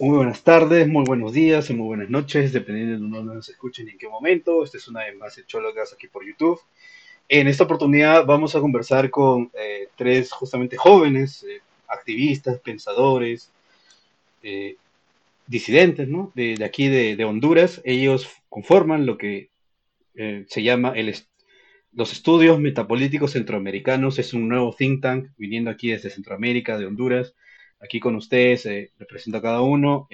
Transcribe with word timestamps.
Muy 0.00 0.16
buenas 0.16 0.44
tardes, 0.44 0.86
muy 0.86 1.02
buenos 1.04 1.32
días 1.32 1.70
y 1.70 1.74
muy 1.74 1.86
buenas 1.88 2.08
noches, 2.08 2.52
dependiendo 2.52 3.04
de 3.04 3.16
dónde 3.18 3.34
nos 3.34 3.48
escuchen 3.48 3.88
y 3.88 3.90
en 3.90 3.98
qué 3.98 4.08
momento. 4.08 4.62
Este 4.62 4.76
es 4.76 4.86
una 4.86 5.00
vez 5.00 5.16
más 5.16 5.36
Echólogas 5.36 5.92
aquí 5.92 6.06
por 6.06 6.24
YouTube. 6.24 6.60
En 7.28 7.48
esta 7.48 7.64
oportunidad 7.64 8.24
vamos 8.24 8.54
a 8.54 8.60
conversar 8.60 9.10
con 9.10 9.50
eh, 9.54 9.88
tres 9.96 10.30
justamente 10.30 10.76
jóvenes, 10.76 11.42
eh, 11.42 11.62
activistas, 11.88 12.60
pensadores, 12.60 13.50
eh, 14.44 14.76
disidentes, 15.48 16.06
¿no? 16.06 16.30
De, 16.36 16.64
aquí 16.64 16.86
de, 16.86 17.24
Honduras. 17.24 17.80
Ellos 17.82 18.28
conforman 18.48 19.04
lo 19.04 19.18
que 19.18 19.48
se 20.14 20.62
llama 20.62 20.92
el, 20.94 21.12
los 21.92 22.12
estudios 22.12 22.60
metapolíticos 22.60 23.32
centroamericanos. 23.32 24.20
Es 24.20 24.32
un 24.32 24.48
nuevo 24.48 24.72
think 24.72 25.02
tank 25.02 25.30
viniendo 25.36 25.72
aquí 25.72 25.90
desde 25.90 26.10
Centroamérica, 26.10 26.78
de 26.78 26.86
Honduras. 26.86 27.34
Aquí 27.80 28.00
con 28.00 28.16
ustedes, 28.16 28.64
represento 28.98 29.38
a 29.38 29.42
cada 29.42 29.60
uno. 29.62 30.08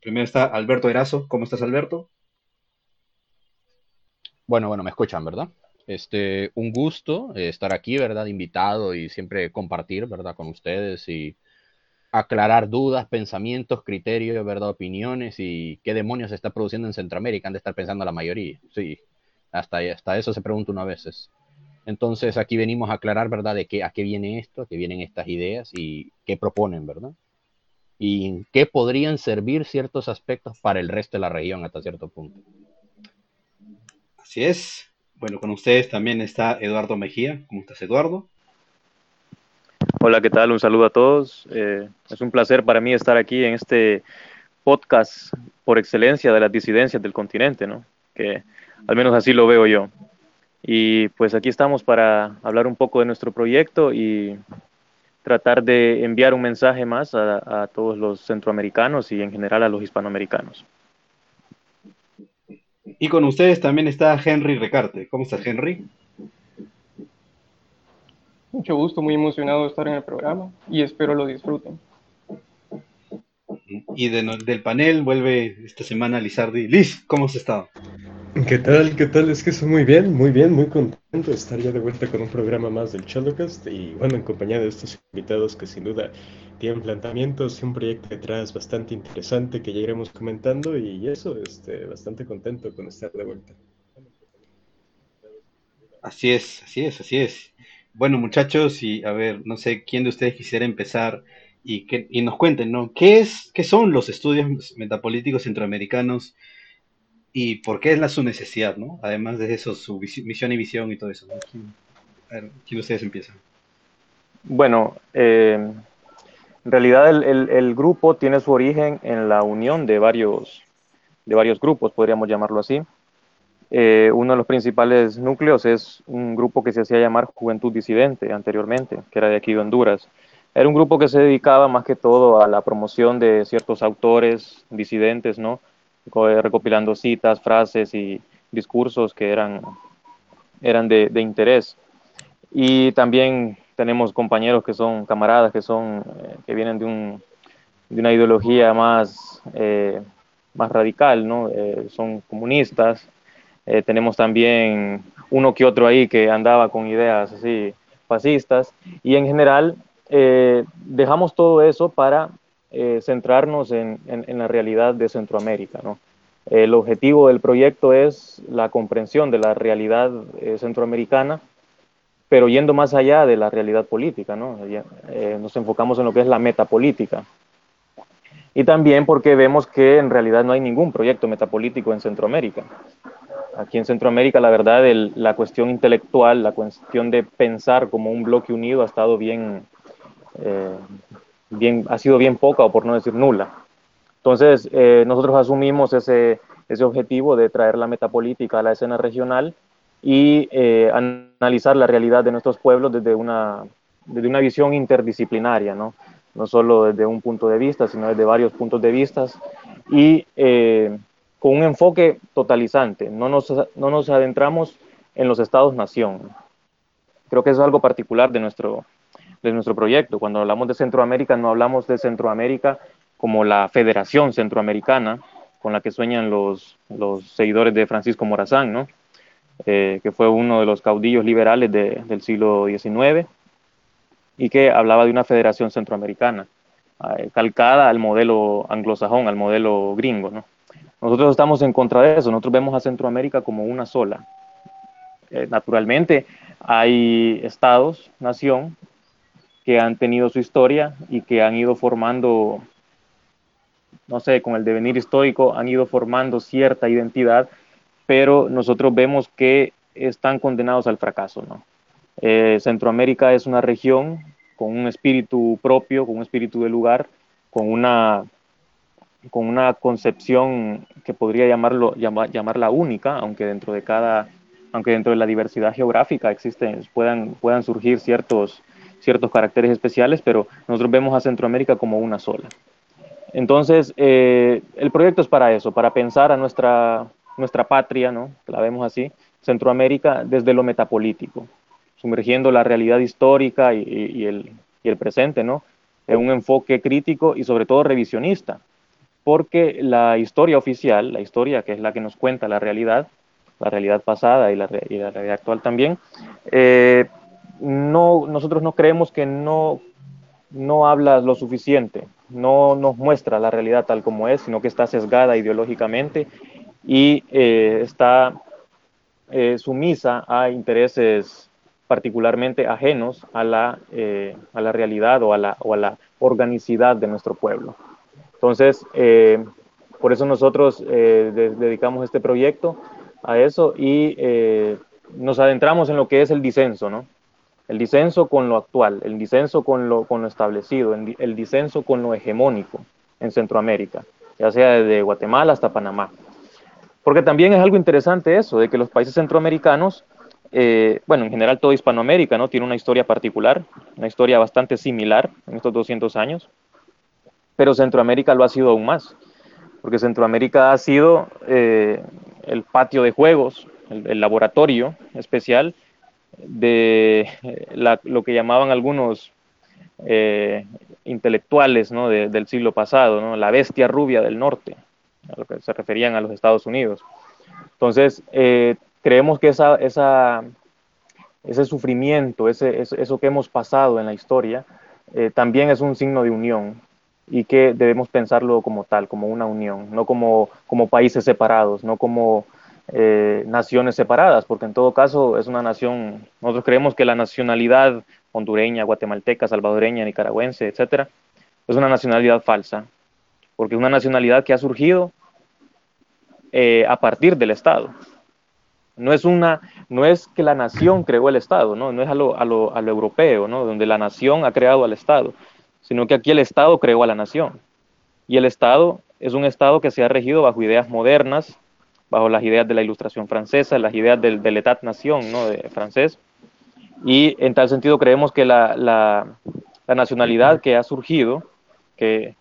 primero 0.00 0.24
está 0.24 0.44
Alberto 0.44 0.88
Erazo. 0.88 1.26
¿Cómo 1.28 1.44
estás, 1.44 1.62
Alberto? 1.62 2.10
Bueno, 4.48 4.68
bueno, 4.68 4.82
me 4.82 4.90
escuchan, 4.90 5.24
¿verdad? 5.26 5.50
Este, 5.86 6.52
un 6.54 6.72
gusto 6.72 7.32
eh, 7.34 7.48
estar 7.48 7.72
aquí, 7.72 7.98
¿verdad? 7.98 8.26
Invitado 8.26 8.94
y 8.94 9.08
siempre 9.10 9.52
compartir, 9.52 10.06
¿verdad? 10.06 10.34
Con 10.34 10.48
ustedes 10.48 11.08
y 11.08 11.36
aclarar 12.12 12.68
dudas, 12.68 13.06
pensamientos, 13.08 13.84
criterios, 13.84 14.44
¿verdad? 14.44 14.70
Opiniones 14.70 15.36
y 15.38 15.80
qué 15.84 15.94
demonios 15.94 16.30
se 16.30 16.34
está 16.34 16.50
produciendo 16.50 16.88
en 16.88 16.94
Centroamérica, 16.94 17.48
han 17.48 17.52
de 17.52 17.58
estar 17.58 17.74
pensando 17.74 18.04
la 18.04 18.12
mayoría. 18.12 18.58
Sí, 18.74 18.98
hasta, 19.52 19.78
hasta 19.78 20.18
eso 20.18 20.32
se 20.32 20.42
pregunta 20.42 20.72
uno 20.72 20.80
a 20.80 20.86
veces. 20.86 21.30
Entonces 21.88 22.36
aquí 22.36 22.58
venimos 22.58 22.90
a 22.90 22.94
aclarar, 22.94 23.30
¿verdad? 23.30 23.54
De 23.54 23.64
qué, 23.64 23.82
a 23.82 23.88
qué 23.88 24.02
viene 24.02 24.38
esto, 24.38 24.60
a 24.60 24.66
qué 24.66 24.76
vienen 24.76 25.00
estas 25.00 25.26
ideas 25.26 25.70
y 25.72 26.12
qué 26.26 26.36
proponen, 26.36 26.86
¿verdad? 26.86 27.12
Y 27.98 28.26
en 28.26 28.46
qué 28.52 28.66
podrían 28.66 29.16
servir 29.16 29.64
ciertos 29.64 30.06
aspectos 30.10 30.60
para 30.60 30.80
el 30.80 30.90
resto 30.90 31.16
de 31.16 31.22
la 31.22 31.30
región 31.30 31.64
hasta 31.64 31.80
cierto 31.80 32.08
punto. 32.08 32.38
Así 34.18 34.44
es. 34.44 34.86
Bueno, 35.14 35.40
con 35.40 35.48
ustedes 35.48 35.88
también 35.88 36.20
está 36.20 36.58
Eduardo 36.60 36.94
Mejía. 36.98 37.40
¿Cómo 37.46 37.62
estás, 37.62 37.80
Eduardo? 37.80 38.26
Hola, 40.00 40.20
¿qué 40.20 40.28
tal? 40.28 40.52
Un 40.52 40.60
saludo 40.60 40.84
a 40.84 40.90
todos. 40.90 41.48
Eh, 41.50 41.88
es 42.10 42.20
un 42.20 42.30
placer 42.30 42.62
para 42.64 42.82
mí 42.82 42.92
estar 42.92 43.16
aquí 43.16 43.42
en 43.42 43.54
este 43.54 44.02
podcast 44.62 45.32
por 45.64 45.78
excelencia 45.78 46.34
de 46.34 46.40
las 46.40 46.52
disidencias 46.52 47.00
del 47.02 47.14
continente, 47.14 47.66
¿no? 47.66 47.82
Que 48.14 48.42
al 48.86 48.94
menos 48.94 49.14
así 49.14 49.32
lo 49.32 49.46
veo 49.46 49.66
yo. 49.66 49.88
Y 50.62 51.08
pues 51.10 51.34
aquí 51.34 51.48
estamos 51.48 51.82
para 51.82 52.36
hablar 52.42 52.66
un 52.66 52.76
poco 52.76 53.00
de 53.00 53.06
nuestro 53.06 53.32
proyecto 53.32 53.92
y 53.92 54.38
tratar 55.22 55.62
de 55.62 56.04
enviar 56.04 56.34
un 56.34 56.42
mensaje 56.42 56.84
más 56.84 57.14
a, 57.14 57.62
a 57.62 57.66
todos 57.68 57.96
los 57.96 58.20
centroamericanos 58.20 59.12
y 59.12 59.22
en 59.22 59.30
general 59.30 59.62
a 59.62 59.68
los 59.68 59.82
hispanoamericanos. 59.82 60.64
Y 62.98 63.08
con 63.08 63.24
ustedes 63.24 63.60
también 63.60 63.86
está 63.86 64.20
Henry 64.22 64.58
Recarte. 64.58 65.08
¿Cómo 65.08 65.24
estás, 65.24 65.46
Henry? 65.46 65.84
Mucho 68.50 68.74
gusto, 68.74 69.02
muy 69.02 69.14
emocionado 69.14 69.62
de 69.62 69.68
estar 69.68 69.86
en 69.86 69.94
el 69.94 70.02
programa 70.02 70.50
y 70.70 70.82
espero 70.82 71.14
lo 71.14 71.26
disfruten. 71.26 71.78
Y 73.94 74.08
del 74.08 74.62
panel 74.62 75.02
vuelve 75.02 75.64
esta 75.64 75.84
semana 75.84 76.20
Lizardi. 76.20 76.66
Liz, 76.66 77.04
¿cómo 77.06 77.26
has 77.26 77.36
estado? 77.36 77.68
¿Qué 78.46 78.58
tal? 78.58 78.94
¿Qué 78.96 79.06
tal? 79.06 79.30
Es 79.30 79.42
que 79.42 79.50
estoy 79.50 79.68
muy 79.68 79.84
bien, 79.84 80.14
muy 80.14 80.30
bien, 80.30 80.52
muy 80.52 80.66
contento 80.66 81.30
de 81.30 81.36
estar 81.36 81.58
ya 81.58 81.72
de 81.72 81.78
vuelta 81.78 82.06
con 82.06 82.22
un 82.22 82.28
programa 82.28 82.70
más 82.70 82.92
del 82.92 83.04
Cholocast 83.04 83.66
y 83.66 83.94
bueno, 83.94 84.16
en 84.16 84.22
compañía 84.22 84.58
de 84.60 84.68
estos 84.68 84.98
invitados 85.12 85.56
que 85.56 85.66
sin 85.66 85.84
duda 85.84 86.12
tienen 86.58 86.82
planteamientos 86.82 87.60
y 87.60 87.64
un 87.64 87.74
proyecto 87.74 88.08
detrás 88.08 88.52
bastante 88.52 88.94
interesante 88.94 89.62
que 89.62 89.72
ya 89.72 89.80
iremos 89.80 90.10
comentando 90.10 90.76
y 90.76 91.08
eso, 91.08 91.36
este, 91.42 91.86
bastante 91.86 92.26
contento 92.26 92.74
con 92.74 92.86
estar 92.88 93.10
de 93.12 93.24
vuelta. 93.24 93.54
Así 96.02 96.30
es, 96.30 96.62
así 96.62 96.84
es, 96.84 97.00
así 97.00 97.16
es. 97.18 97.52
Bueno, 97.92 98.18
muchachos, 98.18 98.82
y 98.82 99.04
a 99.04 99.12
ver, 99.12 99.42
no 99.44 99.56
sé 99.56 99.84
quién 99.84 100.04
de 100.04 100.10
ustedes 100.10 100.34
quisiera 100.34 100.64
empezar 100.64 101.24
y, 101.62 101.86
que, 101.86 102.06
y 102.10 102.22
nos 102.22 102.36
cuenten, 102.36 102.70
¿no? 102.70 102.92
¿Qué, 102.94 103.20
es, 103.20 103.50
¿Qué 103.52 103.64
son 103.64 103.92
los 103.92 104.08
estudios 104.08 104.74
metapolíticos 104.76 105.42
centroamericanos 105.42 106.34
y 107.32 107.56
por 107.56 107.80
qué 107.80 107.92
es 107.92 107.98
la 107.98 108.08
su 108.08 108.22
necesidad, 108.22 108.76
¿no? 108.76 108.98
Además 109.02 109.38
de 109.38 109.52
eso, 109.52 109.74
su 109.74 110.00
misión 110.00 110.52
y 110.52 110.56
visión 110.56 110.90
y 110.90 110.96
todo 110.96 111.10
eso. 111.10 111.26
¿no? 111.26 111.34
A 111.34 112.40
¿quién 112.40 112.52
de 112.70 112.80
ustedes 112.80 113.02
empieza? 113.02 113.32
Bueno, 114.44 114.96
eh, 115.14 115.54
en 116.64 116.70
realidad 116.70 117.08
el, 117.08 117.74
grupo 117.74 118.16
tiene 118.16 118.40
su 118.40 118.52
origen 118.52 119.00
en 119.02 119.28
la 119.28 119.42
unión 119.42 119.86
de 119.86 119.98
varios, 119.98 120.62
de 121.26 121.34
varios 121.34 121.60
grupos, 121.60 121.92
podríamos 121.92 122.28
llamarlo 122.28 122.60
así. 122.60 122.80
Eh, 123.70 124.10
uno 124.14 124.32
de 124.32 124.36
los 124.38 124.46
principales 124.46 125.18
núcleos 125.18 125.66
es 125.66 126.02
un 126.06 126.34
grupo 126.34 126.64
que 126.64 126.72
se 126.72 126.80
hacía 126.80 126.98
llamar 126.98 127.26
Juventud 127.34 127.72
Disidente 127.72 128.32
anteriormente, 128.32 128.98
que 129.10 129.18
era 129.18 129.28
de 129.28 129.36
aquí 129.36 129.52
de 129.52 129.60
Honduras. 129.60 130.08
Era 130.54 130.68
un 130.68 130.74
grupo 130.74 130.98
que 130.98 131.08
se 131.08 131.20
dedicaba 131.20 131.68
más 131.68 131.84
que 131.84 131.94
todo 131.94 132.40
a 132.42 132.48
la 132.48 132.62
promoción 132.62 133.18
de 133.18 133.44
ciertos 133.44 133.82
autores 133.82 134.64
disidentes, 134.70 135.38
¿no? 135.38 135.60
Recopilando 136.42 136.94
citas, 136.94 137.40
frases 137.40 137.94
y 137.94 138.20
discursos 138.50 139.14
que 139.14 139.30
eran, 139.30 139.60
eran 140.60 140.88
de, 140.88 141.08
de 141.08 141.20
interés. 141.20 141.76
Y 142.50 142.92
también 142.92 143.58
tenemos 143.76 144.12
compañeros 144.12 144.64
que 144.64 144.74
son 144.74 145.06
camaradas, 145.06 145.52
que, 145.52 145.62
son, 145.62 146.04
eh, 146.18 146.36
que 146.46 146.54
vienen 146.54 146.78
de, 146.78 146.84
un, 146.84 147.22
de, 147.88 148.00
una 148.00 148.12
ideología 148.12 148.74
más, 148.74 149.42
eh, 149.54 150.00
más 150.54 150.70
radical, 150.70 151.26
¿no? 151.26 151.48
Eh, 151.48 151.86
son 151.90 152.20
comunistas. 152.22 153.08
Eh, 153.66 153.82
tenemos 153.82 154.16
también 154.16 155.02
uno 155.30 155.54
que 155.54 155.64
otro 155.64 155.86
ahí 155.86 156.08
que 156.08 156.30
andaba 156.30 156.68
con 156.70 156.86
ideas 156.86 157.32
así 157.32 157.74
fascistas. 158.08 158.74
Y 159.02 159.14
en 159.14 159.26
general 159.26 159.76
eh, 160.08 160.64
dejamos 160.74 161.34
todo 161.34 161.62
eso 161.62 161.88
para 161.88 162.30
eh, 162.70 163.00
centrarnos 163.02 163.72
en, 163.72 163.98
la 164.06 164.48
realidad 164.48 164.94
de 164.94 165.08
Centroamérica. 165.08 165.80
El 166.50 166.74
objetivo 166.74 167.28
del 167.28 167.40
proyecto 167.40 167.92
es 167.92 168.42
la 168.50 168.68
comprensión 168.70 169.30
de 169.30 169.38
la 169.38 169.54
realidad 169.54 170.10
eh, 170.40 170.56
centroamericana, 170.58 171.40
pero 172.28 172.48
yendo 172.48 172.74
más 172.74 172.94
allá 172.94 173.26
de 173.26 173.36
la 173.36 173.50
realidad 173.50 173.84
política. 173.84 174.36
¿no? 174.36 174.58
Eh, 175.10 175.38
nos 175.40 175.56
enfocamos 175.56 175.98
en 175.98 176.04
lo 176.04 176.12
que 176.12 176.20
es 176.20 176.26
la 176.26 176.38
metapolítica. 176.38 177.24
Y 178.54 178.64
también 178.64 179.06
porque 179.06 179.36
vemos 179.36 179.66
que 179.66 179.98
en 179.98 180.10
realidad 180.10 180.44
no 180.44 180.52
hay 180.52 180.60
ningún 180.60 180.90
proyecto 180.90 181.28
metapolítico 181.28 181.92
en 181.92 182.00
Centroamérica. 182.00 182.64
Aquí 183.56 183.76
en 183.78 183.84
Centroamérica, 183.84 184.40
la 184.40 184.50
verdad, 184.50 184.86
el, 184.86 185.12
la 185.16 185.34
cuestión 185.34 185.68
intelectual, 185.68 186.42
la 186.42 186.52
cuestión 186.52 187.10
de 187.10 187.24
pensar 187.24 187.90
como 187.90 188.10
un 188.10 188.22
bloque 188.22 188.52
unido 188.52 188.82
ha 188.82 188.86
estado 188.86 189.18
bien, 189.18 189.62
eh, 190.40 190.76
bien, 191.50 191.84
ha 191.88 191.98
sido 191.98 192.18
bien 192.18 192.36
poca 192.36 192.64
o 192.64 192.72
por 192.72 192.84
no 192.84 192.94
decir 192.94 193.14
nula. 193.14 193.50
Entonces, 194.18 194.68
eh, 194.72 195.04
nosotros 195.06 195.36
asumimos 195.36 195.92
ese, 195.92 196.40
ese 196.68 196.84
objetivo 196.84 197.36
de 197.36 197.50
traer 197.50 197.78
la 197.78 197.86
metapolítica 197.86 198.58
a 198.58 198.62
la 198.62 198.72
escena 198.72 198.96
regional 198.96 199.54
y 200.02 200.48
eh, 200.50 200.90
analizar 200.92 201.76
la 201.76 201.86
realidad 201.86 202.24
de 202.24 202.32
nuestros 202.32 202.58
pueblos 202.58 202.92
desde 202.92 203.14
una, 203.14 203.64
desde 204.04 204.28
una 204.28 204.40
visión 204.40 204.74
interdisciplinaria, 204.74 205.74
¿no? 205.74 205.94
no 206.34 206.46
solo 206.46 206.84
desde 206.84 207.04
un 207.04 207.20
punto 207.20 207.48
de 207.48 207.58
vista, 207.58 207.88
sino 207.88 208.08
desde 208.08 208.24
varios 208.24 208.52
puntos 208.52 208.80
de 208.80 208.92
vista, 208.92 209.26
y 209.90 210.24
eh, 210.36 210.96
con 211.38 211.56
un 211.56 211.62
enfoque 211.64 212.18
totalizante. 212.34 213.10
No 213.10 213.28
nos, 213.28 213.52
no 213.74 213.90
nos 213.90 214.08
adentramos 214.08 214.76
en 215.14 215.26
los 215.26 215.40
estados-nación. 215.40 216.30
Creo 217.28 217.42
que 217.42 217.50
eso 217.50 217.60
es 217.60 217.64
algo 217.64 217.80
particular 217.80 218.30
de 218.30 218.40
nuestro, 218.40 218.84
de 219.42 219.52
nuestro 219.52 219.74
proyecto. 219.74 220.18
Cuando 220.18 220.40
hablamos 220.40 220.68
de 220.68 220.74
Centroamérica, 220.74 221.36
no 221.36 221.50
hablamos 221.50 221.86
de 221.86 221.98
Centroamérica 221.98 222.78
como 223.16 223.44
la 223.44 223.68
Federación 223.68 224.32
Centroamericana, 224.32 225.18
con 225.60 225.72
la 225.72 225.80
que 225.80 225.90
sueñan 225.90 226.30
los, 226.30 226.76
los 226.88 227.24
seguidores 227.24 227.74
de 227.74 227.86
Francisco 227.86 228.24
Morazán, 228.24 228.72
¿no? 228.72 228.86
Eh, 229.66 229.98
que 230.04 230.12
fue 230.12 230.28
uno 230.28 230.60
de 230.60 230.66
los 230.66 230.80
caudillos 230.80 231.24
liberales 231.24 231.72
del 231.72 232.22
siglo 232.22 232.66
XIX 232.66 233.26
y 234.36 234.50
que 234.50 234.70
hablaba 234.70 235.04
de 235.04 235.10
una 235.10 235.24
federación 235.24 235.72
centroamericana, 235.72 236.46
eh, 237.18 237.28
calcada 237.32 237.88
al 237.88 237.98
modelo 237.98 238.66
anglosajón, 238.68 239.26
al 239.26 239.34
modelo 239.34 239.96
gringo. 239.96 240.30
¿no? 240.30 240.44
Nosotros 241.02 241.32
estamos 241.32 241.60
en 241.62 241.72
contra 241.72 242.02
de 242.02 242.18
eso, 242.18 242.30
nosotros 242.30 242.52
vemos 242.52 242.72
a 242.74 242.80
Centroamérica 242.80 243.40
como 243.40 243.64
una 243.64 243.84
sola. 243.84 244.24
Eh, 245.30 245.48
naturalmente 245.50 246.24
hay 246.60 247.40
estados, 247.42 248.12
nación, 248.20 248.76
que 249.68 249.78
han 249.78 249.96
tenido 249.96 250.30
su 250.30 250.38
historia 250.38 250.94
y 251.10 251.20
que 251.20 251.42
han 251.42 251.54
ido 251.54 251.74
formando, 251.74 252.62
no 254.06 254.18
sé, 254.18 254.40
con 254.40 254.56
el 254.56 254.64
devenir 254.64 254.96
histórico, 254.96 255.54
han 255.54 255.68
ido 255.68 255.84
formando 255.84 256.40
cierta 256.40 256.88
identidad, 256.88 257.50
pero 258.06 258.48
nosotros 258.48 258.94
vemos 258.94 259.28
que 259.36 259.74
están 259.94 260.38
condenados 260.38 260.86
al 260.86 260.96
fracaso. 260.96 261.44
¿no? 261.46 261.64
Eh, 262.22 262.56
Centroamérica 262.62 263.34
es 263.34 263.44
una 263.44 263.60
región 263.60 264.20
con 264.56 264.74
un 264.74 264.86
espíritu 264.86 265.58
propio, 265.60 266.06
con 266.06 266.16
un 266.16 266.22
espíritu 266.22 266.62
de 266.62 266.70
lugar, 266.70 267.06
con 267.50 267.70
una, 267.70 268.24
con 269.28 269.48
una 269.48 269.74
concepción 269.74 270.86
que 271.04 271.12
podría 271.12 271.46
llamarlo, 271.46 271.94
llamarla 271.94 272.70
única, 272.70 273.18
aunque 273.18 273.44
dentro 273.44 273.74
de 273.74 273.82
cada, 273.82 274.30
aunque 274.72 274.92
dentro 274.92 275.10
de 275.10 275.16
la 275.16 275.26
diversidad 275.26 275.74
geográfica 275.74 276.30
existen, 276.30 276.88
puedan, 276.94 277.34
puedan 277.38 277.62
surgir 277.62 278.00
ciertos, 278.00 278.62
ciertos 279.00 279.30
caracteres 279.30 279.70
especiales, 279.70 280.22
pero 280.22 280.46
nosotros 280.66 280.90
vemos 280.90 281.14
a 281.14 281.20
Centroamérica 281.20 281.76
como 281.76 281.98
una 281.98 282.18
sola. 282.18 282.48
Entonces, 283.32 283.92
eh, 283.96 284.62
el 284.76 284.90
proyecto 284.90 285.20
es 285.20 285.28
para 285.28 285.52
eso, 285.52 285.72
para 285.72 285.92
pensar 285.92 286.32
a 286.32 286.36
nuestra, 286.36 287.06
nuestra 287.36 287.64
patria, 287.64 288.10
¿no? 288.10 288.30
la 288.46 288.60
vemos 288.60 288.84
así, 288.86 289.12
Centroamérica, 289.42 290.24
desde 290.24 290.54
lo 290.54 290.62
metapolítico, 290.62 291.46
sumergiendo 291.96 292.50
la 292.50 292.64
realidad 292.64 292.98
histórica 292.98 293.74
y, 293.74 294.24
el, 294.26 294.52
y 294.82 294.88
el, 294.88 294.96
presente, 294.96 295.44
¿no? 295.44 295.62
En 296.06 296.18
un 296.18 296.30
enfoque 296.30 296.80
crítico 296.80 297.36
y 297.36 297.44
sobre 297.44 297.66
todo 297.66 297.82
revisionista, 297.82 298.60
porque 299.24 299.78
la 299.82 300.16
historia 300.18 300.58
oficial, 300.58 301.12
la 301.12 301.20
historia 301.20 301.62
que 301.62 301.72
es 301.72 301.80
la 301.80 301.92
que 301.92 302.00
nos 302.00 302.16
cuenta 302.16 302.48
la 302.48 302.58
realidad, 302.58 303.08
la 303.60 303.70
realidad 303.70 304.02
pasada 304.02 304.52
y 304.52 304.56
la, 304.56 304.68
y 304.88 304.96
la 304.96 305.10
realidad 305.10 305.34
actual 305.34 305.60
también, 305.60 305.98
eh, 306.50 307.06
no, 307.60 308.26
nosotros 308.26 308.62
no 308.62 308.72
creemos 308.72 309.12
que 309.12 309.26
no, 309.26 309.80
no 310.50 310.88
habla 310.88 311.20
lo 311.20 311.34
suficiente, 311.34 312.08
no 312.28 312.74
nos 312.74 312.96
muestra 312.96 313.38
la 313.38 313.50
realidad 313.50 313.86
tal 313.86 314.02
como 314.02 314.28
es, 314.28 314.42
sino 314.42 314.60
que 314.60 314.68
está 314.68 314.86
sesgada 314.86 315.36
ideológicamente 315.36 316.26
y 316.86 317.24
eh, 317.30 317.80
está 317.82 318.34
eh, 319.30 319.58
sumisa 319.58 320.24
a 320.26 320.50
intereses 320.50 321.50
particularmente 321.86 322.66
ajenos 322.66 323.26
a 323.32 323.44
la, 323.44 323.78
eh, 323.92 324.36
a 324.52 324.60
la 324.60 324.72
realidad 324.72 325.22
o 325.22 325.32
a 325.32 325.38
la, 325.38 325.56
o 325.60 325.74
a 325.74 325.76
la, 325.76 325.98
organicidad 326.20 326.96
de 326.96 327.06
nuestro 327.06 327.34
pueblo. 327.34 327.76
Entonces, 328.34 328.84
por 330.00 330.12
eso 330.12 330.26
nosotros 330.26 330.84
dedicamos 330.84 332.04
este 332.04 332.18
proyecto 332.18 332.76
a 333.22 333.38
eso 333.38 333.72
y 333.76 334.16
nos 335.16 335.38
adentramos 335.38 335.90
en 335.90 335.96
lo 335.96 336.08
que 336.08 336.22
es 336.22 336.32
el 336.32 336.42
disenso, 336.42 336.90
¿no? 336.90 337.06
El 337.68 337.78
disenso 337.78 338.26
con 338.26 338.48
lo 338.48 338.56
actual, 338.56 339.00
el 339.04 339.18
disenso 339.18 339.62
con 339.62 339.88
lo, 339.88 340.06
establecido, 340.26 340.94
el, 340.94 341.36
disenso 341.36 341.82
con 341.82 342.02
lo 342.02 342.14
hegemónico 342.14 342.80
en 343.20 343.30
Centroamérica, 343.30 344.04
ya 344.38 344.50
sea 344.50 344.70
desde 344.70 345.02
Guatemala 345.02 345.52
hasta 345.52 345.72
Panamá. 345.72 346.10
Porque 347.04 347.22
también 347.22 347.52
es 347.52 347.60
algo 347.60 347.76
interesante 347.76 348.36
eso, 348.36 348.58
de 348.58 348.68
que 348.70 348.78
los 348.78 348.88
países 348.88 349.14
centroamericanos, 349.14 350.04
eh, 350.50 351.00
bueno, 351.06 351.24
en 351.24 351.30
general 351.30 351.58
todo 351.58 351.74
Hispanoamérica, 351.74 352.38
¿no? 352.38 352.48
Tiene 352.48 352.64
una 352.64 352.74
historia 352.74 353.04
particular, 353.04 353.62
una 353.96 354.06
historia 354.06 354.38
bastante 354.38 354.78
similar 354.78 355.28
en 355.46 355.56
estos 355.56 355.72
200 355.72 356.16
años, 356.16 356.48
pero 357.54 357.74
Centroamérica 357.74 358.34
lo 358.34 358.44
ha 358.44 358.48
sido 358.48 358.70
aún 358.70 358.86
más, 358.86 359.14
porque 359.82 359.98
Centroamérica 359.98 360.72
ha 360.72 360.78
sido 360.78 361.28
eh, 361.46 362.02
el 362.44 362.62
patio 362.62 363.02
de 363.02 363.10
juegos, 363.10 363.66
el, 363.90 364.20
laboratorio 364.20 364.94
especial 365.14 365.74
de 366.38 367.28
eh, 367.42 367.96
lo 368.04 368.22
que 368.22 368.34
llamaban 368.34 368.70
algunos 368.70 369.32
intelectuales 371.04 371.90
¿no? 371.90 372.08
del 372.08 372.46
siglo 372.46 372.72
pasado, 372.72 373.20
¿no? 373.20 373.36
la 373.36 373.50
bestia 373.50 373.88
rubia 373.88 374.20
del 374.20 374.38
norte, 374.38 374.76
a 375.28 375.40
lo 375.40 375.44
que 375.44 375.60
se 375.60 375.72
referían 375.72 376.14
a 376.14 376.20
los 376.20 376.30
Estados 376.30 376.66
Unidos. 376.66 377.02
Entonces, 377.72 378.22
eh, 378.32 378.76
creemos 379.02 379.38
que 379.38 379.48
esa, 379.48 379.76
esa, 379.76 380.44
ese 381.44 381.64
sufrimiento, 381.64 382.48
ese, 382.48 382.80
eso 382.80 383.18
que 383.18 383.26
hemos 383.26 383.48
pasado 383.48 383.98
en 383.98 384.06
la 384.06 384.14
historia, 384.14 384.64
eh, 385.14 385.30
también 385.32 385.70
es 385.70 385.80
un 385.80 385.96
signo 385.96 386.22
de 386.22 386.30
unión 386.30 386.80
y 387.30 387.44
que 387.44 387.74
debemos 387.74 388.08
pensarlo 388.08 388.62
como 388.62 388.84
tal, 388.84 389.08
como 389.08 389.28
una 389.28 389.46
unión, 389.46 389.88
no 389.90 390.04
como, 390.04 390.50
como 390.66 390.88
países 390.88 391.24
separados, 391.24 391.84
no 391.84 391.96
como 391.96 392.44
eh, 392.92 393.44
naciones 393.46 393.96
separadas, 393.96 394.46
porque 394.46 394.64
en 394.64 394.72
todo 394.72 394.92
caso 394.92 395.36
es 395.38 395.46
una 395.46 395.60
nación, 395.60 396.26
nosotros 396.40 396.64
creemos 396.64 396.94
que 396.94 397.04
la 397.04 397.14
nacionalidad 397.14 398.02
hondureña, 398.32 398.84
guatemalteca, 398.84 399.46
salvadoreña, 399.46 400.04
nicaragüense, 400.04 400.68
etcétera, 400.68 401.08
es 401.66 401.76
una 401.76 401.88
nacionalidad 401.88 402.42
falsa, 402.42 402.86
porque 403.56 403.74
es 403.74 403.78
una 403.78 403.90
nacionalidad 403.90 404.42
que 404.42 404.54
ha 404.54 404.58
surgido 404.58 405.12
eh, 406.50 406.86
a 406.88 406.96
partir 406.96 407.36
del 407.36 407.50
Estado. 407.50 407.90
No 408.96 409.12
es, 409.12 409.24
una, 409.24 409.60
no 409.90 410.06
es 410.06 410.26
que 410.28 410.42
la 410.42 410.54
nación 410.54 411.04
creó 411.04 411.28
el 411.28 411.36
Estado, 411.36 411.76
no, 411.76 411.92
no 411.92 412.02
es 412.02 412.08
a 412.08 412.14
lo, 412.14 412.36
a, 412.38 412.44
lo, 412.44 412.74
a 412.74 412.80
lo 412.80 412.90
europeo, 412.90 413.46
¿no? 413.46 413.66
donde 413.66 413.84
la 413.84 413.98
nación 413.98 414.44
ha 414.46 414.52
creado 414.52 414.82
al 414.82 414.94
Estado, 414.94 415.34
sino 415.82 416.06
que 416.06 416.14
aquí 416.14 416.30
el 416.30 416.38
Estado 416.38 416.78
creó 416.78 417.02
a 417.02 417.06
la 417.06 417.14
nación. 417.14 417.60
Y 418.26 418.38
el 418.38 418.46
Estado 418.46 419.00
es 419.20 419.34
un 419.34 419.44
Estado 419.44 419.80
que 419.80 419.90
se 419.90 420.02
ha 420.02 420.08
regido 420.08 420.42
bajo 420.42 420.62
ideas 420.62 420.88
modernas, 420.88 421.58
bajo 422.10 422.28
las 422.28 422.42
ideas 422.42 422.66
de 422.66 422.74
la 422.74 422.82
Ilustración 422.82 423.28
francesa, 423.28 423.78
las 423.78 423.94
ideas 423.94 424.20
del, 424.20 424.42
del 424.42 424.56
État-nation 424.56 425.30
¿no? 425.30 425.48
de 425.48 425.68
francés. 425.68 426.18
Y 427.04 427.36
en 427.38 427.54
tal 427.54 427.68
sentido 427.68 427.98
creemos 427.98 428.32
que 428.32 428.44
la, 428.44 428.76
la, 428.76 429.26
la 429.86 429.94
nacionalidad 429.94 430.60
que 430.60 430.76
ha 430.76 430.82
surgido 430.82 431.44
que 431.96 432.36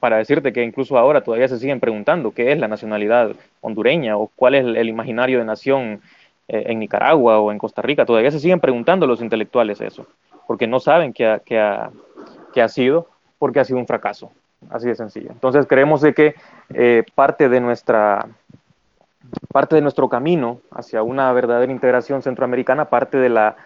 para 0.00 0.16
decirte 0.16 0.52
que 0.52 0.64
incluso 0.64 0.96
ahora 0.98 1.20
todavía 1.22 1.46
se 1.46 1.58
siguen 1.58 1.78
preguntando 1.78 2.32
qué 2.32 2.52
es 2.52 2.58
la 2.58 2.68
nacionalidad 2.68 3.32
hondureña 3.60 4.16
o 4.16 4.30
cuál 4.34 4.54
es 4.54 4.64
el, 4.64 4.88
imaginario 4.88 5.38
de 5.38 5.44
nación 5.44 6.00
eh, 6.48 6.64
en 6.66 6.78
Nicaragua 6.78 7.38
o 7.38 7.52
en 7.52 7.58
Costa 7.58 7.82
Rica, 7.82 8.06
todavía 8.06 8.30
se 8.30 8.40
siguen 8.40 8.60
preguntando 8.60 9.06
los 9.06 9.20
intelectuales 9.20 9.80
eso, 9.80 10.06
porque 10.46 10.66
no 10.66 10.80
saben 10.80 11.12
qué 11.12 11.26
ha, 11.26 11.38
qué 11.40 11.58
ha, 11.58 11.90
qué 12.52 12.62
ha 12.62 12.68
sido, 12.68 13.08
porque 13.38 13.60
ha 13.60 13.64
sido 13.64 13.78
un 13.78 13.86
fracaso, 13.86 14.30
así 14.70 14.86
de 14.86 14.94
sencillo. 14.94 15.30
Entonces 15.30 15.66
creemos 15.66 16.00
de 16.00 16.14
que 16.14 16.34
eh, 16.72 17.04
parte 17.14 17.48
de 17.48 17.60
nuestra 17.60 18.26
parte 19.52 19.76
de 19.76 19.82
nuestro 19.82 20.08
camino 20.08 20.60
hacia 20.70 21.02
una 21.02 21.32
verdadera 21.32 21.72
integración 21.72 22.22
centroamericana 22.22 22.86
parte 22.86 23.18
de 23.18 23.28
la, 23.28 23.56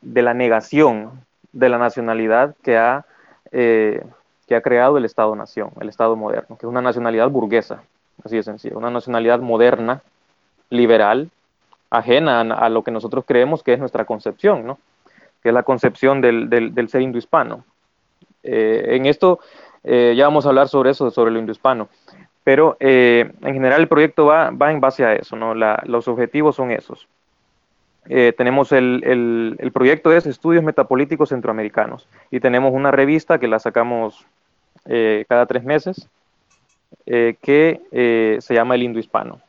de 0.00 0.22
la 0.22 0.34
negación 0.34 1.24
de 1.52 1.68
la 1.68 1.78
nacionalidad 1.78 2.54
que 2.62 2.76
ha 2.76 3.04
eh, 3.52 4.02
que 4.48 4.56
ha 4.56 4.62
creado 4.62 4.96
el 4.96 5.04
Estado-nación, 5.04 5.70
el 5.78 5.90
Estado 5.90 6.16
moderno, 6.16 6.56
que 6.56 6.64
es 6.66 6.70
una 6.70 6.80
nacionalidad 6.80 7.28
burguesa, 7.28 7.82
así 8.24 8.36
de 8.36 8.42
sencillo, 8.42 8.78
una 8.78 8.90
nacionalidad 8.90 9.40
moderna, 9.40 10.00
liberal, 10.70 11.30
ajena 11.90 12.40
a, 12.40 12.68
lo 12.70 12.82
que 12.82 12.90
nosotros 12.90 13.24
creemos 13.26 13.62
que 13.62 13.74
es 13.74 13.78
nuestra 13.78 14.06
concepción, 14.06 14.66
¿no? 14.66 14.78
que 15.42 15.50
es 15.50 15.54
la 15.54 15.62
concepción 15.62 16.22
del, 16.22 16.48
del, 16.48 16.88
ser 16.88 17.02
indohispano. 17.02 17.62
Eh, 18.42 18.96
en 18.96 19.04
esto 19.04 19.38
eh, 19.84 20.14
ya 20.16 20.24
vamos 20.24 20.46
a 20.46 20.48
hablar 20.48 20.68
sobre 20.68 20.90
eso, 20.90 21.10
sobre 21.10 21.30
lo 21.30 21.38
indohispano, 21.38 21.88
pero 22.48 22.78
eh, 22.80 23.30
en 23.42 23.52
general 23.52 23.82
el 23.82 23.88
proyecto 23.88 24.24
va, 24.24 24.48
va, 24.50 24.72
en 24.72 24.80
base 24.80 25.04
a 25.04 25.12
eso, 25.12 25.36
¿no? 25.36 25.54
los 25.54 26.08
objetivos 26.08 26.56
son 26.56 26.70
esos. 26.70 27.06
tenemos 28.06 28.72
el, 28.72 29.02
el, 29.04 29.56
el, 29.58 29.70
proyecto 29.70 30.12
es 30.12 30.24
Estudios 30.24 30.64
Metapolíticos 30.64 31.28
Centroamericanos 31.28 32.08
y 32.30 32.40
tenemos 32.40 32.72
una 32.72 32.90
revista 32.90 33.38
que 33.38 33.48
la 33.48 33.58
sacamos 33.58 34.24
eh, 34.86 35.26
cada 35.28 35.44
tres 35.44 35.62
meses 35.62 36.08
eh, 37.04 37.36
que 37.42 37.82
eh, 37.92 38.38
se 38.40 38.54
llama 38.54 38.74
El 38.74 38.84
Indo 38.84 38.98
Hispano. 38.98 39.40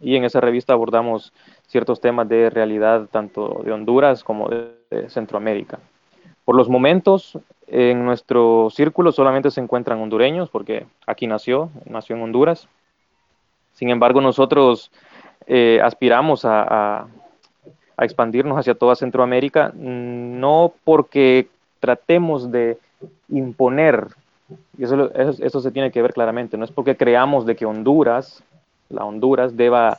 Y 0.00 0.14
en 0.14 0.22
esa 0.22 0.40
revista 0.40 0.74
abordamos 0.74 1.32
ciertos 1.66 2.00
temas 2.00 2.28
de 2.28 2.48
realidad 2.50 3.08
tanto 3.10 3.62
de 3.64 3.72
Honduras 3.72 4.22
como 4.22 4.48
de, 4.48 4.76
Centroamérica. 5.08 5.80
Por 6.44 6.54
los 6.54 6.68
momentos, 6.68 7.36
en 7.68 8.04
nuestro 8.04 8.68
círculo 8.70 9.12
solamente 9.12 9.50
se 9.50 9.60
encuentran 9.60 10.00
hondureños, 10.00 10.48
porque 10.50 10.86
aquí 11.06 11.26
nació, 11.26 11.70
nació 11.84 12.16
en 12.16 12.22
Honduras. 12.22 12.68
Sin 13.74 13.90
embargo, 13.90 14.20
nosotros 14.20 14.90
eh, 15.46 15.80
aspiramos 15.82 16.44
a, 16.44 17.06
expandirnos 17.98 18.58
hacia 18.58 18.74
toda 18.74 18.94
Centroamérica, 18.94 19.72
no 19.74 20.74
porque 20.84 21.48
tratemos 21.80 22.52
de 22.52 22.78
imponer, 23.30 24.08
y 24.76 24.84
eso, 24.84 25.10
eso, 25.14 25.60
se 25.62 25.70
tiene 25.70 25.90
que 25.90 26.02
ver 26.02 26.12
claramente, 26.12 26.58
no 26.58 26.64
es 26.66 26.70
porque 26.70 26.94
creamos 26.94 27.46
de 27.46 27.56
que 27.56 27.64
Honduras, 27.64 28.42
la 28.90 29.06
Honduras, 29.06 29.56
deba 29.56 29.98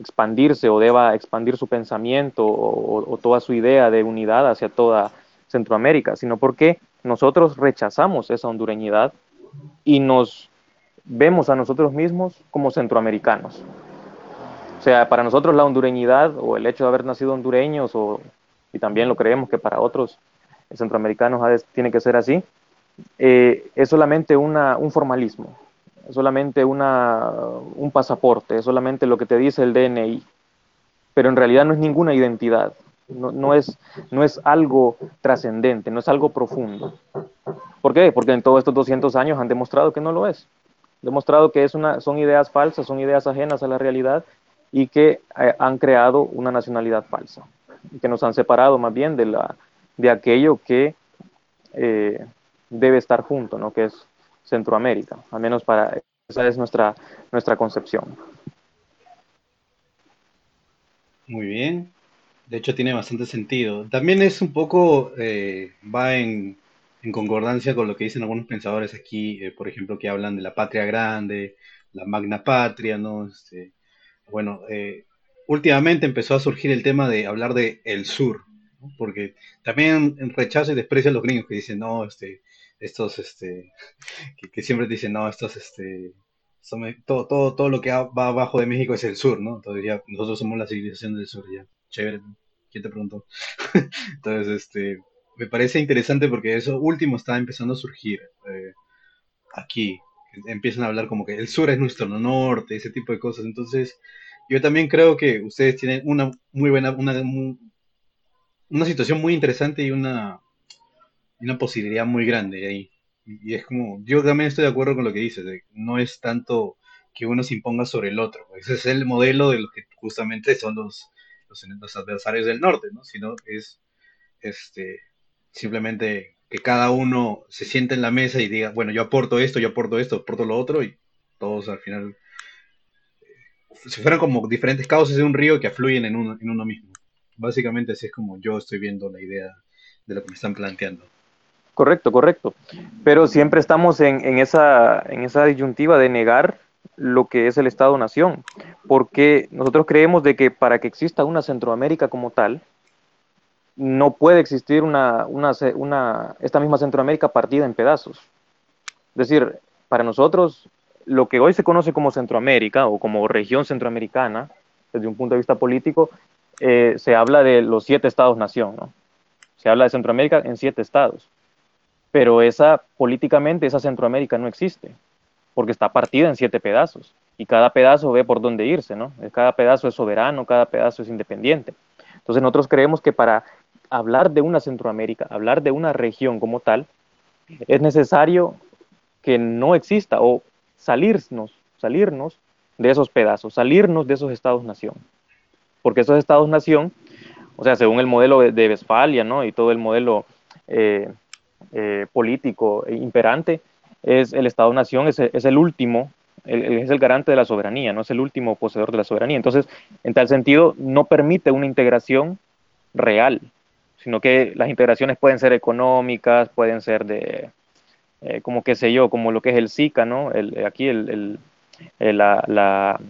expandirse 0.00 0.68
o 0.68 0.78
deba 0.78 1.14
expandir 1.14 1.56
su 1.56 1.66
pensamiento 1.66 2.44
o, 2.46 3.18
toda 3.22 3.40
su 3.40 3.52
idea 3.52 3.90
de 3.90 4.02
unidad 4.02 4.50
hacia 4.50 4.68
toda 4.68 5.12
Centroamérica, 5.48 6.16
sino 6.16 6.36
porque 6.36 6.78
nosotros 7.04 7.56
rechazamos 7.56 8.30
esa 8.30 8.48
hondureñidad 8.48 9.12
y 9.84 10.00
nos 10.00 10.50
vemos 11.04 11.50
a 11.50 11.54
nosotros 11.54 11.92
mismos 11.92 12.34
como 12.50 12.70
centroamericanos. 12.70 13.62
O 14.78 14.82
sea, 14.82 15.08
para 15.08 15.22
nosotros 15.22 15.54
la 15.54 15.64
hondureñidad 15.64 16.32
o 16.38 16.56
el 16.56 16.66
hecho 16.66 16.84
de 16.84 16.88
haber 16.88 17.04
nacido 17.04 17.34
hondureños, 17.34 17.92
y 18.72 18.78
también 18.78 19.08
lo 19.08 19.16
creemos 19.16 19.48
que 19.48 19.58
para 19.58 19.80
otros 19.80 20.18
centroamericanos 20.74 21.64
tiene 21.72 21.92
que 21.92 22.00
ser 22.00 22.16
así, 22.16 22.42
eh, 23.18 23.70
es 23.74 23.88
solamente 23.88 24.36
un 24.36 24.90
formalismo, 24.90 25.56
es 26.08 26.14
solamente 26.14 26.64
un 26.64 27.90
pasaporte, 27.92 28.56
es 28.56 28.64
solamente 28.64 29.06
lo 29.06 29.16
que 29.18 29.26
te 29.26 29.36
dice 29.36 29.62
el 29.62 29.72
DNI, 29.72 30.22
pero 31.12 31.28
en 31.28 31.36
realidad 31.36 31.64
no 31.64 31.74
es 31.74 31.78
ninguna 31.78 32.14
identidad, 32.14 32.72
no, 33.08 33.32
no 33.32 33.54
es, 33.54 33.78
no 34.10 34.24
es 34.24 34.40
algo 34.44 34.96
trascendente, 35.20 35.90
no 35.90 36.00
es 36.00 36.08
algo 36.08 36.30
profundo. 36.30 36.98
¿Por 37.80 37.92
qué? 37.92 38.12
Porque 38.12 38.32
en 38.32 38.42
todos 38.42 38.58
estos 38.58 38.74
200 38.74 39.14
años 39.16 39.38
han 39.38 39.48
demostrado 39.48 39.92
que 39.92 40.00
no 40.00 40.12
lo 40.12 40.26
es. 40.26 40.46
Demostrado 41.02 41.52
que 41.52 41.64
es 41.64 41.74
una, 41.74 42.00
son 42.00 42.18
ideas 42.18 42.50
falsas, 42.50 42.86
son 42.86 42.98
ideas 42.98 43.26
ajenas 43.26 43.62
a 43.62 43.68
la 43.68 43.78
realidad 43.78 44.24
y 44.72 44.88
que 44.88 45.20
eh, 45.38 45.54
han 45.58 45.78
creado 45.78 46.22
una 46.22 46.50
nacionalidad 46.50 47.04
falsa, 47.04 47.46
que 48.00 48.08
nos 48.08 48.22
han 48.22 48.34
separado 48.34 48.78
más 48.78 48.92
bien 48.92 49.16
de, 49.16 49.26
la, 49.26 49.54
de 49.96 50.10
aquello 50.10 50.58
que 50.64 50.94
eh, 51.74 52.26
debe 52.70 52.98
estar 52.98 53.22
junto, 53.22 53.58
¿no? 53.58 53.72
que 53.72 53.84
es 53.84 54.06
Centroamérica, 54.44 55.18
al 55.30 55.40
menos 55.40 55.62
para 55.62 55.98
esa 56.28 56.46
es 56.48 56.58
nuestra, 56.58 56.94
nuestra 57.30 57.56
concepción. 57.56 58.16
Muy 61.26 61.46
bien, 61.46 61.93
de 62.46 62.56
hecho 62.56 62.74
tiene 62.74 62.92
bastante 62.92 63.26
sentido. 63.26 63.88
También 63.88 64.22
es 64.22 64.42
un 64.42 64.52
poco, 64.52 65.12
eh, 65.18 65.72
va 65.94 66.16
en, 66.16 66.58
en, 67.02 67.12
concordancia 67.12 67.74
con 67.74 67.88
lo 67.88 67.96
que 67.96 68.04
dicen 68.04 68.22
algunos 68.22 68.46
pensadores 68.46 68.94
aquí, 68.94 69.40
por 69.56 69.68
ejemplo, 69.68 69.98
que 69.98 70.08
hablan 70.08 70.36
de 70.36 70.42
la 70.42 70.54
patria 70.54 70.84
grande, 70.84 71.56
la 71.94 72.04
magna 72.04 72.44
patria, 72.44 72.98
¿no? 72.98 73.26
Este, 73.26 73.72
bueno, 74.30 74.60
eh, 74.68 75.06
últimamente 75.46 76.06
empezó 76.06 76.34
a 76.34 76.40
surgir 76.40 76.70
el 76.70 76.82
tema 76.82 77.08
de 77.08 77.26
hablar 77.26 77.54
de 77.54 77.80
el 77.84 78.04
sur, 78.04 78.42
porque 78.98 79.34
también 79.62 80.16
rechazo 80.36 80.72
y 80.72 80.74
desprecio 80.74 81.10
a 81.10 81.14
los 81.14 81.22
gringos 81.22 81.46
que 81.46 81.56
dicen, 81.56 81.78
no, 81.78 82.04
este, 82.04 82.42
estos, 82.78 83.18
este, 83.18 83.72
que, 84.52 84.62
siempre 84.62 84.86
dicen, 84.86 85.12
no, 85.12 85.28
estos, 85.28 85.56
este, 85.56 86.12
todo, 87.06 87.26
todo, 87.26 87.54
todo 87.54 87.68
lo 87.68 87.80
que 87.80 87.90
va 87.90 88.28
abajo 88.28 88.60
de 88.60 88.66
México 88.66 88.94
es 88.94 89.04
el 89.04 89.16
sur, 89.16 89.40
¿no? 89.40 89.56
Entonces 89.56 89.84
ya, 89.84 90.02
nosotros 90.08 90.38
somos 90.38 90.58
la 90.58 90.66
civilización 90.66 91.16
del 91.16 91.26
sur, 91.26 91.44
ya, 91.54 91.66
chévere, 91.94 92.20
¿quién 92.70 92.82
te 92.82 92.90
preguntó? 92.90 93.24
Entonces, 94.16 94.48
este, 94.48 94.98
me 95.36 95.46
parece 95.46 95.78
interesante 95.78 96.28
porque 96.28 96.56
eso 96.56 96.80
último 96.80 97.16
está 97.16 97.38
empezando 97.38 97.74
a 97.74 97.76
surgir 97.76 98.20
eh, 98.50 98.72
aquí, 99.54 99.98
empiezan 100.46 100.84
a 100.84 100.88
hablar 100.88 101.06
como 101.06 101.24
que 101.24 101.36
el 101.36 101.48
sur 101.48 101.70
es 101.70 101.78
nuestro 101.78 102.06
norte, 102.08 102.76
ese 102.76 102.90
tipo 102.90 103.12
de 103.12 103.20
cosas. 103.20 103.44
Entonces, 103.44 103.96
yo 104.48 104.60
también 104.60 104.88
creo 104.88 105.16
que 105.16 105.40
ustedes 105.42 105.76
tienen 105.76 106.02
una 106.04 106.30
muy 106.52 106.70
buena, 106.70 106.90
una, 106.90 107.22
una 108.68 108.84
situación 108.84 109.20
muy 109.20 109.34
interesante 109.34 109.82
y 109.84 109.92
una, 109.92 110.40
una 111.38 111.58
posibilidad 111.58 112.04
muy 112.04 112.26
grande 112.26 112.66
ahí. 112.66 112.90
Y 113.24 113.54
es 113.54 113.64
como, 113.64 114.02
yo 114.04 114.22
también 114.22 114.48
estoy 114.48 114.64
de 114.64 114.70
acuerdo 114.70 114.96
con 114.96 115.04
lo 115.04 115.12
que 115.12 115.20
dices, 115.20 115.44
no 115.70 115.98
es 115.98 116.20
tanto 116.20 116.76
que 117.14 117.26
uno 117.26 117.44
se 117.44 117.54
imponga 117.54 117.86
sobre 117.86 118.08
el 118.08 118.18
otro, 118.18 118.42
ese 118.58 118.74
es 118.74 118.86
el 118.86 119.06
modelo 119.06 119.50
de 119.50 119.60
lo 119.60 119.68
que 119.72 119.84
justamente 119.96 120.56
son 120.56 120.74
los, 120.74 121.08
los, 121.62 121.78
los 121.80 121.96
adversarios 121.96 122.46
del 122.46 122.60
norte, 122.60 122.88
¿no? 122.92 123.04
Sino 123.04 123.36
es 123.46 123.80
este, 124.40 125.00
simplemente 125.50 126.36
que 126.50 126.58
cada 126.58 126.90
uno 126.90 127.44
se 127.48 127.64
siente 127.64 127.94
en 127.94 128.02
la 128.02 128.10
mesa 128.10 128.40
y 128.40 128.48
diga, 128.48 128.70
bueno, 128.70 128.92
yo 128.92 129.02
aporto 129.02 129.38
esto, 129.38 129.58
yo 129.58 129.68
aporto 129.68 129.98
esto, 129.98 130.16
aporto 130.16 130.44
lo 130.44 130.58
otro, 130.58 130.82
y 130.82 130.96
todos 131.38 131.68
al 131.68 131.78
final 131.78 132.16
eh, 133.22 133.26
se 133.86 134.02
fueran 134.02 134.20
como 134.20 134.46
diferentes 134.46 134.86
causas 134.86 135.16
de 135.16 135.22
un 135.22 135.34
río 135.34 135.58
que 135.58 135.66
afluyen 135.66 136.04
en 136.04 136.16
uno, 136.16 136.38
en 136.40 136.50
uno 136.50 136.64
mismo. 136.64 136.92
Básicamente 137.36 137.92
así 137.92 138.06
es 138.06 138.12
como 138.12 138.40
yo 138.40 138.58
estoy 138.58 138.78
viendo 138.78 139.10
la 139.10 139.20
idea 139.20 139.50
de 140.06 140.14
lo 140.14 140.22
que 140.22 140.30
me 140.30 140.34
están 140.34 140.54
planteando. 140.54 141.04
Correcto, 141.74 142.12
correcto. 142.12 142.54
Pero 143.02 143.26
siempre 143.26 143.58
estamos 143.58 144.00
en, 144.00 144.24
en, 144.24 144.38
esa, 144.38 145.02
en 145.08 145.24
esa 145.24 145.44
disyuntiva 145.44 145.98
de 145.98 146.08
negar 146.08 146.60
lo 146.96 147.26
que 147.26 147.46
es 147.46 147.58
el 147.58 147.66
Estado-Nación, 147.66 148.44
porque 148.86 149.48
nosotros 149.50 149.86
creemos 149.86 150.22
de 150.22 150.36
que 150.36 150.50
para 150.50 150.78
que 150.78 150.88
exista 150.88 151.24
una 151.24 151.42
Centroamérica 151.42 152.08
como 152.08 152.30
tal, 152.30 152.60
no 153.76 154.12
puede 154.12 154.40
existir 154.40 154.82
una, 154.82 155.26
esta 156.40 156.60
misma 156.60 156.78
Centroamérica 156.78 157.28
partida 157.28 157.64
en 157.64 157.74
pedazos. 157.74 158.18
Es 158.18 159.28
decir, 159.28 159.58
para 159.88 160.04
nosotros, 160.04 160.68
lo 161.04 161.28
que 161.28 161.40
hoy 161.40 161.52
se 161.52 161.64
conoce 161.64 161.92
como 161.92 162.10
Centroamérica 162.10 162.86
o 162.86 162.98
como 162.98 163.26
región 163.28 163.64
centroamericana, 163.64 164.50
desde 164.92 165.08
un 165.08 165.16
punto 165.16 165.34
de 165.34 165.38
vista 165.38 165.56
político, 165.56 166.10
eh, 166.60 166.94
se 166.98 167.16
habla 167.16 167.42
de 167.42 167.62
los 167.62 167.84
siete 167.84 168.06
estados-nación, 168.06 168.76
¿no? 168.76 168.92
Se 169.56 169.68
habla 169.68 169.84
de 169.84 169.90
Centroamérica 169.90 170.40
en 170.44 170.56
siete 170.56 170.82
estados. 170.82 171.28
Pero 172.12 172.42
esa, 172.42 172.82
políticamente, 172.96 173.66
esa 173.66 173.80
Centroamérica 173.80 174.38
no 174.38 174.46
existe, 174.46 174.94
porque 175.54 175.72
está 175.72 175.88
partida 175.90 176.28
en 176.28 176.36
siete 176.36 176.60
pedazos. 176.60 177.14
Y 177.38 177.46
cada 177.46 177.70
pedazo 177.70 178.12
ve 178.12 178.24
por 178.24 178.40
dónde 178.40 178.66
irse, 178.66 178.94
¿no? 178.94 179.12
Cada 179.32 179.52
pedazo 179.52 179.88
es 179.88 179.94
soberano, 179.94 180.44
cada 180.44 180.66
pedazo 180.66 181.02
es 181.02 181.08
independiente. 181.08 181.74
Entonces 182.14 182.42
nosotros 182.42 182.68
creemos 182.68 183.00
que 183.00 183.12
para 183.12 183.44
hablar 183.90 184.30
de 184.30 184.40
una 184.40 184.60
Centroamérica, 184.60 185.26
hablar 185.30 185.62
de 185.62 185.70
una 185.70 185.92
región 185.92 186.40
como 186.40 186.60
tal, 186.60 186.86
es 187.68 187.80
necesario 187.80 188.56
que 189.22 189.38
no 189.38 189.74
exista 189.74 190.20
o 190.20 190.42
salirnos, 190.76 191.52
salirnos 191.78 192.38
de 192.78 192.90
esos 192.90 193.08
pedazos, 193.08 193.54
salirnos 193.54 194.06
de 194.06 194.14
esos 194.14 194.32
estados-nación. 194.32 194.94
Porque 195.82 196.00
esos 196.00 196.18
estados-nación, 196.18 196.92
o 197.56 197.64
sea, 197.64 197.76
según 197.76 198.00
el 198.00 198.06
modelo 198.06 198.40
de 198.40 198.68
Westfalia 198.68 199.24
¿no? 199.24 199.44
y 199.44 199.52
todo 199.52 199.70
el 199.70 199.78
modelo 199.78 200.24
eh, 200.66 201.12
eh, 201.72 202.06
político 202.12 202.84
imperante, 202.88 203.60
es 204.04 204.32
el 204.32 204.46
Estado-Nación 204.46 205.08
es, 205.08 205.18
es, 205.18 205.44
el 205.44 205.58
último, 205.58 206.10
es 206.44 206.90
el 206.90 206.98
garante 206.98 207.32
de 207.32 207.36
la 207.36 207.44
soberanía, 207.44 207.92
no 207.92 208.02
es 208.02 208.10
el 208.10 208.20
último 208.20 208.54
poseedor 208.54 208.90
de 208.90 208.98
la 208.98 209.04
soberanía. 209.04 209.36
Entonces, 209.36 209.68
en 210.04 210.14
tal 210.14 210.28
sentido, 210.28 210.74
no 210.78 211.04
permite 211.04 211.50
una 211.50 211.66
integración 211.66 212.38
real, 212.92 213.40
sino 213.98 214.20
que 214.20 214.52
las 214.54 214.68
integraciones 214.68 215.18
pueden 215.18 215.38
ser 215.38 215.52
económicas, 215.52 216.48
pueden 216.50 216.80
ser 216.80 217.04
de, 217.06 217.50
eh, 218.20 218.40
como 218.42 218.62
qué 218.62 218.74
sé 218.74 218.92
yo, 218.92 219.10
como 219.10 219.32
lo 219.32 219.40
que 219.40 219.50
es 219.50 219.56
el 219.56 219.68
SICA, 219.68 220.04
¿no? 220.04 220.32
El, 220.32 220.64
aquí 220.64 220.88
el, 220.88 221.38
el, 221.98 222.18
la, 222.18 222.44
la, 222.46 223.00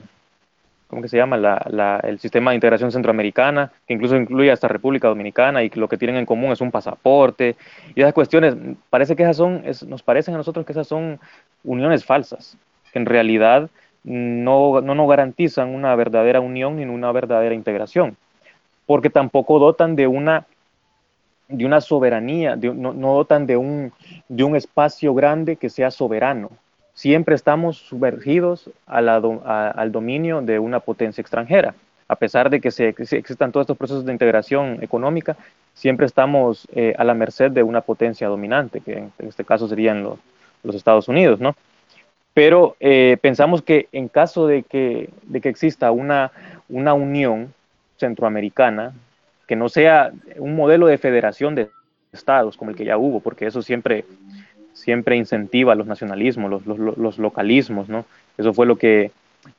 ¿cómo 0.94 1.08
se 1.08 1.16
llama? 1.16 1.36
La, 1.36 2.00
el 2.02 2.18
sistema 2.18 2.50
de 2.50 2.56
integración 2.56 2.92
centroamericana, 2.92 3.72
que 3.86 3.94
incluso 3.94 4.16
incluye 4.16 4.50
hasta 4.50 4.68
República 4.68 5.08
Dominicana 5.08 5.62
y 5.62 5.70
lo 5.70 5.88
que 5.88 5.98
tienen 5.98 6.16
en 6.16 6.26
común 6.26 6.52
es 6.52 6.60
un 6.60 6.70
pasaporte. 6.70 7.56
Y 7.94 8.00
esas 8.00 8.14
cuestiones, 8.14 8.56
parece 8.90 9.16
que 9.16 9.22
esas 9.22 9.36
son, 9.36 9.62
nos 9.86 10.02
parecen 10.02 10.34
a 10.34 10.38
nosotros 10.38 10.64
que 10.64 10.72
esas 10.72 10.86
son 10.86 11.18
uniones 11.64 12.04
falsas, 12.04 12.56
que 12.92 12.98
en 12.98 13.06
realidad 13.06 13.68
no, 14.04 14.80
no 14.80 15.06
garantizan 15.06 15.74
una 15.74 15.94
verdadera 15.96 16.40
unión 16.40 16.76
ni 16.76 16.84
una 16.84 17.10
verdadera 17.12 17.54
integración, 17.54 18.16
porque 18.86 19.10
tampoco 19.10 19.58
dotan 19.58 19.96
de 19.96 20.06
una 20.06 20.46
de 21.48 21.66
una 21.66 21.80
soberanía, 21.80 22.56
no, 22.56 23.14
dotan 23.14 23.46
de 23.46 23.56
un, 23.56 23.92
de 24.28 24.44
un 24.44 24.56
espacio 24.56 25.14
grande 25.14 25.56
que 25.56 25.68
sea 25.68 25.90
soberano. 25.90 26.50
Siempre 26.94 27.34
estamos 27.34 27.76
sumergidos 27.78 28.70
al 28.86 29.92
dominio 29.92 30.40
de 30.42 30.58
una 30.58 30.80
potencia 30.80 31.20
extranjera. 31.20 31.74
A 32.06 32.16
pesar 32.16 32.50
de 32.50 32.60
que, 32.60 32.70
se, 32.70 32.88
existan 32.88 33.50
todos 33.50 33.64
estos 33.64 33.76
procesos 33.76 34.04
de 34.04 34.12
integración 34.12 34.78
económica, 34.82 35.36
siempre 35.74 36.06
estamos 36.06 36.68
eh, 36.74 36.94
a 36.96 37.04
la 37.04 37.14
merced 37.14 37.50
de 37.50 37.62
una 37.62 37.80
potencia 37.80 38.28
dominante, 38.28 38.80
que 38.80 38.98
en, 38.98 39.12
este 39.18 39.44
caso 39.44 39.66
serían 39.68 40.02
los, 40.02 40.18
los 40.62 40.76
Estados 40.76 41.08
Unidos, 41.08 41.40
¿no? 41.40 41.56
Pero 42.34 42.76
eh, 42.80 43.16
pensamos 43.20 43.62
que 43.62 43.88
en 43.92 44.08
caso 44.08 44.46
de 44.46 44.64
que, 44.64 45.08
de 45.22 45.40
que 45.40 45.48
exista 45.48 45.92
una, 45.92 46.32
una 46.68 46.92
unión 46.92 47.54
centroamericana, 47.96 48.92
que 49.46 49.56
no 49.56 49.68
sea 49.68 50.12
un 50.36 50.56
modelo 50.56 50.86
de 50.86 50.98
federación 50.98 51.54
de 51.54 51.70
estados 52.12 52.56
como 52.56 52.70
el 52.70 52.76
que 52.76 52.84
ya 52.84 52.98
hubo, 52.98 53.20
porque 53.20 53.46
eso 53.46 53.62
siempre, 53.62 54.04
siempre 54.74 55.16
incentiva 55.16 55.74
los 55.74 55.86
nacionalismos, 55.86 56.50
los, 56.50 56.66
los, 56.66 56.98
los 56.98 57.18
localismos, 57.18 57.88
¿no? 57.88 58.04
Eso 58.36 58.52
fue 58.52 58.66
lo 58.66 58.76
que, 58.76 59.12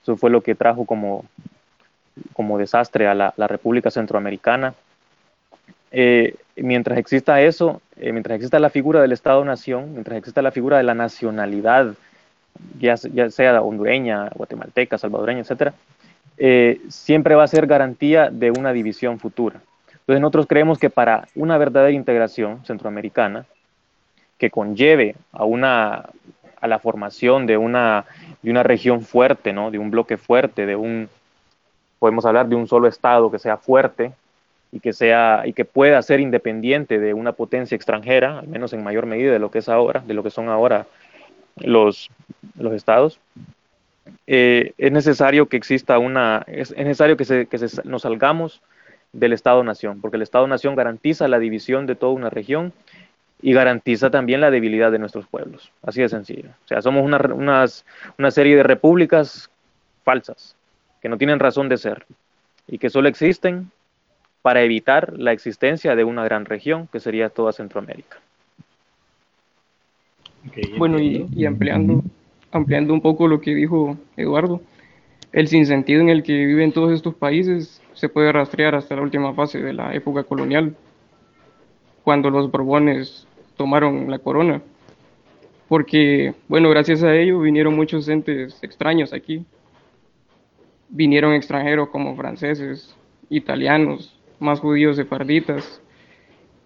eso 0.04 0.18
fue 0.18 0.30
lo 0.30 0.42
que 0.42 0.54
trajo 0.54 0.86
como, 0.86 1.26
como 2.34 2.60
desastre 2.60 3.08
a 3.08 3.16
la, 3.16 3.34
la 3.38 3.48
República 3.48 3.90
Centroamericana. 3.90 4.76
Eh, 5.92 6.36
mientras 6.58 6.98
exista 6.98 7.42
eso, 7.42 7.82
eh, 7.98 8.12
mientras 8.12 8.36
exista 8.36 8.60
la 8.60 8.70
figura 8.70 9.02
del 9.02 9.14
Estado-Nación, 9.14 9.94
mientras 9.94 10.18
exista 10.18 10.42
la 10.42 10.52
figura 10.52 10.78
de 10.78 10.84
la 10.84 10.94
nacionalidad, 10.94 11.94
ya, 12.80 12.96
ya 12.96 13.30
sea 13.32 13.62
hondureña, 13.62 14.30
guatemalteca, 14.36 14.98
salvadoreña, 14.98 15.42
etcétera, 15.42 15.74
eh, 16.38 16.82
siempre 16.90 17.36
va 17.36 17.44
a 17.44 17.48
ser 17.48 17.66
garantía 17.66 18.30
de 18.30 18.52
una 18.52 18.74
división 18.74 19.20
futura. 19.20 19.62
Entonces 19.92 20.22
nosotros 20.22 20.48
creemos 20.48 20.78
que 20.78 20.90
para 20.90 21.28
una 21.34 21.58
verdadera 21.58 21.92
integración 21.92 22.64
centroamericana, 22.66 23.46
que 24.38 24.50
conlleve 24.50 25.16
a, 25.32 25.46
una, 25.46 26.10
a 26.60 26.68
la 26.68 26.80
formación 26.80 27.46
de 27.46 27.58
una, 27.58 28.06
de 28.42 28.52
una 28.52 28.64
región 28.64 29.02
fuerte, 29.02 29.54
¿no? 29.54 29.72
de 29.72 29.80
un 29.80 29.92
bloque 29.92 30.18
fuerte, 30.18 30.66
de 30.66 30.76
un, 30.76 31.10
podemos 32.00 32.26
hablar 32.26 32.48
de 32.48 32.56
un 32.56 32.68
solo 32.68 32.88
Estado 32.88 33.32
que 33.32 33.40
sea 33.40 33.58
fuerte 33.58 34.12
y 34.72 34.80
que, 34.80 34.94
sea, 34.94 35.44
y 35.46 35.54
que 35.54 35.66
pueda 35.66 36.02
ser 36.02 36.20
independiente 36.20 37.00
de 37.00 37.14
una 37.14 37.32
potencia 37.32 37.76
extranjera, 37.76 38.40
al 38.40 38.48
menos 38.48 38.74
en 38.74 38.84
mayor 38.84 39.06
medida 39.06 39.32
de 39.32 39.40
lo 39.40 39.52
que 39.52 39.60
es 39.60 39.70
ahora, 39.70 40.04
de 40.06 40.14
lo 40.14 40.24
que 40.24 40.32
son 40.32 40.50
ahora 40.50 40.86
los, 41.58 42.10
los 42.60 42.74
Estados. 42.74 43.20
Eh, 44.28 44.74
es 44.78 44.92
necesario 44.92 45.48
que 45.48 45.58
exista 45.58 45.98
una, 45.98 46.44
es, 46.48 46.76
necesario 46.76 47.16
que, 47.16 47.26
se, 47.26 47.46
que 47.46 47.58
nos 47.86 48.02
salgamos 48.02 48.62
del 49.14 49.34
Estado-Nación, 49.34 50.02
porque 50.02 50.18
el 50.18 50.24
Estado-Nación 50.24 50.76
garantiza 50.76 51.28
la 51.28 51.40
división 51.40 51.86
de 51.86 51.96
toda 51.96 52.12
una 52.12 52.30
región 52.30 52.74
y 53.46 53.54
garantiza 53.54 54.10
también 54.10 54.42
la 54.42 54.50
debilidad 54.50 54.92
de 54.92 54.98
nuestros 54.98 55.28
pueblos. 55.28 55.72
Así 55.84 56.02
de 56.02 56.10
sencillo. 56.10 56.50
O 56.66 56.68
sea, 56.68 56.82
somos 56.82 57.04
una, 57.04 57.18
unas, 57.32 57.86
una 58.18 58.32
serie 58.32 58.56
de 58.56 58.64
repúblicas 58.64 59.52
falsas, 60.04 60.56
que 61.00 61.10
no 61.10 61.20
tienen 61.20 61.38
razón 61.38 61.70
de 61.70 61.78
ser 61.78 62.08
y 62.68 62.80
que 62.80 62.90
solo 62.90 63.08
existen 63.08 63.70
para 64.42 64.64
evitar 64.64 65.14
la 65.20 65.32
existencia 65.32 65.96
de 65.96 66.04
una 66.04 66.24
gran 66.24 66.46
región, 66.46 66.88
que 66.92 67.00
sería 67.00 67.30
toda 67.30 67.54
Centroamérica. 67.54 68.18
bueno, 70.80 70.98
y, 70.98 71.28
y 71.32 71.46
ampliando, 71.46 72.02
ampliando 72.52 72.96
un 72.96 73.02
poco 73.02 73.28
lo 73.28 73.42
que 73.42 73.54
dijo 73.54 73.96
Eduardo, 74.18 74.60
el 75.34 75.48
sinsentido 75.48 76.02
en 76.02 76.10
el 76.10 76.24
que 76.24 76.34
viven 76.34 76.72
todos 76.72 76.92
estos 76.92 77.14
países 77.14 77.80
se 77.94 78.10
puede 78.10 78.32
rastrear 78.32 78.74
hasta 78.74 78.96
la 78.96 79.04
última 79.04 79.36
fase 79.36 79.62
de 79.62 79.74
la 79.74 79.94
época 79.94 80.24
colonial, 80.24 80.76
cuando 82.04 82.32
los 82.32 82.50
Borbones 82.50 83.28
tomaron 83.56 84.10
la 84.10 84.20
corona. 84.20 84.62
Porque, 85.68 86.34
bueno, 86.48 86.70
gracias 86.70 87.04
a 87.04 87.16
ello 87.16 87.40
vinieron 87.40 87.76
muchos 87.76 88.08
entes 88.08 88.60
extraños 88.62 89.14
aquí. 89.14 89.46
Vinieron 90.90 91.34
extranjeros 91.34 91.90
como 91.90 92.16
franceses, 92.16 92.96
italianos, 93.30 94.20
más 94.40 94.60
judíos 94.60 94.98
sefarditas, 94.98 95.82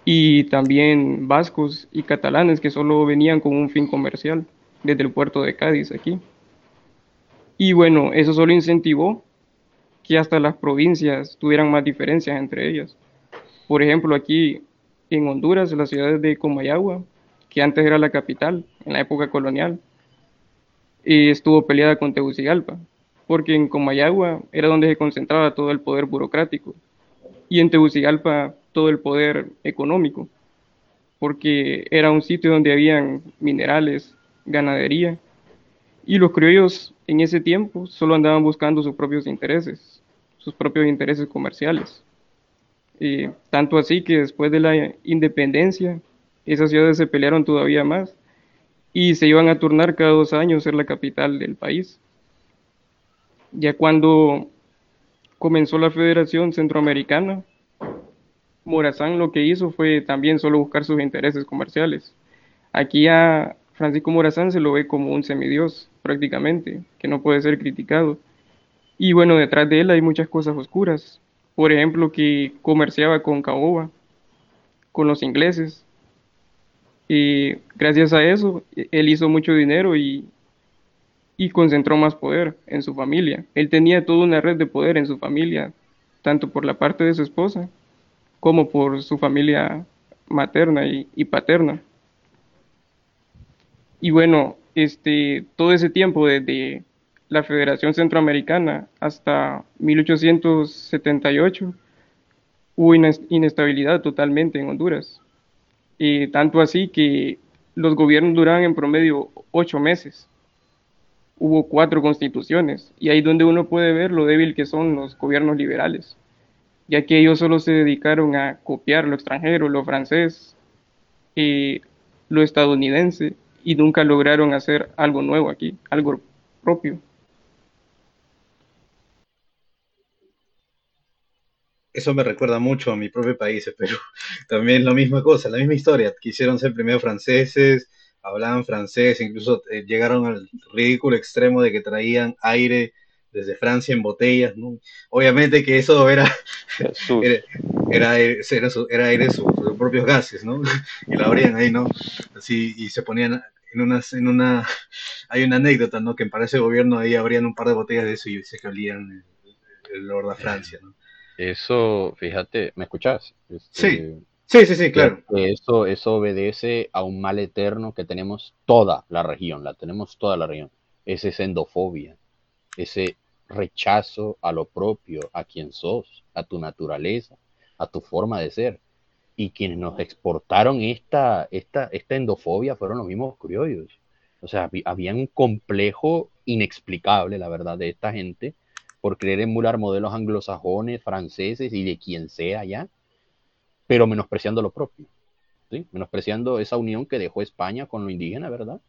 y 0.05 0.46
también 0.46 1.27
vascos 1.27 1.88
y 1.91 2.03
catalanes 2.03 2.60
que 2.60 2.72
solo 2.72 3.05
venían 3.05 3.39
con 3.39 3.55
un 3.55 3.69
fin 3.69 3.88
comercial 3.88 4.46
desde 4.84 5.03
el 5.03 5.12
puerto 5.12 5.41
de 5.41 5.55
Cádiz 5.55 5.91
aquí. 5.91 6.19
Y 7.58 7.74
bueno, 7.74 8.13
eso 8.13 8.34
solo 8.34 8.53
incentivó 8.53 9.24
que 10.04 10.17
hasta 10.17 10.39
las 10.39 10.56
provincias 10.56 11.38
tuvieran 11.38 11.69
más 11.69 11.84
diferencias 11.84 12.39
entre 12.39 12.69
ellas. 12.69 12.95
Por 13.67 13.84
ejemplo, 13.84 14.15
aquí 14.15 14.63
en 15.10 15.28
Honduras, 15.28 15.72
la 15.72 15.86
ciudad 15.86 16.19
de 16.19 16.38
Comayagua, 16.38 17.04
que 17.50 17.62
antes 17.62 17.86
era 17.86 17.98
la 17.98 18.10
capital 18.10 18.63
en 18.86 18.93
la 18.93 19.02
época 19.02 19.30
colonial, 19.30 19.80
y 21.04 21.30
estuvo 21.30 21.65
peleada 21.65 21.95
con 21.95 22.13
Tegucigalpa, 22.13 22.78
porque 23.28 23.56
en 23.56 23.67
Comayagua 23.67 24.41
era 24.52 24.67
donde 24.67 24.88
se 24.88 24.95
concentraba 24.95 25.56
todo 25.56 25.72
el 25.72 25.80
poder 25.80 26.06
burocrático 26.06 26.76
y 27.48 27.60
en 27.60 27.69
Tegucigalpa 27.69 28.54
todo 28.72 28.89
el 28.89 29.00
poder 29.00 29.48
económico, 29.63 30.28
porque 31.17 31.88
era 31.89 32.12
un 32.12 32.22
sitio 32.22 32.52
donde 32.52 32.72
habían 32.72 33.22
minerales, 33.39 34.15
ganadería, 34.45 35.17
y 36.06 36.17
los 36.17 36.32
criollos 36.32 36.93
en 37.08 37.22
ese 37.22 37.39
tiempo 37.41 37.88
solo 37.88 38.15
andaban 38.15 38.43
buscando 38.43 38.82
sus 38.84 38.95
propios 38.95 39.28
intereses, 39.28 40.02
sus 40.38 40.54
propios 40.54 40.88
intereses 40.88 41.28
comerciales. 41.28 42.04
Y 42.99 43.27
tanto 43.49 43.77
así 43.77 44.03
que 44.03 44.17
después 44.19 44.51
de 44.51 44.59
la 44.59 44.93
independencia, 45.03 46.01
esas 46.45 46.69
ciudades 46.69 46.97
se 46.97 47.07
pelearon 47.07 47.45
todavía 47.45 47.83
más 47.83 48.15
y 48.91 49.15
se 49.15 49.27
iban 49.27 49.49
a 49.49 49.59
turnar 49.59 49.95
cada 49.95 50.12
dos 50.12 50.33
años 50.33 50.63
ser 50.63 50.73
la 50.73 50.85
capital 50.85 51.39
del 51.39 51.55
país. 51.55 51.99
Ya 53.51 53.73
cuando 53.73 54.47
comenzó 55.38 55.77
la 55.77 55.91
Federación 55.91 56.53
Centroamericana, 56.53 57.43
Morazán 58.65 59.17
lo 59.17 59.31
que 59.31 59.45
hizo 59.45 59.71
fue 59.71 60.01
también 60.01 60.38
solo 60.38 60.59
buscar 60.59 60.85
sus 60.85 61.01
intereses 61.01 61.45
comerciales. 61.45 62.13
Aquí 62.71 63.07
a 63.07 63.55
Francisco 63.73 64.12
Morazán 64.12 64.51
se 64.51 64.59
lo 64.59 64.73
ve 64.73 64.88
como 64.88 65.13
un 65.13 65.23
semidios 65.23 65.89
prácticamente, 66.01 66.83
que 66.99 67.07
no 67.07 67.21
puede 67.21 67.41
ser 67.41 67.57
criticado. 67.57 68.19
Y 68.97 69.13
bueno, 69.13 69.38
detrás 69.38 69.69
de 69.69 69.81
él 69.81 69.89
hay 69.89 70.01
muchas 70.01 70.27
cosas 70.27 70.55
oscuras. 70.57 71.21
Por 71.60 71.74
ejemplo, 71.74 72.10
que 72.13 72.54
comerciaba 72.62 73.22
con 73.22 73.41
caoba, 73.41 73.89
con 74.93 75.10
los 75.10 75.22
ingleses. 75.22 75.84
Y 77.10 77.56
gracias 77.76 78.13
a 78.13 78.24
eso, 78.24 78.63
él 78.78 79.10
hizo 79.10 79.28
mucho 79.28 79.54
dinero 79.54 79.98
y, 79.98 80.24
y 81.36 81.50
concentró 81.50 81.98
más 81.98 82.15
poder 82.15 82.56
en 82.65 82.82
su 82.82 82.95
familia. 82.95 83.43
Él 83.56 83.67
tenía 83.67 84.06
toda 84.06 84.24
una 84.24 84.39
red 84.39 84.56
de 84.56 84.67
poder 84.67 84.95
en 84.95 85.06
su 85.06 85.17
familia, 85.17 85.74
tanto 86.22 86.50
por 86.50 86.63
la 86.63 86.76
parte 86.76 87.04
de 87.04 87.13
su 87.13 87.24
esposa 87.24 87.67
como 88.39 88.69
por 88.69 89.04
su 89.04 89.17
familia 89.17 89.86
materna 90.30 90.88
y, 90.88 91.10
y 91.13 91.26
paterna. 91.26 91.82
Y 94.00 94.12
bueno, 94.12 94.56
este, 94.76 95.43
todo 95.58 95.74
ese 95.74 95.89
tiempo, 95.89 96.26
desde 96.26 96.84
la 97.30 97.44
Federación 97.44 97.94
Centroamericana 97.94 98.88
hasta 99.00 99.63
1878, 99.80 101.74
hubo 102.76 102.96
inestabilidad 103.30 104.02
totalmente 104.02 104.60
en 104.60 104.70
Honduras. 104.70 105.22
Y 105.98 106.28
tanto 106.28 106.60
así 106.62 106.88
que 106.88 107.39
los 107.76 107.96
gobiernos 107.96 108.34
duraban 108.34 108.63
en 108.63 108.76
promedio 108.76 109.30
ocho 109.52 109.80
meses. 109.80 110.28
Hubo 111.38 111.68
cuatro 111.68 112.02
constituciones 112.02 112.92
y 113.00 113.10
ahí 113.10 113.22
donde 113.22 113.46
uno 113.46 113.65
puede 113.65 113.94
ver 113.94 114.12
lo 114.12 114.26
débil 114.26 114.56
que 114.56 114.65
son 114.65 114.96
los 114.96 115.18
gobiernos 115.18 115.56
liberales, 115.56 116.18
ya 116.88 117.06
que 117.06 117.20
ellos 117.20 117.39
solo 117.39 117.60
se 117.60 117.72
dedicaron 117.72 118.36
a 118.36 118.58
copiar 118.63 119.08
lo 119.08 119.15
extranjero, 119.15 119.70
lo 119.70 119.86
francés, 119.86 120.56
y 121.36 121.82
lo 122.28 122.42
estadounidense 122.42 123.36
y 123.63 123.76
nunca 123.76 124.04
lograron 124.04 124.54
hacer 124.54 124.89
algo 124.98 125.22
nuevo 125.22 125.50
aquí, 125.50 125.76
algo 125.89 126.20
propio. 126.62 127.00
Eso 131.91 132.13
me 132.13 132.23
recuerda 132.23 132.60
mucho 132.60 132.91
a 132.91 132.95
mi 132.95 133.10
propio 133.10 133.38
país, 133.38 133.73
pero 133.78 133.97
también 134.47 134.86
la 134.86 134.93
misma 134.93 135.23
cosa, 135.23 135.49
la 135.49 135.58
misma 135.58 135.73
historia. 135.73 136.13
Quisieron 136.19 136.60
ser 136.60 136.73
primero 136.73 136.99
franceses, 136.99 137.89
hablaban 138.21 138.65
francés, 138.65 139.21
incluso 139.21 139.63
eh, 139.71 139.84
llegaron 139.86 140.25
al 140.25 140.49
ridículo 140.73 141.15
extremo 141.15 141.62
de 141.62 141.71
que 141.71 141.82
traían 141.82 142.36
aire 142.41 142.93
desde 143.32 143.56
Francia 143.56 143.93
en 143.93 144.02
botellas, 144.02 144.58
¿no? 144.58 144.80
Obviamente 145.10 145.63
que 145.63 145.78
eso 145.78 146.10
era, 146.10 146.25
era, 146.80 146.91
era, 147.91 148.19
era, 148.19 149.06
aire 149.06 149.25
de 149.25 149.32
sus, 149.32 149.45
propios 149.78 150.06
gases, 150.06 150.43
¿no? 150.43 150.62
Y 151.08 151.15
lo 151.15 151.25
abrían 151.25 151.56
ahí, 151.56 151.71
¿no? 151.71 151.88
Así, 152.36 152.73
y 152.78 152.89
se 152.89 153.04
ponían 153.04 153.41
en 153.71 153.82
una, 153.82 154.02
en 154.12 154.28
una, 154.28 154.67
hay 155.30 155.43
una 155.43 155.58
anécdota, 155.58 155.99
¿no? 155.99 156.15
Que 156.15 156.25
para 156.25 156.45
ese 156.45 156.60
gobierno 156.60 156.97
ahí 156.97 157.15
abrían 157.15 157.45
un 157.45 157.56
par 157.56 157.67
de 157.67 157.73
botellas 157.73 158.06
de 158.06 158.13
eso 158.13 158.30
y 158.30 158.43
se 158.43 158.58
que 158.58 158.67
olían 158.67 159.23
el, 159.93 160.08
Lord 160.08 160.30
de 160.30 160.36
Francia, 160.36 160.80
¿no? 160.82 160.93
Eso, 161.39 162.15
fíjate, 162.17 162.73
¿me 162.75 162.84
escuchás? 162.84 163.34
Este, 163.49 163.89
sí. 163.89 164.25
Sí, 164.45 164.65
sí, 164.65 164.75
sí, 164.75 164.91
claro. 164.91 165.23
Eso, 165.36 165.86
eso 165.86 166.15
obedece 166.15 166.89
a 166.91 167.04
un 167.04 167.21
mal 167.21 167.39
eterno 167.39 167.93
que 167.93 168.04
tenemos 168.04 168.56
toda 168.65 169.06
la 169.08 169.23
región, 169.23 169.63
la 169.63 169.73
tenemos 169.73 170.17
toda 170.17 170.36
la 170.36 170.47
región. 170.47 170.69
Esa 171.06 171.43
endofobia 171.43 172.17
ese 172.75 173.15
rechazo 173.47 174.38
a 174.41 174.52
lo 174.52 174.65
propio, 174.65 175.21
a 175.32 175.45
quien 175.45 175.71
sos, 175.71 176.23
a 176.34 176.43
tu 176.43 176.60
naturaleza, 176.60 177.38
a 177.78 177.88
tu 177.88 178.02
forma 178.02 178.41
de 178.41 178.52
ser. 178.52 178.80
Y 179.38 179.52
quienes 179.52 179.78
nos 179.78 179.97
exportaron 179.99 180.82
esta, 180.82 181.47
esta, 181.52 181.86
esta 181.93 182.15
endofobia 182.15 182.75
fueron 182.75 182.97
los 182.97 183.08
mismos 183.08 183.38
criollos. 183.38 183.97
O 184.41 184.47
sea, 184.49 184.69
había 184.84 185.13
un 185.13 185.28
complejo 185.28 186.32
inexplicable, 186.43 187.38
la 187.38 187.47
verdad, 187.47 187.78
de 187.78 187.89
esta 187.89 188.12
gente 188.12 188.56
por 189.01 189.17
querer 189.17 189.41
emular 189.41 189.77
modelos 189.77 190.13
anglosajones, 190.13 191.03
franceses 191.03 191.73
y 191.73 191.83
de 191.83 191.97
quien 191.97 192.29
sea 192.29 192.63
ya, 192.65 192.88
pero 193.88 194.07
menospreciando 194.07 194.62
lo 194.62 194.71
propio. 194.71 195.07
¿sí? 195.69 195.88
menospreciando 195.91 196.59
esa 196.59 196.77
unión 196.77 197.05
que 197.05 197.19
dejó 197.19 197.41
España 197.41 197.85
con 197.85 198.03
lo 198.03 198.09
indígena, 198.09 198.49
¿verdad? 198.49 198.81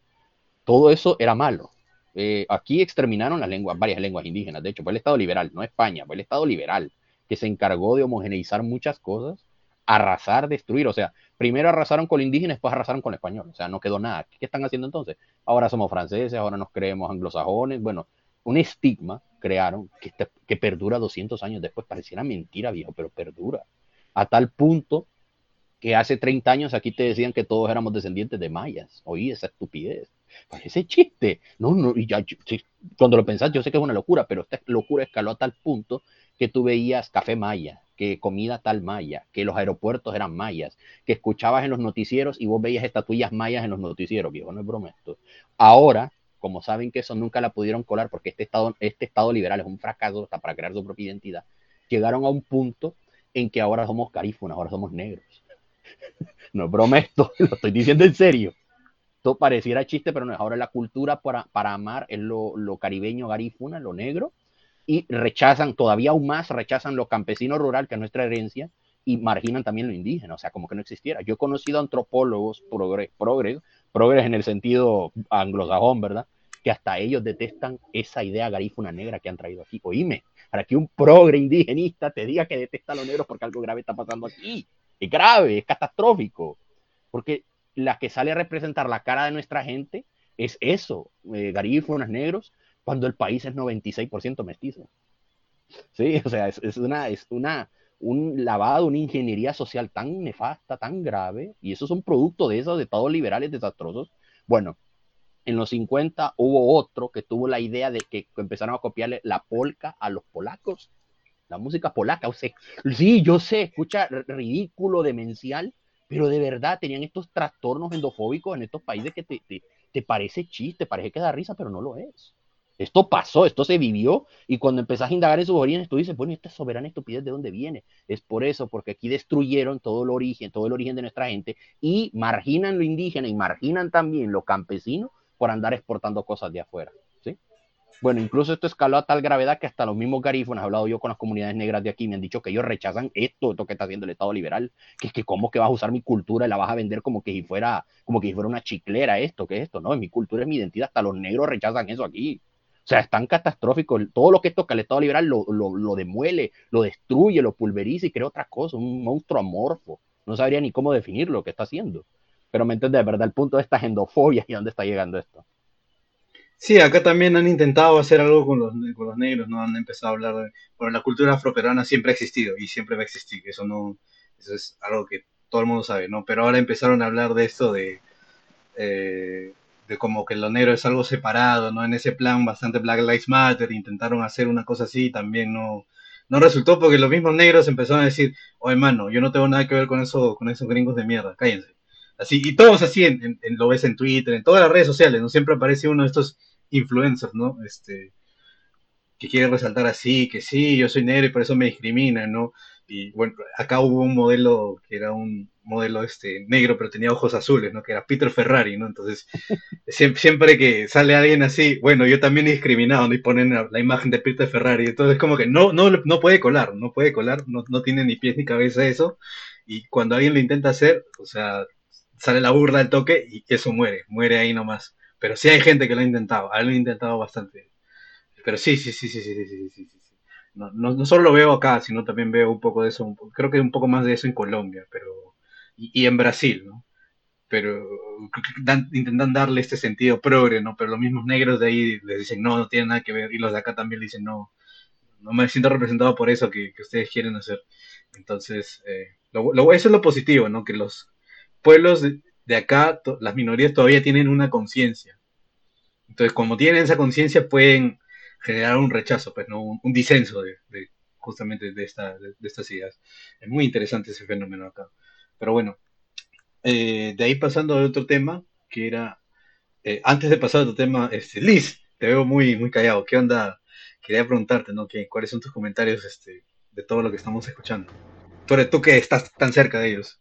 Todo 0.63 0.91
eso 0.91 1.15
era 1.19 1.35
malo. 1.35 1.71
Eh, 2.13 2.45
aquí 2.49 2.81
exterminaron 2.81 3.39
las 3.39 3.49
lenguas, 3.49 3.77
varias 3.79 4.01
lenguas 4.01 4.25
indígenas, 4.25 4.61
de 4.61 4.69
hecho, 4.69 4.83
fue 4.83 4.91
el 4.91 4.97
Estado 4.97 5.17
liberal, 5.17 5.51
no 5.53 5.63
España, 5.63 6.05
fue 6.05 6.15
el 6.15 6.21
Estado 6.21 6.45
liberal 6.45 6.91
que 7.29 7.37
se 7.37 7.47
encargó 7.47 7.95
de 7.95 8.03
homogeneizar 8.03 8.63
muchas 8.63 8.99
cosas, 8.99 9.45
arrasar, 9.85 10.49
destruir, 10.49 10.87
o 10.87 10.93
sea, 10.93 11.13
primero 11.37 11.69
arrasaron 11.69 12.07
con 12.07 12.19
el 12.19 12.25
indígena, 12.25 12.53
después 12.53 12.73
arrasaron 12.73 13.01
con 13.01 13.13
el 13.13 13.15
español, 13.15 13.49
o 13.49 13.55
sea, 13.55 13.69
no 13.69 13.79
quedó 13.79 13.99
nada. 13.99 14.27
¿Qué 14.29 14.45
están 14.45 14.65
haciendo 14.65 14.87
entonces? 14.87 15.17
Ahora 15.45 15.69
somos 15.69 15.89
franceses, 15.89 16.33
ahora 16.33 16.57
nos 16.57 16.69
creemos 16.71 17.09
anglosajones, 17.09 17.81
bueno, 17.81 18.07
un 18.43 18.57
estigma 18.57 19.21
crearon 19.39 19.89
que, 19.99 20.13
que 20.47 20.57
perdura 20.57 20.99
200 20.99 21.41
años 21.43 21.61
después, 21.61 21.87
pareciera 21.87 22.23
mentira, 22.23 22.71
viejo, 22.71 22.93
pero 22.93 23.09
perdura, 23.09 23.63
a 24.13 24.25
tal 24.25 24.51
punto 24.51 25.07
que 25.81 25.95
hace 25.95 26.15
30 26.15 26.51
años 26.51 26.73
aquí 26.75 26.91
te 26.91 27.03
decían 27.03 27.33
que 27.33 27.43
todos 27.43 27.69
éramos 27.69 27.91
descendientes 27.91 28.39
de 28.39 28.49
mayas. 28.49 29.01
Oí 29.03 29.31
esa 29.31 29.47
estupidez. 29.47 30.09
Parece 30.47 30.85
chiste. 30.85 31.41
No, 31.57 31.73
no, 31.73 31.93
cuando 32.97 33.17
lo 33.17 33.25
pensás, 33.25 33.51
yo 33.51 33.63
sé 33.63 33.71
que 33.71 33.77
es 33.77 33.83
una 33.83 33.93
locura, 33.93 34.27
pero 34.27 34.41
esta 34.43 34.61
locura 34.67 35.03
escaló 35.03 35.31
a 35.31 35.35
tal 35.35 35.53
punto 35.63 36.03
que 36.37 36.47
tú 36.47 36.63
veías 36.63 37.09
café 37.09 37.35
maya, 37.35 37.81
que 37.95 38.19
comida 38.19 38.59
tal 38.59 38.83
maya, 38.83 39.25
que 39.31 39.43
los 39.43 39.57
aeropuertos 39.57 40.13
eran 40.13 40.35
mayas, 40.35 40.77
que 41.03 41.13
escuchabas 41.13 41.63
en 41.63 41.71
los 41.71 41.79
noticieros 41.79 42.39
y 42.39 42.45
vos 42.45 42.61
veías 42.61 42.83
estatuillas 42.83 43.31
mayas 43.31 43.63
en 43.63 43.71
los 43.71 43.79
noticieros, 43.79 44.31
viejo, 44.31 44.51
no 44.51 44.61
es 44.61 44.65
broma 44.65 44.89
esto. 44.89 45.17
Ahora, 45.57 46.11
como 46.41 46.61
saben 46.61 46.91
que 46.91 46.99
eso 46.99 47.15
nunca 47.15 47.39
la 47.39 47.51
pudieron 47.51 47.83
colar 47.83 48.09
porque 48.09 48.29
este 48.29 48.43
estado, 48.43 48.75
este 48.81 49.05
estado 49.05 49.31
liberal 49.31 49.61
es 49.61 49.65
un 49.65 49.79
fracaso 49.79 50.23
hasta 50.23 50.39
para 50.39 50.55
crear 50.55 50.73
su 50.73 50.83
propia 50.83 51.05
identidad, 51.05 51.45
llegaron 51.87 52.25
a 52.25 52.29
un 52.29 52.41
punto 52.41 52.95
en 53.33 53.49
que 53.49 53.61
ahora 53.61 53.87
somos 53.87 54.11
carífonas, 54.11 54.57
ahora 54.57 54.69
somos 54.69 54.91
negros 54.91 55.23
no 56.53 56.67
broma 56.69 56.99
esto, 56.99 57.31
lo 57.39 57.55
estoy 57.55 57.71
diciendo 57.71 58.03
en 58.03 58.13
serio. 58.13 58.53
Esto 59.17 59.35
pareciera 59.35 59.85
chiste, 59.85 60.11
pero 60.11 60.25
no 60.25 60.33
es. 60.33 60.39
Ahora 60.39 60.55
la 60.55 60.67
cultura 60.67 61.21
para, 61.21 61.47
para 61.51 61.73
amar 61.73 62.05
es 62.09 62.19
lo, 62.19 62.57
lo 62.57 62.77
caribeño 62.77 63.27
garífuna, 63.27 63.79
lo 63.79 63.93
negro, 63.93 64.33
y 64.87 65.05
rechazan, 65.09 65.75
todavía 65.75 66.09
aún 66.09 66.25
más, 66.25 66.49
rechazan 66.49 66.95
lo 66.95 67.07
campesino 67.07 67.57
rural, 67.57 67.87
que 67.87 67.95
es 67.95 67.99
nuestra 67.99 68.25
herencia, 68.25 68.71
y 69.05 69.17
marginan 69.17 69.63
también 69.63 69.87
lo 69.87 69.93
indígena, 69.93 70.33
o 70.33 70.37
sea, 70.37 70.49
como 70.49 70.67
que 70.67 70.75
no 70.75 70.81
existiera. 70.81 71.21
Yo 71.21 71.35
he 71.35 71.37
conocido 71.37 71.79
antropólogos 71.79 72.61
progres, 72.69 73.11
progres, 73.17 73.59
progres 73.91 74.25
en 74.25 74.33
el 74.33 74.43
sentido 74.43 75.11
anglosajón, 75.29 76.01
¿verdad? 76.01 76.25
Que 76.63 76.71
hasta 76.71 76.99
ellos 76.99 77.23
detestan 77.23 77.79
esa 77.93 78.23
idea 78.23 78.49
garífuna 78.49 78.91
negra 78.91 79.19
que 79.19 79.29
han 79.29 79.37
traído 79.37 79.61
aquí. 79.61 79.79
Oíme, 79.83 80.23
para 80.49 80.63
que 80.63 80.75
un 80.75 80.87
progre 80.87 81.37
indigenista 81.37 82.11
te 82.11 82.25
diga 82.25 82.45
que 82.45 82.57
detesta 82.57 82.93
a 82.93 82.95
los 82.95 83.07
negros 83.07 83.27
porque 83.27 83.45
algo 83.45 83.61
grave 83.61 83.81
está 83.81 83.93
pasando 83.93 84.27
aquí 84.27 84.67
es 85.01 85.09
grave, 85.09 85.57
es 85.57 85.65
catastrófico, 85.65 86.57
porque 87.09 87.43
la 87.75 87.97
que 87.97 88.09
sale 88.09 88.31
a 88.31 88.35
representar 88.35 88.87
la 88.87 89.03
cara 89.03 89.25
de 89.25 89.31
nuestra 89.31 89.63
gente 89.63 90.05
es 90.37 90.57
eso, 90.61 91.09
eh, 91.33 91.51
garífunas 91.51 92.07
negros, 92.07 92.53
cuando 92.83 93.07
el 93.07 93.15
país 93.15 93.43
es 93.43 93.55
96% 93.55 94.43
mestizo. 94.43 94.87
Sí, 95.91 96.21
o 96.23 96.29
sea, 96.29 96.47
es, 96.47 96.77
una, 96.77 97.09
es 97.09 97.25
una, 97.29 97.69
un 98.01 98.43
lavado, 98.45 98.85
una 98.87 98.97
ingeniería 98.97 99.53
social 99.53 99.89
tan 99.91 100.23
nefasta, 100.23 100.77
tan 100.77 101.03
grave, 101.03 101.55
y 101.61 101.71
eso 101.71 101.85
es 101.85 101.91
un 101.91 102.03
producto 102.03 102.47
de 102.49 102.59
esos 102.59 102.79
estados 102.81 103.11
liberales 103.11 103.51
desastrosos. 103.51 104.11
Bueno, 104.47 104.77
en 105.45 105.55
los 105.55 105.69
50 105.69 106.33
hubo 106.37 106.75
otro 106.75 107.09
que 107.09 107.21
tuvo 107.23 107.47
la 107.47 107.59
idea 107.59 107.91
de 107.91 108.01
que 108.01 108.27
empezaron 108.37 108.75
a 108.75 108.79
copiarle 108.79 109.21
la 109.23 109.43
polka 109.47 109.95
a 109.99 110.09
los 110.09 110.23
polacos 110.31 110.91
la 111.51 111.57
música 111.57 111.93
polaca. 111.93 112.27
O 112.27 112.33
sea, 112.33 112.49
sí, 112.95 113.21
yo 113.21 113.39
sé, 113.39 113.63
escucha 113.63 114.07
ridículo, 114.07 115.03
demencial, 115.03 115.73
pero 116.07 116.27
de 116.27 116.39
verdad 116.39 116.79
tenían 116.81 117.03
estos 117.03 117.29
trastornos 117.31 117.91
endofóbicos 117.91 118.55
en 118.55 118.63
estos 118.63 118.81
países 118.81 119.13
que 119.13 119.23
te, 119.23 119.41
te, 119.47 119.61
te 119.91 120.01
parece 120.01 120.47
chiste, 120.47 120.85
parece 120.85 121.11
que 121.11 121.19
da 121.19 121.31
risa, 121.31 121.53
pero 121.53 121.69
no 121.69 121.81
lo 121.81 121.97
es. 121.97 122.33
Esto 122.83 123.09
pasó, 123.09 123.45
esto 123.45 123.63
se 123.63 123.77
vivió, 123.77 124.25
y 124.47 124.57
cuando 124.57 124.81
empezás 124.81 125.11
a 125.11 125.13
indagar 125.13 125.39
en 125.39 125.45
sus 125.45 125.55
orígenes, 125.55 125.87
tú 125.87 125.97
dices, 125.97 126.15
bueno, 126.15 126.33
esta 126.33 126.49
soberana 126.49 126.87
estupidez 126.87 127.23
de 127.23 127.31
dónde 127.31 127.51
viene? 127.51 127.83
Es 128.07 128.21
por 128.21 128.43
eso, 128.43 128.67
porque 128.67 128.91
aquí 128.91 129.07
destruyeron 129.07 129.79
todo 129.79 130.03
el 130.03 130.09
origen, 130.09 130.51
todo 130.51 130.67
el 130.67 130.73
origen 130.73 130.95
de 130.95 131.03
nuestra 131.03 131.29
gente, 131.29 131.57
y 131.79 132.11
marginan 132.13 132.77
lo 132.77 132.83
indígena 132.83 133.27
y 133.27 133.33
marginan 133.33 133.91
también 133.91 134.31
lo 134.31 134.43
campesino 134.43 135.11
por 135.37 135.51
andar 135.51 135.73
exportando 135.73 136.23
cosas 136.23 136.51
de 136.51 136.61
afuera. 136.61 136.91
Bueno, 138.01 138.19
incluso 138.19 138.53
esto 138.53 138.65
escaló 138.65 138.97
a 138.97 139.05
tal 139.05 139.21
gravedad 139.21 139.59
que 139.59 139.67
hasta 139.67 139.85
los 139.85 139.95
mismos 139.95 140.23
garífonos, 140.23 140.63
he 140.63 140.65
hablado 140.65 140.87
yo 140.87 140.97
con 140.97 141.09
las 141.09 141.19
comunidades 141.19 141.55
negras 141.55 141.83
de 141.83 141.91
aquí, 141.91 142.07
me 142.07 142.15
han 142.15 142.21
dicho 142.21 142.41
que 142.41 142.49
ellos 142.49 142.65
rechazan 142.65 143.11
esto, 143.13 143.51
esto 143.51 143.65
que 143.67 143.73
está 143.73 143.85
haciendo 143.85 144.05
el 144.05 144.09
Estado 144.09 144.33
liberal, 144.33 144.71
que 144.99 145.07
es 145.07 145.13
que 145.13 145.23
cómo 145.23 145.51
que 145.51 145.59
vas 145.59 145.67
a 145.67 145.71
usar 145.71 145.91
mi 145.91 146.01
cultura 146.01 146.47
y 146.47 146.49
la 146.49 146.57
vas 146.57 146.71
a 146.71 146.75
vender 146.75 147.03
como 147.03 147.21
que 147.21 147.31
si 147.31 147.43
fuera, 147.43 147.85
como 148.03 148.19
que 148.19 148.29
si 148.29 148.33
fuera 148.33 148.49
una 148.49 148.61
chiclera 148.61 149.19
esto, 149.19 149.45
que 149.45 149.57
es 149.57 149.63
esto, 149.63 149.81
no, 149.81 149.93
es 149.93 149.99
mi 149.99 150.09
cultura, 150.09 150.41
es 150.41 150.47
mi 150.47 150.55
identidad, 150.55 150.87
hasta 150.87 151.03
los 151.03 151.15
negros 151.15 151.47
rechazan 151.47 151.89
eso 151.89 152.03
aquí. 152.03 152.41
O 152.91 152.93
sea, 152.93 152.99
es 152.99 153.09
tan 153.09 153.25
catastrófico, 153.25 153.97
todo 154.13 154.31
lo 154.31 154.41
que 154.41 154.51
toca 154.51 154.73
el 154.73 154.81
Estado 154.81 154.99
liberal 154.99 155.25
lo, 155.25 155.45
lo, 155.47 155.77
lo 155.77 155.95
demuele, 155.95 156.51
lo 156.71 156.81
destruye, 156.81 157.41
lo 157.41 157.53
pulveriza 157.53 158.05
y 158.05 158.11
crea 158.11 158.27
otra 158.27 158.43
cosa, 158.49 158.75
un 158.75 159.01
monstruo 159.01 159.39
amorfo. 159.39 160.01
No 160.25 160.35
sabría 160.35 160.59
ni 160.59 160.73
cómo 160.73 160.91
definir 160.91 161.29
lo 161.29 161.41
que 161.41 161.51
está 161.51 161.63
haciendo. 161.63 162.05
Pero 162.51 162.65
me 162.65 162.73
entiendes, 162.73 162.99
de 162.99 163.05
verdad, 163.05 163.25
el 163.25 163.31
punto 163.31 163.55
de 163.55 163.63
esta 163.63 163.77
endofobia 163.77 164.43
y 164.47 164.53
dónde 164.55 164.71
está 164.71 164.83
llegando 164.83 165.17
esto. 165.17 165.45
Sí, 166.57 166.81
acá 166.81 167.01
también 167.01 167.37
han 167.37 167.47
intentado 167.47 167.97
hacer 167.97 168.19
algo 168.19 168.45
con 168.45 168.59
los, 168.59 168.73
con 168.93 169.07
los 169.07 169.17
negros, 169.17 169.47
¿no? 169.47 169.61
Han 169.61 169.77
empezado 169.77 170.11
a 170.11 170.15
hablar 170.15 170.35
de... 170.35 170.51
Bueno, 170.77 170.91
la 170.91 171.01
cultura 171.01 171.35
afroperuana 171.35 171.85
siempre 171.85 172.11
ha 172.11 172.13
existido 172.13 172.57
y 172.57 172.67
siempre 172.67 172.97
va 172.97 173.03
a 173.03 173.05
existir, 173.05 173.41
eso 173.45 173.65
no... 173.65 173.97
Eso 174.37 174.53
es 174.53 174.77
algo 174.81 175.05
que 175.05 175.23
todo 175.47 175.61
el 175.61 175.67
mundo 175.67 175.83
sabe, 175.83 176.09
¿no? 176.09 176.25
Pero 176.25 176.43
ahora 176.43 176.57
empezaron 176.57 177.01
a 177.01 177.05
hablar 177.05 177.35
de 177.35 177.45
esto 177.45 177.71
de... 177.71 178.01
Eh, 178.75 179.53
como 179.97 180.25
que 180.25 180.35
lo 180.35 180.49
negro 180.49 180.73
es 180.73 180.85
algo 180.85 181.03
separado, 181.03 181.71
¿no? 181.71 181.83
En 181.83 181.93
ese 181.93 182.11
plan 182.11 182.45
bastante 182.45 182.79
Black 182.79 182.99
Lives 182.99 183.29
Matter, 183.29 183.71
intentaron 183.71 184.23
hacer 184.23 184.47
una 184.47 184.65
cosa 184.65 184.85
así, 184.85 185.11
también 185.11 185.53
no, 185.53 185.85
no 186.29 186.39
resultó 186.39 186.79
porque 186.79 186.97
los 186.97 187.09
mismos 187.09 187.33
negros 187.35 187.67
empezaron 187.67 188.01
a 188.01 188.05
decir, 188.05 188.35
oye, 188.59 188.73
hermano, 188.73 189.09
yo 189.09 189.21
no 189.21 189.31
tengo 189.31 189.47
nada 189.47 189.67
que 189.67 189.75
ver 189.75 189.87
con 189.87 190.01
eso, 190.01 190.35
con 190.35 190.49
esos 190.49 190.67
gringos 190.67 190.95
de 190.95 191.05
mierda, 191.05 191.35
cállense. 191.35 191.75
Así, 192.17 192.41
y 192.43 192.55
todos 192.55 192.81
así, 192.83 193.05
en, 193.05 193.39
en, 193.41 193.57
lo 193.57 193.67
ves 193.67 193.83
en 193.83 193.95
Twitter, 193.95 194.33
en 194.33 194.43
todas 194.43 194.61
las 194.61 194.71
redes 194.71 194.87
sociales, 194.87 195.21
¿no? 195.21 195.29
Siempre 195.29 195.55
aparece 195.55 195.87
uno 195.87 196.03
de 196.03 196.07
estos 196.07 196.37
influencers, 196.69 197.33
¿no? 197.33 197.57
Este, 197.65 198.13
que 199.21 199.27
quiere 199.27 199.47
resaltar 199.49 199.85
así, 199.85 200.27
que 200.27 200.41
sí, 200.41 200.77
yo 200.77 200.89
soy 200.89 201.03
negro 201.03 201.27
y 201.27 201.29
por 201.29 201.43
eso 201.43 201.55
me 201.55 201.65
discriminan, 201.65 202.31
¿no? 202.31 202.53
y 202.93 203.11
bueno, 203.11 203.35
acá 203.57 203.79
hubo 203.79 204.01
un 204.01 204.13
modelo 204.13 204.81
que 204.85 204.97
era 204.97 205.13
un 205.13 205.49
modelo 205.63 206.03
este 206.03 206.45
negro, 206.49 206.77
pero 206.77 206.89
tenía 206.89 207.13
ojos 207.13 207.33
azules, 207.33 207.71
¿no? 207.73 207.81
Que 207.81 207.93
era 207.93 208.05
Peter 208.05 208.29
Ferrari, 208.29 208.77
¿no? 208.77 208.85
Entonces, 208.85 209.27
siempre, 209.87 210.19
siempre 210.19 210.57
que 210.57 210.89
sale 210.89 211.15
alguien 211.15 211.41
así, 211.41 211.79
bueno, 211.79 212.05
yo 212.05 212.19
también 212.19 212.47
he 212.47 212.51
discriminado, 212.51 213.07
¿no? 213.07 213.13
Y 213.13 213.19
ponen 213.19 213.53
la, 213.71 213.79
imagen 213.79 214.11
de 214.11 214.19
Peter 214.19 214.45
Ferrari, 214.45 214.87
entonces 214.87 215.17
como 215.17 215.37
que 215.37 215.47
no, 215.47 215.71
no, 215.71 215.89
no 215.89 216.19
puede 216.19 216.41
colar, 216.41 216.75
no 216.75 216.91
puede 216.91 217.13
colar, 217.13 217.47
no, 217.47 217.63
no 217.69 217.81
tiene 217.81 218.03
ni 218.03 218.17
pies 218.17 218.35
ni 218.35 218.43
cabeza 218.43 218.85
eso, 218.85 219.17
y 219.65 219.87
cuando 219.87 220.15
alguien 220.15 220.33
lo 220.33 220.39
intenta 220.41 220.69
hacer, 220.69 221.05
o 221.17 221.25
sea, 221.25 221.65
sale 222.17 222.41
la 222.41 222.51
burla 222.51 222.79
al 222.79 222.89
toque 222.89 223.25
y 223.29 223.45
eso 223.47 223.71
muere, 223.71 224.03
muere 224.09 224.37
ahí 224.37 224.53
nomás. 224.53 224.97
Pero 225.17 225.37
sí 225.37 225.47
hay 225.47 225.61
gente 225.61 225.87
que 225.87 225.95
lo 225.95 226.01
ha 226.01 226.03
intentado, 226.03 226.49
lo 226.49 226.55
han 226.55 226.73
intentado 226.73 227.17
bastante. 227.17 227.71
Pero 228.43 228.57
sí, 228.57 228.75
sí, 228.75 228.91
sí, 228.91 229.07
sí, 229.07 229.21
sí, 229.21 229.33
sí, 229.47 229.69
sí, 229.69 229.85
sí. 229.87 230.00
No, 230.53 230.71
no, 230.71 230.93
no, 230.93 231.05
solo 231.05 231.23
lo 231.23 231.33
veo 231.33 231.51
acá, 231.53 231.79
sino 231.81 232.03
también 232.03 232.31
veo 232.31 232.51
un 232.51 232.59
poco 232.59 232.83
de 232.83 232.89
eso, 232.89 233.15
creo 233.33 233.49
que 233.49 233.61
un 233.61 233.71
poco 233.71 233.87
más 233.87 234.05
de 234.05 234.13
eso 234.13 234.27
en 234.27 234.33
Colombia, 234.33 234.85
pero 234.91 235.05
y, 235.77 236.05
en 236.05 236.17
Brasil, 236.17 236.63
¿no? 236.65 236.85
Pero 237.47 237.87
dan, 238.63 238.89
intentan 238.93 239.33
darle 239.33 239.61
este 239.61 239.77
sentido 239.77 240.21
progre, 240.21 240.61
¿no? 240.61 240.75
Pero 240.77 240.91
los 240.91 240.99
mismos 240.99 241.25
negros 241.25 241.59
de 241.59 241.67
ahí 241.67 241.99
les 242.03 242.19
dicen, 242.19 242.41
no, 242.41 242.57
no 242.57 242.67
tiene 242.67 242.87
nada 242.87 243.01
que 243.01 243.13
ver, 243.13 243.33
y 243.33 243.37
los 243.37 243.53
de 243.53 243.59
acá 243.59 243.75
también 243.75 243.99
le 243.99 244.05
dicen, 244.05 244.23
no, 244.23 244.51
no 245.19 245.33
me 245.33 245.47
siento 245.49 245.69
representado 245.69 246.15
por 246.15 246.29
eso 246.29 246.49
que, 246.49 246.73
que 246.73 246.81
ustedes 246.83 247.09
quieren 247.09 247.35
hacer. 247.35 247.61
Entonces, 248.15 248.83
eh, 248.87 249.17
eso 249.33 249.87
es 249.87 249.91
lo 249.91 250.01
positivo, 250.01 250.49
¿no? 250.49 250.63
Que 250.63 250.73
los 250.73 251.09
pueblos 251.61 252.03
de 252.45 252.55
acá 252.55 253.01
las 253.19 253.35
minorías 253.35 253.73
todavía 253.73 254.03
tienen 254.03 254.27
una 254.27 254.49
conciencia. 254.49 255.17
Entonces, 256.09 256.33
como 256.33 256.57
tienen 256.57 256.83
esa 256.83 256.97
conciencia, 256.97 257.47
pueden 257.47 258.00
generar 258.41 258.77
un 258.77 258.89
rechazo, 258.89 259.33
pues, 259.33 259.47
¿no? 259.47 259.61
un, 259.61 259.93
disenso 259.93 260.41
de, 260.41 260.57
justamente 261.17 261.71
de, 261.71 261.83
esta, 261.83 262.17
de, 262.17 262.35
estas 262.41 262.69
ideas. 262.71 262.99
Es 263.39 263.47
muy 263.47 263.65
interesante 263.65 264.11
ese 264.11 264.25
fenómeno 264.25 264.65
acá. 264.65 264.87
Pero 265.37 265.53
bueno, 265.53 265.77
eh, 266.63 267.13
de 267.15 267.23
ahí 267.23 267.35
pasando 267.35 267.77
a 267.77 267.83
otro 267.83 268.05
tema, 268.05 268.43
que 268.69 268.87
era, 268.87 269.19
eh, 269.83 270.01
antes 270.03 270.29
de 270.29 270.37
pasar 270.37 270.61
a 270.61 270.63
otro 270.63 270.75
tema, 270.75 271.09
este, 271.11 271.41
Liz, 271.41 271.79
te 271.97 272.07
veo 272.07 272.25
muy, 272.25 272.55
muy 272.57 272.71
callado. 272.71 273.05
¿Qué 273.05 273.17
onda? 273.17 273.61
Quería 274.01 274.25
preguntarte, 274.27 274.73
¿no? 274.73 274.87
¿Qué, 274.87 275.07
¿Cuáles 275.07 275.29
son 275.29 275.39
tus 275.39 275.51
comentarios 275.51 276.03
este, 276.03 276.43
de 276.71 276.83
todo 276.83 277.01
lo 277.03 277.11
que 277.11 277.17
estamos 277.17 277.47
escuchando? 277.47 277.91
Tú, 278.47 278.55
tú 278.69 278.81
que 278.81 278.97
estás 278.97 279.31
tan 279.33 279.53
cerca 279.53 279.79
de 279.79 279.89
ellos. 279.89 280.19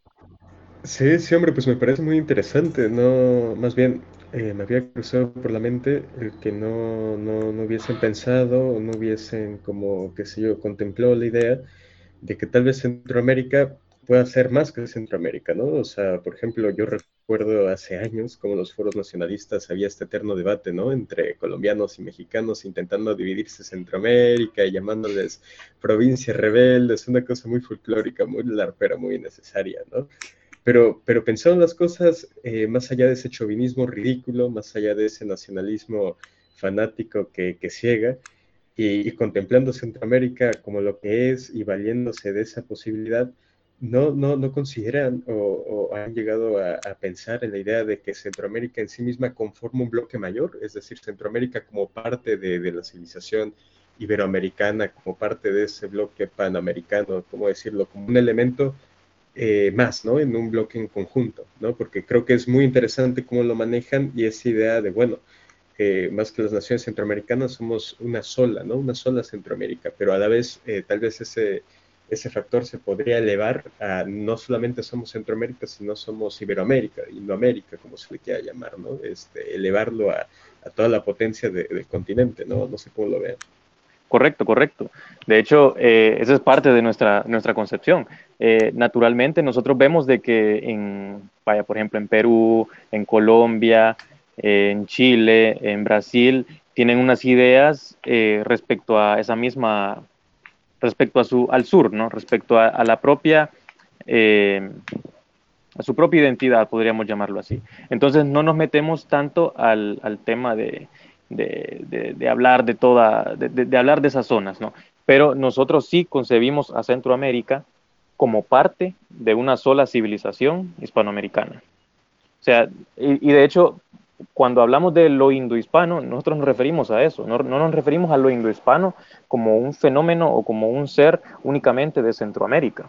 Sí, 0.85 1.19
sí, 1.19 1.35
hombre, 1.35 1.53
pues 1.53 1.67
me 1.67 1.77
parece 1.77 2.01
muy 2.01 2.17
interesante, 2.17 2.89
no, 2.89 3.55
más 3.55 3.75
bien 3.75 4.03
eh, 4.33 4.55
me 4.55 4.62
había 4.64 4.90
cruzado 4.93 5.33
por 5.33 5.51
la 5.51 5.59
mente 5.59 6.05
el 6.21 6.33
que 6.40 6.53
no, 6.53 7.16
no, 7.16 7.53
no 7.53 7.62
hubiesen 7.62 7.99
pensado 7.99 8.69
o 8.69 8.81
no 8.81 8.93
hubiesen 8.93 9.59
como, 9.59 10.14
qué 10.14 10.25
sé 10.25 10.43
yo, 10.43 10.61
contemplado 10.61 11.14
la 11.14 11.27
idea 11.27 11.61
de 12.21 12.37
que 12.38 12.47
tal 12.47 12.64
vez 12.64 12.79
Centroamérica 12.79 13.77
pueda 14.07 14.27
ser 14.27 14.51
más 14.51 14.73
que 14.73 14.87
Centroamérica, 14.87 15.55
¿no? 15.55 15.66
O 15.66 15.85
sea, 15.85 16.21
por 16.21 16.35
ejemplo, 16.35 16.71
yo 16.71 16.87
recuerdo 16.87 17.69
hace 17.69 17.97
años 17.99 18.37
como 18.37 18.57
los 18.57 18.75
foros 18.75 18.97
nacionalistas 18.97 19.71
había 19.71 19.87
este 19.87 20.05
eterno 20.05 20.35
debate, 20.35 20.73
¿no? 20.73 20.93
Entre 20.93 21.37
colombianos 21.37 21.99
y 21.99 22.03
mexicanos 22.03 22.64
intentando 22.64 23.14
dividirse 23.14 23.64
Centroamérica 23.64 24.64
y 24.64 24.73
llamándoles 24.73 25.43
provincias 25.81 26.37
rebeldes, 26.37 27.09
una 27.09 27.25
cosa 27.25 27.49
muy 27.49 27.61
folclórica, 27.61 28.27
muy 28.27 28.43
larpera, 28.45 28.97
muy 28.97 29.19
necesaria, 29.19 29.81
¿no? 29.93 30.09
Pero, 30.62 31.03
pero 31.05 31.25
pensando 31.25 31.61
las 31.61 31.75
cosas 31.75 32.29
eh, 32.42 32.66
más 32.66 32.90
allá 32.90 33.07
de 33.07 33.14
ese 33.14 33.31
chauvinismo 33.31 33.87
ridículo, 33.87 34.51
más 34.51 34.75
allá 34.77 34.94
de 34.94 35.07
ese 35.07 35.25
nacionalismo 35.25 36.16
fanático 36.57 37.31
que, 37.33 37.57
ciega, 37.70 38.18
y, 38.77 39.11
contemplando 39.12 39.73
Centroamérica 39.73 40.53
como 40.62 40.81
lo 40.81 41.01
que 41.01 41.31
es 41.31 41.51
y 41.51 41.64
valiéndose 41.64 42.33
de 42.33 42.42
esa 42.42 42.62
posibilidad, 42.62 43.31
no, 43.81 44.12
no, 44.14 44.37
no 44.37 44.53
consideran 44.53 45.25
o, 45.27 45.90
han 45.94 46.14
llegado 46.14 46.59
a, 46.59 46.79
pensar 47.01 47.44
en 47.44 47.53
la 47.53 47.59
idea 47.59 47.85
de 47.85 48.01
que 48.01 48.14
Centroamérica 48.14 48.81
en 48.81 48.88
sí 48.88 49.03
misma 49.03 49.35
conforma 49.35 49.83
un 49.83 49.90
bloque 49.90 50.18
mayor, 50.18 50.59
es 50.62 50.75
decir, 50.75 50.99
Centroamérica 50.99 51.64
como 51.64 51.88
parte 51.88 52.37
de, 52.37 52.73
la 52.73 52.85
civilización 52.85 53.55
iberoamericana, 53.99 54.92
como 54.92 55.16
parte 55.16 55.53
de 55.53 55.64
ese 55.64 55.87
bloque 55.87 56.27
panamericano, 56.27 57.25
¿cómo 57.31 57.49
decirlo? 57.49 57.87
Como 57.87 58.07
un 58.07 58.16
elemento 58.16 58.75
eh, 59.35 59.73
más, 59.75 60.05
¿no? 60.05 60.21
En 60.21 60.35
un 60.37 60.51
bloque 60.51 60.79
en 60.79 60.88
conjunto, 60.88 61.47
¿no? 61.61 61.77
Porque 61.77 62.05
creo 62.05 62.25
que 62.25 62.35
es 62.35 62.49
muy 62.49 62.64
interesante 62.64 63.25
cómo 63.25 63.43
lo 63.43 63.55
manejan 63.55 64.12
y 64.16 64.25
esa 64.25 64.49
idea 64.49 64.83
de, 64.83 64.90
bueno, 64.90 65.21
más 66.12 66.31
que 66.33 66.43
las 66.43 66.53
naciones 66.53 66.83
centroamericanas 66.83 67.53
somos 67.53 67.97
una 68.01 68.23
sola, 68.23 68.62
¿no? 68.64 68.77
Una 68.77 68.95
sola 68.95 69.23
Centroamérica, 69.25 69.93
pero 69.97 70.12
a 70.12 70.19
la 70.19 70.29
vez 70.29 70.61
eh, 70.66 70.83
tal 70.87 71.01
vez 71.01 71.21
ese, 71.21 71.62
ese 72.09 72.31
factor 72.31 72.66
se 72.66 72.79
podría 72.79 73.19
elevar 73.19 73.64
a 73.81 74.05
no 74.05 74.37
solamente 74.37 74.83
somos 74.83 75.11
Centroamérica, 75.11 75.66
sino 75.66 75.97
somos 75.97 76.40
Iberoamérica, 76.43 77.03
Indoamérica, 77.11 77.79
como 77.79 77.97
se 77.97 78.12
le 78.14 78.21
quiera 78.21 78.40
llamar, 78.40 78.79
¿no? 78.79 79.01
Este, 79.03 79.55
elevarlo 79.55 80.11
a, 80.11 80.29
toda 80.75 80.88
la 80.90 81.03
potencia 81.03 81.49
del 81.51 81.87
continente, 81.87 82.45
¿no? 82.45 82.69
No 82.69 82.77
sé 82.77 82.90
cómo 82.90 83.09
lo 83.09 83.21
vean. 83.21 83.38
Correcto, 84.11 84.44
correcto. 84.44 84.90
De 85.29 85.38
hecho, 85.38 85.77
eh, 85.79 86.18
esa 86.18 86.35
es 86.35 86.40
parte 86.40 86.73
de 86.73 86.83
nuestra, 86.83 87.23
nuestra 87.29 87.55
concepción. 87.55 88.09
Eh, 88.40 88.73
naturalmente, 88.75 89.40
nosotros 89.40 89.79
vemos 89.79 90.05
de 90.05 90.18
que 90.18 90.68
en, 90.68 91.31
vaya, 91.46 91.62
por 91.62 91.77
ejemplo, 91.77 91.96
en 91.96 92.09
Perú, 92.09 92.66
en 92.90 93.05
Colombia, 93.05 93.96
en 94.37 94.87
Chile, 94.87 95.59
en 95.62 95.85
Brasil, 95.85 96.44
tienen 96.75 96.99
unas 96.99 97.25
ideas 97.25 97.96
eh, 98.03 98.42
respecto 98.44 98.99
a 98.99 99.20
esa 99.20 99.37
misma, 99.37 100.03
respecto 100.81 101.20
a 101.20 101.25
su, 101.25 101.46
al 101.49 101.64
sur, 101.64 101.92
¿no? 101.92 102.09
Respecto 102.09 102.59
a, 102.59 102.83
la 102.83 103.01
propia, 103.01 103.51
a 105.79 105.83
su 105.85 105.94
propia 105.94 106.23
identidad, 106.23 106.68
podríamos 106.68 107.07
llamarlo 107.07 107.38
así. 107.38 107.62
Entonces 107.90 108.25
no 108.25 108.42
nos 108.42 108.57
metemos 108.57 109.07
tanto 109.07 109.55
al, 109.57 110.18
tema 110.25 110.57
de, 110.57 110.88
hablar 112.29 112.64
de 112.64 112.75
toda, 112.75 113.35
de, 113.37 113.79
hablar 113.79 114.01
de 114.01 114.09
esas 114.09 114.27
zonas, 114.27 114.61
¿no? 114.61 114.73
Pero 115.07 115.35
nosotros 115.35 115.87
sí 115.87 116.05
concebimos 116.05 116.71
a 116.71 116.83
Centroamérica 116.83 117.64
como 118.16 118.43
parte 118.43 118.95
de 119.09 119.35
una 119.35 119.57
sola 119.57 119.87
civilización 119.87 120.75
hispanoamericana. 120.81 121.62
O 122.40 122.43
sea, 122.43 122.69
y 122.97 123.33
de 123.33 123.45
hecho, 123.45 123.81
cuando 124.35 124.62
hablamos 124.62 124.95
de 124.95 125.09
lo 125.09 125.31
indohispano, 125.31 126.01
nosotros 126.01 126.38
nos 126.38 126.47
referimos 126.47 126.90
a 126.90 127.03
eso, 127.03 127.27
no, 127.27 127.38
nos 127.38 127.75
referimos 127.75 128.11
a 128.11 128.16
lo 128.16 128.31
indohispano 128.31 128.95
como 129.29 129.59
un 129.59 129.75
fenómeno 129.75 130.33
o 130.33 130.43
como 130.43 130.69
un 130.71 130.88
ser 130.88 131.21
únicamente 131.43 132.03
de 132.03 132.12
Centroamérica, 132.12 132.87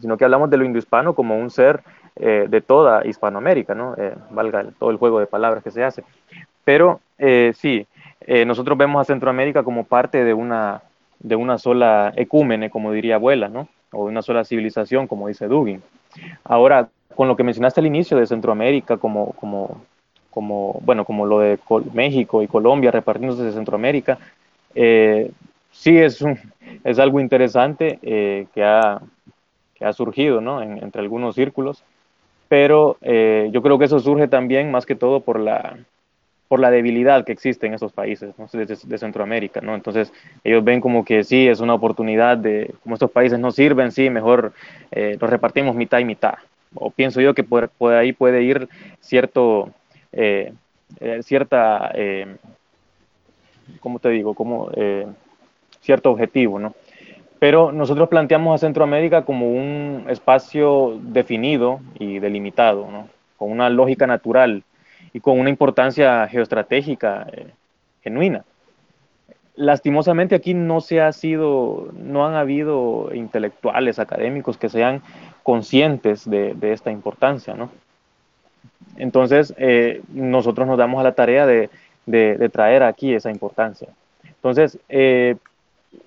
sino 0.00 0.16
que 0.16 0.24
hablamos 0.24 0.50
de 0.50 0.56
lo 0.56 0.64
indohispano 0.64 1.14
como 1.14 1.38
un 1.38 1.50
ser 1.50 1.82
eh, 2.16 2.46
de 2.48 2.60
toda 2.60 3.06
Hispanoamérica, 3.06 3.74
¿no? 3.74 3.94
Eh, 3.96 4.14
valga 4.30 4.64
todo 4.78 4.90
el 4.90 4.96
juego 4.96 5.20
de 5.20 5.26
palabras 5.26 5.62
que 5.62 5.70
se 5.70 5.84
hace. 5.84 6.04
Pero 6.68 7.00
eh, 7.18 7.52
sí, 7.56 7.86
nosotros 8.44 8.76
vemos 8.76 9.00
a 9.00 9.04
Centroamérica 9.04 9.62
como 9.62 9.84
parte 9.84 10.22
de 10.22 10.34
una, 10.34 10.82
de 11.18 11.34
una 11.34 11.56
sola 11.56 12.12
ecúmene, 12.14 12.68
como 12.68 12.92
diría 12.92 13.14
abuela, 13.14 13.48
¿no? 13.48 13.68
o 13.92 14.04
de 14.04 14.10
una 14.10 14.20
sola 14.20 14.44
civilización, 14.44 15.06
como 15.06 15.28
dice 15.28 15.48
Dugin. 15.48 15.82
Ahora, 16.44 16.90
con 17.14 17.26
lo 17.26 17.36
que 17.36 17.42
mencionaste 17.42 17.80
al 17.80 17.86
inicio 17.86 18.18
de 18.18 18.26
Centroamérica 18.26 18.98
como, 18.98 19.32
como 19.32 19.80
como, 20.38 20.80
bueno, 20.84 21.04
como 21.04 21.26
lo 21.26 21.40
de 21.40 21.58
México 21.92 22.44
y 22.44 22.46
Colombia 22.46 22.92
repartiéndose 22.92 23.42
de 23.42 23.50
Centroamérica, 23.50 24.18
eh, 24.72 25.32
sí 25.72 25.98
es, 25.98 26.24
es 26.84 26.98
algo 27.00 27.18
interesante 27.18 27.98
eh, 28.02 28.46
que, 28.54 28.62
ha, 28.62 29.00
que 29.74 29.84
ha 29.84 29.92
surgido 29.92 30.40
¿no? 30.40 30.62
entre 30.62 31.02
algunos 31.02 31.34
círculos, 31.34 31.82
pero 32.48 32.98
eh, 33.02 33.48
yo 33.52 33.62
creo 33.62 33.80
que 33.80 33.86
eso 33.86 33.98
surge 33.98 34.28
también 34.28 34.70
más 34.70 34.86
que 34.86 34.94
todo 34.94 35.22
por 35.22 35.40
la, 35.40 35.76
por 36.48 36.60
la 36.60 36.70
debilidad 36.70 37.24
que 37.24 37.32
existe 37.32 37.66
en 37.66 37.74
esos 37.74 37.92
países 37.92 38.34
de, 38.52 38.98
Centroamérica, 38.98 39.60
¿no? 39.60 39.74
Entonces 39.74 40.12
ellos 40.42 40.64
ven 40.64 40.80
como 40.80 41.04
que 41.04 41.22
sí, 41.22 41.46
es 41.46 41.60
una 41.60 41.74
oportunidad 41.74 42.38
de, 42.38 42.74
como 42.82 42.94
estos 42.94 43.10
países 43.10 43.38
no 43.38 43.52
sirven, 43.52 43.92
sí, 43.92 44.08
mejor 44.10 44.52
los 44.90 45.30
repartimos 45.30 45.76
mitad 45.76 45.98
y 45.98 46.04
mitad. 46.04 46.34
O 46.74 46.90
pienso 46.90 47.20
yo 47.20 47.34
que 47.34 47.44
por, 47.44 47.68
por 47.70 47.94
ahí 47.94 48.12
puede 48.12 48.42
ir 48.42 48.68
cierto, 49.00 49.70
eh, 50.12 50.52
eh, 51.00 51.22
cierta, 51.22 51.90
eh, 51.94 52.36
¿cómo 53.80 53.98
te 53.98 54.10
digo? 54.10 54.34
Como 54.34 54.70
eh, 54.74 55.06
cierto 55.80 56.10
objetivo, 56.10 56.58
¿no? 56.58 56.74
Pero 57.38 57.72
nosotros 57.72 58.08
planteamos 58.08 58.54
a 58.54 58.66
Centroamérica 58.66 59.24
como 59.24 59.50
un 59.50 60.06
espacio 60.08 60.98
definido 61.02 61.80
y 61.98 62.18
delimitado, 62.18 62.90
¿no? 62.90 63.08
Con 63.36 63.52
una 63.52 63.70
lógica 63.70 64.06
natural 64.06 64.64
y 65.12 65.20
con 65.20 65.38
una 65.38 65.50
importancia 65.50 66.26
geoestratégica 66.28 67.26
genuina. 68.02 68.44
Lastimosamente 69.56 70.34
aquí 70.34 70.54
no 70.54 70.80
se 70.80 71.00
ha 71.00 71.12
sido, 71.12 71.88
no 71.92 72.26
han 72.26 72.34
habido 72.34 73.10
intelectuales, 73.12 73.98
académicos 73.98 74.56
que 74.56 74.68
sean 74.68 75.02
conscientes 75.42 76.28
de, 76.28 76.54
de 76.54 76.72
esta 76.72 76.92
importancia, 76.92 77.54
¿no? 77.54 77.70
Entonces, 78.98 79.54
eh, 79.58 80.02
nosotros 80.12 80.66
nos 80.66 80.76
damos 80.76 81.00
a 81.00 81.04
la 81.04 81.12
tarea 81.12 81.46
de, 81.46 81.70
traer 82.52 82.82
aquí 82.82 83.14
esa 83.14 83.30
importancia. 83.30 83.88
Entonces, 84.24 84.78
eh, 84.88 85.36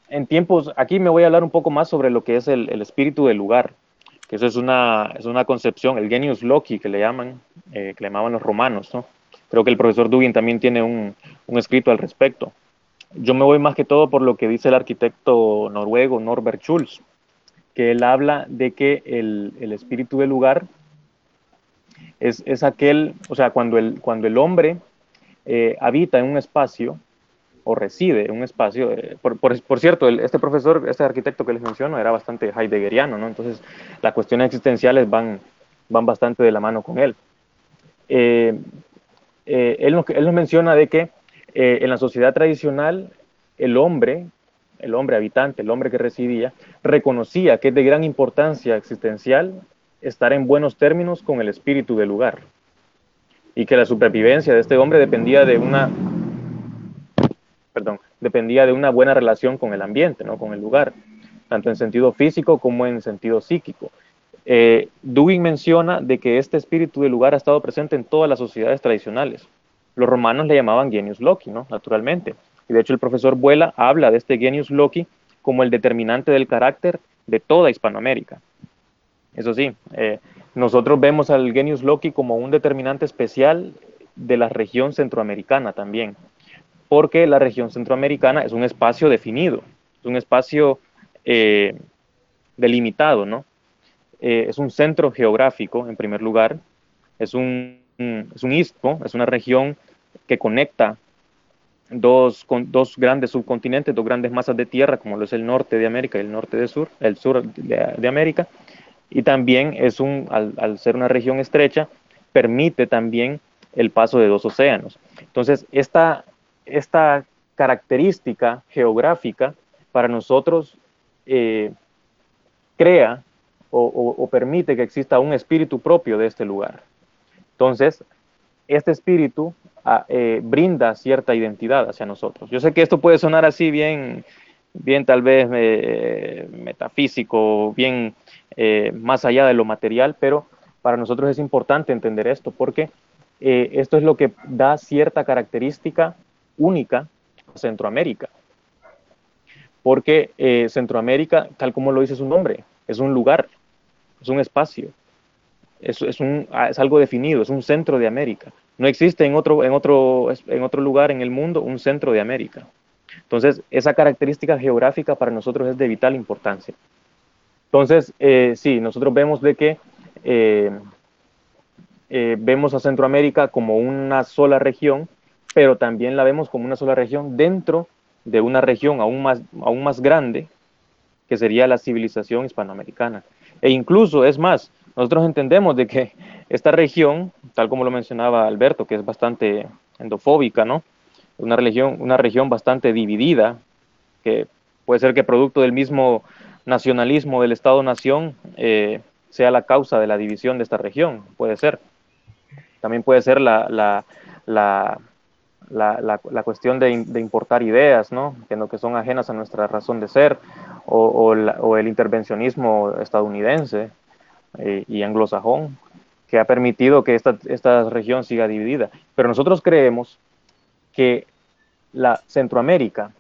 en 0.10 0.28
tiempos, 0.28 0.72
aquí 0.76 1.00
me 1.00 1.10
voy 1.10 1.24
a 1.24 1.28
hablar 1.28 1.44
un 1.44 1.50
poco 1.50 1.70
más 1.70 1.90
sobre 1.90 2.10
lo 2.10 2.24
que 2.24 2.36
es 2.36 2.48
el, 2.48 2.82
espíritu 2.82 3.28
del 3.28 3.38
lugar, 3.38 3.74
que 4.32 4.38
eso 4.38 4.46
es 4.46 4.56
una, 4.56 5.12
es 5.20 5.26
una 5.26 5.44
concepción, 5.44 5.98
el 5.98 6.08
genius 6.08 6.42
loci 6.42 6.80
que 6.80 6.88
le 6.88 7.00
llaman, 7.00 7.42
eh, 7.74 7.94
que 7.98 8.02
le 8.02 8.10
llamaban 8.10 8.32
los 8.32 8.42
romanos, 8.42 8.90
¿no? 8.94 9.04
Creo 9.50 9.66
que 9.66 9.72
el 9.72 9.76
profesor 9.76 10.10
Dugin 10.10 10.32
también 10.32 10.62
tiene 10.62 10.82
un, 10.82 11.14
escrito 11.50 11.92
al 11.92 11.98
respecto. 11.98 12.54
Yo 13.14 13.34
me 13.34 13.44
voy 13.44 13.60
más 13.60 13.76
que 13.76 13.84
todo 13.84 14.10
por 14.10 14.22
lo 14.22 14.38
que 14.38 14.48
dice 14.48 14.70
el 14.70 14.76
arquitecto 14.76 15.70
noruego 15.70 16.22
Norbert 16.22 16.62
Schulz, 16.62 17.02
que 17.74 17.92
él 17.92 18.04
habla 18.04 18.46
de 18.48 18.72
que 18.72 19.04
el, 19.06 19.52
el 19.60 19.74
espíritu 19.74 20.20
del 20.20 20.30
lugar 20.30 20.64
es, 22.22 22.64
aquel, 22.64 23.16
o 23.28 23.36
sea, 23.36 23.50
cuando 23.50 23.78
el, 23.78 24.00
cuando 24.00 24.28
el 24.28 24.38
hombre 24.38 24.78
eh, 25.46 25.76
habita 25.82 26.20
en 26.20 26.26
un 26.28 26.38
espacio 26.38 26.98
o 27.64 27.76
reside 27.76 28.32
un 28.32 28.44
espacio, 28.44 28.92
eh, 28.92 29.18
por, 29.22 29.80
cierto, 29.80 30.08
este 30.10 30.40
profesor, 30.40 30.86
este 30.88 31.04
arquitecto 31.04 31.46
que 31.46 31.54
les 31.54 31.62
menciono, 31.62 32.00
era 32.00 32.12
bastante 32.12 32.52
heideggeriano, 32.56 33.18
¿no? 33.18 33.28
Entonces, 33.28 33.62
las 34.02 34.14
cuestiones 34.14 34.48
existenciales 34.48 35.10
van, 35.10 35.40
van 35.90 36.06
bastante 36.06 36.44
de 36.44 36.52
la 36.52 36.60
mano 36.60 36.82
con 36.82 36.98
él. 36.98 37.16
Eh, 38.10 38.58
él, 39.46 39.96
nos, 39.96 40.10
él, 40.10 40.26
nos, 40.26 40.34
menciona 40.34 40.76
de 40.76 40.88
que 40.88 41.10
en 41.54 41.90
la 41.90 41.98
sociedad 41.98 42.34
tradicional 42.34 43.12
el 43.58 43.78
hombre, 43.78 44.26
el 44.80 44.96
hombre 44.96 45.18
habitante, 45.18 45.62
el 45.62 45.70
hombre 45.70 45.92
que 45.92 45.98
residía, 45.98 46.54
reconocía 46.84 47.58
que 47.58 47.70
es 47.70 47.76
de 47.76 47.84
gran 47.84 48.04
importancia 48.04 48.78
existencial 48.78 49.62
estar 50.02 50.34
en 50.34 50.48
buenos 50.48 50.78
términos 50.78 51.22
con 51.22 51.42
el 51.42 51.50
espíritu 51.50 51.96
del 51.98 52.10
lugar 52.10 52.40
y 53.56 53.66
que 53.66 53.78
la 53.78 53.86
supervivencia 53.86 54.54
de 54.54 54.62
este 54.62 54.78
hombre 54.78 55.00
dependía 55.00 55.46
de 55.46 55.58
una 55.58 55.90
perdón, 57.74 58.00
dependía 58.20 58.66
de 58.66 58.74
una 58.74 58.90
buena 58.90 59.14
relación 59.14 59.58
con 59.58 59.74
el 59.74 59.82
ambiente, 59.82 60.24
¿no? 60.24 60.38
con 60.38 60.54
el 60.54 60.62
lugar, 60.62 60.94
tanto 61.48 61.70
en 61.70 61.76
sentido 61.76 62.12
físico 62.12 62.58
como 62.58 62.86
en 62.86 63.02
sentido 63.02 63.42
psíquico. 63.42 63.92
Eh, 64.46 64.90
menciona 65.04 66.02
de 66.02 66.18
que 66.18 66.38
este 66.38 66.58
espíritu 66.58 67.02
del 67.02 67.12
lugar 67.12 67.34
ha 67.34 67.38
estado 67.38 67.62
presente 67.62 67.96
en 67.96 68.04
todas 68.04 68.30
las 68.30 68.40
sociedades 68.40 68.82
tradicionales. 68.82 69.48
Los 69.96 70.10
romanos 70.10 70.48
le 70.48 70.56
llamaban 70.56 70.92
genius 70.92 71.20
loci, 71.20 71.52
¿no? 71.52 71.68
naturalmente. 71.70 72.36
Y 72.68 72.74
de 72.74 72.80
hecho 72.80 72.94
el 72.94 73.00
profesor 73.00 73.36
Vuela 73.36 73.74
habla 73.76 74.12
de 74.12 74.18
este 74.18 74.38
genius 74.38 74.72
loci 74.72 75.06
como 75.42 75.64
el 75.64 75.70
determinante 75.70 76.32
del 76.32 76.48
carácter 76.48 77.00
de 77.28 77.40
toda 77.40 77.70
Hispanoamérica. 77.70 78.42
Eso 79.36 79.54
sí, 79.54 79.74
eh, 79.94 80.20
nosotros 80.56 81.00
vemos 81.00 81.30
al 81.30 81.54
Genius 81.54 81.84
Loki 81.84 82.12
como 82.12 82.36
un 82.36 82.52
determinante 82.52 83.06
especial 83.06 83.74
de 84.16 84.38
la 84.38 84.50
región 84.50 84.92
centroamericana 84.94 85.72
también, 85.72 86.16
porque 86.92 87.26
la 87.26 87.40
región 87.40 87.72
centroamericana 87.72 88.42
es 88.42 88.52
un 88.52 88.66
espacio 88.66 89.08
definido, 89.08 89.64
es 90.02 90.06
un 90.06 90.18
espacio 90.18 90.78
eh, 91.24 91.74
delimitado, 92.58 93.26
¿no? 93.26 93.46
eh, 94.20 94.48
es 94.50 94.58
un 94.58 94.70
centro 94.70 95.10
geográfico, 95.10 95.88
en 95.88 95.96
primer 95.96 96.22
lugar, 96.22 96.58
es 97.18 97.34
un, 97.34 97.80
es 98.36 98.44
un 98.44 98.52
istmo, 98.52 99.00
es 99.06 99.14
una 99.14 99.26
región 99.26 99.78
que 100.28 100.38
conecta 100.38 100.98
dos, 101.90 102.44
con, 102.44 102.70
dos 102.74 102.98
grandes 102.98 103.32
subcontinentes, 103.32 103.96
dos 103.96 104.04
grandes 104.04 104.34
masas 104.34 104.58
de 104.58 104.66
tierra, 104.66 104.98
como 104.98 105.16
lo 105.16 105.24
es 105.24 105.32
el 105.32 105.46
norte 105.46 105.78
de 105.78 105.86
América 105.86 106.18
y 106.18 106.22
el 106.22 106.32
norte 106.34 106.58
de 106.58 106.68
sur, 106.68 106.90
el 107.00 107.16
sur 107.16 107.42
de, 107.42 108.08
América, 108.10 108.50
y 109.10 109.22
también 109.22 109.76
es 109.78 110.02
un, 110.02 110.28
al, 110.30 110.56
al, 110.58 110.78
ser 110.78 110.98
una 110.98 111.08
región 111.08 111.40
estrecha, 111.40 111.88
permite 112.34 112.86
también 112.86 113.40
el 113.78 113.92
paso 113.92 114.20
de 114.20 114.28
dos 114.28 114.44
océanos. 114.44 115.00
Entonces, 115.22 115.66
esta, 115.72 116.26
esta 116.72 117.26
característica 117.56 118.64
geográfica 118.70 119.54
para 119.92 120.08
nosotros 120.08 120.78
eh, 121.26 121.72
crea 122.78 123.22
o, 123.74 124.28
permite 124.30 124.76
que 124.76 124.84
exista 124.84 125.20
un 125.20 125.32
espíritu 125.32 125.80
propio 125.80 126.18
de 126.18 126.26
este 126.26 126.44
lugar. 126.44 126.82
Entonces, 127.54 128.04
este 128.68 128.92
espíritu 128.92 129.54
ah, 129.86 130.06
eh, 130.10 130.42
brinda 130.44 130.96
cierta 130.96 131.36
identidad 131.36 131.88
hacia 131.88 132.06
nosotros. 132.06 132.50
Yo 132.50 132.60
sé 132.60 132.74
que 132.74 132.82
esto 132.82 132.98
puede 132.98 133.18
sonar 133.18 133.46
así 133.46 133.72
bien, 133.72 134.26
bien 134.74 135.06
tal 135.06 135.22
vez 135.22 135.48
eh, 135.54 136.50
metafísico, 136.52 137.74
bien 137.74 138.16
más 138.94 139.24
allá 139.24 139.46
de 139.46 139.54
lo 139.54 139.64
material, 139.64 140.16
pero 140.20 140.46
para 140.82 140.98
nosotros 140.98 141.30
es 141.30 141.40
importante 141.40 141.94
entender 141.94 142.28
esto 142.28 142.52
porque 142.52 142.90
esto 143.40 143.96
es 143.98 144.04
lo 144.04 144.18
que 144.18 144.32
da 144.44 144.78
cierta 144.78 145.24
característica 145.24 146.16
única 146.58 147.08
a 147.54 147.58
Centroamérica 147.58 148.30
porque 149.84 150.32
eh, 150.38 150.68
Centroamérica, 150.70 151.50
tal 151.58 151.74
como 151.74 151.92
lo 151.92 152.02
dice 152.02 152.16
su 152.16 152.26
nombre, 152.26 152.64
es 152.88 153.00
un 153.00 153.14
lugar, 153.14 153.48
es 154.22 154.30
un 154.30 154.40
espacio, 154.40 154.90
es, 155.80 156.20
un, 156.20 156.48
ah, 156.52 156.70
algo 156.78 157.00
definido, 157.00 157.42
es 157.42 157.50
un 157.50 157.64
centro 157.64 157.98
de 157.98 158.08
América. 158.08 158.52
No 158.78 158.88
existe 158.88 159.26
en 159.26 159.36
otro 159.36 160.32
lugar 160.82 161.12
en 161.12 161.22
el 161.22 161.32
mundo 161.32 161.62
un 161.62 161.80
centro 161.80 162.12
de 162.12 162.20
América. 162.20 162.68
Entonces, 163.24 163.62
esa 163.72 163.94
característica 163.94 164.58
geográfica 164.58 165.16
para 165.16 165.32
nosotros 165.32 165.68
es 165.68 165.78
de 165.78 165.88
vital 165.88 166.16
importancia. 166.16 166.74
Entonces, 167.66 168.14
eh, 168.20 168.54
sí, 168.56 168.80
nosotros 168.80 169.14
vemos 169.14 169.42
de 169.42 169.56
que 169.56 169.78
eh, 170.24 170.72
vemos 172.10 172.74
a 172.74 172.80
Centroamérica 172.80 173.48
como 173.48 173.78
una 173.78 174.24
sola 174.24 174.60
región, 174.60 175.08
pero 175.54 175.78
también 175.78 176.16
la 176.16 176.24
vemos 176.24 176.50
como 176.50 176.66
una 176.66 176.76
sola 176.76 176.96
región 176.96 177.38
dentro 177.38 177.88
de 178.26 178.42
una 178.42 178.62
región 178.62 179.02
aún 179.02 179.24
más, 179.24 179.42
aún 179.62 179.84
más 179.84 180.02
grande, 180.02 180.48
que 181.28 181.38
sería 181.38 181.68
la 181.68 181.78
civilización 181.78 182.46
hispanoamericana. 182.46 183.24
E 183.62 183.70
incluso, 183.70 184.26
es 184.26 184.38
más, 184.38 184.72
nosotros 184.96 185.26
entendemos 185.26 185.76
de 185.76 185.88
que 185.88 186.12
esta 186.50 186.72
región, 186.72 187.32
tal 187.54 187.70
como 187.70 187.84
lo 187.84 187.92
mencionaba 187.92 188.48
Alberto, 188.48 188.86
que 188.86 188.96
es 188.96 189.06
bastante 189.06 189.68
endofóbica, 190.00 190.66
¿no? 190.66 190.84
Una 191.38 191.56
región, 191.56 191.98
una 192.00 192.18
región 192.18 192.50
bastante 192.50 192.94
dividida, 192.94 193.58
que 194.24 194.48
puede 194.86 195.00
ser 195.00 195.14
que 195.14 195.24
producto 195.24 195.62
del 195.62 195.72
mismo 195.72 196.24
nacionalismo 196.66 197.42
del 197.42 197.54
Estado-Nación 197.54 198.36
eh, 198.58 199.00
sea 199.30 199.52
la 199.52 199.64
causa 199.64 200.00
de 200.00 200.08
la 200.08 200.18
división 200.18 200.58
de 200.58 200.64
esta 200.64 200.78
región, 200.78 201.24
puede 201.38 201.58
ser. 201.58 201.80
También 202.82 203.04
puede 203.04 203.22
ser 203.22 203.40
la, 203.40 204.04
la, 205.70 206.20
cuestión 206.44 206.80
de, 206.80 206.92
importar 206.92 207.64
ideas, 207.64 208.12
¿no? 208.12 208.36
Que, 208.50 208.58
que 208.70 208.78
son 208.78 208.96
ajenas 208.96 209.30
a 209.30 209.34
nuestra 209.34 209.68
razón 209.68 210.00
de 210.00 210.08
ser, 210.08 210.38
o, 210.86 211.34
el 211.78 211.88
intervencionismo 211.88 212.94
estadounidense 213.02 213.90
eh, 214.58 214.84
y 214.88 215.04
anglosajón, 215.04 215.78
que 216.28 216.40
ha 216.40 216.46
permitido 216.46 217.04
que 217.04 217.16
esta, 217.16 217.38
esta 217.46 217.90
región 217.90 218.24
siga 218.24 218.48
dividida. 218.48 218.90
Pero 219.16 219.30
nosotros 219.30 219.62
creemos 219.62 220.18
que 220.94 221.28
la 221.94 222.22
Centroamérica, 222.28 223.12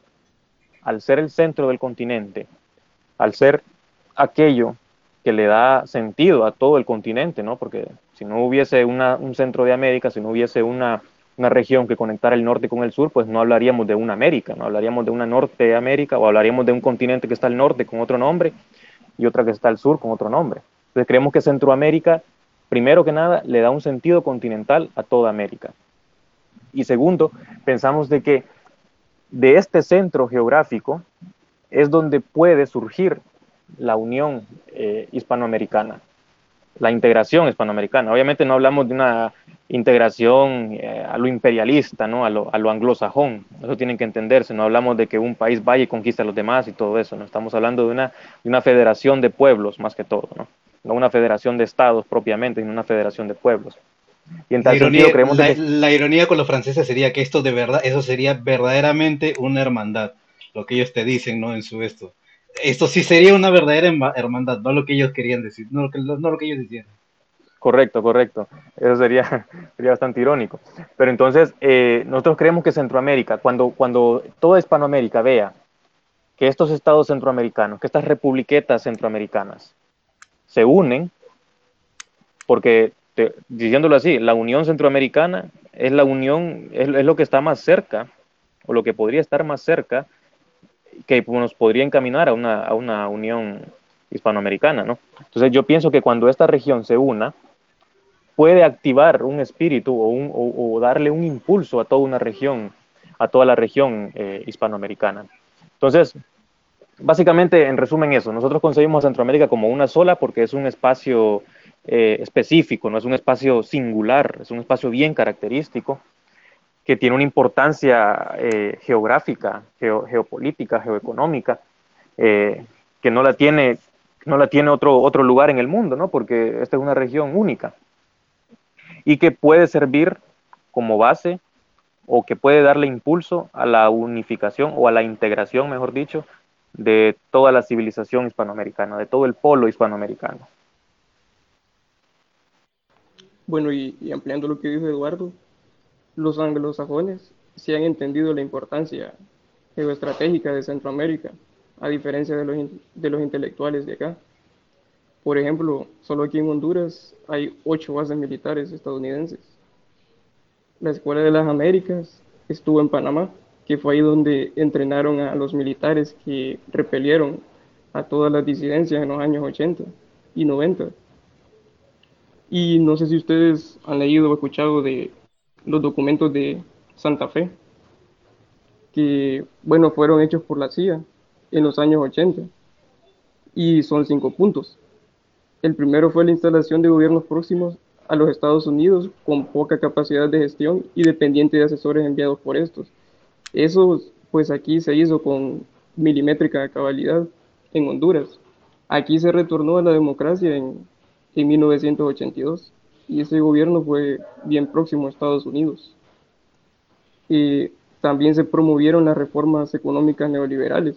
al 0.81 1.01
ser 1.01 1.19
el 1.19 1.29
centro 1.29 1.67
del 1.67 1.79
continente, 1.79 2.47
al 3.17 3.33
ser 3.33 3.63
aquello 4.15 4.75
que 5.23 5.31
le 5.31 5.45
da 5.45 5.85
sentido 5.85 6.45
a 6.45 6.51
todo 6.51 6.77
el 6.77 6.85
continente, 6.85 7.43
¿no? 7.43 7.57
Porque 7.57 7.87
si 8.13 8.25
no 8.25 8.43
hubiese 8.43 8.85
una, 8.85 9.15
un 9.15 9.35
centro 9.35 9.65
de 9.65 9.73
América, 9.73 10.09
si 10.09 10.19
no 10.19 10.29
hubiese 10.29 10.63
una 10.63 11.01
una 11.37 11.49
región 11.49 11.87
que 11.87 11.95
conectara 11.95 12.35
el 12.35 12.43
norte 12.43 12.69
con 12.69 12.83
el 12.83 12.91
sur, 12.91 13.11
pues 13.11 13.27
no 13.27 13.39
hablaríamos 13.39 13.87
de 13.87 13.95
una 13.95 14.13
América, 14.13 14.53
no 14.55 14.65
hablaríamos 14.65 15.05
de 15.05 15.11
una 15.11 15.25
Norte 15.25 15.75
América 15.75 16.17
o 16.17 16.27
hablaríamos 16.27 16.65
de 16.65 16.71
un 16.71 16.81
continente 16.81 17.27
que 17.27 17.33
está 17.33 17.47
al 17.47 17.57
norte 17.57 17.85
con 17.85 18.01
otro 18.01 18.17
nombre 18.17 18.53
y 19.17 19.25
otra 19.25 19.45
que 19.45 19.51
está 19.51 19.69
al 19.69 19.77
sur 19.77 19.99
con 19.99 20.11
otro 20.11 20.29
nombre. 20.29 20.61
Entonces 20.89 21.07
creemos 21.07 21.31
que 21.33 21.41
Centroamérica, 21.41 22.21
primero 22.69 23.03
que 23.03 23.11
nada, 23.11 23.41
le 23.45 23.61
da 23.61 23.69
un 23.69 23.81
sentido 23.81 24.23
continental 24.23 24.89
a 24.95 25.03
toda 25.03 25.29
América. 25.29 25.71
Y 26.73 26.83
segundo, 26.83 27.31
pensamos 27.65 28.09
de 28.09 28.21
que 28.21 28.43
de 29.29 29.55
este 29.55 29.81
centro 29.81 30.27
geográfico 30.27 31.01
es 31.69 31.89
donde 31.89 32.19
puede 32.19 32.65
surgir 32.67 33.19
la 33.77 33.95
unión 33.95 34.45
eh, 34.67 35.07
hispanoamericana 35.11 36.01
la 36.79 36.91
integración 36.91 37.47
hispanoamericana. 37.47 38.11
Obviamente 38.11 38.45
no 38.45 38.55
hablamos 38.55 38.87
de 38.87 38.93
una 38.93 39.33
integración 39.69 40.73
eh, 40.73 41.05
a 41.07 41.17
lo 41.17 41.27
imperialista, 41.27 42.07
¿no? 42.07 42.25
a, 42.25 42.29
lo, 42.29 42.53
a 42.53 42.57
lo 42.57 42.69
anglosajón. 42.69 43.45
Eso 43.63 43.77
tienen 43.77 43.97
que 43.97 44.03
entenderse. 44.03 44.53
No 44.53 44.63
hablamos 44.63 44.97
de 44.97 45.07
que 45.07 45.17
un 45.17 45.35
país 45.35 45.63
vaya 45.63 45.83
y 45.83 45.87
conquista 45.87 46.23
a 46.23 46.25
los 46.25 46.35
demás 46.35 46.67
y 46.67 46.73
todo 46.73 46.99
eso. 46.99 47.15
No 47.15 47.25
estamos 47.25 47.53
hablando 47.53 47.85
de 47.85 47.91
una, 47.91 48.11
de 48.43 48.49
una 48.49 48.61
federación 48.61 49.21
de 49.21 49.29
pueblos 49.29 49.79
más 49.79 49.95
que 49.95 50.03
todo, 50.03 50.29
¿no? 50.35 50.47
no 50.83 50.93
una 50.93 51.09
federación 51.09 51.57
de 51.57 51.63
estados 51.63 52.05
propiamente, 52.07 52.61
sino 52.61 52.71
una 52.71 52.83
federación 52.83 53.27
de 53.27 53.35
pueblos. 53.35 53.77
Y 54.49 54.55
en 54.55 54.63
tal 54.63 54.73
la, 54.73 54.77
ironía, 54.77 55.11
creemos 55.11 55.37
la, 55.37 55.53
la 55.55 55.91
ironía 55.91 56.27
con 56.27 56.37
los 56.37 56.47
franceses 56.47 56.87
sería 56.87 57.11
que 57.11 57.21
esto 57.21 57.41
de 57.41 57.51
verdad, 57.51 57.81
eso 57.83 58.01
sería 58.01 58.33
verdaderamente 58.33 59.33
una 59.37 59.61
hermandad, 59.61 60.13
lo 60.53 60.65
que 60.65 60.75
ellos 60.75 60.93
te 60.93 61.03
dicen, 61.03 61.39
¿no? 61.39 61.53
En 61.53 61.63
su 61.63 61.81
esto 61.81 62.13
esto 62.63 62.87
sí 62.87 63.03
sería 63.03 63.33
una 63.33 63.49
verdadera 63.49 63.91
hermandad, 64.15 64.59
no 64.59 64.73
lo 64.73 64.85
que 64.85 64.93
ellos 64.93 65.11
querían 65.11 65.41
decir, 65.41 65.67
no 65.71 65.83
lo 65.83 65.91
que, 65.91 65.99
no 65.99 66.15
lo 66.17 66.37
que 66.37 66.45
ellos 66.45 66.59
decían. 66.59 66.85
Correcto, 67.59 68.01
correcto. 68.01 68.47
Eso 68.75 68.95
sería, 68.95 69.45
sería 69.77 69.91
bastante 69.91 70.19
irónico. 70.19 70.59
Pero 70.97 71.11
entonces, 71.11 71.53
eh, 71.61 72.03
nosotros 72.07 72.37
creemos 72.37 72.63
que 72.63 72.71
Centroamérica, 72.71 73.37
cuando, 73.37 73.69
cuando 73.69 74.23
toda 74.39 74.57
Hispanoamérica 74.57 75.21
vea 75.21 75.53
que 76.37 76.47
estos 76.47 76.71
estados 76.71 77.07
centroamericanos, 77.07 77.79
que 77.79 77.85
estas 77.85 78.03
republiquetas 78.03 78.81
centroamericanas 78.81 79.75
se 80.47 80.65
unen, 80.65 81.11
porque 82.47 82.93
diciéndolo 83.47 83.95
así, 83.95 84.17
la 84.17 84.33
Unión 84.33 84.65
Centroamericana 84.65 85.45
es 85.73 85.91
la 85.91 86.03
unión, 86.03 86.69
es, 86.71 86.87
es 86.87 87.05
lo 87.05 87.15
que 87.15 87.21
está 87.21 87.41
más 87.41 87.59
cerca, 87.59 88.07
o 88.65 88.73
lo 88.73 88.81
que 88.81 88.93
podría 88.93 89.21
estar 89.21 89.43
más 89.43 89.61
cerca 89.61 90.07
que 91.05 91.23
nos 91.27 91.53
podría 91.53 91.83
encaminar 91.83 92.29
a 92.29 92.33
una, 92.33 92.63
a 92.63 92.73
una 92.73 93.07
unión 93.07 93.61
hispanoamericana, 94.09 94.83
¿no? 94.83 94.99
Entonces 95.19 95.51
yo 95.51 95.63
pienso 95.63 95.89
que 95.89 96.01
cuando 96.01 96.29
esta 96.29 96.47
región 96.47 96.83
se 96.83 96.97
una, 96.97 97.33
puede 98.35 98.63
activar 98.63 99.23
un 99.23 99.39
espíritu 99.39 99.95
o, 99.95 100.79
darle 100.79 101.11
un 101.11 101.23
impulso 101.23 101.79
a 101.79 101.85
toda 101.85 102.01
una 102.01 102.19
región, 102.19 102.71
a 103.19 103.27
toda 103.27 103.45
la 103.45 103.55
región 103.55 104.11
eh, 104.15 104.43
hispanoamericana. 104.47 105.25
Entonces, 105.73 106.15
básicamente, 106.97 107.67
en 107.67 107.77
resumen 107.77 108.13
eso, 108.13 108.31
nosotros 108.33 108.61
concebimos 108.61 109.03
a 109.03 109.07
Centroamérica 109.07 109.47
como 109.47 109.69
una 109.69 109.87
sola 109.87 110.15
porque 110.15 110.43
es 110.43 110.53
un 110.53 110.65
espacio 110.65 111.43
eh, 111.85 112.17
específico, 112.19 112.89
no 112.89 112.97
es 112.97 113.05
un 113.05 113.13
espacio 113.13 113.63
singular, 113.63 114.37
es 114.41 114.51
un 114.51 114.59
espacio 114.59 114.89
bien 114.89 115.13
característico 115.13 115.99
que 116.85 116.97
tiene 116.97 117.15
una 117.15 117.23
importancia 117.23 118.35
eh, 118.37 118.79
geográfica, 118.81 119.63
geopolítica, 119.79 120.81
geoeconómica, 120.81 121.59
eh, 122.17 122.65
que 123.01 123.11
no 123.11 123.23
la 123.23 123.33
tiene, 123.33 123.77
no 124.25 124.37
la 124.37 124.47
tiene 124.47 124.69
otro, 124.69 124.99
otro 124.99 125.23
lugar 125.23 125.49
en 125.49 125.59
el 125.59 125.67
mundo, 125.67 125.95
¿no? 125.95 126.07
porque 126.07 126.61
esta 126.61 126.77
es 126.77 126.81
una 126.81 126.93
región 126.93 127.35
única 127.35 127.73
y 129.05 129.17
que 129.17 129.31
puede 129.31 129.67
servir 129.67 130.17
como 130.71 130.97
base 130.97 131.39
o 132.07 132.23
que 132.25 132.35
puede 132.35 132.61
darle 132.61 132.87
impulso 132.87 133.49
a 133.53 133.65
la 133.65 133.89
unificación 133.89 134.73
o 134.75 134.87
a 134.87 134.91
la 134.91 135.03
integración, 135.03 135.69
mejor 135.69 135.93
dicho, 135.93 136.25
de 136.73 137.15
toda 137.29 137.51
la 137.51 137.61
civilización 137.61 138.27
hispanoamericana, 138.27 138.97
de 138.97 139.05
todo 139.05 139.25
el 139.25 139.33
polo 139.33 139.67
hispanoamericano. 139.67 140.47
Bueno, 143.47 143.71
y 143.71 144.11
ampliando 144.13 144.47
lo 144.47 144.59
que 144.59 144.69
dijo 144.69 144.87
Eduardo, 144.87 145.31
los 146.15 146.39
anglosajones 146.39 147.31
sí 147.55 147.73
han 147.73 147.83
entendido 147.83 148.33
la 148.33 148.41
importancia 148.41 149.13
geoestratégica 149.75 150.53
de 150.53 150.63
Centroamérica, 150.63 151.31
a 151.79 151.89
diferencia 151.89 152.35
de 152.35 152.45
los, 152.45 152.69
de 152.95 153.09
los 153.09 153.21
intelectuales 153.21 153.85
de 153.85 153.93
acá. 153.93 154.17
Por 155.23 155.37
ejemplo, 155.37 155.87
solo 156.01 156.23
aquí 156.23 156.39
en 156.39 156.49
Honduras 156.49 157.15
hay 157.27 157.57
ocho 157.63 157.93
bases 157.93 158.17
militares 158.17 158.71
estadounidenses. 158.71 159.39
La 160.79 160.91
Escuela 160.91 161.21
de 161.21 161.31
las 161.31 161.47
Américas 161.47 162.21
estuvo 162.49 162.81
en 162.81 162.89
Panamá, 162.89 163.29
que 163.65 163.77
fue 163.77 163.93
ahí 163.95 164.01
donde 164.01 164.51
entrenaron 164.55 165.19
a 165.19 165.35
los 165.35 165.53
militares 165.53 166.15
que 166.25 166.59
repelieron 166.71 167.39
a 167.93 168.03
todas 168.03 168.31
las 168.31 168.45
disidencias 168.45 169.01
en 169.01 169.09
los 169.09 169.19
años 169.19 169.43
80. 169.43 169.83
y 170.33 170.45
90. 170.45 170.89
Y 172.49 172.79
no 172.79 172.97
sé 172.97 173.07
si 173.07 173.17
ustedes 173.17 173.79
han 173.85 173.99
leído 173.99 174.29
o 174.29 174.33
escuchado 174.33 174.81
de 174.81 175.11
los 175.65 175.81
documentos 175.81 176.31
de 176.33 176.61
Santa 176.95 177.27
Fe, 177.27 177.49
que, 178.93 179.45
bueno, 179.63 179.91
fueron 179.91 180.21
hechos 180.21 180.41
por 180.43 180.57
la 180.57 180.69
CIA 180.69 181.01
en 181.51 181.63
los 181.63 181.79
años 181.79 182.01
80 182.01 182.43
y 183.55 183.83
son 183.83 184.05
cinco 184.05 184.31
puntos. 184.31 184.77
El 185.61 185.75
primero 185.75 186.11
fue 186.11 186.25
la 186.25 186.31
instalación 186.31 186.81
de 186.81 186.89
gobiernos 186.89 187.23
próximos 187.25 187.77
a 188.07 188.15
los 188.15 188.29
Estados 188.29 188.67
Unidos 188.67 189.09
con 189.25 189.45
poca 189.45 189.79
capacidad 189.79 190.27
de 190.27 190.39
gestión 190.39 190.85
y 190.95 191.03
dependiente 191.03 191.57
de 191.57 191.63
asesores 191.63 192.05
enviados 192.05 192.39
por 192.39 192.57
estos. 192.57 192.91
Eso, 193.53 194.01
pues 194.31 194.51
aquí 194.51 194.81
se 194.81 194.95
hizo 194.95 195.21
con 195.21 195.65
milimétrica 195.95 196.67
cabalidad 196.69 197.27
en 197.73 197.87
Honduras. 197.87 198.39
Aquí 198.87 199.19
se 199.19 199.31
retornó 199.31 199.77
a 199.77 199.81
la 199.81 199.91
democracia 199.91 200.55
en, 200.55 200.85
en 201.35 201.47
1982 201.47 202.73
y 203.11 203.19
ese 203.19 203.41
gobierno 203.41 203.83
fue 203.83 204.19
bien 204.45 204.67
próximo 204.67 205.05
a 205.05 205.09
Estados 205.09 205.45
Unidos. 205.45 205.93
Y 207.27 207.67
también 207.99 208.33
se 208.33 208.45
promovieron 208.45 209.03
las 209.03 209.17
reformas 209.17 209.73
económicas 209.73 210.29
neoliberales, 210.29 210.95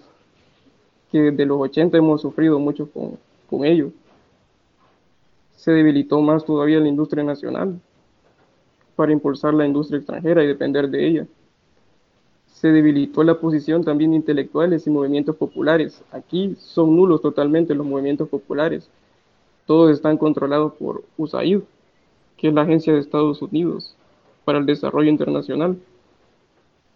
que 1.11 1.21
desde 1.21 1.45
los 1.45 1.61
80 1.61 1.99
hemos 1.99 2.21
sufrido 2.21 2.61
mucho 2.61 2.89
con, 2.89 3.19
con 3.51 3.65
ello. 3.65 3.91
Se 5.57 5.73
debilitó 5.73 6.21
más 6.21 6.45
todavía 6.45 6.79
la 6.79 6.87
industria 6.87 7.25
nacional 7.25 7.81
para 8.95 9.11
impulsar 9.11 9.53
la 9.53 9.67
industria 9.67 9.99
extranjera 9.99 10.45
y 10.45 10.47
depender 10.47 10.89
de 10.89 11.09
ella. 11.09 11.27
Se 12.47 12.69
debilitó 12.69 13.25
la 13.25 13.41
posición 13.41 13.83
también 13.83 14.13
de 14.13 14.19
intelectuales 14.19 14.87
y 14.87 14.91
movimientos 14.91 15.35
populares. 15.35 16.01
Aquí 16.13 16.55
son 16.61 16.95
nulos 16.95 17.21
totalmente 17.21 17.75
los 17.75 17.85
movimientos 17.85 18.29
populares. 18.29 18.89
Todos 19.67 19.91
están 19.91 20.17
controlados 20.17 20.75
por 20.75 21.03
USAID, 21.17 21.63
que 22.45 22.49
es 22.49 22.55
la 22.55 22.61
agencia 22.61 22.93
de 22.93 22.99
Estados 22.99 23.41
Unidos 23.41 23.97
para 24.45 24.59
el 24.59 24.67
desarrollo 24.67 25.09
internacional. 25.09 25.79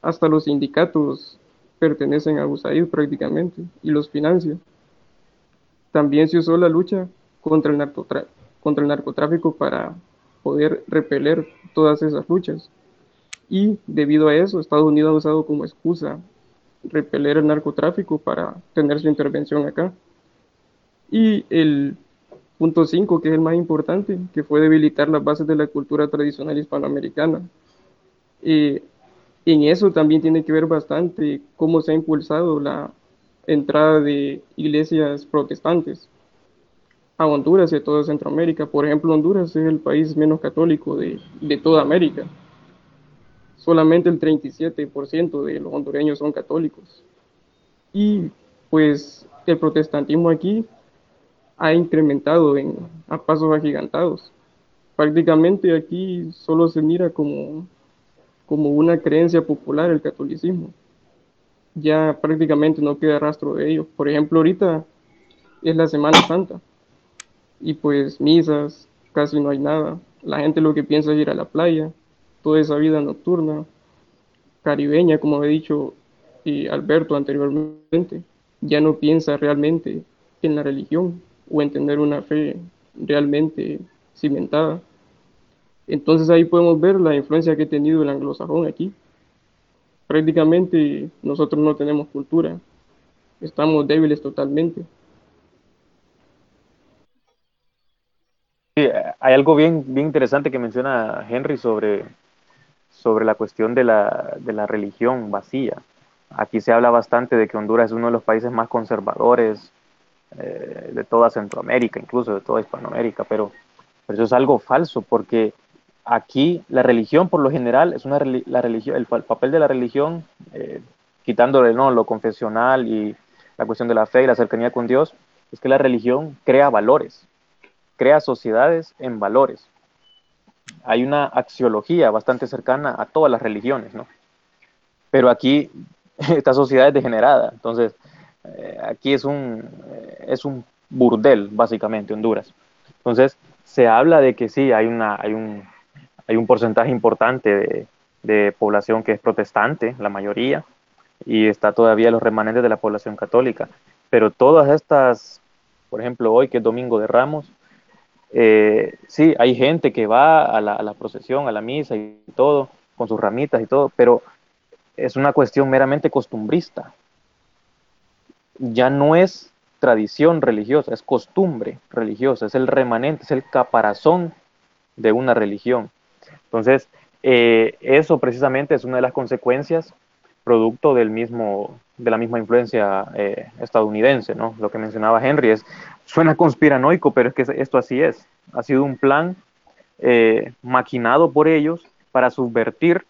Hasta 0.03 0.29
los 0.29 0.45
sindicatos 0.45 1.39
pertenecen 1.79 2.39
a 2.39 2.47
USAID 2.47 2.85
prácticamente 2.89 3.63
y 3.83 3.91
los 3.91 4.11
financia. 4.11 4.59
También 5.91 6.29
se 6.29 6.37
usó 6.37 6.59
la 6.59 6.69
lucha 6.69 7.09
contra 7.41 7.73
el, 7.73 7.93
contra 8.61 8.83
el 8.83 8.89
narcotráfico 8.89 9.55
para 9.55 9.95
poder 10.43 10.85
repeler 10.87 11.49
todas 11.75 12.03
esas 12.03 12.29
luchas. 12.29 12.69
Y 13.49 13.79
debido 13.87 14.29
a 14.29 14.35
eso, 14.35 14.61
Estados 14.61 14.85
Unidos 14.85 15.13
ha 15.15 15.17
usado 15.17 15.47
como 15.47 15.65
excusa 15.65 16.19
repeler 16.85 17.39
el 17.39 17.47
narcotráfico 17.47 18.19
para 18.19 18.55
tener 18.75 19.01
su 19.01 19.09
intervención 19.09 19.67
acá. 19.67 19.95
Y 21.11 21.47
el 21.49 21.97
punto 22.59 22.85
5, 22.85 23.21
que 23.21 23.29
es 23.29 23.35
el 23.35 23.41
más 23.41 23.55
importante, 23.55 24.19
que 24.35 24.43
fue 24.43 24.61
debilitar 24.61 25.09
las 25.09 25.23
bases 25.23 25.47
de 25.47 25.57
la 25.57 25.67
cultura 25.67 26.09
tradicional 26.09 26.59
hispanoamericana. 26.59 27.43
y 28.43 28.83
en 29.47 29.63
eso 29.63 29.91
también 29.93 30.21
tiene 30.21 30.45
que 30.45 30.53
ver 30.53 30.67
bastante 30.67 31.41
cómo 31.57 31.81
se 31.81 31.93
ha 31.93 31.95
impulsado 31.95 32.61
la 32.61 32.91
entrada 33.47 34.01
de 34.01 34.43
iglesias 34.57 35.25
protestantes 35.25 36.09
a 37.17 37.27
Honduras 37.27 37.73
y 37.73 37.77
a 37.77 37.83
toda 37.83 38.05
Centroamérica. 38.05 38.67
Por 38.67 38.87
ejemplo, 38.87 39.13
Honduras 39.13 39.57
es 39.57 39.67
el 39.67 39.79
país 39.81 40.17
menos 40.17 40.41
católico 40.41 40.97
de, 40.97 41.19
de 41.41 41.57
toda 41.57 41.83
América. 41.83 42.27
Solamente 43.57 44.09
el 44.09 44.21
37% 44.21 45.43
de 45.45 45.61
los 45.61 45.73
hondureños 45.73 46.19
son 46.19 46.31
católicos. 46.31 47.03
Y 47.93 48.31
pues 48.71 49.27
el 49.47 49.59
protestantismo 49.59 50.31
aquí 50.31 50.65
ha 51.59 51.75
incrementado 51.75 52.57
en, 52.57 52.77
a 53.09 53.19
pasos 53.19 53.55
agigantados. 53.55 54.33
Prácticamente 54.97 55.77
aquí 55.77 56.31
solo 56.33 56.69
se 56.69 56.83
mira 56.83 57.11
como 57.11 57.67
como 58.49 58.71
una 58.71 58.99
creencia 58.99 59.43
popular 59.43 59.91
el 59.91 60.01
catolicismo. 60.01 60.71
Ya 61.75 62.19
prácticamente 62.21 62.81
no 62.81 62.99
queda 62.99 63.19
rastro 63.19 63.55
de 63.55 63.71
ello. 63.71 63.87
Por 63.95 64.09
ejemplo, 64.09 64.39
ahorita 64.39 64.87
es 65.63 65.77
la 65.77 65.87
Semana 65.87 66.27
Santa 66.27 66.59
y 67.61 67.75
pues 67.75 68.19
misas, 68.21 68.89
casi 69.13 69.39
no 69.39 69.51
hay 69.51 69.59
nada. 69.59 69.99
La 70.23 70.39
gente 70.41 70.63
lo 70.63 70.73
que 70.73 70.83
piensa 70.83 71.13
es 71.13 71.19
ir 71.19 71.29
a 71.29 71.35
la 71.35 71.45
playa, 71.45 71.93
toda 72.43 72.59
esa 72.59 72.77
vida 72.77 73.03
nocturna, 73.03 73.67
caribeña, 74.63 75.19
como 75.19 75.45
he 75.45 75.49
dicho 75.49 75.93
y 76.43 76.69
Alberto 76.69 77.17
anteriormente, 77.17 78.23
ya 78.63 78.81
no 78.81 78.95
piensa 78.95 79.37
realmente 79.37 80.03
en 80.41 80.57
la 80.57 80.63
religión 80.63 81.21
o 81.51 81.63
en 81.63 81.71
tener 81.71 81.99
una 81.99 82.23
fe 82.23 82.57
realmente 82.95 83.79
cimentada. 84.15 84.81
Entonces 85.87 86.29
ahí 86.31 86.45
podemos 86.45 86.81
ver 86.81 87.01
la 87.01 87.15
influencia 87.15 87.57
que 87.57 87.63
ha 87.63 87.69
tenido 87.69 88.03
el 88.03 88.11
anglosajón 88.11 88.67
aquí. 88.67 88.93
Prácticamente 90.07 91.09
nosotros 91.23 91.63
no 91.63 91.77
tenemos 91.77 92.09
cultura, 92.09 92.59
estamos 93.41 93.87
débiles 93.87 94.21
totalmente. 94.21 94.83
Sí, 98.77 98.89
hay 99.21 99.35
algo 99.35 99.55
bien, 99.55 99.85
bien 99.87 100.07
interesante 100.07 100.51
que 100.51 100.59
menciona 100.59 101.27
Henry 101.29 101.57
sobre, 101.57 102.05
sobre 102.91 103.25
la 103.25 103.35
cuestión 103.35 103.75
de 103.75 103.85
la, 103.85 104.37
de 104.39 104.53
la 104.53 104.67
religión 104.67 105.31
vacía. 105.31 105.83
Aquí 106.31 106.61
se 106.61 106.73
habla 106.73 106.91
bastante 106.91 107.37
de 107.37 107.49
que 107.49 107.57
Honduras 107.57 107.87
es 107.87 107.93
uno 107.93 108.07
de 108.07 108.13
los 108.13 108.23
países 108.23 108.53
más 108.53 108.69
conservadores 108.69 109.73
eh, 110.37 110.91
de 110.93 111.05
toda 111.05 111.31
Centroamérica, 111.31 111.99
incluso 112.01 112.35
de 112.35 112.41
toda 112.41 112.61
Hispanoamérica, 112.61 113.25
pero, 113.25 113.51
pero 114.07 114.15
eso 114.15 114.25
es 114.25 114.33
algo 114.33 114.59
falso 114.59 115.01
porque 115.03 115.55
aquí 116.05 116.63
la 116.69 116.83
religión 116.83 117.29
por 117.29 117.41
lo 117.41 117.51
general 117.51 117.93
es 117.93 118.05
una 118.05 118.19
la 118.47 118.63
religión 118.63 118.97
el, 118.97 119.07
papel 119.07 119.51
de 119.51 119.59
la 119.59 119.69
religión 119.69 120.25
eh, 120.53 120.81
quitándole 121.23 121.75
no 121.75 121.91
lo 121.91 122.05
confesional 122.05 122.87
y 122.89 123.15
la 123.59 123.67
cuestión 123.67 123.89
de 123.89 123.95
la 123.95 124.07
fe 124.07 124.23
y 124.23 124.27
la 124.27 124.35
cercanía 124.35 124.71
con 124.71 124.87
Dios 124.87 125.15
es 125.53 125.61
que 125.61 125.69
la 125.69 125.79
religión 125.79 126.37
crea 126.45 126.71
valores 126.71 127.27
crea 127.97 128.21
sociedades 128.21 128.95
en 128.99 129.19
valores. 129.19 129.67
Hay 130.85 131.03
una 131.03 131.25
axiología 131.25 132.11
bastante 132.11 132.47
cercana 132.47 132.95
a 132.97 133.07
todas 133.07 133.31
las 133.31 133.43
religiones 133.43 133.93
no 133.95 134.07
pero 135.11 135.31
aquí 135.31 135.71
esta 136.19 136.55
sociedad 136.55 136.89
es 136.89 136.95
degenerada. 136.95 137.51
Entonces 137.53 137.95
eh, 138.45 138.79
aquí 138.83 139.13
es 139.13 139.25
un 139.25 139.69
eh, 139.91 140.25
es 140.29 140.45
un 140.45 140.65
burdel 140.89 141.49
básicamente 141.51 142.15
Honduras 142.15 142.53
entonces 142.99 143.37
se 143.65 143.87
habla 143.87 144.21
de 144.21 144.35
que 144.35 144.49
sí 144.49 144.73
hay 144.73 144.87
una 144.87 145.17
hay 145.21 145.35
un 145.35 145.63
hay 146.29 146.37
un 146.37 146.47
porcentaje 146.47 146.91
importante 146.91 147.87
de, 148.23 148.53
población 148.53 149.03
que 149.03 149.13
es 149.13 149.21
protestante, 149.21 149.97
la 149.99 150.11
mayoría, 150.11 150.65
y 151.25 151.47
está 151.49 151.73
todavía 151.73 152.11
los 152.11 152.23
remanentes 152.23 152.63
de 152.63 152.69
la 152.69 152.77
población 152.77 153.17
católica. 153.17 153.69
Pero 154.11 154.31
todas 154.31 154.69
estas, 154.69 155.41
por 155.89 156.01
ejemplo, 156.01 156.33
hoy 156.33 156.49
que 156.49 156.59
es 156.59 156.63
Domingo 156.63 156.99
de 156.99 157.07
Ramos, 157.07 157.51
eh, 158.33 158.97
sí, 159.07 159.35
hay 159.39 159.55
gente 159.55 159.93
que 159.93 160.07
va 160.07 160.45
a 160.45 160.61
la, 160.61 160.75
a 160.75 160.83
la, 160.83 160.93
procesión, 160.93 161.49
a 161.49 161.53
la 161.53 161.63
misa 161.63 161.97
y 161.97 162.19
todo, 162.37 162.69
con 162.95 163.09
sus 163.09 163.19
ramitas 163.19 163.63
y 163.63 163.67
todo, 163.67 163.91
pero 163.97 164.23
es 164.99 165.17
una 165.17 165.33
cuestión 165.33 165.71
meramente 165.71 166.11
costumbrista. 166.11 166.93
Ya 168.59 168.91
no 168.91 169.17
es 169.17 169.53
tradición 169.79 170.43
religiosa, 170.43 170.93
es 170.93 171.03
costumbre 171.03 171.79
religiosa, 171.91 172.47
es 172.47 172.55
el 172.55 172.67
remanente, 172.67 173.23
es 173.23 173.31
el 173.31 173.45
caparazón 173.45 174.33
de 174.97 175.13
una 175.13 175.35
religión. 175.35 175.91
Entonces, 176.45 176.89
eh, 177.23 177.77
eso 177.81 178.19
precisamente 178.19 178.75
es 178.75 178.85
una 178.85 178.97
de 178.97 179.03
las 179.03 179.13
consecuencias 179.13 179.95
producto 180.49 180.95
del 180.95 181.11
mismo, 181.11 181.79
de 181.99 182.11
la 182.11 182.17
misma 182.17 182.39
influencia 182.39 183.05
eh, 183.15 183.51
estadounidense, 183.61 184.35
¿no? 184.35 184.55
Lo 184.59 184.71
que 184.71 184.79
mencionaba 184.79 185.23
Henry 185.23 185.51
es, 185.51 185.63
suena 186.07 186.37
conspiranoico, 186.37 187.11
pero 187.11 187.29
es 187.29 187.35
que 187.35 187.45
esto 187.61 187.77
así 187.77 188.01
es. 188.01 188.27
Ha 188.55 188.63
sido 188.63 188.83
un 188.83 188.97
plan 188.97 189.37
eh, 189.99 190.55
maquinado 190.63 191.33
por 191.33 191.49
ellos 191.49 191.87
para 192.13 192.31
subvertir 192.31 193.05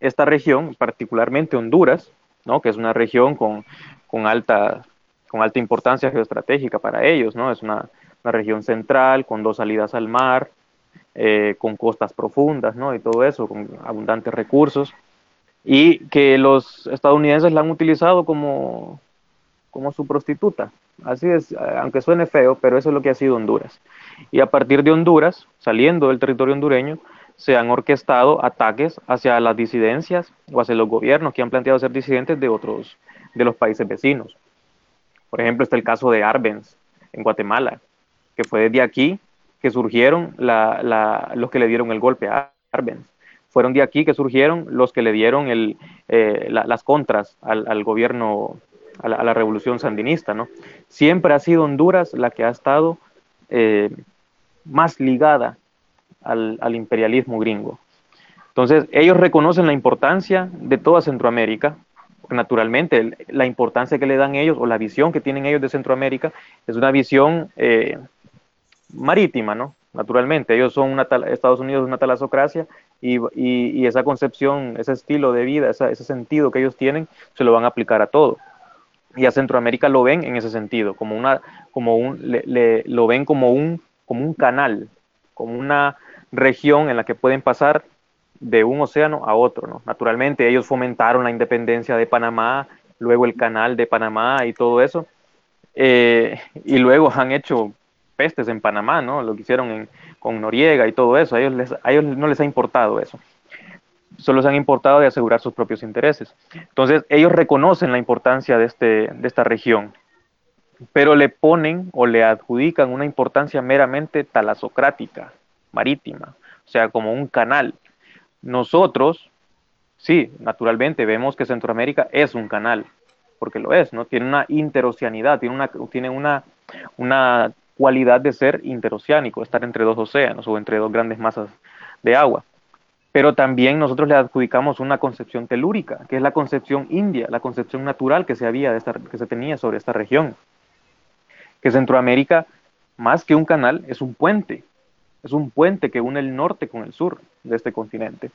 esta 0.00 0.26
región, 0.26 0.74
particularmente 0.74 1.56
Honduras, 1.56 2.10
¿no? 2.44 2.60
Que 2.60 2.68
es 2.68 2.76
una 2.76 2.92
región 2.92 3.34
con, 3.34 3.64
con 4.08 4.26
alta, 4.26 4.82
con 5.28 5.42
alta 5.42 5.60
importancia 5.60 6.10
geoestratégica 6.10 6.80
para 6.80 7.04
ellos, 7.04 7.36
¿no? 7.36 7.52
Es 7.52 7.62
una, 7.62 7.88
una 8.24 8.32
región 8.32 8.64
central, 8.64 9.24
con 9.24 9.44
dos 9.44 9.58
salidas 9.58 9.94
al 9.94 10.08
mar, 10.08 10.50
eh, 11.14 11.54
con 11.58 11.76
costas 11.76 12.12
profundas, 12.12 12.74
¿no? 12.74 12.94
Y 12.94 12.98
todo 12.98 13.24
eso, 13.24 13.46
con 13.46 13.68
abundantes 13.84 14.34
recursos, 14.34 14.92
y 15.64 15.98
que 16.08 16.38
los 16.38 16.86
estadounidenses 16.88 17.52
la 17.52 17.60
han 17.60 17.70
utilizado 17.70 18.24
como, 18.24 19.00
como 19.70 19.92
su 19.92 20.06
prostituta. 20.06 20.72
Así 21.04 21.28
es, 21.28 21.54
aunque 21.80 22.02
suene 22.02 22.26
feo, 22.26 22.56
pero 22.60 22.76
eso 22.76 22.88
es 22.88 22.94
lo 22.94 23.02
que 23.02 23.10
ha 23.10 23.14
sido 23.14 23.36
Honduras. 23.36 23.80
Y 24.32 24.40
a 24.40 24.46
partir 24.46 24.82
de 24.82 24.90
Honduras, 24.90 25.46
saliendo 25.58 26.08
del 26.08 26.18
territorio 26.18 26.54
hondureño, 26.54 26.98
se 27.36 27.56
han 27.56 27.70
orquestado 27.70 28.44
ataques 28.44 29.00
hacia 29.06 29.38
las 29.38 29.56
disidencias 29.56 30.32
o 30.52 30.60
hacia 30.60 30.74
los 30.74 30.88
gobiernos 30.88 31.32
que 31.34 31.42
han 31.42 31.50
planteado 31.50 31.78
ser 31.78 31.92
disidentes 31.92 32.40
de 32.40 32.48
otros, 32.48 32.96
de 33.38 33.44
los 33.44 33.56
países 33.56 33.86
vecinos. 33.86 34.36
Por 35.30 35.40
ejemplo, 35.40 35.64
está 35.64 35.76
el 35.76 35.84
caso 35.84 36.10
de 36.10 36.22
Arbenz 36.22 36.76
en 37.12 37.22
Guatemala, 37.22 37.80
que 38.36 38.44
fue 38.44 38.62
desde 38.62 38.82
aquí 38.82 39.18
que 39.60 39.70
surgieron 39.70 40.34
los 40.38 41.50
que 41.50 41.58
le 41.58 41.66
dieron 41.66 41.90
el 41.90 42.00
golpe 42.00 42.28
a 42.28 42.52
Arbenz. 42.72 43.06
Fueron 43.50 43.72
de 43.72 43.82
aquí 43.82 44.04
que 44.04 44.14
surgieron 44.14 44.66
los 44.70 44.92
que 44.92 45.02
le 45.02 45.12
dieron 45.12 45.46
eh, 45.48 46.48
las 46.50 46.82
contras 46.82 47.36
al, 47.40 47.82
gobierno, 47.82 48.56
a 49.02 49.08
la, 49.08 49.34
revolución 49.34 49.78
sandinista. 49.78 50.34
¿no? 50.34 50.48
Siempre 50.88 51.34
ha 51.34 51.38
sido 51.38 51.64
Honduras 51.64 52.12
la 52.12 52.30
que 52.30 52.44
ha 52.44 52.50
estado 52.50 52.98
eh, 53.48 53.90
más 54.64 55.00
ligada 55.00 55.56
al 56.22 56.74
imperialismo 56.74 57.38
gringo. 57.38 57.78
Entonces, 58.58 58.88
ellos 58.90 59.16
reconocen 59.16 59.66
la 59.66 59.72
importancia 59.72 60.48
de 60.52 60.78
toda 60.78 61.00
Centroamérica, 61.00 61.76
naturalmente 62.30 63.16
la 63.28 63.46
importancia 63.46 63.98
que 63.98 64.06
le 64.06 64.16
dan 64.16 64.34
ellos 64.34 64.56
o 64.58 64.66
la 64.66 64.78
visión 64.78 65.12
que 65.12 65.20
tienen 65.20 65.46
ellos 65.46 65.60
de 65.60 65.68
Centroamérica 65.68 66.32
es 66.66 66.76
una 66.76 66.90
visión 66.90 67.50
eh, 67.56 67.98
marítima, 68.92 69.54
¿no? 69.54 69.74
Naturalmente, 69.92 70.54
ellos 70.54 70.74
son 70.74 70.90
una 70.90 71.08
Estados 71.26 71.60
Unidos 71.60 71.82
es 71.82 71.88
una 71.88 71.98
talasocracia 71.98 72.66
y, 73.00 73.18
y, 73.34 73.86
esa 73.86 74.04
concepción, 74.04 74.76
ese 74.78 74.92
estilo 74.92 75.32
de 75.32 75.44
vida, 75.44 75.70
ese 75.70 76.04
sentido 76.04 76.50
que 76.50 76.58
ellos 76.58 76.76
tienen, 76.76 77.08
se 77.34 77.44
lo 77.44 77.52
van 77.52 77.64
a 77.64 77.68
aplicar 77.68 78.02
a 78.02 78.06
todo. 78.06 78.36
Y 79.16 79.26
a 79.26 79.30
Centroamérica 79.30 79.88
lo 79.88 80.02
ven 80.02 80.24
en 80.24 80.36
ese 80.36 80.50
sentido, 80.50 80.94
como 80.94 81.16
una, 81.16 81.40
como 81.72 81.96
un, 81.96 82.20
le, 82.22 82.84
lo 82.84 83.06
ven 83.06 83.24
como 83.24 83.50
un, 83.50 83.80
como 84.04 84.24
un 84.24 84.34
canal, 84.34 84.88
como 85.34 85.58
una 85.58 85.96
región 86.30 86.90
en 86.90 86.96
la 86.96 87.04
que 87.04 87.14
pueden 87.14 87.40
pasar 87.40 87.84
de 88.40 88.64
un 88.64 88.80
océano 88.80 89.22
a 89.24 89.34
otro. 89.34 89.66
¿no? 89.66 89.82
Naturalmente 89.84 90.48
ellos 90.48 90.66
fomentaron 90.66 91.24
la 91.24 91.30
independencia 91.30 91.96
de 91.96 92.06
Panamá, 92.06 92.68
luego 92.98 93.24
el 93.24 93.34
canal 93.34 93.76
de 93.76 93.86
Panamá 93.86 94.46
y 94.46 94.52
todo 94.52 94.82
eso. 94.82 95.06
Eh, 95.74 96.40
y 96.64 96.78
luego 96.78 97.12
han 97.14 97.32
hecho 97.32 97.72
pestes 98.16 98.48
en 98.48 98.60
Panamá, 98.60 99.00
¿no? 99.00 99.22
Lo 99.22 99.36
que 99.36 99.42
hicieron 99.42 99.88
con 100.18 100.40
Noriega 100.40 100.88
y 100.88 100.92
todo 100.92 101.16
eso. 101.16 101.36
A 101.36 101.40
ellos, 101.40 101.52
les, 101.52 101.72
a 101.72 101.92
ellos 101.92 102.04
no 102.04 102.26
les 102.26 102.40
ha 102.40 102.44
importado 102.44 103.00
eso. 103.00 103.18
Solo 104.16 104.42
se 104.42 104.48
han 104.48 104.56
importado 104.56 104.98
de 104.98 105.06
asegurar 105.06 105.40
sus 105.40 105.54
propios 105.54 105.84
intereses. 105.84 106.34
Entonces, 106.52 107.04
ellos 107.08 107.30
reconocen 107.30 107.92
la 107.92 107.98
importancia 107.98 108.58
de, 108.58 108.64
este, 108.64 109.08
de 109.14 109.28
esta 109.28 109.44
región, 109.44 109.92
pero 110.92 111.14
le 111.14 111.28
ponen 111.28 111.90
o 111.92 112.06
le 112.06 112.24
adjudican 112.24 112.90
una 112.90 113.04
importancia 113.04 113.62
meramente 113.62 114.24
talasocrática, 114.24 115.32
marítima, 115.70 116.34
o 116.66 116.68
sea, 116.68 116.88
como 116.88 117.12
un 117.12 117.28
canal. 117.28 117.74
Nosotros, 118.42 119.30
sí, 119.96 120.32
naturalmente 120.38 121.06
vemos 121.06 121.36
que 121.36 121.46
Centroamérica 121.46 122.08
es 122.12 122.34
un 122.34 122.48
canal, 122.48 122.86
porque 123.38 123.58
lo 123.58 123.72
es, 123.72 123.92
¿no? 123.92 124.04
Tiene 124.04 124.26
una 124.26 124.44
interoceanidad, 124.48 125.40
tiene 125.40 125.54
una, 125.54 125.70
tiene 125.90 126.10
una, 126.10 126.44
una 126.96 127.52
cualidad 127.76 128.20
de 128.20 128.32
ser 128.32 128.60
interoceánico, 128.64 129.42
estar 129.42 129.62
entre 129.64 129.84
dos 129.84 129.98
océanos 129.98 130.46
o 130.48 130.58
entre 130.58 130.78
dos 130.78 130.92
grandes 130.92 131.18
masas 131.18 131.48
de 132.02 132.16
agua. 132.16 132.44
Pero 133.12 133.34
también 133.34 133.78
nosotros 133.78 134.08
le 134.08 134.14
adjudicamos 134.14 134.80
una 134.80 134.98
concepción 134.98 135.46
telúrica, 135.46 136.00
que 136.08 136.16
es 136.16 136.22
la 136.22 136.32
concepción 136.32 136.86
india, 136.90 137.26
la 137.30 137.40
concepción 137.40 137.84
natural 137.84 138.26
que 138.26 138.36
se, 138.36 138.46
había 138.46 138.76
que 138.78 139.18
se 139.18 139.26
tenía 139.26 139.56
sobre 139.56 139.78
esta 139.78 139.92
región. 139.92 140.36
Que 141.62 141.70
Centroamérica, 141.70 142.46
más 142.96 143.24
que 143.24 143.34
un 143.34 143.44
canal, 143.44 143.84
es 143.88 144.00
un 144.00 144.14
puente, 144.14 144.64
es 145.22 145.32
un 145.32 145.50
puente 145.50 145.90
que 145.90 146.00
une 146.00 146.20
el 146.20 146.36
norte 146.36 146.68
con 146.68 146.82
el 146.82 146.92
sur 146.92 147.20
de 147.42 147.56
este 147.56 147.72
continente 147.72 148.30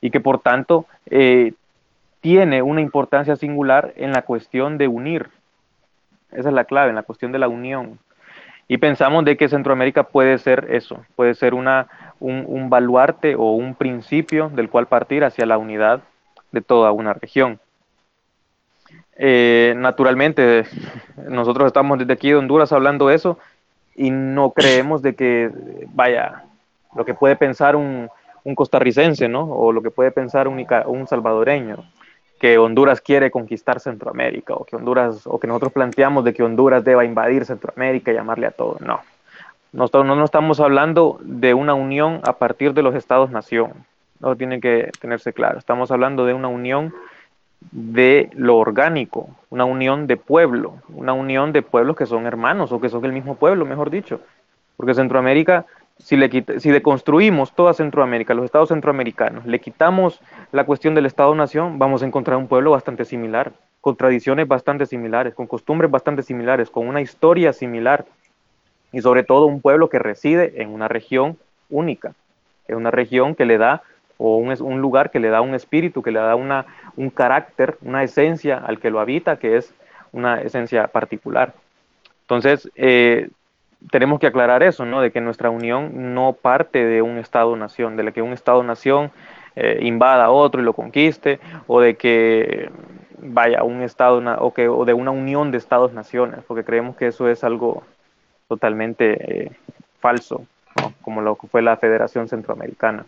y 0.00 0.10
que 0.10 0.20
por 0.20 0.40
tanto 0.40 0.86
eh, 1.06 1.52
tiene 2.20 2.62
una 2.62 2.80
importancia 2.80 3.36
singular 3.36 3.92
en 3.96 4.12
la 4.12 4.22
cuestión 4.22 4.78
de 4.78 4.88
unir. 4.88 5.28
Esa 6.32 6.48
es 6.48 6.54
la 6.54 6.64
clave, 6.64 6.88
en 6.88 6.96
la 6.96 7.02
cuestión 7.02 7.32
de 7.32 7.38
la 7.38 7.48
unión. 7.48 7.98
Y 8.66 8.78
pensamos 8.78 9.24
de 9.26 9.36
que 9.36 9.48
Centroamérica 9.48 10.04
puede 10.04 10.38
ser 10.38 10.68
eso, 10.70 11.04
puede 11.16 11.34
ser 11.34 11.52
una, 11.52 11.88
un, 12.20 12.70
baluarte 12.70 13.34
o 13.34 13.52
un 13.52 13.74
principio 13.74 14.48
del 14.48 14.70
cual 14.70 14.86
partir 14.86 15.22
hacia 15.22 15.44
la 15.44 15.58
unidad 15.58 16.02
de 16.50 16.62
toda 16.62 16.92
una 16.92 17.12
región. 17.12 17.60
Eh, 19.16 19.74
naturalmente, 19.76 20.64
nosotros 21.28 21.66
estamos 21.66 21.98
desde 21.98 22.14
aquí 22.14 22.30
de 22.30 22.36
Honduras 22.36 22.72
hablando 22.72 23.10
eso 23.10 23.38
y 23.94 24.10
no 24.10 24.50
creemos 24.50 25.02
de 25.02 25.14
que, 25.14 25.50
vaya, 25.92 26.44
lo 26.94 27.04
que 27.04 27.14
puede 27.14 27.36
pensar 27.36 27.76
un, 27.76 28.08
un 28.44 28.54
costarricense, 28.54 29.28
¿no? 29.28 29.44
O 29.44 29.72
lo 29.72 29.82
que 29.82 29.90
puede 29.90 30.10
pensar 30.10 30.48
un, 30.48 30.64
un 30.86 31.06
salvadoreño, 31.06 31.84
que 32.38 32.58
Honduras 32.58 33.00
quiere 33.00 33.30
conquistar 33.30 33.80
Centroamérica, 33.80 34.54
o 34.54 34.64
que 34.64 34.76
Honduras, 34.76 35.26
o 35.26 35.38
que 35.38 35.46
nosotros 35.46 35.72
planteamos 35.72 36.24
de 36.24 36.34
que 36.34 36.42
Honduras 36.42 36.84
deba 36.84 37.04
invadir 37.04 37.44
Centroamérica 37.44 38.10
y 38.10 38.14
llamarle 38.14 38.46
a 38.46 38.50
todo. 38.50 38.76
No. 38.80 39.00
No, 39.72 39.88
no 40.04 40.24
estamos 40.24 40.60
hablando 40.60 41.18
de 41.22 41.52
una 41.52 41.74
unión 41.74 42.20
a 42.24 42.34
partir 42.34 42.74
de 42.74 42.82
los 42.82 42.94
estados-nación. 42.94 43.72
No 44.20 44.36
tiene 44.36 44.60
que 44.60 44.90
tenerse 45.00 45.32
claro. 45.32 45.58
Estamos 45.58 45.90
hablando 45.90 46.24
de 46.26 46.34
una 46.34 46.46
unión 46.46 46.94
de 47.72 48.30
lo 48.34 48.56
orgánico, 48.56 49.28
una 49.50 49.64
unión 49.64 50.06
de 50.06 50.16
pueblo, 50.16 50.74
una 50.88 51.12
unión 51.12 51.52
de 51.52 51.62
pueblos 51.62 51.96
que 51.96 52.06
son 52.06 52.26
hermanos 52.26 52.72
o 52.72 52.80
que 52.80 52.88
son 52.88 53.04
el 53.04 53.12
mismo 53.12 53.36
pueblo, 53.36 53.64
mejor 53.64 53.90
dicho. 53.90 54.20
Porque 54.76 54.94
Centroamérica, 54.94 55.66
si 55.98 56.16
le, 56.16 56.30
si 56.58 56.70
deconstruimos 56.70 57.54
toda 57.54 57.74
Centroamérica, 57.74 58.34
los 58.34 58.44
estados 58.44 58.68
centroamericanos, 58.68 59.46
le 59.46 59.60
quitamos 59.60 60.20
la 60.52 60.64
cuestión 60.64 60.94
del 60.94 61.06
Estado-nación, 61.06 61.78
vamos 61.78 62.02
a 62.02 62.06
encontrar 62.06 62.36
un 62.36 62.48
pueblo 62.48 62.72
bastante 62.72 63.04
similar, 63.04 63.52
con 63.80 63.96
tradiciones 63.96 64.48
bastante 64.48 64.86
similares, 64.86 65.34
con 65.34 65.46
costumbres 65.46 65.90
bastante 65.90 66.22
similares, 66.22 66.70
con 66.70 66.86
una 66.88 67.00
historia 67.00 67.52
similar 67.52 68.04
y 68.92 69.00
sobre 69.00 69.24
todo 69.24 69.46
un 69.46 69.60
pueblo 69.60 69.88
que 69.88 69.98
reside 69.98 70.62
en 70.62 70.70
una 70.70 70.88
región 70.88 71.36
única, 71.68 72.14
es 72.66 72.76
una 72.76 72.90
región 72.90 73.34
que 73.34 73.44
le 73.44 73.58
da 73.58 73.82
o 74.24 74.38
un, 74.38 74.80
lugar 74.80 75.10
que 75.10 75.20
le 75.20 75.28
da 75.28 75.42
un 75.42 75.54
espíritu, 75.54 76.02
que 76.02 76.10
le 76.10 76.18
da 76.18 76.34
una, 76.34 76.64
un 76.96 77.10
carácter, 77.10 77.76
una 77.82 78.02
esencia 78.02 78.56
al 78.56 78.78
que 78.78 78.90
lo 78.90 79.00
habita, 79.00 79.36
que 79.36 79.58
es 79.58 79.74
una 80.12 80.40
esencia 80.40 80.86
particular. 80.86 81.52
Entonces, 82.22 82.70
eh, 82.74 83.28
tenemos 83.90 84.18
que 84.18 84.26
aclarar 84.26 84.62
eso, 84.62 84.86
¿no? 84.86 85.02
De 85.02 85.10
que 85.10 85.20
nuestra 85.20 85.50
unión 85.50 86.14
no 86.14 86.32
parte 86.32 86.86
de 86.86 87.02
un 87.02 87.18
Estado-nación, 87.18 87.96
de 87.96 88.12
que 88.12 88.22
un 88.22 88.32
Estado-nación 88.32 89.10
eh, 89.56 89.80
invada 89.82 90.24
a 90.24 90.30
otro 90.30 90.62
y 90.62 90.64
lo 90.64 90.72
conquiste, 90.72 91.38
o 91.66 91.80
de 91.80 91.96
que 91.96 92.70
vaya 93.18 93.62
un 93.62 93.82
Estado, 93.82 94.22
o, 94.38 94.54
que, 94.54 94.68
o 94.68 94.86
de 94.86 94.94
una 94.94 95.10
unión 95.10 95.50
de 95.50 95.58
Estados-naciones, 95.58 96.40
porque 96.48 96.64
creemos 96.64 96.96
que 96.96 97.08
eso 97.08 97.28
es 97.28 97.44
algo 97.44 97.82
totalmente 98.48 99.44
eh, 99.44 99.52
falso, 100.00 100.46
como 101.02 101.20
lo 101.20 101.36
que 101.36 101.46
fue 101.46 101.60
la 101.60 101.76
Federación 101.76 102.26
Centroamericana. 102.26 103.04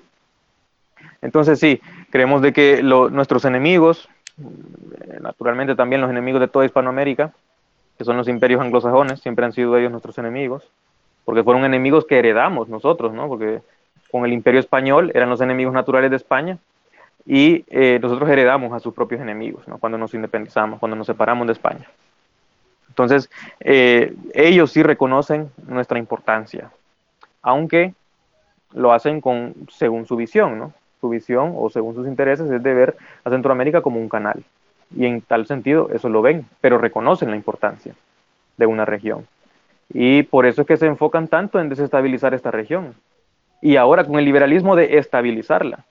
Entonces 1.22 1.58
sí, 1.58 1.80
creemos 2.10 2.42
de 2.42 2.52
que 2.52 2.82
nuestros 2.82 3.44
enemigos, 3.44 4.08
eh, 4.38 5.18
naturalmente 5.20 5.74
también 5.74 6.00
los 6.00 6.10
enemigos 6.10 6.40
de 6.40 6.48
toda 6.48 6.64
Hispanoamérica, 6.64 7.32
que 7.98 8.04
son 8.04 8.16
los 8.16 8.28
imperios 8.28 8.60
anglosajones, 8.60 9.20
siempre 9.20 9.44
han 9.44 9.52
sido 9.52 9.76
ellos 9.76 9.90
nuestros 9.90 10.18
enemigos, 10.18 10.68
porque 11.24 11.42
fueron 11.42 11.64
enemigos 11.64 12.04
que 12.04 12.18
heredamos 12.18 12.68
nosotros, 12.68 13.12
¿no? 13.12 13.28
Porque 13.28 13.60
con 14.10 14.24
el 14.24 14.32
imperio 14.32 14.60
español 14.60 15.10
eran 15.14 15.30
los 15.30 15.40
enemigos 15.40 15.74
naturales 15.74 16.10
de 16.10 16.16
España 16.16 16.58
y 17.24 17.64
eh, 17.68 17.98
nosotros 18.00 18.30
heredamos 18.30 18.72
a 18.72 18.80
sus 18.80 18.94
propios 18.94 19.20
enemigos, 19.20 19.66
¿no? 19.66 19.78
Cuando 19.78 19.98
nos 19.98 20.14
independizamos, 20.14 20.78
cuando 20.78 20.96
nos 20.96 21.06
separamos 21.06 21.46
de 21.46 21.54
España. 21.54 21.86
Entonces, 22.88 23.28
eh, 23.60 24.14
ellos 24.32 24.70
sí 24.70 24.82
reconocen 24.82 25.50
nuestra 25.66 25.98
importancia, 25.98 26.70
aunque 27.42 27.94
lo 28.72 28.92
hacen 28.92 29.20
con, 29.20 29.54
según 29.70 30.06
su 30.06 30.16
visión, 30.16 30.58
¿no? 30.58 30.72
Su 31.06 31.10
visión 31.10 31.52
o 31.56 31.70
según 31.70 31.94
sus 31.94 32.06
intereses 32.06 32.50
es 32.50 32.62
de 32.62 32.74
ver 32.74 32.96
a 33.24 33.30
Centroamérica 33.30 33.80
como 33.80 34.00
un 34.00 34.08
canal. 34.08 34.42
Y 34.94 35.06
en 35.06 35.20
tal 35.20 35.46
sentido 35.46 35.88
eso 35.92 36.08
lo 36.08 36.20
ven, 36.20 36.46
pero 36.60 36.78
reconocen 36.78 37.30
la 37.30 37.36
importancia 37.36 37.94
de 38.56 38.66
una 38.66 38.84
región. 38.84 39.26
Y 39.92 40.24
por 40.24 40.46
eso 40.46 40.62
es 40.62 40.66
que 40.66 40.76
se 40.76 40.86
enfocan 40.86 41.28
tanto 41.28 41.60
en 41.60 41.68
desestabilizar 41.68 42.34
esta 42.34 42.50
región. 42.50 42.94
Y 43.62 43.76
ahora 43.76 44.04
con 44.04 44.18
el 44.18 44.24
liberalismo 44.24 44.74
de 44.74 44.98
estabilizarla. 44.98 45.84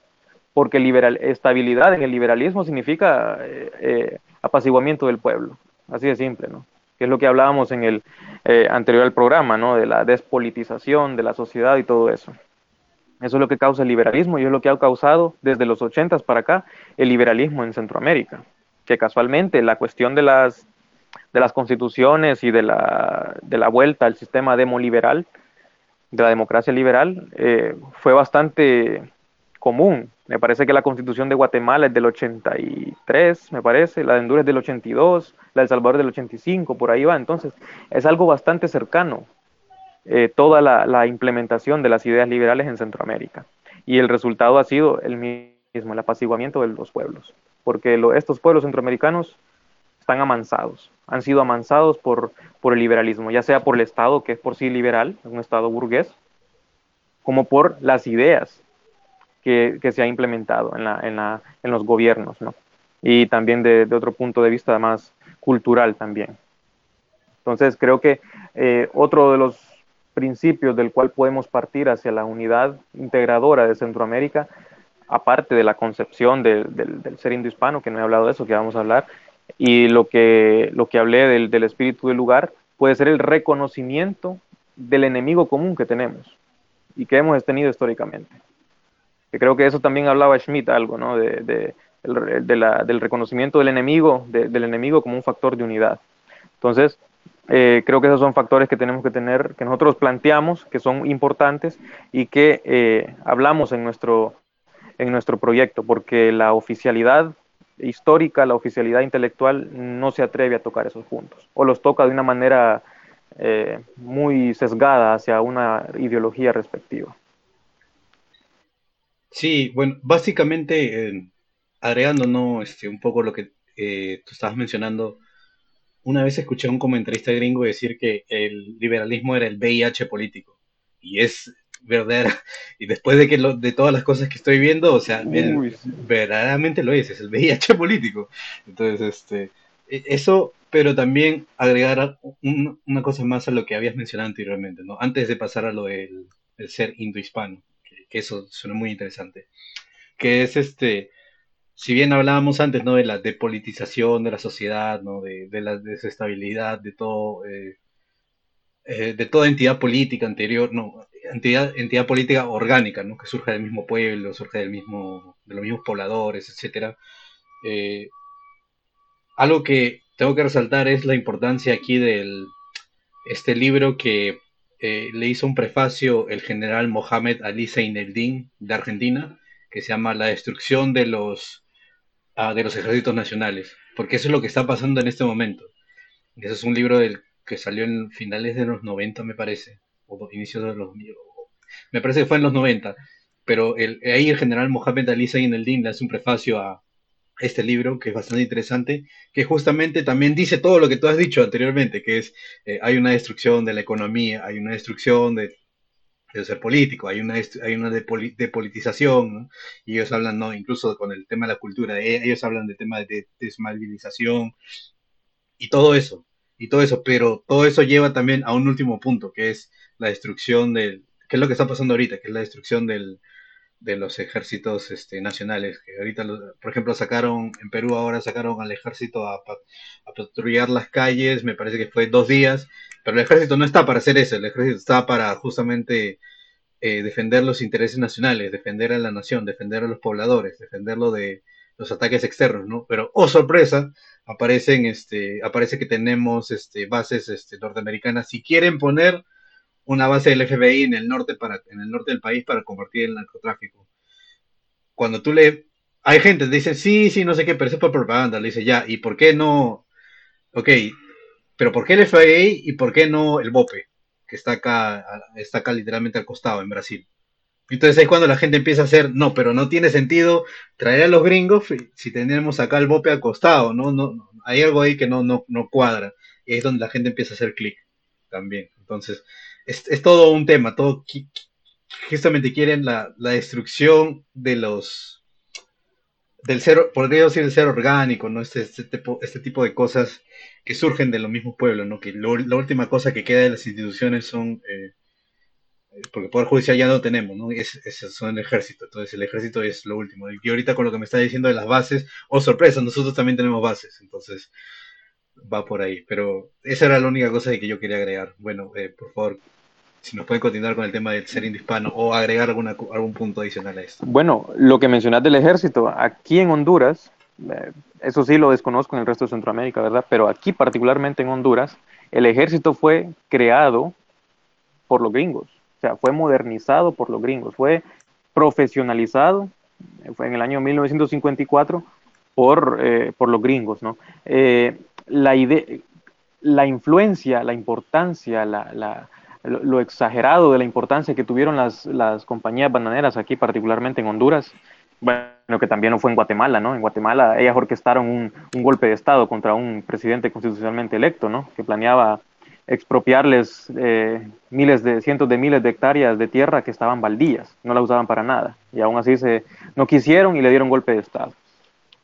Porque 0.52 0.78
liberal, 0.78 1.18
estabilidad 1.20 1.94
en 1.94 2.02
el 2.02 2.10
liberalismo 2.10 2.64
significa 2.64 3.38
eh, 3.40 3.70
eh, 3.80 4.18
apaciguamiento 4.42 5.06
del 5.06 5.18
pueblo. 5.18 5.56
Así 5.90 6.06
de 6.06 6.16
simple, 6.16 6.48
¿no? 6.48 6.64
Que 6.98 7.04
es 7.04 7.10
lo 7.10 7.18
que 7.18 7.26
hablábamos 7.26 7.72
en 7.72 7.84
el 7.84 8.02
eh, 8.44 8.66
anterior 8.70 9.12
programa, 9.12 9.56
¿no? 9.56 9.76
De 9.76 9.86
la 9.86 10.04
despolitización 10.04 11.16
de 11.16 11.22
la 11.22 11.34
sociedad 11.34 11.76
y 11.76 11.84
todo 11.84 12.10
eso. 12.10 12.32
Eso 13.26 13.38
es 13.38 13.40
lo 13.40 13.48
que 13.48 13.58
causa 13.58 13.82
el 13.82 13.88
liberalismo 13.88 14.38
y 14.38 14.44
es 14.44 14.50
lo 14.52 14.60
que 14.60 14.68
ha 14.68 14.78
causado 14.78 15.34
desde 15.42 15.66
los 15.66 15.82
80 15.82 16.20
para 16.20 16.40
acá 16.40 16.64
el 16.96 17.08
liberalismo 17.08 17.64
en 17.64 17.72
Centroamérica. 17.72 18.44
Que 18.84 18.98
casualmente 18.98 19.60
la 19.62 19.74
cuestión 19.76 20.14
de 20.14 20.22
las, 20.22 20.64
de 21.32 21.40
las 21.40 21.52
constituciones 21.52 22.44
y 22.44 22.52
de 22.52 22.62
la, 22.62 23.34
de 23.42 23.58
la 23.58 23.66
vuelta 23.66 24.06
al 24.06 24.14
sistema 24.14 24.56
demoliberal, 24.56 25.26
de 26.12 26.22
la 26.22 26.28
democracia 26.28 26.72
liberal, 26.72 27.28
eh, 27.36 27.74
fue 27.94 28.12
bastante 28.12 29.02
común. 29.58 30.12
Me 30.28 30.38
parece 30.38 30.64
que 30.64 30.72
la 30.72 30.82
constitución 30.82 31.28
de 31.28 31.34
Guatemala 31.34 31.86
es 31.86 31.94
del 31.94 32.06
83, 32.06 33.52
me 33.52 33.60
parece, 33.60 34.04
la 34.04 34.14
de 34.14 34.20
Honduras 34.20 34.42
es 34.42 34.46
del 34.46 34.58
82, 34.58 35.34
la 35.52 35.62
de 35.62 35.64
El 35.64 35.68
Salvador 35.68 35.98
del 35.98 36.06
85, 36.08 36.78
por 36.78 36.92
ahí 36.92 37.04
va. 37.04 37.16
Entonces, 37.16 37.52
es 37.90 38.06
algo 38.06 38.26
bastante 38.26 38.68
cercano 38.68 39.26
eh, 40.08 40.30
toda 40.34 40.60
la, 40.60 41.06
implementación 41.06 41.82
de 41.82 41.88
las 41.88 42.06
ideas 42.06 42.28
liberales 42.28 42.66
en 42.66 42.76
Centroamérica. 42.76 43.44
Y 43.86 43.98
el 43.98 44.08
resultado 44.08 44.58
ha 44.58 44.64
sido 44.64 45.00
el 45.00 45.16
mismo, 45.16 45.92
el 45.92 45.98
apaciguamiento 45.98 46.60
de 46.62 46.68
los 46.68 46.90
pueblos, 46.92 47.34
porque 47.64 48.00
estos 48.14 48.40
pueblos 48.40 48.62
centroamericanos 48.62 49.36
están 50.00 50.20
amansados, 50.20 50.90
han 51.08 51.22
sido 51.22 51.40
amansados 51.40 51.98
por, 51.98 52.32
por 52.60 52.72
el 52.72 52.78
liberalismo, 52.78 53.32
ya 53.32 53.42
sea 53.42 53.64
por 53.64 53.74
el 53.74 53.80
Estado, 53.80 54.22
que 54.22 54.32
es 54.32 54.38
por 54.38 54.54
sí 54.54 54.70
liberal, 54.70 55.16
un 55.24 55.40
Estado 55.40 55.68
burgués, 55.70 56.14
como 57.24 57.44
por 57.44 57.76
las 57.80 58.06
ideas 58.06 58.62
que, 59.42 59.78
se 59.92 60.02
ha 60.02 60.06
implementado 60.06 60.76
en, 60.76 60.84
la, 60.84 61.40
en, 61.62 61.70
los 61.70 61.84
gobiernos, 61.84 62.40
¿no? 62.40 62.54
Y 63.02 63.26
también 63.26 63.62
de, 63.62 63.88
otro 63.92 64.12
punto 64.12 64.42
de 64.42 64.50
vista 64.50 64.78
más 64.78 65.12
cultural 65.40 65.94
también. 65.94 66.36
Entonces 67.38 67.76
creo 67.76 68.00
que 68.00 68.20
eh, 68.54 68.88
otro 68.92 69.30
de 69.30 69.38
los 69.38 69.75
principios 70.16 70.74
del 70.74 70.92
cual 70.92 71.10
podemos 71.10 71.46
partir 71.46 71.90
hacia 71.90 72.10
la 72.10 72.24
unidad 72.24 72.80
integradora 72.94 73.68
de 73.68 73.74
Centroamérica, 73.74 74.48
aparte 75.08 75.54
de 75.54 75.62
la 75.62 75.74
concepción 75.74 76.42
del, 76.42 76.66
ser 77.18 77.32
indohispano, 77.32 77.82
que 77.82 77.90
no 77.90 77.98
he 77.98 78.02
hablado 78.02 78.24
de 78.24 78.32
eso, 78.32 78.46
que 78.46 78.54
vamos 78.54 78.74
a 78.76 78.80
hablar, 78.80 79.06
y 79.58 79.88
lo 79.88 80.08
que, 80.08 80.70
lo 80.72 80.86
que 80.86 80.98
hablé 80.98 81.48
del, 81.48 81.64
espíritu 81.64 82.08
del 82.08 82.16
lugar, 82.16 82.52
puede 82.78 82.94
ser 82.94 83.08
el 83.08 83.18
reconocimiento 83.18 84.38
del 84.74 85.04
enemigo 85.04 85.48
común 85.48 85.76
que 85.76 85.84
tenemos 85.84 86.36
y 86.96 87.04
que 87.04 87.18
hemos 87.18 87.44
tenido 87.44 87.68
históricamente 87.68 88.34
creo 89.38 89.56
que 89.56 89.66
eso 89.66 89.80
también 89.80 90.08
hablaba 90.08 90.38
Schmidt 90.38 90.68
algo, 90.68 90.98
¿no? 90.98 91.16
De, 91.16 91.74
del 92.02 93.00
reconocimiento 93.00 93.58
del 93.58 93.68
enemigo, 93.68 94.26
del 94.28 94.62
enemigo 94.62 95.02
como 95.02 95.16
un 95.16 95.22
factor 95.22 95.56
de 95.56 95.64
unidad. 95.64 96.00
Entonces, 96.54 96.98
eh, 97.48 97.82
creo 97.86 98.00
que 98.00 98.08
esos 98.08 98.20
son 98.20 98.34
factores 98.34 98.68
que 98.68 98.76
tenemos 98.76 99.02
que 99.02 99.10
tener, 99.10 99.54
que 99.56 99.64
nosotros 99.64 99.96
planteamos, 99.96 100.64
que 100.66 100.80
son 100.80 101.06
importantes 101.06 101.78
y 102.12 102.26
que 102.26 102.60
eh, 102.64 103.14
hablamos 103.24 103.72
en 103.72 103.84
nuestro, 103.84 104.34
en 104.98 105.12
nuestro 105.12 105.38
proyecto, 105.38 105.84
porque 105.84 106.32
la 106.32 106.54
oficialidad 106.54 107.32
histórica, 107.78 108.46
la 108.46 108.54
oficialidad 108.54 109.02
intelectual 109.02 109.68
no 109.72 110.10
se 110.10 110.22
atreve 110.22 110.56
a 110.56 110.62
tocar 110.62 110.86
esos 110.86 111.04
puntos, 111.04 111.48
o 111.54 111.64
los 111.64 111.82
toca 111.82 112.04
de 112.04 112.10
una 112.10 112.22
manera 112.22 112.82
eh, 113.38 113.80
muy 113.96 114.54
sesgada 114.54 115.14
hacia 115.14 115.40
una 115.40 115.86
ideología 115.98 116.52
respectiva. 116.52 117.14
Sí, 119.30 119.70
bueno, 119.74 119.96
básicamente, 120.02 121.30
agregando, 121.80 122.26
¿no? 122.26 122.62
Este, 122.62 122.88
un 122.88 122.98
poco 122.98 123.22
lo 123.22 123.32
que 123.32 123.50
tú 124.24 124.32
estabas 124.32 124.56
mencionando, 124.56 125.18
una 126.06 126.22
vez 126.22 126.38
escuché 126.38 126.68
a 126.68 126.70
un 126.70 126.78
comentarista 126.78 127.32
gringo 127.32 127.64
decir 127.64 127.98
que 127.98 128.24
el 128.28 128.78
liberalismo 128.78 129.34
era 129.34 129.48
el 129.48 129.58
VIH 129.58 130.06
político. 130.06 130.56
Y 131.00 131.18
es 131.20 131.52
verdad, 131.82 132.26
y 132.78 132.86
después 132.86 133.18
de 133.18 133.28
que 133.28 133.38
lo, 133.38 133.56
de 133.56 133.72
todas 133.72 133.92
las 133.92 134.04
cosas 134.04 134.28
que 134.28 134.36
estoy 134.36 134.60
viendo, 134.60 134.94
o 134.94 135.00
sea, 135.00 135.24
verdaderamente 135.24 136.84
lo 136.84 136.92
es, 136.92 137.10
es 137.10 137.20
el 137.20 137.28
VIH 137.28 137.74
político. 137.78 138.28
Entonces, 138.68 139.16
este, 139.16 139.50
e, 139.88 140.04
eso, 140.06 140.54
pero 140.70 140.94
también 140.94 141.48
agregar 141.56 142.20
una 142.42 143.02
cosa 143.02 143.24
más 143.24 143.48
a 143.48 143.50
lo 143.50 143.66
que 143.66 143.74
habías 143.74 143.96
mencionado 143.96 144.28
anteriormente, 144.28 144.82
¿no? 144.84 144.96
Antes 145.00 145.26
de 145.26 145.34
pasar 145.34 145.64
a 145.64 145.72
lo 145.72 145.84
del 145.84 146.26
el 146.56 146.68
ser 146.70 146.94
indohispano 146.96 147.60
que 148.08 148.18
eso 148.18 148.46
suena 148.48 148.74
muy 148.74 148.90
interesante, 148.92 149.48
que 150.16 150.42
es 150.42 150.56
este, 150.56 151.10
si 151.76 151.92
bien 151.94 152.12
hablábamos 152.14 152.60
antes, 152.60 152.84
¿no? 152.84 152.94
De 152.94 153.04
la 153.04 153.18
depolitización 153.18 154.24
de 154.24 154.30
la 154.30 154.38
sociedad, 154.38 155.02
¿no? 155.02 155.20
De, 155.20 155.48
la 155.60 155.76
desestabilidad 155.76 156.80
de 156.80 156.92
todo, 156.92 157.44
eh, 157.44 157.78
eh, 158.86 159.12
de 159.14 159.26
toda 159.26 159.46
entidad 159.46 159.78
política 159.78 160.26
anterior, 160.26 160.72
no, 160.72 161.06
entidad, 161.32 161.74
entidad 161.76 162.06
política 162.06 162.48
orgánica, 162.48 163.04
¿no? 163.04 163.18
Que 163.18 163.26
surge 163.26 163.52
del 163.52 163.62
mismo 163.62 163.86
pueblo, 163.86 164.32
surge 164.32 164.58
del 164.58 164.70
mismo, 164.70 165.36
de 165.44 165.54
los 165.54 165.62
mismos 165.64 165.82
pobladores, 165.84 166.48
etcétera. 166.48 166.96
Eh, 167.62 168.08
algo 169.36 169.62
que 169.62 170.00
tengo 170.16 170.34
que 170.34 170.44
resaltar 170.44 170.88
es 170.88 171.04
la 171.04 171.14
importancia 171.14 171.74
aquí 171.74 171.98
del 171.98 172.46
este 173.30 173.54
libro 173.54 173.98
que 173.98 174.40
le 174.80 175.26
hizo 175.26 175.46
un 175.46 175.54
prefacio 175.54 176.28
el 176.28 176.40
general 176.42 176.88
Mohamed 176.88 177.42
Ali 177.42 177.66
Zaineldin 177.66 178.50
de 178.60 178.74
Argentina, 178.74 179.40
que 179.70 179.82
se 179.82 179.88
llama 179.88 180.14
La 180.14 180.26
destrucción 180.26 180.92
de 180.92 181.06
los, 181.06 181.65
ah, 182.36 182.54
de 182.54 182.64
los 182.64 182.76
ejércitos 182.76 183.14
nacionales, 183.14 183.76
porque 183.96 184.16
eso 184.16 184.28
es 184.28 184.32
lo 184.32 184.40
que 184.40 184.46
está 184.46 184.66
pasando 184.66 185.00
en 185.00 185.08
este 185.08 185.24
momento. 185.24 185.64
Ese 186.36 186.54
es 186.54 186.64
un 186.64 186.74
libro 186.74 186.98
del, 186.98 187.22
que 187.44 187.56
salió 187.56 187.84
en 187.84 188.10
finales 188.10 188.56
de 188.56 188.66
los 188.66 188.82
90, 188.82 189.24
me 189.24 189.34
parece, 189.34 189.80
o 190.06 190.28
inicios 190.32 190.64
de 190.64 190.74
los... 190.74 190.90
Me 191.92 192.00
parece 192.00 192.20
que 192.20 192.26
fue 192.26 192.36
en 192.36 192.44
los 192.44 192.52
90, 192.52 192.94
pero 193.44 193.76
el, 193.76 194.00
ahí 194.04 194.30
el 194.30 194.38
general 194.38 194.68
Mohamed 194.68 195.08
Ali 195.08 195.28
Zaineldin 195.28 195.82
le 195.82 195.90
hace 195.90 196.04
un 196.04 196.10
prefacio 196.10 196.58
a, 196.58 196.82
este 197.40 197.62
libro, 197.62 197.98
que 197.98 198.10
es 198.10 198.14
bastante 198.14 198.42
interesante, 198.42 199.04
que 199.32 199.44
justamente 199.44 200.02
también 200.02 200.34
dice 200.34 200.58
todo 200.58 200.78
lo 200.78 200.88
que 200.88 200.96
tú 200.96 201.06
has 201.06 201.18
dicho 201.18 201.42
anteriormente, 201.42 202.02
que 202.02 202.18
es, 202.18 202.34
eh, 202.64 202.78
hay 202.82 202.96
una 202.96 203.10
destrucción 203.10 203.64
de 203.64 203.74
la 203.74 203.82
economía, 203.82 204.44
hay 204.44 204.58
una 204.58 204.72
destrucción 204.72 205.34
de, 205.34 205.54
ser 206.44 206.60
político, 206.60 207.08
hay 207.08 207.20
una, 207.20 207.34
hay 207.34 207.74
una 207.74 207.90
depolitización, 207.90 209.48
y 209.84 209.94
ellos 209.94 210.12
hablan, 210.12 210.38
¿no? 210.38 210.54
incluso 210.54 210.96
con 210.96 211.12
el 211.12 211.26
tema 211.26 211.46
de 211.46 211.54
la 211.54 211.58
cultura, 211.58 212.00
eh, 212.00 212.22
ellos 212.24 212.44
hablan 212.44 212.66
de 212.66 212.74
tema 212.74 213.00
de 213.04 213.28
desmovilización, 213.40 214.52
y 215.58 215.68
todo 215.68 215.94
eso, 215.94 216.26
y 216.58 216.68
todo 216.68 216.82
eso, 216.82 217.02
pero 217.02 217.44
todo 217.46 217.66
eso 217.66 217.82
lleva 217.82 218.12
también 218.12 218.42
a 218.44 218.54
un 218.54 218.68
último 218.68 219.00
punto, 219.00 219.32
que 219.32 219.50
es 219.50 219.70
la 219.98 220.08
destrucción 220.08 220.74
del, 220.74 221.06
que 221.28 221.36
es 221.36 221.40
lo 221.40 221.46
que 221.46 221.54
está 221.54 221.66
pasando 221.66 221.94
ahorita, 221.94 222.20
que 222.20 222.28
es 222.28 222.34
la 222.34 222.40
destrucción 222.40 222.86
del, 222.86 223.20
de 223.80 223.96
los 223.96 224.18
ejércitos 224.18 224.90
este, 224.90 225.20
nacionales, 225.20 225.80
que 225.84 225.96
ahorita, 225.98 226.26
por 226.60 226.70
ejemplo, 226.70 226.94
sacaron, 226.94 227.52
en 227.62 227.70
Perú 227.70 227.94
ahora 227.94 228.20
sacaron 228.20 228.60
al 228.60 228.72
ejército 228.72 229.26
a, 229.26 229.42
patrullar 230.16 230.70
las 230.70 230.88
calles, 230.88 231.44
me 231.44 231.54
parece 231.54 231.78
que 231.78 231.90
fue 231.90 232.06
dos 232.06 232.28
días, 232.28 232.68
pero 233.04 233.18
el 233.18 233.24
ejército 233.24 233.56
no 233.56 233.64
está 233.64 233.86
para 233.86 233.98
hacer 233.98 234.16
eso, 234.18 234.36
el 234.36 234.44
ejército 234.44 234.76
está 234.76 235.06
para 235.06 235.34
justamente 235.36 236.18
eh, 236.80 237.02
defender 237.02 237.44
los 237.44 237.62
intereses 237.62 237.98
nacionales, 237.98 238.52
defender 238.52 238.92
a 238.92 238.98
la 238.98 239.12
nación, 239.12 239.44
defender 239.44 239.84
a 239.84 239.88
los 239.88 239.98
pobladores, 239.98 240.58
defenderlo 240.58 241.10
de 241.10 241.42
los 241.78 241.92
ataques 241.92 242.24
externos, 242.24 242.66
¿no? 242.66 242.86
Pero, 242.88 243.10
oh 243.14 243.28
sorpresa, 243.28 243.92
aparecen, 244.24 244.86
este, 244.86 245.40
aparece 245.44 245.78
que 245.78 245.86
tenemos 245.86 246.50
este, 246.50 246.86
bases 246.86 247.28
este, 247.28 247.58
norteamericanas, 247.58 248.28
si 248.28 248.42
quieren 248.42 248.78
poner 248.78 249.24
una 249.86 250.08
base 250.08 250.30
del 250.30 250.42
FBI 250.42 250.84
en 250.84 250.94
el 250.94 251.08
norte 251.08 251.34
para 251.36 251.62
en 251.70 251.80
el 251.80 251.90
norte 251.90 252.12
del 252.12 252.20
país 252.20 252.44
para 252.44 252.62
combatir 252.62 253.06
el 253.06 253.14
narcotráfico. 253.14 253.88
Cuando 254.94 255.22
tú 255.22 255.32
le 255.32 255.66
hay 256.02 256.20
gente 256.20 256.44
que 256.46 256.50
dice, 256.50 256.74
"Sí, 256.74 257.10
sí, 257.10 257.24
no 257.24 257.34
sé 257.34 257.44
qué, 257.44 257.54
pero 257.54 257.70
es 257.70 257.76
por 257.76 257.92
propaganda." 257.92 258.40
Le 258.40 258.48
dice, 258.48 258.64
"Ya, 258.64 258.84
¿y 258.86 258.98
por 258.98 259.16
qué 259.16 259.34
no 259.34 259.86
Ok, 260.52 260.70
pero 261.56 261.72
¿por 261.72 261.84
qué 261.86 261.94
el 261.94 262.06
FBI 262.06 262.62
y 262.64 262.72
por 262.74 262.92
qué 262.92 263.08
no 263.08 263.40
el 263.40 263.50
BOPE, 263.50 263.86
que 264.26 264.36
está 264.36 264.52
acá 264.52 265.04
está 265.36 265.58
acá 265.58 265.72
literalmente 265.72 266.18
al 266.18 266.26
costado 266.26 266.62
en 266.62 266.68
Brasil?" 266.68 267.06
Entonces 267.70 267.98
ahí 267.98 268.06
cuando 268.06 268.26
la 268.28 268.36
gente 268.36 268.58
empieza 268.58 268.82
a 268.82 268.84
hacer, 268.86 269.12
no, 269.14 269.34
pero 269.34 269.52
no 269.54 269.68
tiene 269.68 269.90
sentido 269.90 270.44
traer 270.76 271.04
a 271.04 271.08
los 271.08 271.24
gringos 271.24 271.66
si 271.94 272.12
tenemos 272.12 272.60
acá 272.60 272.78
el 272.78 272.86
BOPE 272.86 273.10
al 273.10 273.20
costado, 273.20 273.74
¿no? 273.74 273.92
no, 273.92 274.30
hay 274.44 274.62
algo 274.62 274.82
ahí 274.82 274.96
que 274.96 275.08
no, 275.08 275.24
no, 275.24 275.44
no 275.48 275.68
cuadra. 275.70 276.14
Y 276.44 276.54
es 276.56 276.62
donde 276.64 276.80
la 276.80 276.90
gente 276.90 277.08
empieza 277.10 277.34
a 277.34 277.36
hacer 277.36 277.54
clic 277.54 277.76
también. 278.30 278.70
Entonces, 278.78 279.24
es, 279.66 280.02
todo 280.02 280.30
un 280.30 280.46
tema, 280.46 280.76
todo 280.76 281.04
justamente 282.08 282.52
quieren 282.52 282.84
la, 282.84 283.14
destrucción 283.18 284.24
de 284.32 284.56
los 284.56 285.24
del 286.44 286.60
ser, 286.60 286.92
podría 286.94 287.24
decir 287.24 287.42
el 287.42 287.50
ser 287.50 287.66
orgánico, 287.66 288.28
¿no? 288.28 288.40
Este, 288.40 288.62
este, 288.62 288.84
tipo, 288.84 289.18
este 289.20 289.40
tipo 289.40 289.64
de 289.64 289.74
cosas 289.74 290.22
que 290.64 290.76
surgen 290.76 291.10
de 291.10 291.18
los 291.18 291.28
mismos 291.28 291.56
pueblos, 291.58 291.86
¿no? 291.88 291.98
Que 291.98 292.12
la 292.12 292.56
última 292.56 292.88
cosa 292.88 293.12
que 293.12 293.24
queda 293.24 293.40
de 293.40 293.50
las 293.50 293.66
instituciones 293.66 294.26
son, 294.26 294.62
eh, 294.70 294.92
porque 296.12 296.28
Poder 296.28 296.46
Judicial 296.46 296.76
ya 296.76 296.86
no 296.86 297.00
tenemos, 297.00 297.36
¿no? 297.36 297.50
Es, 297.50 297.80
son 298.12 298.38
el 298.38 298.44
ejército, 298.44 298.84
entonces 298.84 299.12
el 299.14 299.24
ejército 299.24 299.60
es 299.64 299.84
lo 299.86 299.96
último. 299.96 300.28
Y 300.30 300.48
ahorita 300.48 300.76
con 300.76 300.84
lo 300.84 300.92
que 300.92 300.98
me 300.98 301.04
está 301.04 301.18
diciendo 301.18 301.48
de 301.48 301.54
las 301.54 301.66
bases, 301.66 302.06
oh 302.28 302.40
sorpresa, 302.40 302.80
nosotros 302.80 303.14
también 303.14 303.36
tenemos 303.36 303.60
bases, 303.60 303.98
entonces 304.00 304.52
va 305.52 305.64
por 305.64 305.82
ahí. 305.82 306.02
Pero 306.02 306.52
esa 306.62 306.86
era 306.86 307.00
la 307.00 307.08
única 307.08 307.30
cosa 307.30 307.58
que 307.58 307.66
yo 307.66 307.80
quería 307.80 307.96
agregar. 307.96 308.34
Bueno, 308.38 308.70
eh, 308.76 308.90
por 308.90 309.12
favor, 309.12 309.40
si 310.00 310.16
nos 310.16 310.26
pueden 310.26 310.40
continuar 310.40 310.74
con 310.74 310.84
el 310.84 310.92
tema 310.92 311.12
del 311.12 311.26
ser 311.26 311.44
hispano 311.44 311.90
o 311.94 312.14
agregar 312.14 312.50
algún 312.50 313.12
punto 313.12 313.40
adicional 313.40 313.76
a 313.78 313.82
esto. 313.82 314.04
Bueno, 314.06 314.48
lo 314.56 314.78
que 314.78 314.88
mencionas 314.88 315.22
del 315.22 315.34
ejército, 315.34 315.88
aquí 315.88 316.38
en 316.38 316.50
Honduras, 316.50 317.10
eh, 317.50 317.72
eso 318.00 318.24
sí 318.24 318.38
lo 318.38 318.50
desconozco 318.50 318.96
en 318.96 319.00
el 319.00 319.06
resto 319.06 319.24
de 319.24 319.30
Centroamérica, 319.30 319.82
¿verdad? 319.82 320.04
Pero 320.08 320.28
aquí 320.28 320.52
particularmente 320.52 321.22
en 321.22 321.28
Honduras, 321.28 321.76
el 322.12 322.26
ejército 322.26 322.72
fue 322.72 323.08
creado 323.28 323.92
por 324.86 325.00
los 325.00 325.12
gringos, 325.12 325.44
o 325.78 325.80
sea, 325.80 325.96
fue 325.96 326.12
modernizado 326.12 326.92
por 326.92 327.10
los 327.10 327.20
gringos, 327.20 327.54
fue 327.56 327.82
profesionalizado, 328.32 329.48
eh, 330.04 330.12
fue 330.14 330.28
en 330.28 330.34
el 330.34 330.42
año 330.42 330.60
1954 330.60 331.82
por, 332.34 332.78
eh, 332.80 333.12
por 333.16 333.28
los 333.28 333.42
gringos, 333.42 333.82
¿no? 333.82 333.96
la, 335.08 335.34
la 336.42 336.66
influencia, 336.66 337.42
la 337.42 337.52
importancia, 337.52 338.44
la, 338.44 339.08
lo, 339.46 339.80
exagerado 339.80 340.52
de 340.52 340.58
la 340.58 340.64
importancia 340.64 341.14
que 341.14 341.24
tuvieron 341.24 341.56
las, 341.56 341.86
las 341.86 342.24
compañías 342.24 342.70
bananeras 342.70 343.16
aquí, 343.16 343.36
particularmente 343.36 344.00
en 344.00 344.06
Honduras, 344.06 344.52
bueno, 345.00 345.58
que 345.60 345.66
también 345.66 345.92
lo 345.92 345.98
fue 345.98 346.10
en 346.10 346.16
Guatemala, 346.16 346.60
¿no? 346.60 346.74
En 346.74 346.80
Guatemala 346.80 347.38
ellas 347.38 347.56
orquestaron 347.56 348.08
un, 348.08 348.32
un, 348.54 348.62
golpe 348.62 348.86
de 348.86 348.92
Estado 348.92 349.28
contra 349.28 349.54
un 349.54 349.82
presidente 349.86 350.30
constitucionalmente 350.30 350.96
electo, 350.96 351.28
¿no? 351.28 351.48
Que 351.54 351.64
planeaba 351.64 352.20
expropiarles 352.66 353.70
eh, 353.76 354.26
miles 354.50 354.82
de, 354.82 355.00
cientos 355.00 355.28
de 355.28 355.38
miles 355.38 355.62
de 355.62 355.70
hectáreas 355.70 356.18
de 356.18 356.26
tierra 356.26 356.62
que 356.62 356.70
estaban 356.70 357.00
baldías, 357.00 357.54
no 357.62 357.74
la 357.74 357.80
usaban 357.80 358.06
para 358.06 358.22
nada. 358.22 358.56
Y 358.72 358.80
aún 358.80 358.98
así 358.98 359.16
se, 359.16 359.44
no 359.76 359.86
quisieron 359.86 360.36
y 360.36 360.42
le 360.42 360.50
dieron 360.50 360.68
golpe 360.68 360.92
de 360.92 360.98
Estado. 360.98 361.32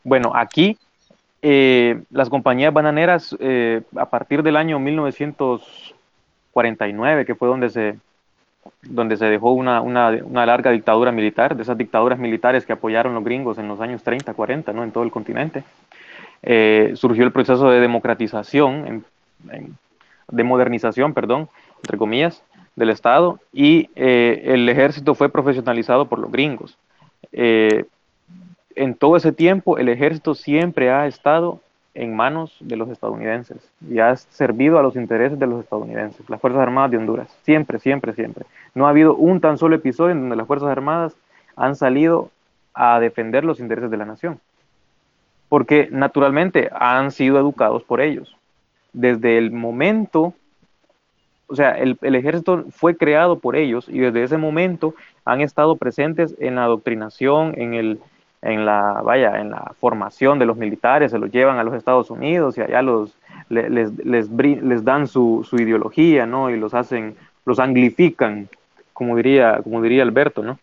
Bueno, 0.05 0.33
aquí 0.35 0.79
eh, 1.43 2.03
las 2.11 2.29
compañías 2.29 2.73
bananeras, 2.73 3.37
eh, 3.41 3.83
a 3.97 4.07
partir 4.07 4.43
del 4.43 4.57
año 4.57 4.79
1949, 6.55 7.27
que 7.27 7.35
fue 7.35 7.49
donde 7.49 7.71
se, 7.71 7.97
donde 8.83 9.17
se 9.17 9.27
dejó 9.27 9.53
una, 9.53 9.81
una, 9.81 10.11
una, 10.25 10.47
larga 10.47 10.71
dictadura 10.71 11.13
militar, 11.13 11.57
de 11.57 11.63
esas 11.63 11.79
dictaduras 11.79 12.19
militares 12.19 12.67
que 12.67 12.73
apoyaron 12.73 13.15
los 13.15 13.25
gringos 13.25 13.59
en 13.59 13.69
los 13.69 13.81
años 13.81 14.03
30, 14.03 14.35
40, 14.35 14.73
¿no? 14.73 14.85
en 14.85 14.93
todo 14.93 15.05
el 15.05 15.11
continente, 15.11 15.65
surgió 16.95 17.25
el 17.25 17.33
proceso 17.33 17.71
de 17.71 17.81
democratización 17.81 18.87
en, 18.87 19.05
en 19.51 19.77
de 20.33 20.45
modernización, 20.45 21.15
perdón, 21.15 21.49
entre 21.77 21.99
comillas, 21.99 22.43
del 22.75 22.91
Estado 22.91 23.39
y 23.53 23.91
eh, 23.95 24.43
el 24.47 24.69
ejército 24.69 25.15
fue 25.15 25.29
profesionalizado 25.29 26.07
por 26.07 26.19
los 26.19 26.33
gringos. 26.33 26.77
Eh, 27.33 27.85
en 28.75 28.95
todo 28.95 29.17
ese 29.17 29.33
tiempo 29.33 29.79
el 29.79 29.89
ejército 29.91 30.35
siempre 30.35 30.91
ha 30.91 31.07
estado 31.07 31.61
en 31.95 32.17
manos 32.17 32.57
de 32.61 32.77
los 32.77 32.89
estadounidenses 32.89 33.59
y 33.89 33.99
ha 33.99 34.17
servido 34.17 34.79
a 34.79 34.83
los 34.83 34.97
intereses 34.97 35.39
de 35.39 35.47
los 35.47 35.63
estadounidenses, 35.63 36.29
las 36.31 36.41
Fuerzas 36.41 36.63
Armadas 36.63 36.91
de 36.91 36.97
Honduras, 36.97 37.29
siempre, 37.43 37.79
siempre, 37.79 38.15
siempre. 38.15 38.47
No 38.75 38.87
ha 38.87 38.91
habido 38.91 39.15
un 39.15 39.41
tan 39.41 39.59
solo 39.59 39.77
episodio 39.77 40.13
en 40.13 40.21
donde 40.21 40.37
las 40.37 40.47
Fuerzas 40.47 40.71
Armadas 40.71 41.15
han 41.57 41.77
salido 41.77 42.31
a 42.75 42.99
defender 43.01 43.45
los 43.45 43.61
intereses 43.61 43.91
de 43.91 43.99
la 43.99 44.07
nación, 44.07 44.41
porque 45.49 45.89
naturalmente 45.91 46.71
han 46.73 47.11
sido 47.11 47.39
educados 47.39 47.83
por 47.83 48.01
ellos 48.01 48.37
desde 48.93 49.39
el 49.39 49.51
momento, 49.51 50.35
o 51.47 51.57
sea, 51.57 51.73
el, 51.73 51.97
ejército 52.03 52.65
fue 52.71 52.97
creado 52.97 53.39
por 53.39 53.57
ellos 53.57 53.89
y 53.89 53.99
desde 53.99 54.23
ese 54.23 54.39
momento 54.39 54.95
han 55.25 55.41
estado 55.41 55.77
presentes 55.77 56.35
en 56.39 56.57
la 56.57 56.65
adoctrinación, 56.65 57.55
en 57.57 57.75
el, 57.75 58.01
en 58.43 58.67
la, 58.67 59.01
vaya, 59.05 59.41
en 59.41 59.51
la 59.51 59.73
formación 59.81 60.39
de 60.39 60.47
los 60.47 60.57
militares, 60.57 61.13
se 61.13 61.19
los 61.19 61.31
llevan 61.31 61.59
a 61.59 61.65
los 61.65 61.75
Estados 61.75 62.11
Unidos 62.11 62.59
y 62.59 62.61
allá 62.61 62.83
los, 62.83 63.17
les, 63.49 63.71
les, 63.71 64.29
les, 64.31 64.85
dan 64.85 65.07
su, 65.07 65.47
su, 65.49 65.57
ideología, 65.57 66.27
¿no? 66.27 66.51
Y 66.51 66.59
los 66.59 66.75
hacen, 66.75 67.17
los 67.45 67.59
anglifican, 67.59 68.49
como 68.93 69.17
diría, 69.17 69.61
como 69.63 69.81
diría 69.81 70.03
Alberto, 70.03 70.43
¿no? 70.43 70.59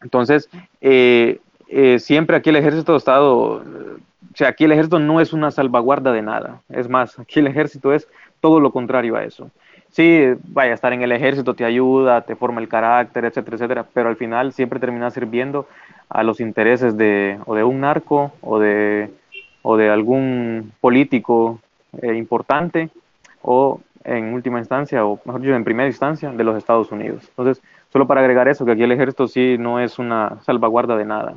Entonces, 0.00 0.48
eh, 0.80 1.40
eh, 1.68 1.98
siempre 1.98 2.36
aquí 2.36 2.50
el 2.50 2.56
ejército 2.56 2.94
ha 2.94 2.98
estado 2.98 3.62
o 4.32 4.36
sea, 4.36 4.48
aquí 4.48 4.64
el 4.64 4.72
ejército 4.72 4.98
no 4.98 5.20
es 5.20 5.34
una 5.34 5.50
salvaguarda 5.50 6.10
de 6.10 6.22
nada. 6.22 6.62
Es 6.70 6.88
más, 6.88 7.18
aquí 7.18 7.40
el 7.40 7.48
ejército 7.48 7.92
es 7.92 8.08
todo 8.40 8.60
lo 8.60 8.72
contrario 8.72 9.16
a 9.16 9.24
eso. 9.24 9.50
Sí, 9.92 10.24
vaya, 10.48 10.72
estar 10.72 10.92
en 10.94 11.02
el 11.02 11.12
ejército 11.12 11.54
te 11.54 11.66
ayuda, 11.66 12.22
te 12.22 12.34
forma 12.34 12.60
el 12.60 12.68
carácter, 12.68 13.26
etcétera, 13.26 13.56
etcétera, 13.56 13.86
pero 13.92 14.08
al 14.08 14.16
final 14.16 14.52
siempre 14.52 14.80
termina 14.80 15.10
sirviendo 15.10 15.66
a 16.08 16.22
los 16.22 16.40
intereses 16.40 16.96
de, 16.96 17.38
o 17.44 17.54
de 17.54 17.62
un 17.62 17.80
narco 17.80 18.32
o 18.40 18.58
de, 18.58 19.10
o 19.60 19.76
de 19.76 19.90
algún 19.90 20.72
político 20.80 21.60
eh, 22.00 22.14
importante 22.14 22.88
o 23.42 23.80
en 24.04 24.32
última 24.32 24.58
instancia, 24.58 25.04
o 25.04 25.20
mejor 25.26 25.42
dicho, 25.42 25.54
en 25.54 25.64
primera 25.64 25.88
instancia, 25.88 26.30
de 26.32 26.42
los 26.42 26.56
Estados 26.56 26.90
Unidos. 26.90 27.24
Entonces, 27.28 27.62
solo 27.92 28.06
para 28.06 28.20
agregar 28.20 28.48
eso, 28.48 28.64
que 28.64 28.72
aquí 28.72 28.82
el 28.82 28.92
ejército 28.92 29.28
sí 29.28 29.56
no 29.58 29.78
es 29.78 29.98
una 29.98 30.38
salvaguarda 30.42 30.96
de 30.96 31.04
nada. 31.04 31.34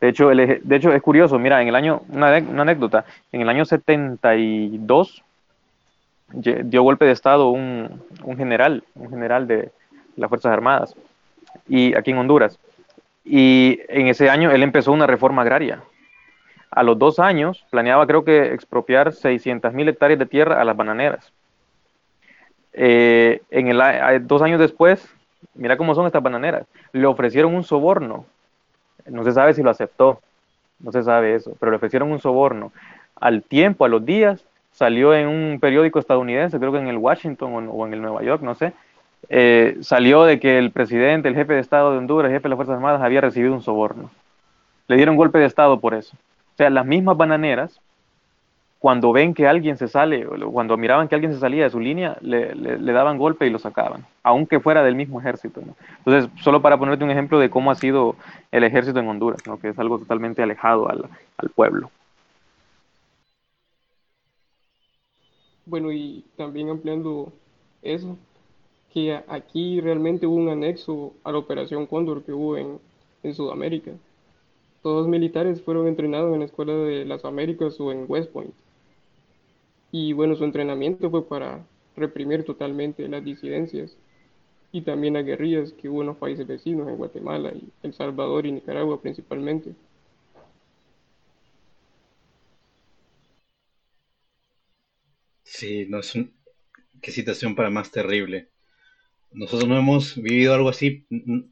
De 0.00 0.08
hecho, 0.08 0.30
el, 0.30 0.60
de 0.62 0.76
hecho, 0.76 0.92
es 0.92 1.02
curioso, 1.02 1.38
mira, 1.38 1.60
en 1.60 1.68
el 1.68 1.74
año, 1.74 2.02
una, 2.08 2.34
anécdota, 2.34 3.04
en 3.32 3.42
el 3.42 3.48
año 3.48 3.64
72 3.64 5.22
dio 6.32 6.82
golpe 6.82 7.04
de 7.04 7.12
Estado 7.12 7.50
un, 7.50 8.02
general, 8.36 8.84
un 8.94 9.10
general 9.10 9.46
de 9.46 9.70
las 10.16 10.28
Fuerzas 10.28 10.52
Armadas, 10.52 10.94
y 11.68 11.94
aquí 11.94 12.10
en 12.10 12.18
Honduras. 12.18 12.58
Y 13.24 13.80
en 13.88 14.08
ese 14.08 14.30
año 14.30 14.50
él 14.50 14.62
empezó 14.62 14.92
una 14.92 15.06
reforma 15.06 15.42
agraria. 15.42 15.82
A 16.70 16.82
los 16.82 16.98
dos 16.98 17.18
años 17.18 17.64
planeaba, 17.70 18.06
creo 18.06 18.24
que, 18.24 18.52
expropiar 18.52 19.12
600 19.12 19.72
mil 19.72 19.88
hectáreas 19.88 20.18
de 20.18 20.26
tierra 20.26 20.60
a 20.60 20.64
las 20.64 20.76
bananeras. 20.76 21.32
Eh, 22.72 23.42
en 23.50 23.68
el, 23.68 24.26
dos 24.26 24.42
años 24.42 24.60
después, 24.60 25.08
mira 25.54 25.76
cómo 25.76 25.94
son 25.94 26.06
estas 26.06 26.22
bananeras, 26.22 26.66
le 26.92 27.06
ofrecieron 27.06 27.54
un 27.54 27.64
soborno 27.64 28.26
no 29.10 29.24
se 29.24 29.32
sabe 29.32 29.54
si 29.54 29.62
lo 29.62 29.70
aceptó, 29.70 30.20
no 30.80 30.92
se 30.92 31.02
sabe 31.02 31.34
eso, 31.34 31.56
pero 31.58 31.70
le 31.70 31.76
ofrecieron 31.76 32.10
un 32.12 32.20
soborno. 32.20 32.72
Al 33.16 33.42
tiempo, 33.42 33.84
a 33.84 33.88
los 33.88 34.04
días, 34.04 34.44
salió 34.72 35.14
en 35.14 35.28
un 35.28 35.58
periódico 35.60 35.98
estadounidense, 35.98 36.58
creo 36.58 36.72
que 36.72 36.78
en 36.78 36.88
el 36.88 36.98
Washington 36.98 37.68
o, 37.70 37.86
en 37.86 37.94
el 37.94 38.02
Nueva 38.02 38.22
York, 38.22 38.42
no 38.42 38.54
sé, 38.54 38.72
eh, 39.28 39.76
salió 39.80 40.24
de 40.24 40.38
que 40.38 40.58
el 40.58 40.70
presidente, 40.70 41.28
el 41.28 41.34
jefe 41.34 41.54
de 41.54 41.60
Estado 41.60 41.92
de 41.92 41.98
Honduras, 41.98 42.30
el 42.30 42.36
jefe 42.36 42.44
de 42.44 42.48
las 42.50 42.56
Fuerzas 42.56 42.76
Armadas, 42.76 43.02
había 43.02 43.20
recibido 43.20 43.54
un 43.54 43.62
soborno. 43.62 44.10
Le 44.86 44.96
dieron 44.96 45.16
golpe 45.16 45.38
de 45.38 45.46
Estado 45.46 45.80
por 45.80 45.94
eso. 45.94 46.16
O 46.16 46.56
sea, 46.56 46.70
las 46.70 46.86
mismas 46.86 47.16
bananeras 47.16 47.80
cuando 48.78 49.12
ven 49.12 49.34
que 49.34 49.48
alguien 49.48 49.76
se 49.76 49.88
sale, 49.88 50.24
cuando 50.24 50.76
miraban 50.76 51.08
que 51.08 51.14
alguien 51.16 51.32
se 51.32 51.40
salía 51.40 51.64
de 51.64 51.70
su 51.70 51.80
línea, 51.80 52.16
le, 52.20 52.92
daban 52.92 53.18
golpe 53.18 53.46
y 53.46 53.50
lo 53.50 53.58
sacaban, 53.58 54.04
aunque 54.22 54.60
fuera 54.60 54.84
del 54.84 54.94
mismo 54.94 55.18
ejército. 55.20 55.60
Entonces, 55.98 56.30
solo 56.40 56.62
para 56.62 56.78
ponerte 56.78 57.04
un 57.04 57.10
ejemplo 57.10 57.40
de 57.40 57.50
cómo 57.50 57.72
ha 57.72 57.74
sido 57.74 58.14
el 58.52 58.62
ejército 58.62 59.00
en 59.00 59.08
Honduras, 59.08 59.42
que 59.60 59.70
es 59.70 59.78
algo 59.78 59.98
totalmente 59.98 60.42
alejado 60.42 60.88
al, 60.88 61.06
al 61.38 61.48
pueblo. 61.50 61.90
Bueno, 65.68 65.92
y 65.92 66.24
también 66.36 66.70
ampliando 66.70 67.30
eso, 67.82 68.16
que 68.90 69.12
aquí 69.28 69.82
realmente 69.82 70.26
hubo 70.26 70.36
un 70.36 70.48
anexo 70.48 71.12
a 71.24 71.30
la 71.30 71.38
Operación 71.38 71.86
Cóndor 71.86 72.24
que 72.24 72.32
hubo 72.32 72.56
en, 72.56 72.78
en 73.22 73.34
Sudamérica. 73.34 73.92
Todos 74.82 75.02
los 75.02 75.08
militares 75.08 75.60
fueron 75.60 75.86
entrenados 75.86 76.32
en 76.32 76.40
la 76.40 76.46
Escuela 76.46 76.72
de 76.72 77.04
las 77.04 77.26
Américas 77.26 77.78
o 77.80 77.92
en 77.92 78.06
West 78.08 78.30
Point. 78.32 78.54
Y 79.92 80.14
bueno, 80.14 80.36
su 80.36 80.44
entrenamiento 80.44 81.10
fue 81.10 81.28
para 81.28 81.66
reprimir 81.96 82.44
totalmente 82.44 83.06
las 83.06 83.22
disidencias 83.22 83.94
y 84.72 84.80
también 84.82 85.14
las 85.14 85.26
guerrillas 85.26 85.74
que 85.74 85.90
hubo 85.90 86.00
en 86.00 86.08
los 86.08 86.16
países 86.16 86.46
vecinos, 86.46 86.88
en 86.88 86.96
Guatemala, 86.96 87.52
y 87.52 87.68
El 87.82 87.92
Salvador 87.92 88.46
y 88.46 88.52
Nicaragua 88.52 89.02
principalmente. 89.02 89.74
Sí, 95.58 95.86
no 95.88 95.98
es 95.98 96.14
un... 96.14 96.32
qué 97.02 97.10
situación 97.10 97.56
para 97.56 97.68
más 97.68 97.90
terrible. 97.90 98.48
Nosotros 99.32 99.68
no 99.68 99.76
hemos 99.76 100.14
vivido 100.16 100.54
algo 100.54 100.68
así 100.68 101.04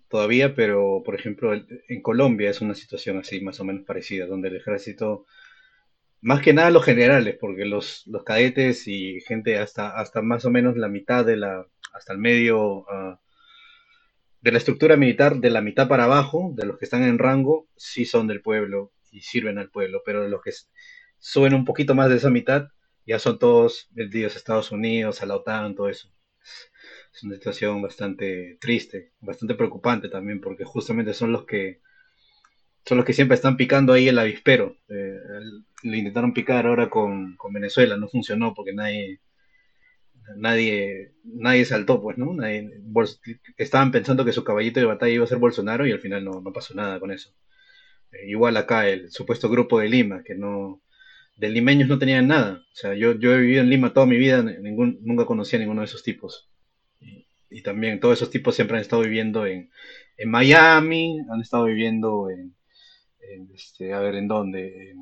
todavía, 0.08 0.54
pero 0.54 1.02
por 1.04 1.16
ejemplo 1.16 1.52
en 1.54 2.02
Colombia 2.02 2.50
es 2.50 2.60
una 2.60 2.74
situación 2.76 3.18
así 3.18 3.40
más 3.40 3.58
o 3.58 3.64
menos 3.64 3.84
parecida, 3.84 4.26
donde 4.26 4.48
el 4.48 4.56
ejército 4.58 5.26
más 6.20 6.40
que 6.40 6.52
nada 6.52 6.70
los 6.70 6.84
generales, 6.84 7.36
porque 7.40 7.64
los, 7.64 8.06
los 8.06 8.22
cadetes 8.22 8.86
y 8.86 9.20
gente 9.22 9.58
hasta, 9.58 9.98
hasta 9.98 10.22
más 10.22 10.44
o 10.44 10.50
menos 10.50 10.76
la 10.76 10.88
mitad 10.88 11.24
de 11.24 11.36
la, 11.38 11.66
hasta 11.92 12.12
el 12.12 12.20
medio 12.20 12.88
ah, 12.88 13.20
de 14.40 14.52
la 14.52 14.58
estructura 14.58 14.96
militar, 14.96 15.38
de 15.38 15.50
la 15.50 15.62
mitad 15.62 15.88
para 15.88 16.04
abajo, 16.04 16.52
de 16.54 16.64
los 16.66 16.78
que 16.78 16.84
están 16.84 17.02
en 17.02 17.18
rango, 17.18 17.66
sí 17.76 18.04
son 18.04 18.28
del 18.28 18.40
pueblo 18.40 18.92
y 19.10 19.22
sirven 19.22 19.58
al 19.58 19.70
pueblo, 19.70 20.02
pero 20.04 20.28
los 20.28 20.42
que 20.42 20.52
suben 21.18 21.54
un 21.54 21.64
poquito 21.64 21.96
más 21.96 22.08
de 22.08 22.16
esa 22.16 22.30
mitad, 22.30 22.68
ya 23.06 23.18
son 23.18 23.38
todos 23.38 23.88
vendidos 23.92 24.34
a 24.34 24.38
Estados 24.38 24.72
Unidos, 24.72 25.22
a 25.22 25.26
la 25.26 25.36
OTAN, 25.36 25.74
todo 25.74 25.88
eso. 25.88 26.10
Es 27.12 27.22
una 27.22 27.34
situación 27.34 27.80
bastante 27.82 28.58
triste, 28.60 29.12
bastante 29.20 29.54
preocupante 29.54 30.08
también, 30.08 30.40
porque 30.40 30.64
justamente 30.64 31.14
son 31.14 31.32
los 31.32 31.44
que 31.46 31.80
son 32.86 32.98
los 32.98 33.04
que 33.06 33.12
siempre 33.14 33.34
están 33.34 33.56
picando 33.56 33.92
ahí 33.92 34.08
el 34.08 34.18
avispero. 34.18 34.76
Eh, 34.88 35.18
le 35.82 35.98
intentaron 35.98 36.32
picar 36.32 36.66
ahora 36.66 36.88
con, 36.88 37.36
Venezuela, 37.52 37.96
no 37.96 38.08
funcionó 38.08 38.54
porque 38.54 38.72
nadie, 38.72 39.20
nadie, 40.36 41.12
nadie 41.24 41.64
saltó, 41.64 42.00
pues, 42.00 42.16
¿no? 42.18 42.36
estaban 43.56 43.90
pensando 43.90 44.24
que 44.24 44.32
su 44.32 44.44
caballito 44.44 44.80
de 44.80 44.86
batalla 44.86 45.12
iba 45.12 45.24
a 45.24 45.28
ser 45.28 45.38
Bolsonaro 45.38 45.86
y 45.86 45.92
al 45.92 46.00
final 46.00 46.24
no, 46.24 46.42
pasó 46.52 46.74
nada 46.74 47.00
con 47.00 47.10
eso. 47.10 47.34
Eh, 48.12 48.28
igual 48.28 48.56
acá 48.56 48.88
el 48.88 49.10
supuesto 49.10 49.48
grupo 49.48 49.80
de 49.80 49.88
Lima, 49.88 50.22
que 50.22 50.34
no, 50.36 50.80
de 51.36 51.50
limeños 51.50 51.88
no 51.88 51.98
tenían 51.98 52.28
nada. 52.28 52.64
O 52.72 52.76
sea, 52.76 52.94
yo, 52.94 53.18
yo 53.18 53.34
he 53.34 53.40
vivido 53.40 53.62
en 53.62 53.70
Lima 53.70 53.92
toda 53.92 54.06
mi 54.06 54.16
vida, 54.16 54.42
ningún, 54.42 54.98
nunca 55.02 55.26
conocí 55.26 55.56
a 55.56 55.58
ninguno 55.58 55.82
de 55.82 55.86
esos 55.86 56.02
tipos. 56.02 56.50
Y, 57.50 57.62
también 57.62 58.00
todos 58.00 58.18
esos 58.18 58.30
tipos 58.30 58.54
siempre 58.54 58.76
han 58.76 58.82
estado 58.82 59.02
viviendo 59.02 59.46
en, 59.46 59.70
en 60.16 60.30
Miami, 60.30 61.20
han 61.30 61.40
estado 61.40 61.64
viviendo 61.64 62.28
en, 62.30 62.54
este, 63.54 63.92
a 63.92 64.00
ver, 64.00 64.14
¿en 64.16 64.28
dónde? 64.28 64.94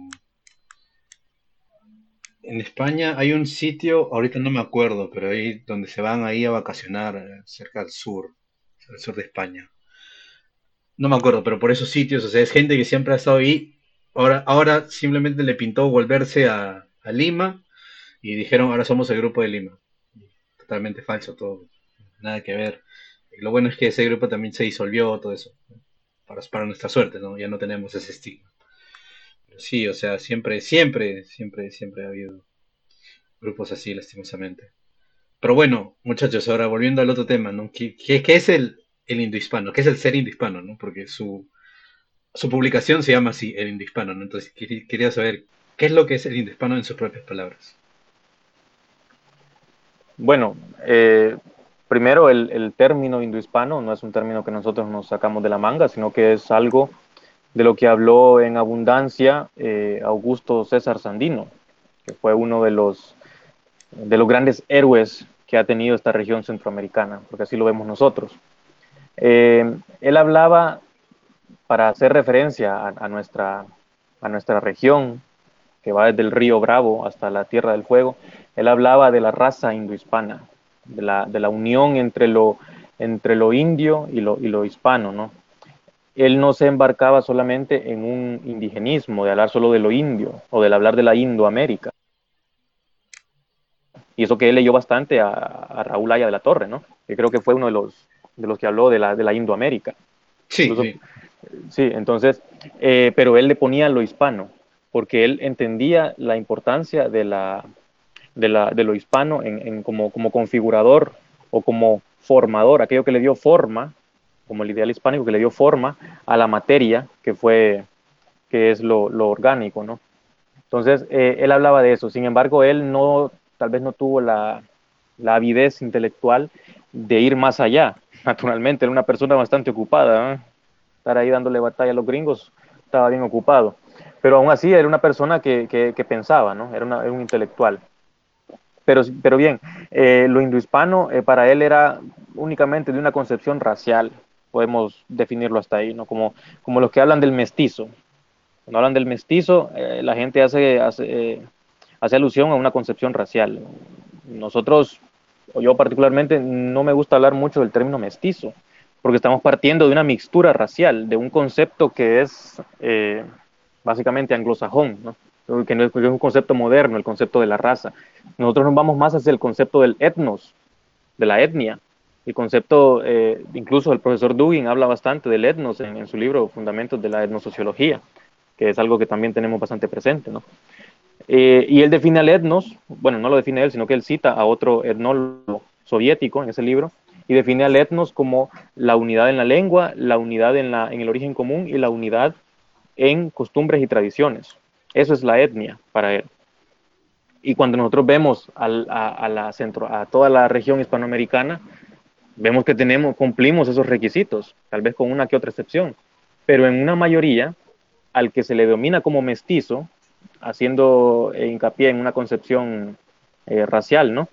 En 2.43 2.61
España 2.61 3.15
hay 3.19 3.33
un 3.33 3.47
sitio, 3.47 4.13
ahorita 4.13 4.39
no 4.39 4.51
me 4.51 4.61
acuerdo, 4.61 5.11
pero 5.11 5.31
ahí 5.31 5.61
donde 5.67 5.89
se 5.89 6.03
van 6.03 6.25
ahí 6.25 6.45
a 6.45 6.51
vacacionar 6.51 7.43
cerca 7.47 7.81
del 7.81 7.91
sur, 7.91 8.37
al 8.89 8.99
sur 8.99 9.15
de 9.15 9.23
España. 9.23 9.71
No 10.97 11.09
me 11.09 11.17
acuerdo, 11.17 11.43
pero 11.43 11.59
por 11.59 11.71
esos 11.71 11.91
sitios, 11.91 12.25
o 12.25 12.29
sea, 12.29 12.41
es 12.41 12.53
gente 12.53 12.77
que 12.77 12.85
siempre 12.85 13.15
ha 13.15 13.17
estado 13.17 13.39
ahí. 13.39 13.74
Ahora, 14.15 14.45
ahora 14.47 14.89
simplemente 14.89 15.43
le 15.43 15.55
pintó 15.55 15.89
volverse 15.91 16.47
a, 16.47 16.87
Lima 17.07 17.63
y 18.23 18.35
dijeron, 18.35 18.71
ahora 18.71 18.85
somos 18.85 19.11
el 19.11 19.19
grupo 19.19 19.43
de 19.43 19.49
Lima. 19.49 19.79
Totalmente 20.57 21.03
falso 21.03 21.35
todo, 21.35 21.69
nada 22.23 22.43
que 22.43 22.55
ver. 22.55 22.83
Lo 23.39 23.51
bueno 23.51 23.69
es 23.69 23.77
que 23.77 23.89
ese 23.89 24.05
grupo 24.07 24.29
también 24.29 24.55
se 24.55 24.65
disolvió, 24.65 25.19
todo 25.21 25.33
eso. 25.35 25.51
Para, 26.27 26.41
para 26.51 26.65
nuestra 26.65 26.89
suerte, 26.89 27.19
¿no? 27.19 27.37
Ya 27.37 27.49
no 27.49 27.59
tenemos 27.59 27.95
ese 27.95 28.13
estigma. 28.13 28.51
Pero 29.47 29.61
sí, 29.61 29.87
o 29.89 29.93
sea, 29.93 30.19
siempre, 30.19 30.61
siempre, 30.63 31.25
siempre, 31.25 31.71
siempre 31.71 32.05
ha 32.05 32.09
habido 32.09 32.47
grupos 33.41 33.73
así, 33.73 33.93
lastimosamente. 33.93 34.73
Pero 35.41 35.55
bueno, 35.55 35.99
muchachos, 36.05 36.49
ahora 36.49 36.69
volviendo 36.69 37.03
al 37.03 37.11
otro 37.11 37.27
tema, 37.27 37.53
¿no? 37.53 37.71
¿Qué, 37.71 37.97
qué, 37.97 38.23
qué 38.23 38.37
es 38.37 38.49
el, 38.49 38.79
el 39.07 39.21
indohispano? 39.21 39.73
¿Qué 39.73 39.83
es 39.83 39.87
el 39.87 39.99
ser 39.99 40.17
indohispano, 40.17 40.63
no? 40.63 40.79
Porque 40.79 41.07
su, 41.07 41.51
su 42.35 42.49
publicación 42.49 43.03
se 43.03 43.13
llama 43.13 43.31
así, 43.31 43.55
el 43.57 43.69
indohispano, 43.69 44.15
¿no? 44.15 44.23
Entonces 44.23 44.53
quería, 44.53 45.11
saber 45.11 45.45
qué 45.77 45.87
es 45.87 45.93
lo 45.93 46.07
que 46.07 46.17
es 46.17 46.27
el 46.27 46.37
indohispano 46.37 46.77
en 46.77 46.85
sus 46.85 46.97
propias 46.97 47.25
palabras. 47.25 47.77
Bueno, 50.17 50.57
eh, 50.85 51.37
primero 51.89 52.31
el, 52.31 52.51
el 52.51 52.73
término 52.73 53.23
indohispano 53.23 53.81
no 53.81 53.93
es 53.93 54.03
un 54.03 54.13
término 54.13 54.45
que 54.45 54.51
nosotros 54.51 54.89
nos 54.89 55.09
sacamos 55.09 55.43
de 55.43 55.49
la 55.49 55.59
manga, 55.59 55.89
sino 55.89 56.13
que 56.13 56.35
es 56.35 56.51
algo 56.51 56.91
de 57.55 57.65
lo 57.65 57.77
que 57.77 57.87
habló 57.87 58.41
en 58.41 58.57
abundancia 58.57 59.49
eh, 59.57 60.03
Augusto 60.05 60.65
César 60.65 60.99
Sandino, 60.99 61.47
que 62.05 62.15
fue 62.15 62.35
uno 62.35 62.63
de 62.65 62.73
los, 62.73 63.15
de 63.93 64.19
los 64.19 64.29
grandes 64.29 64.63
héroes 64.69 65.27
que 65.47 65.57
ha 65.57 65.65
tenido 65.65 65.95
esta 65.95 66.11
región 66.11 66.43
centroamericana, 66.43 67.21
porque 67.31 67.45
así 67.45 67.57
lo 67.57 67.65
vemos 67.65 67.87
nosotros. 67.87 68.33
Eh, 69.17 69.73
él 70.01 70.17
hablaba, 70.17 70.81
para 71.67 71.89
hacer 71.89 72.13
referencia 72.13 72.77
a, 72.77 72.95
a, 72.97 73.09
nuestra, 73.09 73.65
a 74.21 74.29
nuestra 74.29 74.61
región, 74.61 75.23
que 75.83 75.93
va 75.93 76.07
desde 76.07 76.23
el 76.23 76.31
río 76.31 76.61
Bravo 76.61 77.07
hasta 77.07 77.31
la 77.31 77.45
Tierra 77.45 77.73
del 77.73 77.85
Fuego, 77.85 78.17
él 78.57 78.69
hablaba 78.69 79.11
de 79.11 79.21
la 79.21 79.31
raza 79.31 79.75
indohispana, 79.75 80.43
de 80.85 81.03
la, 81.03 81.27
de 81.27 81.41
la 81.41 81.49
unión 81.49 81.97
entre 81.97 82.27
lo, 82.29 82.59
entre 82.99 83.37
lo 83.37 83.53
indio 83.53 84.09
y 84.13 84.21
lo, 84.21 84.39
y 84.41 84.49
lo 84.49 84.65
hispano, 84.65 85.13
¿no? 85.13 85.31
Él 86.15 86.39
no 86.41 86.53
se 86.53 86.67
embarcaba 86.67 87.23
solamente 87.23 87.91
en 87.93 88.05
un 88.05 88.41
indigenismo, 88.45 89.25
de 89.25 89.33
hablar 89.33 89.51
solo 89.51 89.73
de 89.73 89.81
lo 89.81 89.91
indio 89.91 90.43
o 90.51 90.63
del 90.63 90.73
hablar 90.73 90.95
de 90.95 91.03
la 91.03 91.17
Indoamérica. 91.17 91.91
Y 94.17 94.23
eso 94.23 94.39
que 94.39 94.49
él 94.49 94.55
leyó 94.55 94.73
bastante 94.73 95.21
a, 95.21 95.29
a 95.29 95.83
Raúl 95.83 96.13
Aya 96.13 96.27
de 96.27 96.33
la 96.33 96.39
Torre, 96.39 96.69
¿no? 96.69 96.85
Que 97.09 97.17
creo 97.17 97.31
que 97.31 97.41
fue 97.41 97.55
uno 97.55 97.67
de 97.67 97.73
los, 97.73 98.07
de 98.37 98.47
los 98.47 98.59
que 98.59 98.67
habló 98.69 98.91
de 98.91 99.01
la, 99.01 99.17
de 99.17 99.25
la 99.25 99.33
Indoamérica. 99.33 99.95
Sí, 100.49 100.65
Incluso, 100.65 100.83
sí. 100.83 101.01
Sí, 101.71 101.91
entonces, 101.93 102.43
eh, 102.81 103.13
pero 103.17 103.37
él 103.37 103.49
le 103.49 103.57
ponía 103.57 103.89
lo 103.89 104.03
hispano, 104.03 104.49
porque 104.93 105.25
él 105.25 105.39
entendía 105.43 106.15
la 106.17 106.37
importancia 106.37 107.09
de, 107.09 107.25
la, 107.25 107.65
de, 108.35 108.49
la, 108.49 108.71
de 108.71 108.85
lo 108.85 108.95
hispano 108.95 109.43
en, 109.43 109.67
en 109.67 109.83
como, 109.83 110.11
como 110.11 110.31
configurador 110.31 111.13
o 111.51 111.63
como 111.63 112.03
formador, 112.21 112.83
aquello 112.83 113.05
que 113.05 113.13
le 113.13 113.21
dio 113.21 113.35
forma, 113.35 113.93
como 114.49 114.63
el 114.63 114.71
ideal 114.71 114.91
hispánico 114.91 115.25
que 115.25 115.33
le 115.33 115.39
dio 115.39 115.51
forma 115.51 115.97
a 116.27 116.37
la 116.37 116.47
materia 116.47 117.07
que 117.23 117.35
fue, 117.35 117.85
que 118.49 118.71
es 118.71 118.83
lo, 118.83 119.09
lo 119.09 119.29
orgánico, 119.29 119.85
¿no? 119.85 120.01
Entonces, 120.65 121.07
eh, 121.11 121.37
él 121.39 121.53
hablaba 121.53 121.83
de 121.83 121.93
eso, 121.93 122.11
sin 122.11 122.25
embargo, 122.25 122.65
él 122.65 122.91
no, 122.91 123.31
tal 123.59 123.71
vez 123.71 123.83
no 123.83 123.93
tuvo 123.93 124.21
la, 124.21 124.63
la 125.19 125.37
avidez 125.37 125.83
intelectual 125.83 126.51
de 126.93 127.21
ir 127.21 127.37
más 127.37 127.61
allá, 127.61 127.97
naturalmente, 128.25 128.85
era 128.85 128.93
una 128.93 129.05
persona 129.05 129.35
bastante 129.35 129.71
ocupada. 129.71 130.43
Estar 131.05 131.19
ahí 131.19 131.29
dándole 131.29 131.61
batalla 131.61 131.91
a 131.91 131.95
los 131.95 132.07
gringos, 132.07 132.51
estaba 132.83 133.11
bien 133.11 133.21
ocupado, 133.21 133.75
pero 134.23 134.39
aún 134.39 134.51
así 134.51 134.73
era 134.73 134.89
una 134.89 135.03
persona 135.03 135.41
que, 135.41 135.69
que, 135.69 135.93
que 135.95 136.03
pensaba, 136.03 136.55
¿no? 136.55 136.75
Era, 136.75 136.87
una, 136.87 137.03
era, 137.03 137.13
un 137.13 137.21
intelectual. 137.21 137.79
Pero, 138.87 139.03
pero 139.21 139.37
bien, 139.37 139.61
eh, 139.91 140.25
lo 140.31 140.41
indohispano 140.41 141.11
eh, 141.11 141.21
para 141.21 141.53
él 141.53 141.61
era 141.61 142.01
únicamente 142.35 142.91
de 142.91 142.99
una 142.99 143.13
concepción 143.13 143.61
racial, 143.61 144.13
podemos 144.51 145.05
definirlo 145.09 145.59
hasta 145.59 145.77
ahí, 145.77 145.93
¿no? 145.93 146.07
Como, 146.07 146.33
como 146.63 146.81
los 146.81 146.91
que 146.91 147.03
hablan 147.03 147.21
del 147.21 147.33
mestizo. 147.33 147.91
Cuando 148.65 148.79
hablan 148.79 148.95
del 148.95 149.05
mestizo, 149.05 149.73
eh, 149.75 150.01
la 150.03 150.15
gente 150.15 150.43
hace, 150.43 150.81
hace, 150.81 151.43
hace 152.01 152.17
alusión 152.17 152.51
a 152.51 152.55
una 152.55 152.71
concepción 152.71 153.13
racial. 153.13 153.61
Nosotros, 154.27 154.99
o 155.53 155.61
yo 155.61 155.77
particularmente, 155.77 156.41
no 156.41 156.83
me 156.83 156.95
gusta 156.95 157.17
hablar 157.17 157.35
mucho 157.35 157.61
del 157.61 157.73
término 157.73 157.99
mestizo, 157.99 158.55
porque 159.05 159.17
estamos 159.17 159.43
partiendo 159.43 159.85
de 159.85 159.93
una 159.93 160.03
mixtura 160.03 160.55
racial, 160.55 161.11
de 161.11 161.19
un 161.19 161.29
concepto 161.29 161.91
que 161.91 162.23
es 162.23 162.63
eh, 162.81 163.23
básicamente 163.85 164.33
anglosajón, 164.33 164.97
¿no? 165.05 165.67
que 165.67 165.75
no 165.75 165.85
es, 165.85 165.95
un 165.95 166.19
concepto 166.19 166.55
moderno, 166.55 166.97
el 166.97 167.05
concepto 167.05 167.43
de 167.43 167.47
la 167.47 167.59
raza. 167.59 167.93
Nosotros 168.39 168.65
nos 168.65 168.75
vamos 168.75 168.97
más 168.97 169.15
hacia 169.15 169.31
el 169.31 169.39
concepto 169.39 169.83
del 169.83 169.97
etnos, 169.99 170.55
de 171.19 171.27
la 171.27 171.43
etnia. 171.43 171.79
El 172.25 172.33
concepto, 172.33 173.03
eh, 173.05 173.45
incluso 173.53 173.93
el 173.93 174.01
profesor 174.01 174.35
Dugin 174.35 174.69
habla 174.69 174.87
bastante 174.87 175.29
del 175.29 175.45
etnos 175.45 175.81
en, 175.81 175.99
en, 175.99 176.07
su 176.07 176.17
libro 176.17 176.49
Fundamentos 176.49 177.03
de 177.03 177.11
la 177.11 177.25
etnosociología, 177.25 178.01
que 178.57 178.71
es 178.71 178.79
algo 178.79 178.99
que 178.99 179.05
también 179.05 179.35
tenemos 179.35 179.61
bastante 179.61 179.87
presente. 179.87 180.31
¿no? 180.31 180.43
Eh, 181.29 181.67
y 181.69 181.83
él 181.83 181.91
define 181.91 182.21
al 182.21 182.31
etnos, 182.31 182.75
bueno, 182.89 183.19
no 183.19 183.29
lo 183.29 183.37
define 183.37 183.65
él, 183.65 183.71
sino 183.71 183.87
que 183.87 183.93
él 183.93 184.03
cita 184.03 184.33
a 184.33 184.47
otro 184.47 184.83
etnólogo 184.83 185.63
soviético 185.85 186.43
en 186.43 186.49
ese 186.49 186.63
libro, 186.63 186.91
y 187.27 187.35
define 187.35 187.65
al 187.65 187.77
etnos 187.77 188.13
como 188.13 188.51
la 188.75 188.97
unidad 188.97 189.31
en 189.31 189.37
la 189.37 189.45
lengua, 189.45 189.93
la 189.97 190.19
unidad 190.19 190.57
en, 190.57 190.71
la, 190.71 190.93
en 190.93 191.01
el 191.01 191.09
origen 191.09 191.35
común 191.35 191.69
y 191.69 191.79
la 191.79 191.89
unidad 191.89 192.35
en 192.97 193.31
costumbres 193.31 193.83
y 193.83 193.87
tradiciones. 193.87 194.57
Eso 194.93 195.15
es 195.15 195.25
la 195.25 195.41
etnia 195.41 195.79
para 195.93 196.15
él. 196.15 196.25
Y 197.43 197.55
cuando 197.55 197.77
nosotros 197.77 198.07
vemos 198.07 198.51
a, 198.55 198.67
a, 198.67 199.29
la 199.29 199.53
centro, 199.53 199.93
a 199.93 200.07
toda 200.07 200.31
la 200.31 200.49
región 200.49 200.81
hispanoamericana, 200.81 201.61
vemos 202.37 202.65
que 202.65 202.75
tenemos, 202.75 203.17
cumplimos 203.17 203.69
esos 203.69 203.87
requisitos, 203.87 204.55
tal 204.71 204.83
vez 204.83 204.95
con 204.95 205.11
una 205.11 205.27
que 205.27 205.37
otra 205.37 205.51
excepción, 205.51 205.95
pero 206.47 206.67
en 206.67 206.81
una 206.83 206.97
mayoría, 206.97 207.55
al 208.13 208.33
que 208.33 208.43
se 208.43 208.55
le 208.55 208.67
domina 208.67 209.01
como 209.01 209.21
mestizo, 209.21 209.89
haciendo 210.41 211.33
hincapié 211.37 211.89
en 211.89 212.01
una 212.01 212.13
concepción 212.13 212.97
eh, 213.47 213.67
racial, 213.67 214.15
¿no? 214.15 214.29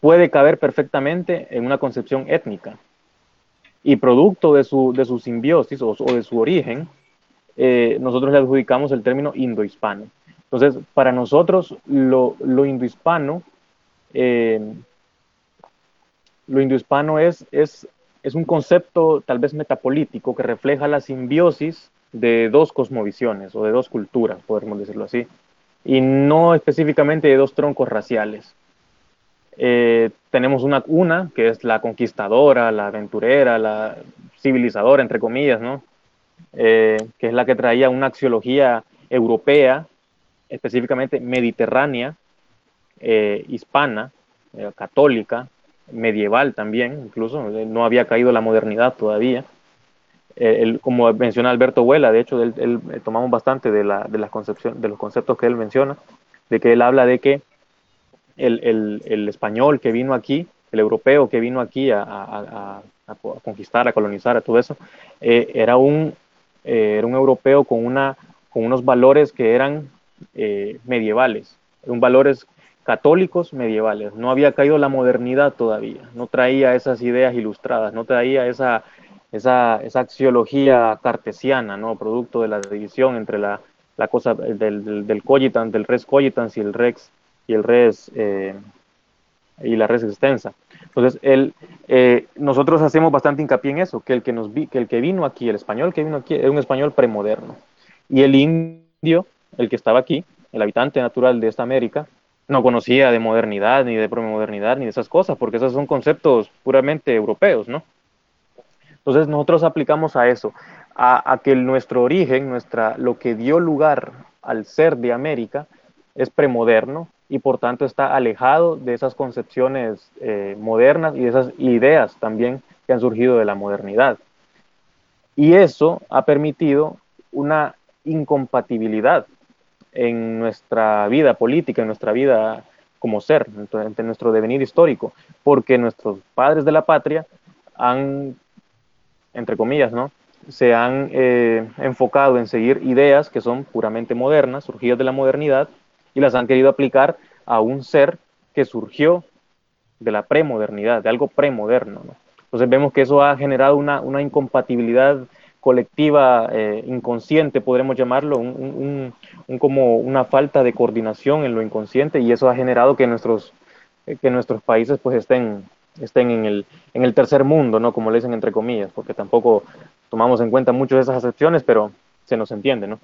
Puede 0.00 0.30
caber 0.30 0.58
perfectamente 0.58 1.48
en 1.50 1.66
una 1.66 1.78
concepción 1.78 2.26
étnica. 2.28 2.78
Y 3.82 3.96
producto 3.96 4.54
de 4.54 4.64
su, 4.64 4.92
de 4.92 5.04
su 5.04 5.18
simbiosis 5.18 5.80
o, 5.82 5.94
de 5.94 6.22
su 6.22 6.38
origen, 6.38 6.88
eh, 7.56 7.98
nosotros 8.00 8.32
le 8.32 8.38
adjudicamos 8.38 8.92
el 8.92 9.02
término 9.02 9.32
indohispano. 9.34 10.06
Entonces, 10.50 10.82
para 10.94 11.12
nosotros, 11.12 11.76
lo, 11.86 12.36
lo 12.40 12.64
indohispano, 12.64 13.42
eh, 14.14 14.60
lo 16.46 16.60
indohispano 16.60 17.18
es, 17.18 17.44
es, 17.52 17.86
es 18.22 18.34
un 18.34 18.44
concepto 18.44 19.22
tal 19.24 19.38
vez 19.38 19.54
metapolítico 19.54 20.34
que 20.34 20.42
refleja 20.42 20.88
la 20.88 21.00
simbiosis 21.00 21.90
de 22.12 22.48
dos 22.48 22.72
cosmovisiones 22.72 23.54
o 23.54 23.64
de 23.64 23.70
dos 23.70 23.88
culturas, 23.88 24.38
podemos 24.46 24.78
decirlo 24.78 25.04
así, 25.04 25.26
y 25.84 26.00
no 26.00 26.54
específicamente 26.54 27.28
de 27.28 27.36
dos 27.36 27.54
troncos 27.54 27.88
raciales. 27.88 28.54
Eh, 29.60 30.10
tenemos 30.30 30.62
una, 30.62 30.84
una 30.86 31.30
que 31.34 31.48
es 31.48 31.64
la 31.64 31.80
conquistadora, 31.80 32.70
la 32.70 32.86
aventurera, 32.86 33.58
la 33.58 33.96
civilizadora, 34.40 35.02
entre 35.02 35.18
comillas, 35.18 35.60
¿no? 35.60 35.82
Eh, 36.52 36.96
que 37.18 37.26
es 37.26 37.32
la 37.32 37.44
que 37.44 37.56
traía 37.56 37.90
una 37.90 38.06
axiología 38.06 38.84
europea, 39.10 39.86
específicamente 40.48 41.20
mediterránea, 41.20 42.14
eh, 43.00 43.44
hispana, 43.48 44.12
eh, 44.56 44.70
católica, 44.74 45.48
medieval 45.90 46.54
también, 46.54 47.02
incluso, 47.06 47.42
no 47.42 47.84
había 47.84 48.06
caído 48.06 48.30
la 48.32 48.40
modernidad 48.40 48.94
todavía. 48.94 49.44
El, 50.36 50.78
como 50.78 51.12
menciona 51.14 51.50
Alberto 51.50 51.82
Huela, 51.82 52.12
de 52.12 52.20
hecho, 52.20 52.40
él, 52.40 52.54
él, 52.58 52.80
tomamos 53.02 53.28
bastante 53.28 53.72
de, 53.72 53.82
la, 53.82 54.04
de, 54.08 54.18
las 54.18 54.30
de 54.30 54.88
los 54.88 54.98
conceptos 54.98 55.36
que 55.36 55.46
él 55.46 55.56
menciona, 55.56 55.96
de 56.48 56.60
que 56.60 56.72
él 56.74 56.82
habla 56.82 57.06
de 57.06 57.18
que 57.18 57.40
el, 58.38 58.60
el, 58.62 59.02
el, 59.04 59.28
español 59.28 59.80
que 59.80 59.92
vino 59.92 60.14
aquí, 60.14 60.46
el 60.72 60.80
europeo 60.80 61.28
que 61.28 61.40
vino 61.40 61.60
aquí 61.60 61.90
a, 61.90 62.02
a, 62.02 62.82
a, 63.06 63.14
conquistar, 63.42 63.88
a 63.88 63.92
colonizar, 63.92 64.36
a 64.36 64.40
todo 64.40 64.58
eso, 64.58 64.76
eh, 65.20 65.50
era, 65.54 65.76
un, 65.76 66.14
eh, 66.64 66.96
era 66.98 67.06
un 67.06 67.14
europeo 67.14 67.64
con, 67.64 67.84
una, 67.84 68.16
con 68.50 68.64
unos 68.64 68.84
valores 68.84 69.32
que 69.32 69.54
eran 69.54 69.88
eh, 70.34 70.78
medievales, 70.84 71.56
un 71.84 72.00
valores 72.00 72.46
católicos 72.84 73.52
medievales. 73.52 74.14
No 74.14 74.30
había 74.30 74.52
caído 74.52 74.78
la 74.78 74.88
modernidad 74.88 75.52
todavía, 75.52 76.08
no 76.14 76.26
traía 76.26 76.74
esas 76.74 77.02
ideas 77.02 77.34
ilustradas, 77.34 77.92
no 77.92 78.04
traía 78.04 78.46
esa, 78.46 78.84
esa, 79.32 79.80
esa 79.82 80.00
axiología 80.00 80.98
cartesiana, 81.02 81.76
¿no? 81.76 81.96
producto 81.96 82.42
de 82.42 82.48
la 82.48 82.60
división 82.60 83.16
entre 83.16 83.38
la, 83.38 83.60
la 83.98 84.08
cosa 84.08 84.34
del, 84.34 85.06
del, 85.06 85.22
cogitans, 85.22 85.72
del 85.72 85.84
res 85.84 86.06
cogitans 86.06 86.56
y 86.56 86.60
el 86.60 86.72
rex 86.72 87.10
y 87.48 87.54
el 87.54 87.64
res 87.64 88.12
eh, 88.14 88.54
y 89.64 89.74
la 89.74 89.88
res 89.88 90.04
extensa. 90.04 90.52
Entonces, 90.84 91.20
eh, 91.22 92.26
nosotros 92.36 92.80
hacemos 92.82 93.10
bastante 93.10 93.42
hincapié 93.42 93.72
en 93.72 93.78
eso, 93.78 94.00
que 94.00 94.12
el 94.12 94.22
que, 94.22 94.32
nos 94.32 94.54
vi, 94.54 94.68
que 94.68 94.78
el 94.78 94.86
que 94.86 95.00
vino 95.00 95.24
aquí, 95.24 95.48
el 95.48 95.56
español 95.56 95.92
que 95.92 96.04
vino 96.04 96.18
aquí, 96.18 96.34
es 96.34 96.48
un 96.48 96.58
español 96.58 96.92
premoderno. 96.92 97.56
Y 98.08 98.22
el 98.22 98.36
indio, 98.36 99.26
el 99.56 99.68
que 99.68 99.74
estaba 99.74 99.98
aquí, 99.98 100.24
el 100.52 100.62
habitante 100.62 101.00
natural 101.00 101.40
de 101.40 101.48
esta 101.48 101.64
América, 101.64 102.06
no 102.46 102.62
conocía 102.62 103.10
de 103.10 103.18
modernidad, 103.18 103.84
ni 103.84 103.96
de 103.96 104.08
premodernidad, 104.08 104.76
ni 104.76 104.84
de 104.84 104.90
esas 104.90 105.08
cosas, 105.08 105.36
porque 105.36 105.56
esos 105.56 105.72
son 105.72 105.86
conceptos 105.86 106.50
puramente 106.62 107.14
europeos, 107.14 107.68
¿no? 107.68 107.82
Entonces 108.90 109.26
nosotros 109.26 109.64
aplicamos 109.64 110.16
a 110.16 110.28
eso, 110.28 110.52
a, 110.94 111.40
que 111.42 111.54
nuestro 111.54 112.02
origen, 112.02 112.48
nuestra, 112.48 112.96
lo 112.98 113.18
que 113.18 113.34
dio 113.34 113.60
lugar 113.60 114.12
al 114.42 114.64
ser 114.64 114.96
de 114.96 115.12
América, 115.12 115.66
es 116.14 116.28
premoderno 116.30 117.08
y 117.28 117.38
por 117.38 117.58
tanto 117.58 117.84
está 117.84 118.14
alejado 118.14 118.76
de 118.76 118.94
esas 118.94 119.14
concepciones 119.14 120.10
eh, 120.20 120.56
modernas 120.58 121.14
y 121.14 121.20
de 121.20 121.28
esas 121.28 121.52
ideas 121.58 122.16
también 122.18 122.62
que 122.86 122.92
han 122.92 123.00
surgido 123.00 123.38
de 123.38 123.44
la 123.44 123.54
modernidad. 123.54 124.18
Y 125.36 125.54
eso 125.54 126.00
ha 126.08 126.24
permitido 126.24 126.96
una 127.32 127.74
incompatibilidad 128.04 129.26
en 129.92 130.38
nuestra 130.38 131.06
vida 131.08 131.34
política, 131.34 131.82
en 131.82 131.88
nuestra 131.88 132.12
vida 132.12 132.64
como 132.98 133.20
ser, 133.20 133.46
en 133.72 134.06
nuestro 134.06 134.32
devenir 134.32 134.62
histórico, 134.62 135.12
porque 135.44 135.78
nuestros 135.78 136.18
padres 136.34 136.64
de 136.64 136.72
la 136.72 136.82
patria 136.82 137.26
han, 137.76 138.36
entre 139.34 139.56
comillas, 139.56 139.92
¿no? 139.92 140.10
se 140.48 140.74
han 140.74 141.10
eh, 141.12 141.68
enfocado 141.78 142.38
en 142.38 142.46
seguir 142.46 142.80
ideas 142.84 143.28
que 143.28 143.40
son 143.40 143.64
puramente 143.64 144.14
modernas, 144.14 144.64
surgidas 144.64 144.98
de 144.98 145.04
la 145.04 145.12
modernidad, 145.12 145.68
y 146.18 146.20
las 146.20 146.34
han 146.34 146.48
querido 146.48 146.68
aplicar 146.68 147.16
a 147.46 147.60
un 147.60 147.84
ser 147.84 148.18
que 148.52 148.64
surgió 148.64 149.22
de 150.00 150.10
la 150.10 150.22
premodernidad, 150.22 151.00
de 151.00 151.08
algo 151.08 151.28
premoderno. 151.28 152.00
Entonces 152.42 152.68
vemos 152.68 152.92
que 152.92 153.02
eso 153.02 153.22
ha 153.22 153.36
generado 153.36 153.76
una, 153.76 154.00
una 154.00 154.20
incompatibilidad 154.20 155.20
colectiva 155.60 156.48
eh, 156.50 156.82
inconsciente, 156.88 157.60
podremos 157.60 157.96
llamarlo, 157.96 158.36
un, 158.36 159.14
como 159.60 159.98
una 159.98 160.24
falta 160.24 160.64
de 160.64 160.72
coordinación 160.72 161.44
en 161.44 161.54
lo 161.54 161.62
inconsciente 161.62 162.18
y 162.18 162.32
eso 162.32 162.48
ha 162.48 162.56
generado 162.56 162.96
que 162.96 163.06
nuestros, 163.06 163.52
eh, 164.08 164.16
que 164.20 164.28
nuestros 164.28 164.60
países 164.60 164.98
pues 165.00 165.16
estén, 165.16 165.66
estén 166.00 166.32
en, 166.32 166.46
el, 166.46 166.66
en 166.94 167.04
el 167.04 167.14
tercer 167.14 167.44
mundo, 167.44 167.78
¿no? 167.78 167.92
como 167.92 168.10
le 168.10 168.16
dicen 168.16 168.34
entre 168.34 168.50
comillas, 168.50 168.90
porque 168.92 169.14
tampoco 169.14 169.62
tomamos 170.10 170.40
en 170.40 170.50
cuenta 170.50 170.72
muchas 170.72 170.96
de 170.96 171.02
esas 171.02 171.16
acepciones, 171.18 171.62
pero 171.62 171.92
se 172.24 172.36
nos 172.36 172.50
entiende. 172.50 172.88
¿no? 172.88 172.98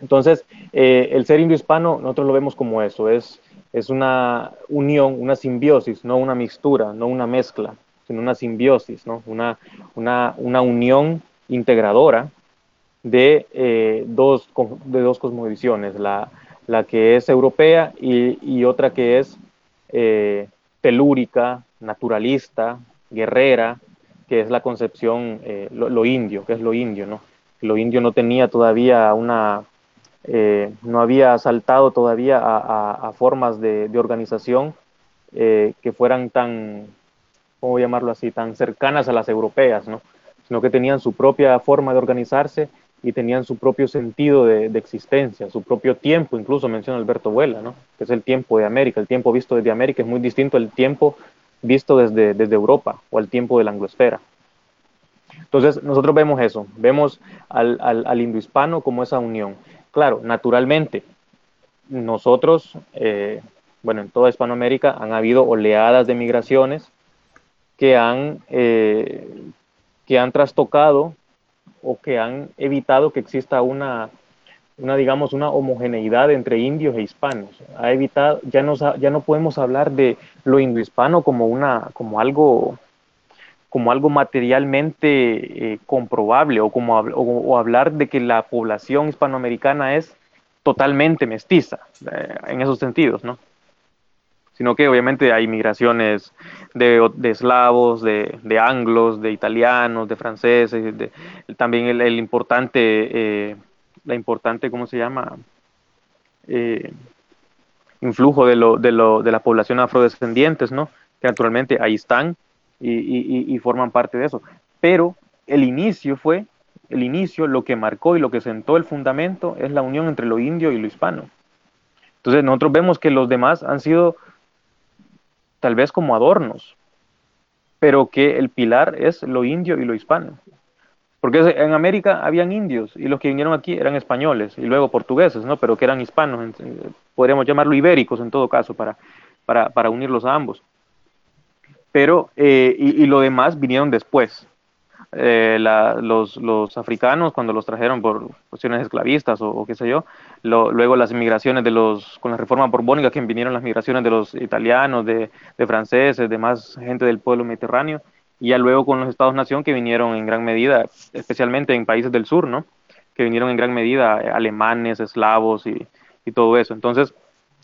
Entonces, 0.00 0.44
eh, 0.72 1.08
el 1.12 1.24
ser 1.24 1.40
indio-hispano 1.40 1.98
nosotros 2.00 2.26
lo 2.26 2.32
vemos 2.32 2.54
como 2.54 2.82
eso, 2.82 3.08
es, 3.08 3.40
es 3.72 3.88
una 3.88 4.52
unión, 4.68 5.16
una 5.18 5.36
simbiosis, 5.36 6.04
no 6.04 6.16
una 6.16 6.34
mixtura, 6.34 6.92
no 6.92 7.06
una 7.06 7.26
mezcla, 7.26 7.74
sino 8.06 8.20
una 8.20 8.34
simbiosis, 8.34 9.06
¿no? 9.06 9.22
una, 9.26 9.58
una, 9.94 10.34
una 10.36 10.60
unión 10.60 11.22
integradora 11.48 12.28
de, 13.02 13.46
eh, 13.52 14.04
dos, 14.06 14.48
de 14.84 15.00
dos 15.00 15.18
cosmovisiones, 15.18 15.98
la, 15.98 16.28
la, 16.66 16.84
que 16.84 17.16
es 17.16 17.28
europea 17.28 17.92
y, 17.98 18.38
y 18.42 18.64
otra 18.64 18.92
que 18.92 19.18
es 19.18 19.38
eh, 19.90 20.48
telúrica, 20.80 21.62
naturalista, 21.80 22.78
guerrera, 23.10 23.78
que 24.28 24.40
es 24.40 24.50
la 24.50 24.60
concepción, 24.60 25.40
eh, 25.44 25.68
lo, 25.72 26.04
indio, 26.04 26.44
que 26.44 26.54
es 26.54 26.60
lo 26.60 26.74
indio, 26.74 27.06
¿no? 27.06 27.20
Lo 27.60 27.76
indio 27.76 28.00
no 28.00 28.12
tenía 28.12 28.48
todavía 28.48 29.14
una, 29.14 29.62
no 30.26 31.00
había 31.00 31.38
saltado 31.38 31.90
todavía 31.92 32.40
a, 32.42 33.12
formas 33.12 33.60
de, 33.60 33.90
organización 33.96 34.74
que 35.32 35.94
fueran 35.96 36.30
tan, 36.30 36.86
¿cómo 37.60 37.78
llamarlo 37.78 38.10
así?, 38.10 38.30
tan 38.30 38.56
cercanas 38.56 39.08
a 39.08 39.12
las 39.12 39.28
europeas, 39.28 39.86
¿no? 39.86 40.00
sino 40.46 40.60
que 40.60 40.70
tenían 40.70 41.00
su 41.00 41.12
propia 41.12 41.58
forma 41.58 41.92
de 41.92 41.98
organizarse 41.98 42.68
y 43.02 43.12
tenían 43.12 43.44
su 43.44 43.56
propio 43.56 43.88
sentido 43.88 44.46
de, 44.46 44.66
existencia, 44.78 45.50
su 45.50 45.62
propio 45.62 45.96
tiempo, 45.96 46.38
incluso 46.38 46.68
menciona 46.68 46.98
Alberto 46.98 47.30
Vuela, 47.30 47.60
que 47.98 48.04
es 48.04 48.10
el 48.10 48.22
tiempo 48.22 48.58
de 48.58 48.64
América. 48.64 49.00
El 49.00 49.06
tiempo 49.06 49.32
visto 49.32 49.54
desde 49.54 49.70
América 49.70 50.02
es 50.02 50.08
muy 50.08 50.20
distinto 50.20 50.56
al 50.56 50.70
tiempo 50.70 51.16
visto 51.62 51.96
desde, 51.96 52.34
desde 52.34 52.54
Europa 52.54 53.00
o 53.10 53.18
al 53.18 53.28
tiempo 53.28 53.58
de 53.58 53.64
la 53.64 53.70
anglosfera. 53.70 54.20
Entonces, 55.38 55.82
nosotros 55.82 56.14
vemos 56.14 56.40
eso, 56.40 56.66
vemos 56.76 57.20
al, 57.48 57.78
al, 57.80 58.06
al 58.06 58.20
indohispano 58.20 58.80
como 58.80 59.02
esa 59.02 59.18
unión. 59.18 59.54
Claro, 59.96 60.20
naturalmente, 60.22 61.04
nosotros, 61.88 62.74
eh, 62.92 63.40
bueno, 63.82 64.02
en 64.02 64.10
toda 64.10 64.28
Hispanoamérica 64.28 64.90
han 64.90 65.14
habido 65.14 65.48
oleadas 65.48 66.06
de 66.06 66.14
migraciones 66.14 66.86
que 67.78 67.96
han, 67.96 68.40
eh, 68.50 69.26
que 70.06 70.18
han 70.18 70.32
trastocado 70.32 71.14
o 71.82 71.98
que 71.98 72.18
han 72.18 72.50
evitado 72.58 73.10
que 73.10 73.20
exista 73.20 73.62
una, 73.62 74.10
una 74.76 74.96
digamos, 74.96 75.32
una 75.32 75.48
homogeneidad 75.48 76.30
entre 76.30 76.58
indios 76.58 76.94
e 76.94 77.00
hispanos. 77.00 77.48
Ha 77.78 77.90
evitado, 77.90 78.40
ya, 78.42 78.62
ya 78.98 79.08
no 79.08 79.20
podemos 79.22 79.56
hablar 79.56 79.92
de 79.92 80.18
lo 80.44 80.60
indohispano 80.60 81.22
como, 81.22 81.58
como, 81.94 82.20
algo, 82.20 82.78
como 83.76 83.92
algo 83.92 84.08
materialmente 84.08 85.74
eh, 85.74 85.78
comprobable 85.84 86.62
o, 86.62 86.70
como, 86.70 86.98
o, 86.98 87.58
hablar 87.58 87.92
de 87.92 88.08
que 88.08 88.20
la 88.20 88.40
población 88.40 89.10
hispanoamericana 89.10 89.96
es 89.96 90.16
totalmente 90.62 91.26
mestiza 91.26 91.80
eh, 92.10 92.36
en 92.46 92.62
esos 92.62 92.78
sentidos, 92.78 93.22
¿no? 93.22 93.38
sino 94.54 94.74
que 94.76 94.88
obviamente 94.88 95.30
hay 95.30 95.46
migraciones 95.46 96.32
de, 96.72 97.06
eslavos, 97.24 98.00
de, 98.00 98.58
anglos, 98.58 99.20
de 99.20 99.30
italianos, 99.30 100.08
de 100.08 100.16
franceses, 100.16 101.10
también 101.58 102.00
el, 102.00 102.18
importante, 102.18 102.80
eh, 102.80 103.56
la 104.06 104.14
importante, 104.14 104.70
¿cómo 104.70 104.86
se 104.86 104.96
llama? 104.96 105.36
Influjo 108.00 108.46
de, 108.46 108.56
lo, 108.56 108.78
de, 108.78 108.92
lo, 108.92 109.22
de 109.22 109.32
la 109.32 109.40
población 109.40 109.80
afrodescendientes, 109.80 110.72
¿no? 110.72 110.88
Que 111.20 111.28
naturalmente 111.28 111.76
ahí 111.78 111.96
están 111.96 112.36
y, 112.80 113.58
forman 113.58 113.90
parte 113.90 114.18
de 114.18 114.26
eso. 114.26 114.42
Pero 114.80 115.14
el 115.46 115.64
inicio 115.64 116.16
fue, 116.16 116.46
el 116.88 117.02
inicio, 117.02 117.46
lo 117.46 117.64
que 117.64 117.76
marcó 117.76 118.16
y 118.16 118.20
lo 118.20 118.30
que 118.30 118.40
sentó 118.40 118.76
el 118.76 118.84
fundamento 118.84 119.56
es 119.58 119.70
la 119.70 119.82
unión 119.82 120.08
entre 120.08 120.26
lo 120.26 120.38
indio 120.38 120.72
y 120.72 120.78
lo 120.78 120.86
hispano. 120.86 121.28
Entonces 122.18 122.44
nosotros 122.44 122.72
vemos 122.72 122.98
que 122.98 123.10
los 123.10 123.28
demás 123.28 123.62
han 123.62 123.80
sido 123.80 124.16
tal 125.60 125.74
vez 125.74 125.92
como 125.92 126.14
adornos, 126.14 126.76
pero 127.78 128.06
que 128.06 128.38
el 128.38 128.50
pilar 128.50 128.96
es 128.98 129.22
lo 129.22 129.44
indio 129.44 129.78
y 129.78 129.84
lo 129.84 129.94
hispano. 129.94 130.38
Porque 131.20 131.38
en 131.38 131.72
América 131.72 132.24
habían 132.24 132.52
indios 132.52 132.92
y 132.94 133.08
los 133.08 133.18
que 133.18 133.28
vinieron 133.28 133.52
aquí 133.52 133.72
eran 133.72 133.96
españoles 133.96 134.56
y 134.58 134.62
luego 134.62 134.90
portugueses, 134.90 135.44
¿no? 135.44 135.56
pero 135.56 135.76
que 135.76 135.84
eran 135.84 136.00
hispanos, 136.00 136.54
podríamos 137.14 137.46
llamarlo 137.46 137.74
ibéricos 137.74 138.20
en 138.20 138.30
todo 138.30 138.48
caso, 138.48 138.74
para, 138.74 138.96
para, 139.44 139.90
unirlos 139.90 140.24
a 140.24 140.34
ambos. 140.34 140.62
Pero, 141.96 142.28
eh, 142.36 142.76
y, 142.78 143.06
lo 143.06 143.20
demás 143.20 143.58
vinieron 143.58 143.90
después. 143.90 144.46
Eh, 145.12 145.56
los, 145.58 146.76
africanos 146.76 147.32
cuando 147.32 147.54
los 147.54 147.64
trajeron 147.64 148.02
por 148.02 148.28
cuestiones 148.50 148.82
esclavistas 148.82 149.40
o, 149.40 149.64
qué 149.64 149.74
sé 149.74 149.88
yo, 149.88 150.04
luego 150.42 150.94
las 150.94 151.14
migraciones 151.14 151.64
de 151.64 151.70
los, 151.70 152.18
con 152.18 152.32
la 152.32 152.36
reforma 152.36 152.66
borbónica 152.66 153.10
que 153.10 153.22
vinieron 153.22 153.54
las 153.54 153.62
migraciones 153.62 154.04
de 154.04 154.10
los 154.10 154.34
italianos, 154.34 155.06
de, 155.06 155.30
franceses, 155.66 156.28
de 156.28 156.36
más 156.36 156.76
gente 156.78 157.06
del 157.06 157.18
pueblo 157.18 157.46
mediterráneo, 157.46 158.02
y 158.40 158.50
ya 158.50 158.58
luego 158.58 158.84
con 158.84 159.00
los 159.00 159.08
estados-nación 159.08 159.64
que 159.64 159.72
vinieron 159.72 160.16
en 160.16 160.26
gran 160.26 160.44
medida, 160.44 160.84
especialmente 161.14 161.74
en 161.74 161.86
países 161.86 162.12
del 162.12 162.26
sur, 162.26 162.46
¿no? 162.46 162.66
Que 163.14 163.24
vinieron 163.24 163.48
en 163.48 163.56
gran 163.56 163.72
medida 163.72 164.20
eh, 164.20 164.28
alemanes, 164.28 165.00
eslavos 165.00 165.64
y 165.66 166.32
todo 166.32 166.58
eso. 166.58 166.74
Entonces, 166.74 167.14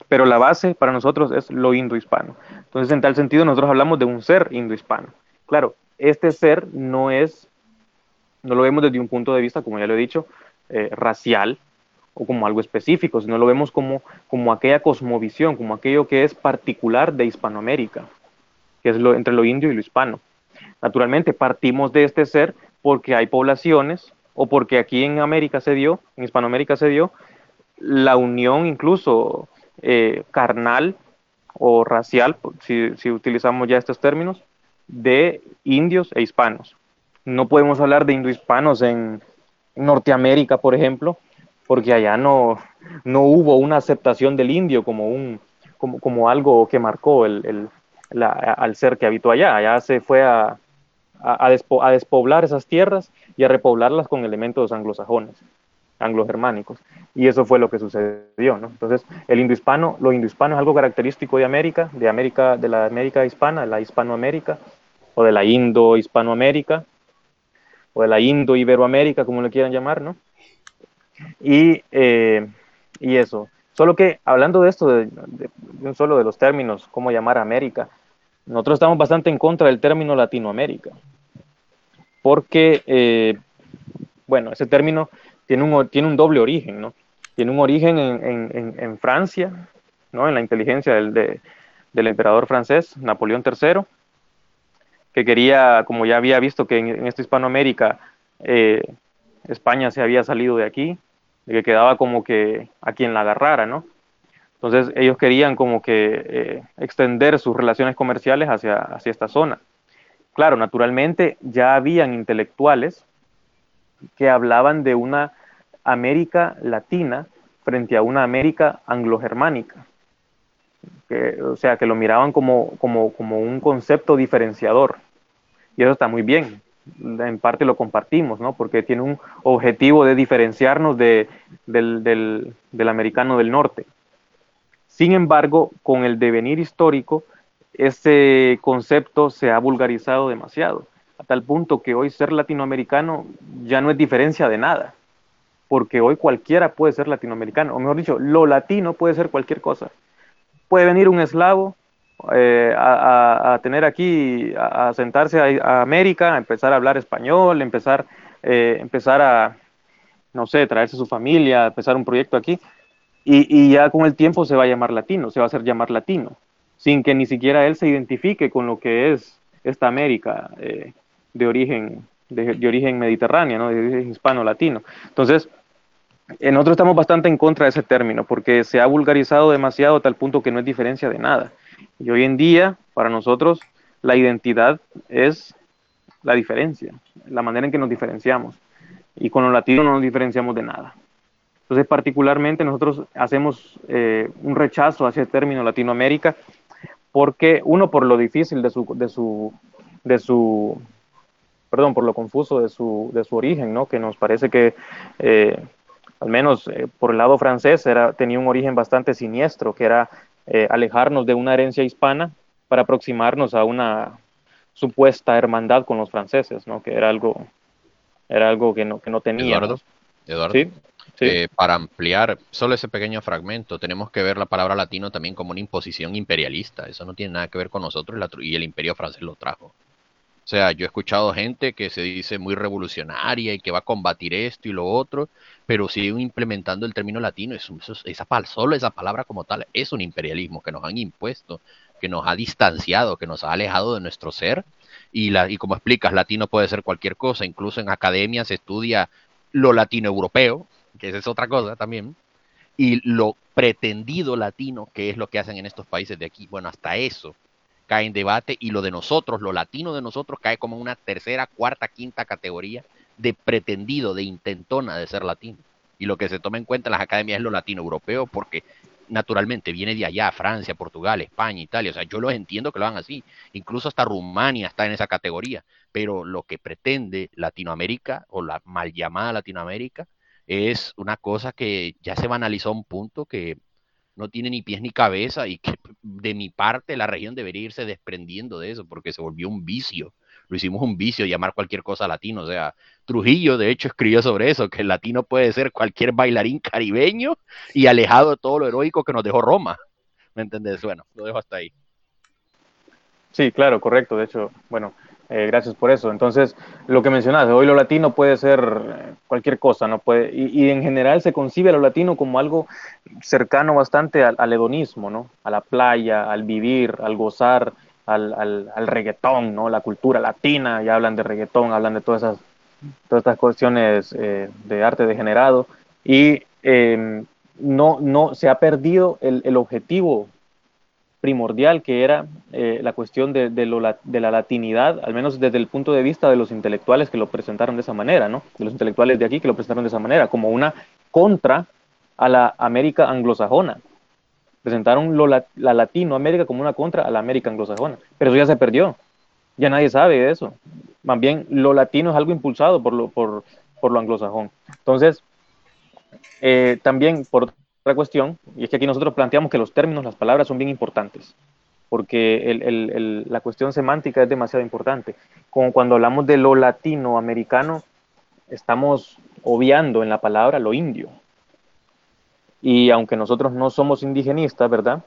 pero 0.08 0.24
la 0.26 0.38
base 0.38 0.74
para 0.74 0.92
nosotros 0.92 1.32
es 1.32 1.50
lo 1.50 1.74
indohispano. 1.74 2.36
Entonces, 2.56 2.92
en 2.92 3.00
tal 3.00 3.14
sentido, 3.14 3.44
nosotros 3.44 3.70
hablamos 3.70 3.98
de 3.98 4.04
un 4.04 4.22
ser 4.22 4.48
indohispano. 4.50 5.08
Claro, 5.46 5.74
este 5.98 6.32
ser 6.32 6.66
no 6.72 7.10
es, 7.10 7.48
no 8.42 8.54
lo 8.54 8.62
vemos 8.62 8.82
desde 8.82 9.00
un 9.00 9.08
punto 9.08 9.34
de 9.34 9.40
vista, 9.40 9.62
como 9.62 9.78
ya 9.78 9.86
lo 9.86 9.94
he 9.94 9.98
dicho, 9.98 10.26
eh, 10.68 10.90
racial 10.92 11.58
o 12.14 12.26
como 12.26 12.46
algo 12.46 12.60
específico, 12.60 13.20
sino 13.20 13.38
lo 13.38 13.46
vemos 13.46 13.70
como, 13.70 14.02
como 14.28 14.52
aquella 14.52 14.80
cosmovisión, 14.80 15.56
como 15.56 15.74
aquello 15.74 16.06
que 16.06 16.24
es 16.24 16.34
particular 16.34 17.12
de 17.14 17.24
Hispanoamérica, 17.24 18.04
que 18.82 18.90
es 18.90 18.96
lo, 18.96 19.14
entre 19.14 19.32
lo 19.32 19.44
indio 19.44 19.70
y 19.70 19.74
lo 19.74 19.80
hispano. 19.80 20.20
Naturalmente, 20.82 21.32
partimos 21.32 21.92
de 21.92 22.04
este 22.04 22.26
ser 22.26 22.54
porque 22.82 23.14
hay 23.14 23.26
poblaciones 23.26 24.12
o 24.34 24.46
porque 24.46 24.78
aquí 24.78 25.04
en 25.04 25.20
América 25.20 25.60
se 25.60 25.74
dio, 25.74 26.00
en 26.16 26.24
Hispanoamérica 26.24 26.76
se 26.76 26.88
dio, 26.88 27.12
la 27.78 28.16
unión 28.16 28.66
incluso 28.66 29.48
eh, 29.80 30.24
carnal 30.30 30.96
o 31.54 31.84
racial, 31.84 32.36
si, 32.60 33.10
utilizamos 33.10 33.68
ya 33.68 33.78
estos 33.78 33.98
términos, 33.98 34.42
de 34.88 35.40
indios 35.64 36.10
e 36.14 36.22
hispanos. 36.22 36.76
No 37.24 37.48
podemos 37.48 37.80
hablar 37.80 38.04
de 38.04 38.14
indohispanos 38.14 38.82
en 38.82 39.22
Norteamérica, 39.76 40.58
por 40.58 40.74
ejemplo, 40.74 41.18
porque 41.66 41.92
allá 41.92 42.16
no, 42.16 42.58
no 43.04 43.22
hubo 43.22 43.56
una 43.56 43.76
aceptación 43.76 44.36
del 44.36 44.50
indio 44.50 44.82
como, 44.82 45.08
un, 45.08 45.40
como, 45.78 46.00
como 46.00 46.28
algo 46.28 46.66
que 46.68 46.78
marcó 46.78 47.26
el, 47.26 47.68
el, 48.12 48.22
al 48.22 48.76
ser 48.76 48.98
que 48.98 49.06
habitó 49.06 49.30
allá. 49.30 49.56
Allá 49.56 49.80
se 49.80 50.00
fue 50.00 50.22
a, 50.22 50.58
a, 51.22 51.46
a, 51.46 51.90
despoblar 51.90 52.44
esas 52.44 52.66
tierras 52.66 53.10
y 53.36 53.44
a 53.44 53.48
repoblarlas 53.48 54.08
con 54.08 54.24
elementos 54.24 54.72
anglosajones, 54.72 55.36
anglo-germánicos. 56.02 56.78
Y 57.14 57.26
eso 57.26 57.44
fue 57.44 57.58
lo 57.58 57.70
que 57.70 57.78
sucedió, 57.78 58.58
¿no? 58.58 58.68
Entonces, 58.68 59.04
el 59.28 59.40
indohispano, 59.40 59.96
lo 60.00 60.12
indohispano 60.12 60.54
es 60.54 60.58
algo 60.58 60.74
característico 60.74 61.38
de 61.38 61.44
América, 61.44 61.90
de 61.92 62.08
América, 62.08 62.56
de 62.56 62.68
la 62.68 62.86
América 62.86 63.24
hispana, 63.24 63.62
de 63.62 63.66
la 63.66 63.80
Hispanoamérica, 63.80 64.58
o 65.14 65.24
de 65.24 65.32
la 65.32 65.44
Indo-Hispanoamérica, 65.44 66.84
o 67.92 68.02
de 68.02 68.08
la 68.08 68.20
Indo-Iberoamérica, 68.20 69.24
como 69.24 69.42
le 69.42 69.50
quieran 69.50 69.72
llamar, 69.72 70.00
¿no? 70.00 70.16
Y, 71.40 71.82
eh, 71.92 72.46
y 72.98 73.16
eso. 73.16 73.48
Solo 73.74 73.96
que 73.96 74.20
hablando 74.24 74.62
de 74.62 74.70
esto, 74.70 74.88
de, 74.88 75.06
de, 75.06 75.94
solo 75.94 76.18
de 76.18 76.24
los 76.24 76.38
términos, 76.38 76.88
cómo 76.90 77.10
llamar 77.10 77.38
América, 77.38 77.88
nosotros 78.46 78.76
estamos 78.76 78.98
bastante 78.98 79.30
en 79.30 79.38
contra 79.38 79.68
del 79.68 79.80
término 79.80 80.14
Latinoamérica, 80.14 80.90
porque, 82.22 82.82
eh, 82.86 83.38
bueno, 84.26 84.52
ese 84.52 84.66
término 84.66 85.08
tiene 85.52 85.64
un, 85.64 85.88
tiene 85.88 86.08
un 86.08 86.16
doble 86.16 86.40
origen, 86.40 86.80
¿no? 86.80 86.94
Tiene 87.34 87.50
un 87.50 87.58
origen 87.58 87.98
en, 87.98 88.50
en, 88.54 88.74
en 88.78 88.98
Francia, 88.98 89.68
¿no? 90.10 90.26
En 90.26 90.32
la 90.32 90.40
inteligencia 90.40 90.94
del, 90.94 91.12
de, 91.12 91.40
del 91.92 92.06
emperador 92.06 92.46
francés, 92.46 92.96
Napoleón 92.96 93.42
III, 93.44 93.82
que 95.12 95.26
quería, 95.26 95.84
como 95.86 96.06
ya 96.06 96.16
había 96.16 96.40
visto 96.40 96.66
que 96.66 96.78
en, 96.78 97.06
esta 97.06 97.20
Hispanoamérica 97.20 97.98
eh, 98.40 98.82
España 99.46 99.90
se 99.90 100.00
había 100.00 100.24
salido 100.24 100.56
de 100.56 100.64
aquí, 100.64 100.96
de 101.44 101.52
que 101.52 101.62
quedaba 101.62 101.98
como 101.98 102.24
que 102.24 102.70
a 102.80 102.94
quien 102.94 103.12
la 103.12 103.20
agarrara, 103.20 103.66
¿no? 103.66 103.84
Entonces 104.54 104.90
ellos 104.96 105.18
querían 105.18 105.54
como 105.54 105.82
que 105.82 106.22
eh, 106.24 106.62
extender 106.78 107.38
sus 107.38 107.54
relaciones 107.54 107.94
comerciales 107.94 108.48
hacia, 108.48 108.76
hacia 108.76 109.10
esta 109.10 109.28
zona. 109.28 109.58
Claro, 110.32 110.56
naturalmente 110.56 111.36
ya 111.42 111.74
habían 111.74 112.14
intelectuales 112.14 113.04
que 114.16 114.30
hablaban 114.30 114.82
de 114.82 114.94
una 114.94 115.32
América 115.84 116.56
latina 116.62 117.26
frente 117.64 117.96
a 117.96 118.02
una 118.02 118.22
América 118.22 118.80
anglo-germánica. 118.86 119.86
Que, 121.08 121.40
o 121.42 121.56
sea, 121.56 121.76
que 121.76 121.86
lo 121.86 121.94
miraban 121.94 122.32
como, 122.32 122.72
como, 122.78 123.12
como 123.12 123.40
un 123.40 123.60
concepto 123.60 124.16
diferenciador. 124.16 124.96
Y 125.76 125.82
eso 125.82 125.92
está 125.92 126.08
muy 126.08 126.22
bien. 126.22 126.60
En 127.00 127.38
parte 127.38 127.64
lo 127.64 127.76
compartimos, 127.76 128.40
¿no? 128.40 128.54
Porque 128.54 128.82
tiene 128.82 129.02
un 129.02 129.18
objetivo 129.42 130.04
de 130.04 130.14
diferenciarnos 130.14 130.96
de, 130.96 131.28
del, 131.66 132.02
del, 132.02 132.54
del 132.72 132.88
americano 132.88 133.38
del 133.38 133.50
norte. 133.50 133.86
Sin 134.88 135.12
embargo, 135.12 135.70
con 135.82 136.04
el 136.04 136.18
devenir 136.18 136.58
histórico, 136.58 137.24
ese 137.74 138.58
concepto 138.60 139.30
se 139.30 139.50
ha 139.50 139.58
vulgarizado 139.58 140.28
demasiado, 140.28 140.86
a 141.18 141.24
tal 141.24 141.42
punto 141.42 141.82
que 141.82 141.94
hoy 141.94 142.10
ser 142.10 142.32
latinoamericano 142.32 143.24
ya 143.64 143.80
no 143.80 143.90
es 143.90 143.96
diferencia 143.96 144.48
de 144.48 144.58
nada, 144.58 144.94
porque 145.72 146.02
hoy 146.02 146.16
cualquiera 146.16 146.74
puede 146.74 146.92
ser 146.92 147.08
latinoamericano, 147.08 147.74
o 147.74 147.78
mejor 147.78 147.96
dicho, 147.96 148.18
lo 148.18 148.44
latino 148.44 148.92
puede 148.92 149.14
ser 149.14 149.30
cualquier 149.30 149.62
cosa. 149.62 149.90
Puede 150.68 150.84
venir 150.84 151.08
un 151.08 151.18
eslavo 151.18 151.76
eh, 152.34 152.74
a, 152.76 152.92
a, 152.92 153.54
a, 153.54 153.58
tener 153.60 153.82
aquí, 153.86 154.52
a, 154.54 154.90
a 154.90 154.92
sentarse 154.92 155.40
a, 155.40 155.80
América, 155.80 156.34
a 156.34 156.36
empezar 156.36 156.74
a 156.74 156.76
hablar 156.76 156.98
español, 156.98 157.62
empezar, 157.62 158.04
eh, 158.42 158.76
empezar 158.80 159.22
a, 159.22 159.56
no 160.34 160.46
sé, 160.46 160.66
traerse 160.66 160.98
su 160.98 161.06
familia, 161.06 161.68
empezar 161.68 161.96
un 161.96 162.04
proyecto 162.04 162.36
aquí, 162.36 162.60
y, 163.24 163.46
y, 163.48 163.72
ya 163.72 163.88
con 163.88 164.04
el 164.04 164.14
tiempo 164.14 164.44
se 164.44 164.54
va 164.54 164.64
a 164.64 164.66
llamar 164.66 164.92
latino, 164.92 165.30
se 165.30 165.40
va 165.40 165.44
a 165.44 165.46
hacer 165.46 165.64
llamar 165.64 165.90
latino, 165.90 166.36
sin 166.76 167.02
que 167.02 167.14
ni 167.14 167.24
siquiera 167.24 167.66
él 167.66 167.76
se 167.76 167.88
identifique 167.88 168.50
con 168.50 168.66
lo 168.66 168.78
que 168.78 169.14
es 169.14 169.40
esta 169.64 169.88
América 169.88 170.50
eh, 170.60 170.92
de, 171.32 171.46
origen, 171.46 172.06
de, 172.28 172.56
de, 172.56 172.68
origen 172.68 172.98
mediterráneo, 172.98 173.58
¿no? 173.58 173.70
de 173.70 174.02
hispano-latino. 174.02 174.82
Entonces, 175.08 175.48
nosotros 176.40 176.74
estamos 176.74 176.96
bastante 176.96 177.28
en 177.28 177.36
contra 177.36 177.64
de 177.64 177.70
ese 177.70 177.82
término, 177.82 178.24
porque 178.24 178.64
se 178.64 178.80
ha 178.80 178.86
vulgarizado 178.86 179.50
demasiado 179.50 179.96
a 179.96 180.00
tal 180.00 180.14
punto 180.14 180.42
que 180.42 180.50
no 180.50 180.58
es 180.58 180.64
diferencia 180.64 181.08
de 181.08 181.18
nada. 181.18 181.52
Y 181.98 182.10
hoy 182.10 182.24
en 182.24 182.36
día, 182.36 182.76
para 182.94 183.10
nosotros, 183.10 183.60
la 184.02 184.16
identidad 184.16 184.80
es 185.08 185.54
la 186.22 186.34
diferencia, 186.34 186.94
la 187.26 187.42
manera 187.42 187.66
en 187.66 187.72
que 187.72 187.78
nos 187.78 187.90
diferenciamos. 187.90 188.56
Y 189.16 189.30
con 189.30 189.44
los 189.44 189.52
latinos 189.52 189.84
no 189.84 189.92
nos 189.92 190.02
diferenciamos 190.02 190.54
de 190.54 190.62
nada. 190.62 190.94
Entonces, 191.62 191.86
particularmente 191.86 192.64
nosotros 192.64 193.02
hacemos 193.14 193.78
eh, 193.88 194.30
un 194.42 194.56
rechazo 194.56 195.06
hacia 195.06 195.22
el 195.22 195.28
término 195.28 195.62
Latinoamérica 195.62 196.36
porque, 197.12 197.60
uno, 197.64 197.90
por 197.90 198.04
lo 198.04 198.16
difícil 198.16 198.62
de 198.62 198.70
su, 198.70 198.86
de 198.94 199.08
su, 199.08 199.52
de 200.02 200.18
su 200.18 200.80
perdón, 201.72 201.94
por 201.94 202.04
lo 202.04 202.12
confuso 202.12 202.60
de 202.60 202.68
su, 202.68 203.10
de 203.14 203.24
su 203.24 203.34
origen, 203.36 203.72
¿no? 203.72 203.86
Que 203.86 203.98
nos 203.98 204.16
parece 204.16 204.50
que, 204.50 204.74
eh, 205.18 205.58
al 206.22 206.28
menos 206.28 206.68
eh, 206.68 206.86
por 206.98 207.10
el 207.10 207.18
lado 207.18 207.36
francés, 207.36 207.84
era, 207.86 208.12
tenía 208.12 208.38
un 208.38 208.46
origen 208.46 208.74
bastante 208.74 209.12
siniestro, 209.12 209.74
que 209.74 209.84
era 209.84 210.08
eh, 210.46 210.68
alejarnos 210.70 211.26
de 211.26 211.34
una 211.34 211.52
herencia 211.52 211.82
hispana 211.82 212.30
para 212.68 212.82
aproximarnos 212.82 213.54
a 213.54 213.64
una 213.64 214.18
supuesta 214.72 215.36
hermandad 215.36 215.84
con 215.84 215.98
los 215.98 216.10
franceses, 216.10 216.66
¿no? 216.66 216.82
Que 216.82 216.94
era 216.94 217.08
algo, 217.08 217.46
era 218.28 218.48
algo 218.48 218.72
que 218.72 218.84
no, 218.84 219.00
que 219.00 219.10
no 219.10 219.20
teníamos. 219.20 219.52
Eduardo, 219.64 219.80
Eduardo. 220.26 220.52
¿Sí? 220.52 220.70
Sí. 221.18 221.24
Eh, 221.26 221.48
para 221.54 221.74
ampliar 221.74 222.38
solo 222.50 222.74
ese 222.74 222.88
pequeño 222.88 223.20
fragmento, 223.20 223.78
tenemos 223.78 224.10
que 224.10 224.22
ver 224.22 224.38
la 224.38 224.46
palabra 224.46 224.74
latino 224.74 225.10
también 225.10 225.34
como 225.34 225.50
una 225.50 225.60
imposición 225.60 226.14
imperialista. 226.14 226.84
Eso 226.86 227.04
no 227.04 227.14
tiene 227.14 227.34
nada 227.34 227.48
que 227.48 227.58
ver 227.58 227.68
con 227.68 227.82
nosotros 227.82 228.18
y 228.40 228.54
el 228.54 228.62
imperio 228.62 228.94
francés 228.94 229.22
lo 229.22 229.34
trajo. 229.34 229.74
O 230.44 230.48
sea, 230.48 230.72
yo 230.72 230.84
he 230.84 230.86
escuchado 230.86 231.32
gente 231.32 231.72
que 231.72 231.88
se 231.88 232.02
dice 232.02 232.38
muy 232.38 232.54
revolucionaria 232.56 233.54
y 233.54 233.60
que 233.60 233.70
va 233.70 233.78
a 233.78 233.82
combatir 233.82 234.34
esto 234.34 234.68
y 234.68 234.72
lo 234.72 234.86
otro, 234.86 235.28
pero 235.66 235.88
siguen 235.88 236.20
implementando 236.20 236.84
el 236.84 236.94
término 236.94 237.20
latino. 237.20 237.54
Eso, 237.54 237.76
eso, 237.80 237.94
esa, 238.04 238.26
solo 238.46 238.74
esa 238.74 238.90
palabra 238.90 239.24
como 239.24 239.44
tal 239.44 239.66
es 239.72 239.92
un 239.92 240.00
imperialismo 240.00 240.60
que 240.60 240.72
nos 240.72 240.84
han 240.84 240.98
impuesto, 240.98 241.60
que 242.00 242.08
nos 242.08 242.26
ha 242.26 242.34
distanciado, 242.34 243.16
que 243.16 243.28
nos 243.28 243.44
ha 243.44 243.52
alejado 243.52 243.94
de 243.94 244.00
nuestro 244.00 244.32
ser. 244.32 244.64
Y, 245.12 245.30
la, 245.30 245.48
y 245.48 245.58
como 245.58 245.74
explicas, 245.74 246.12
latino 246.12 246.48
puede 246.48 246.66
ser 246.68 246.82
cualquier 246.82 247.16
cosa. 247.16 247.44
Incluso 247.44 247.80
en 247.80 247.88
academia 247.88 248.44
se 248.44 248.54
estudia 248.54 249.10
lo 249.52 249.72
latino 249.72 250.08
europeo, 250.08 250.66
que 250.98 251.10
esa 251.10 251.18
es 251.18 251.26
otra 251.28 251.46
cosa 251.46 251.76
también, 251.76 252.16
y 252.76 253.00
lo 253.08 253.36
pretendido 253.54 254.36
latino, 254.36 254.88
que 254.92 255.10
es 255.10 255.16
lo 255.16 255.28
que 255.28 255.38
hacen 255.38 255.56
en 255.56 255.66
estos 255.66 255.86
países 255.86 256.18
de 256.18 256.26
aquí. 256.26 256.48
Bueno, 256.50 256.68
hasta 256.68 256.96
eso 256.96 257.36
cae 257.86 258.06
en 258.06 258.12
debate 258.12 258.56
y 258.58 258.70
lo 258.70 258.82
de 258.82 258.90
nosotros, 258.90 259.40
lo 259.40 259.52
latino 259.52 259.94
de 259.94 260.02
nosotros, 260.02 260.38
cae 260.40 260.58
como 260.58 260.78
una 260.78 260.96
tercera, 260.96 261.46
cuarta, 261.46 261.88
quinta 261.88 262.24
categoría 262.24 262.84
de 263.18 263.34
pretendido, 263.34 264.14
de 264.14 264.22
intentona 264.22 264.96
de 264.96 265.06
ser 265.06 265.24
latino. 265.24 265.58
Y 265.98 266.06
lo 266.06 266.16
que 266.16 266.28
se 266.28 266.38
toma 266.38 266.58
en 266.58 266.64
cuenta 266.64 266.88
en 266.88 266.92
las 266.92 267.00
academias 267.00 267.36
es 267.36 267.42
lo 267.42 267.50
latino 267.50 267.82
europeo, 267.82 268.26
porque 268.26 268.64
naturalmente 269.08 269.72
viene 269.72 269.94
de 269.94 270.06
allá, 270.06 270.32
Francia, 270.32 270.74
Portugal, 270.74 271.20
España, 271.20 271.60
Italia, 271.60 271.90
o 271.90 271.94
sea, 271.94 272.02
yo 272.02 272.18
los 272.18 272.32
entiendo 272.32 272.72
que 272.72 272.78
lo 272.78 272.86
hagan 272.86 272.98
así, 272.98 273.22
incluso 273.52 273.88
hasta 273.88 274.04
Rumania 274.04 274.68
está 274.68 274.86
en 274.86 274.92
esa 274.92 275.06
categoría, 275.06 275.64
pero 275.92 276.24
lo 276.24 276.42
que 276.42 276.58
pretende 276.58 277.30
Latinoamérica 277.34 278.26
o 278.30 278.42
la 278.42 278.62
mal 278.64 278.92
llamada 278.92 279.34
Latinoamérica 279.34 280.08
es 280.46 280.92
una 280.96 281.16
cosa 281.16 281.52
que 281.52 281.94
ya 282.02 282.16
se 282.16 282.26
banalizó 282.26 282.70
a 282.70 282.72
un 282.72 282.84
punto 282.84 283.26
que 283.26 283.58
no 284.16 284.28
tiene 284.28 284.50
ni 284.50 284.62
pies 284.62 284.80
ni 284.80 284.90
cabeza 284.90 285.46
y 285.48 285.58
que 285.58 285.74
de 286.02 286.34
mi 286.34 286.50
parte 286.50 286.96
la 286.96 287.06
región 287.06 287.34
debería 287.34 287.62
irse 287.62 287.84
desprendiendo 287.84 288.58
de 288.58 288.70
eso 288.70 288.84
porque 288.84 289.12
se 289.12 289.22
volvió 289.22 289.48
un 289.48 289.64
vicio. 289.64 290.12
Lo 290.48 290.56
hicimos 290.56 290.82
un 290.82 290.96
vicio 290.96 291.24
llamar 291.24 291.54
cualquier 291.54 291.82
cosa 291.82 292.06
latino. 292.06 292.42
O 292.42 292.46
sea, 292.46 292.74
Trujillo 293.06 293.56
de 293.56 293.70
hecho 293.70 293.88
escribió 293.88 294.20
sobre 294.20 294.50
eso, 294.50 294.68
que 294.68 294.82
el 294.82 294.88
latino 294.88 295.22
puede 295.22 295.52
ser 295.52 295.72
cualquier 295.72 296.12
bailarín 296.12 296.58
caribeño 296.58 297.38
y 297.72 297.86
alejado 297.86 298.30
de 298.30 298.36
todo 298.36 298.58
lo 298.58 298.68
heroico 298.68 299.02
que 299.02 299.12
nos 299.12 299.22
dejó 299.22 299.40
Roma. 299.40 299.78
¿Me 300.34 300.42
entendés? 300.42 300.82
Bueno, 300.82 301.04
lo 301.14 301.24
dejo 301.24 301.38
hasta 301.38 301.56
ahí. 301.56 301.72
Sí, 303.32 303.50
claro, 303.50 303.80
correcto. 303.80 304.16
De 304.16 304.24
hecho, 304.24 304.50
bueno, 304.68 304.92
eh, 305.32 305.46
gracias 305.46 305.74
por 305.74 305.90
eso. 305.90 306.10
Entonces, 306.10 306.54
lo 306.86 307.02
que 307.02 307.08
mencionas, 307.08 307.48
hoy 307.48 307.64
lo 307.64 307.74
latino 307.74 308.14
puede 308.14 308.36
ser 308.36 309.16
cualquier 309.26 309.58
cosa, 309.58 309.88
¿no? 309.88 309.98
Puede, 309.98 310.30
y, 310.34 310.68
en 310.68 310.82
general 310.82 311.22
se 311.22 311.32
concibe 311.32 311.70
a 311.70 311.72
lo 311.72 311.80
latino 311.80 312.16
como 312.16 312.38
algo 312.38 312.66
cercano 313.22 313.74
bastante 313.74 314.24
al, 314.24 314.52
hedonismo, 314.52 315.08
¿no? 315.10 315.30
A 315.42 315.50
la 315.50 315.62
playa, 315.62 316.30
al 316.30 316.42
vivir, 316.42 316.96
al 317.02 317.16
gozar, 317.16 317.72
al, 318.04 318.70
reggaetón, 318.86 319.54
¿no? 319.54 319.70
La 319.70 319.80
cultura 319.80 320.20
latina, 320.20 320.82
ya 320.82 320.96
hablan 320.96 321.16
de 321.16 321.22
reggaetón, 321.22 321.72
hablan 321.72 321.94
de 321.94 322.02
todas 322.02 322.22
esas, 322.22 322.38
todas 323.08 323.22
estas 323.22 323.38
cuestiones 323.38 324.14
eh, 324.18 324.50
de 324.64 324.84
arte 324.84 325.06
degenerado. 325.06 325.66
Y 326.04 326.42
eh, 326.62 327.24
no, 327.58 327.98
no, 328.00 328.34
se 328.34 328.50
ha 328.50 328.56
perdido 328.56 329.18
el 329.22 329.56
objetivo 329.56 330.28
primordial 331.22 331.82
que 331.82 332.02
era 332.02 332.26
eh, 332.52 332.80
la 332.82 332.94
cuestión 332.94 333.32
de, 333.32 333.48
de, 333.48 334.20
la 334.20 334.30
latinidad, 334.32 335.00
al 335.04 335.14
menos 335.14 335.38
desde 335.38 335.56
el 335.56 335.68
punto 335.68 335.92
de 335.92 336.02
vista 336.02 336.28
de 336.28 336.34
los 336.34 336.50
intelectuales 336.50 337.10
que 337.10 337.16
lo 337.16 337.28
presentaron 337.28 337.76
de 337.76 337.82
esa 337.82 337.92
manera, 337.92 338.28
¿no? 338.28 338.42
de 338.58 338.64
los 338.64 338.72
intelectuales 338.72 339.20
de 339.20 339.24
aquí 339.24 339.38
que 339.38 339.46
lo 339.46 339.54
presentaron 339.54 339.84
de 339.84 339.88
esa 339.88 340.00
manera, 340.00 340.26
como 340.26 340.50
una 340.50 340.74
contra 341.12 341.66
a 342.16 342.28
la 342.28 342.54
América 342.58 343.08
anglosajona. 343.08 343.78
Presentaron 344.64 345.16
la, 345.30 345.44
la 345.54 345.74
Latinoamérica 345.74 346.44
como 346.44 346.60
una 346.60 346.72
contra 346.72 347.04
a 347.04 347.10
la 347.12 347.20
América 347.20 347.50
anglosajona, 347.50 347.98
pero 348.18 348.32
eso 348.32 348.38
ya 348.38 348.46
se 348.46 348.56
perdió, 348.56 348.96
ya 349.56 349.70
nadie 349.70 349.90
sabe 349.90 350.18
de 350.18 350.30
eso. 350.30 350.54
Más 351.04 351.20
bien, 351.20 351.46
lo 351.50 351.72
latino 351.72 352.10
es 352.10 352.16
algo 352.16 352.32
impulsado 352.32 352.82
por 352.82 352.92
lo, 352.92 353.08
por, 353.08 353.44
por 353.80 353.92
lo 353.92 354.00
anglosajón. 354.00 354.50
Entonces, 354.68 355.22
eh, 356.40 356.78
también 356.82 357.24
por 357.30 357.52
otra 357.82 357.94
cuestión, 357.96 358.38
y 358.56 358.64
es 358.64 358.70
que 358.70 358.76
aquí 358.76 358.86
nosotros 358.86 359.12
planteamos 359.14 359.50
que 359.50 359.58
los 359.58 359.72
términos, 359.72 360.04
las 360.04 360.14
palabras 360.14 360.46
son 360.46 360.56
bien 360.56 360.70
importantes, 360.70 361.34
porque 361.88 363.24
la 363.26 363.40
cuestión 363.40 363.72
semántica 363.72 364.22
es 364.22 364.28
demasiado 364.28 364.62
importante. 364.62 365.16
Como 365.50 365.72
cuando 365.72 365.96
hablamos 365.96 366.26
de 366.26 366.36
lo 366.36 366.54
latinoamericano, 366.54 367.82
estamos 368.48 369.18
obviando 369.42 370.02
en 370.02 370.08
la 370.08 370.18
palabra 370.18 370.60
lo 370.60 370.72
indio. 370.72 371.08
Y 372.60 372.90
aunque 372.90 373.16
nosotros 373.16 373.52
no 373.52 373.68
somos 373.68 374.04
indigenistas, 374.04 374.70
¿verdad? 374.70 375.02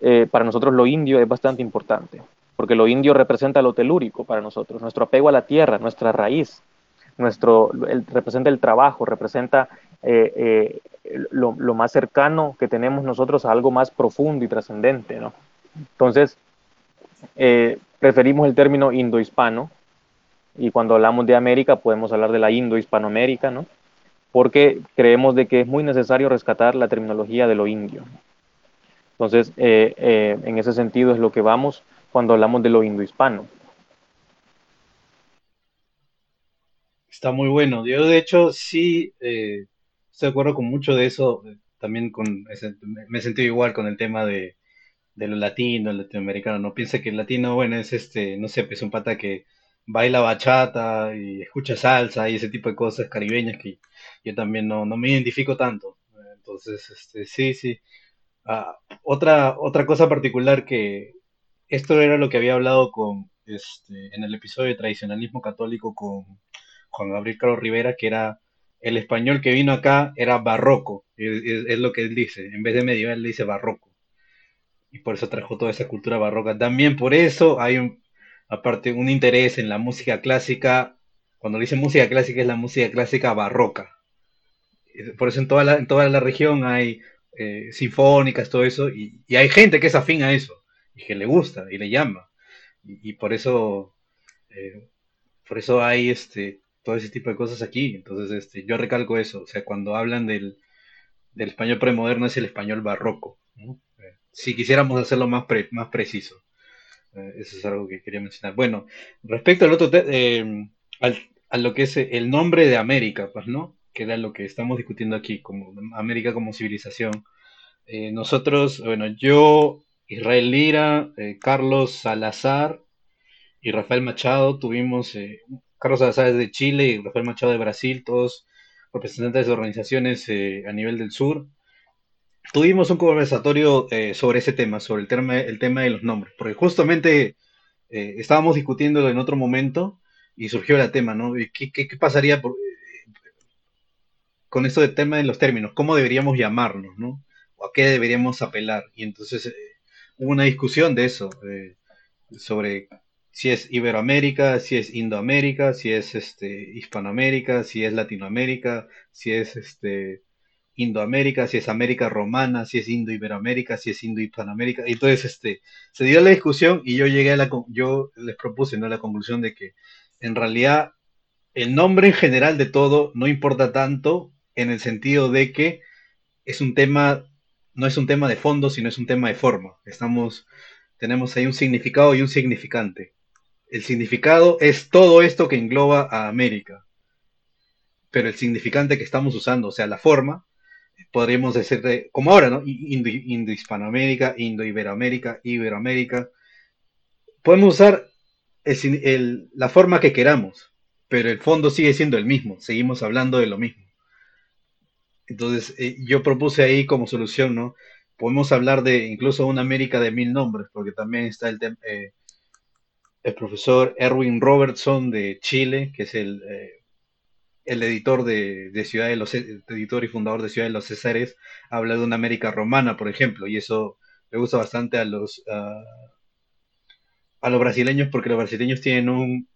Eh, 0.00 0.26
para 0.30 0.46
nosotros 0.46 0.72
lo 0.72 0.86
indio 0.86 1.20
es 1.20 1.28
bastante 1.28 1.60
importante, 1.60 2.22
porque 2.56 2.74
lo 2.74 2.88
indio 2.88 3.12
representa 3.12 3.60
lo 3.60 3.74
telúrico 3.74 4.24
para 4.24 4.40
nosotros, 4.40 4.80
nuestro 4.80 5.04
apego 5.04 5.28
a 5.28 5.32
la 5.32 5.42
tierra, 5.42 5.78
nuestra 5.78 6.10
raíz, 6.12 6.62
nuestro, 7.18 7.70
representa 8.12 8.48
el 8.48 8.60
trabajo, 8.60 9.04
representa 9.04 9.68
eh, 10.02 10.80
eh, 11.04 11.26
lo, 11.30 11.52
más 11.52 11.92
cercano 11.92 12.56
que 12.58 12.68
tenemos 12.68 13.04
nosotros 13.04 13.44
a 13.44 13.50
algo 13.50 13.70
más 13.70 13.90
profundo 13.90 14.44
y 14.44 14.48
trascendente, 14.48 15.18
¿no? 15.18 15.32
Entonces, 15.76 16.38
eh, 17.36 17.78
preferimos 17.98 18.46
el 18.46 18.54
término 18.54 18.92
indo-hispano 18.92 19.70
y 20.56 20.70
cuando 20.70 20.94
hablamos 20.94 21.26
de 21.26 21.34
América 21.34 21.76
podemos 21.76 22.12
hablar 22.12 22.32
de 22.32 22.38
la 22.38 22.50
indo-hispanoamérica, 22.50 23.50
¿no? 23.50 23.66
Porque 24.30 24.80
creemos 24.94 25.34
de 25.34 25.46
que 25.46 25.62
es 25.62 25.66
muy 25.66 25.82
necesario 25.82 26.28
rescatar 26.28 26.74
la 26.74 26.88
terminología 26.88 27.46
de 27.48 27.54
lo 27.54 27.66
indio. 27.66 28.04
Entonces, 29.12 29.52
en 29.56 30.58
ese 30.58 30.72
sentido 30.72 31.12
es 31.12 31.18
lo 31.18 31.32
que 31.32 31.40
vamos 31.40 31.82
cuando 32.12 32.34
hablamos 32.34 32.62
de 32.62 32.68
lo 32.68 32.84
indo-hispano. 32.84 33.46
Está 37.10 37.32
muy 37.32 37.48
bueno. 37.48 37.86
Yo, 37.86 38.06
de 38.06 38.18
hecho, 38.18 38.52
sí 38.52 39.14
eh, 39.20 39.66
estoy 40.12 40.26
de 40.28 40.30
acuerdo 40.30 40.54
con 40.54 40.66
mucho 40.66 40.94
de 40.94 41.06
eso. 41.06 41.42
Eh, 41.46 41.56
también 41.78 42.10
con 42.10 42.44
me 43.08 43.18
he 43.18 43.22
sentido 43.22 43.46
igual 43.46 43.72
con 43.72 43.86
el 43.86 43.96
tema 43.96 44.24
de, 44.26 44.56
de 45.14 45.28
lo 45.28 45.36
latino, 45.36 45.90
el 45.90 45.98
latinoamericano. 45.98 46.58
No 46.58 46.74
piensa 46.74 47.00
que 47.02 47.10
el 47.10 47.16
latino, 47.18 47.54
bueno, 47.56 47.76
es 47.78 47.92
este, 47.92 48.36
no 48.38 48.48
sé, 48.48 48.68
es 48.70 48.82
un 48.82 48.90
pata 48.90 49.18
que 49.18 49.46
baila 49.86 50.20
bachata 50.20 51.14
y 51.16 51.42
escucha 51.42 51.76
salsa 51.76 52.28
y 52.30 52.36
ese 52.36 52.50
tipo 52.50 52.68
de 52.70 52.76
cosas 52.76 53.08
caribeñas 53.08 53.58
que 53.62 53.80
yo 54.24 54.34
también 54.34 54.68
no, 54.68 54.86
no 54.86 54.96
me 54.96 55.10
identifico 55.10 55.56
tanto. 55.56 55.98
Entonces, 56.36 56.90
este, 56.90 57.24
sí, 57.26 57.54
sí. 57.54 57.78
Ah, 58.44 58.78
otra, 59.04 59.56
otra 59.58 59.86
cosa 59.86 60.08
particular 60.08 60.64
que 60.64 61.14
esto 61.68 62.00
era 62.02 62.18
lo 62.18 62.28
que 62.30 62.38
había 62.38 62.54
hablado 62.54 62.90
con 62.92 63.30
este, 63.46 64.14
en 64.16 64.24
el 64.24 64.34
episodio 64.34 64.70
de 64.70 64.76
tradicionalismo 64.76 65.40
católico 65.42 65.94
con 65.94 66.26
Juan 66.90 67.10
Gabriel 67.10 67.38
Carlos 67.38 67.58
Rivera, 67.58 67.94
que 67.96 68.06
era 68.06 68.40
el 68.80 68.96
español 68.96 69.40
que 69.40 69.52
vino 69.52 69.72
acá 69.72 70.12
era 70.16 70.38
barroco, 70.38 71.04
es, 71.16 71.78
lo 71.78 71.92
que 71.92 72.02
él 72.02 72.14
dice, 72.14 72.46
en 72.46 72.62
vez 72.62 72.74
de 72.74 72.84
medieval 72.84 73.22
dice 73.22 73.44
barroco. 73.44 73.90
Y 74.90 75.00
por 75.00 75.14
eso 75.14 75.28
trajo 75.28 75.58
toda 75.58 75.70
esa 75.70 75.88
cultura 75.88 76.16
barroca. 76.18 76.56
También 76.56 76.96
por 76.96 77.12
eso 77.12 77.60
hay 77.60 77.78
un, 77.78 78.02
aparte 78.48 78.92
un 78.92 79.08
interés 79.08 79.58
en 79.58 79.68
la 79.68 79.78
música 79.78 80.20
clásica, 80.20 80.96
cuando 81.38 81.58
dice 81.58 81.76
música 81.76 82.08
clásica 82.08 82.40
es 82.40 82.46
la 82.46 82.56
música 82.56 82.90
clásica 82.90 83.34
barroca. 83.34 83.96
Por 85.16 85.28
eso 85.28 85.40
en 85.40 85.48
toda 85.48 85.64
la, 85.64 85.76
en 85.76 85.86
toda 85.86 86.08
la 86.08 86.20
región 86.20 86.64
hay 86.64 87.00
eh, 87.36 87.68
sinfónicas, 87.72 88.50
todo 88.50 88.64
eso, 88.64 88.88
y, 88.88 89.22
hay 89.36 89.48
gente 89.48 89.78
que 89.80 89.86
es 89.88 89.94
afín 89.94 90.22
a 90.22 90.32
eso, 90.32 90.64
y 90.94 91.04
que 91.04 91.14
le 91.14 91.26
gusta, 91.26 91.66
y 91.70 91.78
le 91.78 91.90
llama. 91.90 92.28
Y, 92.84 93.12
por 93.14 93.32
eso, 93.32 93.94
eh, 94.50 94.88
por 95.46 95.58
eso 95.58 95.84
hay 95.84 96.10
este, 96.10 96.62
todo 96.88 96.96
ese 96.96 97.10
tipo 97.10 97.28
de 97.28 97.36
cosas 97.36 97.60
aquí. 97.60 97.94
Entonces, 97.94 98.30
este, 98.30 98.64
yo 98.64 98.78
recalco 98.78 99.18
eso. 99.18 99.42
O 99.42 99.46
sea, 99.46 99.62
cuando 99.62 99.94
hablan 99.94 100.26
del, 100.26 100.56
español 101.36 101.78
premoderno 101.78 102.24
es 102.24 102.38
el 102.38 102.46
español 102.46 102.80
barroco. 102.80 103.38
Eh, 103.58 104.16
si 104.32 104.56
quisiéramos 104.56 104.98
hacerlo 104.98 105.28
más, 105.28 105.44
más 105.70 105.88
preciso. 105.88 106.36
Eh, 107.14 107.34
eso 107.40 107.58
es 107.58 107.64
algo 107.66 107.86
que 107.88 108.00
quería 108.00 108.22
mencionar. 108.22 108.56
Bueno, 108.56 108.86
respecto 109.22 109.66
al 109.66 109.72
otro, 109.72 109.90
eh, 109.92 110.66
a 111.50 111.58
lo 111.58 111.74
que 111.74 111.82
es 111.82 111.98
el 111.98 112.30
nombre 112.30 112.66
de 112.66 112.78
América, 112.78 113.28
pues, 113.34 113.46
¿no? 113.46 113.76
Que 113.92 114.04
era 114.04 114.16
lo 114.16 114.32
que 114.32 114.46
estamos 114.46 114.78
discutiendo 114.78 115.14
aquí, 115.14 115.42
como 115.42 115.74
América 115.94 116.32
como 116.32 116.54
civilización. 116.54 117.12
nosotros, 118.12 118.80
bueno, 118.80 119.08
yo, 119.08 119.84
Israel 120.06 120.50
Lira, 120.50 121.12
Carlos 121.38 121.92
Salazar 121.92 122.80
y 123.60 123.72
Rafael 123.72 124.00
Machado 124.00 124.58
tuvimos 124.58 125.14
Carlos 125.78 126.00
Salazar 126.00 126.32
de 126.32 126.50
Chile 126.50 127.00
Rafael 127.04 127.24
Machado 127.24 127.52
de 127.52 127.58
Brasil, 127.58 128.02
todos 128.04 128.46
representantes 128.92 129.46
de 129.46 129.52
organizaciones 129.52 130.28
eh, 130.28 130.64
a 130.66 130.72
nivel 130.72 130.98
del 130.98 131.10
sur. 131.10 131.46
Tuvimos 132.52 132.90
un 132.90 132.96
conversatorio 132.96 133.86
eh, 133.90 134.14
sobre 134.14 134.40
ese 134.40 134.52
tema, 134.52 134.80
sobre 134.80 135.02
el 135.02 135.08
tema, 135.08 135.38
el 135.38 135.58
tema 135.58 135.82
de 135.82 135.90
los 135.90 136.02
nombres, 136.02 136.34
porque 136.38 136.54
justamente 136.54 137.36
eh, 137.90 138.14
estábamos 138.18 138.54
discutiéndolo 138.56 139.08
en 139.08 139.18
otro 139.18 139.36
momento 139.36 140.00
y 140.36 140.48
surgió 140.48 140.80
el 140.80 140.90
tema, 140.90 141.14
¿no? 141.14 141.34
¿Qué, 141.52 141.70
qué, 141.70 141.86
pasaría 141.98 142.40
con 144.48 144.66
esto 144.66 144.80
del 144.80 144.94
tema 144.94 145.18
de 145.18 145.24
los 145.24 145.38
términos? 145.38 145.72
¿Cómo 145.74 145.94
deberíamos 145.94 146.38
llamarnos, 146.38 146.96
¿no? 146.96 147.22
¿O 147.56 147.66
a 147.66 147.70
qué 147.74 147.86
deberíamos 147.86 148.40
apelar? 148.40 148.84
Y 148.94 149.02
entonces 149.02 149.54
hubo 150.16 150.30
una 150.30 150.44
discusión 150.44 150.94
de 150.94 151.04
eso, 151.04 151.28
sobre 152.38 152.88
si 153.38 153.50
es 153.50 153.68
Iberoamérica, 153.70 154.58
si 154.58 154.78
es 154.78 154.92
Indoamérica, 154.92 155.72
si 155.72 155.92
es 155.92 156.16
este, 156.16 156.72
Hispanoamérica, 156.74 157.62
si 157.62 157.84
es 157.84 157.92
Latinoamérica, 157.92 158.88
si 159.12 159.30
es 159.30 159.54
este, 159.54 160.24
Indoamérica, 160.74 161.46
si 161.46 161.58
es 161.58 161.68
América 161.68 162.08
Romana, 162.08 162.66
si 162.66 162.78
es 162.78 162.88
Indo-Iberoamérica, 162.88 163.76
si 163.76 163.90
es 163.90 164.02
Indo-Hispanoamérica. 164.02 164.82
Entonces, 164.86 165.24
este, 165.24 165.60
se 165.92 166.04
dio 166.04 166.20
la 166.20 166.30
discusión 166.30 166.82
y 166.84 166.96
yo 166.96 167.06
llegué 167.06 167.30
a 167.30 167.36
la, 167.36 167.48
yo 167.68 168.10
les 168.16 168.34
propuse, 168.34 168.76
¿no? 168.76 168.88
la 168.88 168.98
conclusión 168.98 169.40
de 169.40 169.54
que 169.54 169.74
en 170.18 170.34
realidad 170.34 170.94
el 171.54 171.76
nombre 171.76 172.08
en 172.08 172.14
general 172.14 172.58
de 172.58 172.66
todo 172.66 173.12
no 173.14 173.28
importa 173.28 173.72
tanto 173.72 174.32
en 174.56 174.72
el 174.72 174.80
sentido 174.80 175.30
de 175.30 175.52
que 175.52 175.80
es 176.44 176.60
un 176.60 176.74
tema, 176.74 177.24
no 177.72 177.86
es 177.86 177.96
un 177.98 178.08
tema 178.08 178.28
de 178.28 178.34
fondo, 178.34 178.68
sino 178.68 178.88
es 178.88 178.98
un 178.98 179.06
tema 179.06 179.28
de 179.28 179.36
forma. 179.36 179.76
Estamos, 179.84 180.44
tenemos 180.96 181.36
ahí 181.36 181.46
un 181.46 181.54
significado 181.54 182.16
y 182.16 182.20
un 182.20 182.28
significante. 182.28 183.14
El 183.70 183.82
significado 183.82 184.56
es 184.60 184.88
todo 184.88 185.22
esto 185.22 185.48
que 185.48 185.56
engloba 185.56 186.08
a 186.10 186.28
América. 186.28 186.86
Pero 188.10 188.28
el 188.28 188.34
significante 188.34 188.96
que 188.96 189.04
estamos 189.04 189.34
usando, 189.34 189.68
o 189.68 189.72
sea, 189.72 189.86
la 189.86 189.98
forma, 189.98 190.46
podríamos 191.10 191.54
decir, 191.54 192.08
como 192.12 192.32
ahora, 192.32 192.50
¿no? 192.50 192.62
Indo-Hispanoamérica, 192.64 194.34
Indo-Iberoamérica, 194.36 195.40
Iberoamérica. 195.42 196.30
Podemos 197.42 197.74
usar 197.74 198.06
la 199.54 199.68
forma 199.68 200.00
que 200.00 200.12
queramos, 200.12 200.72
pero 201.08 201.30
el 201.30 201.40
fondo 201.40 201.70
sigue 201.70 201.94
siendo 201.94 202.18
el 202.18 202.26
mismo, 202.26 202.60
seguimos 202.60 203.02
hablando 203.02 203.38
de 203.38 203.46
lo 203.46 203.58
mismo. 203.58 203.84
Entonces, 205.26 205.74
eh, 205.78 205.96
yo 206.06 206.22
propuse 206.22 206.62
ahí 206.62 206.86
como 206.86 207.06
solución, 207.06 207.54
¿no? 207.54 207.74
Podemos 208.16 208.50
hablar 208.50 208.82
de 208.82 209.06
incluso 209.06 209.46
una 209.46 209.60
América 209.60 210.00
de 210.00 210.10
mil 210.10 210.32
nombres, 210.32 210.68
porque 210.72 210.92
también 210.92 211.26
está 211.26 211.48
el 211.48 211.58
tema. 211.58 211.76
Eh, 211.86 212.12
el 213.22 213.34
profesor 213.34 213.94
Erwin 213.98 214.40
Robertson 214.40 215.10
de 215.10 215.38
Chile, 215.40 215.92
que 215.94 216.04
es 216.04 216.14
el, 216.14 216.42
eh, 216.48 216.84
el 217.64 217.82
editor 217.82 218.24
de, 218.24 218.70
Ciudad 218.84 219.08
de 219.08 219.16
los 219.16 219.34
editor 219.34 220.04
y 220.04 220.08
fundador 220.08 220.42
de 220.42 220.48
Ciudad 220.48 220.68
de 220.68 220.72
los 220.72 220.86
Césares, 220.86 221.36
habla 221.70 221.96
de 221.96 222.04
una 222.04 222.16
América 222.16 222.50
romana, 222.50 222.96
por 222.96 223.08
ejemplo, 223.08 223.46
y 223.46 223.56
eso 223.56 223.98
le 224.30 224.38
gusta 224.38 224.58
bastante 224.58 224.98
a 224.98 225.04
los 225.04 225.42
a 227.40 227.50
los 227.50 227.60
brasileños 227.60 228.08
porque 228.10 228.28
los 228.28 228.38
brasileños 228.38 228.80
tienen 228.80 229.08
un 229.08 229.48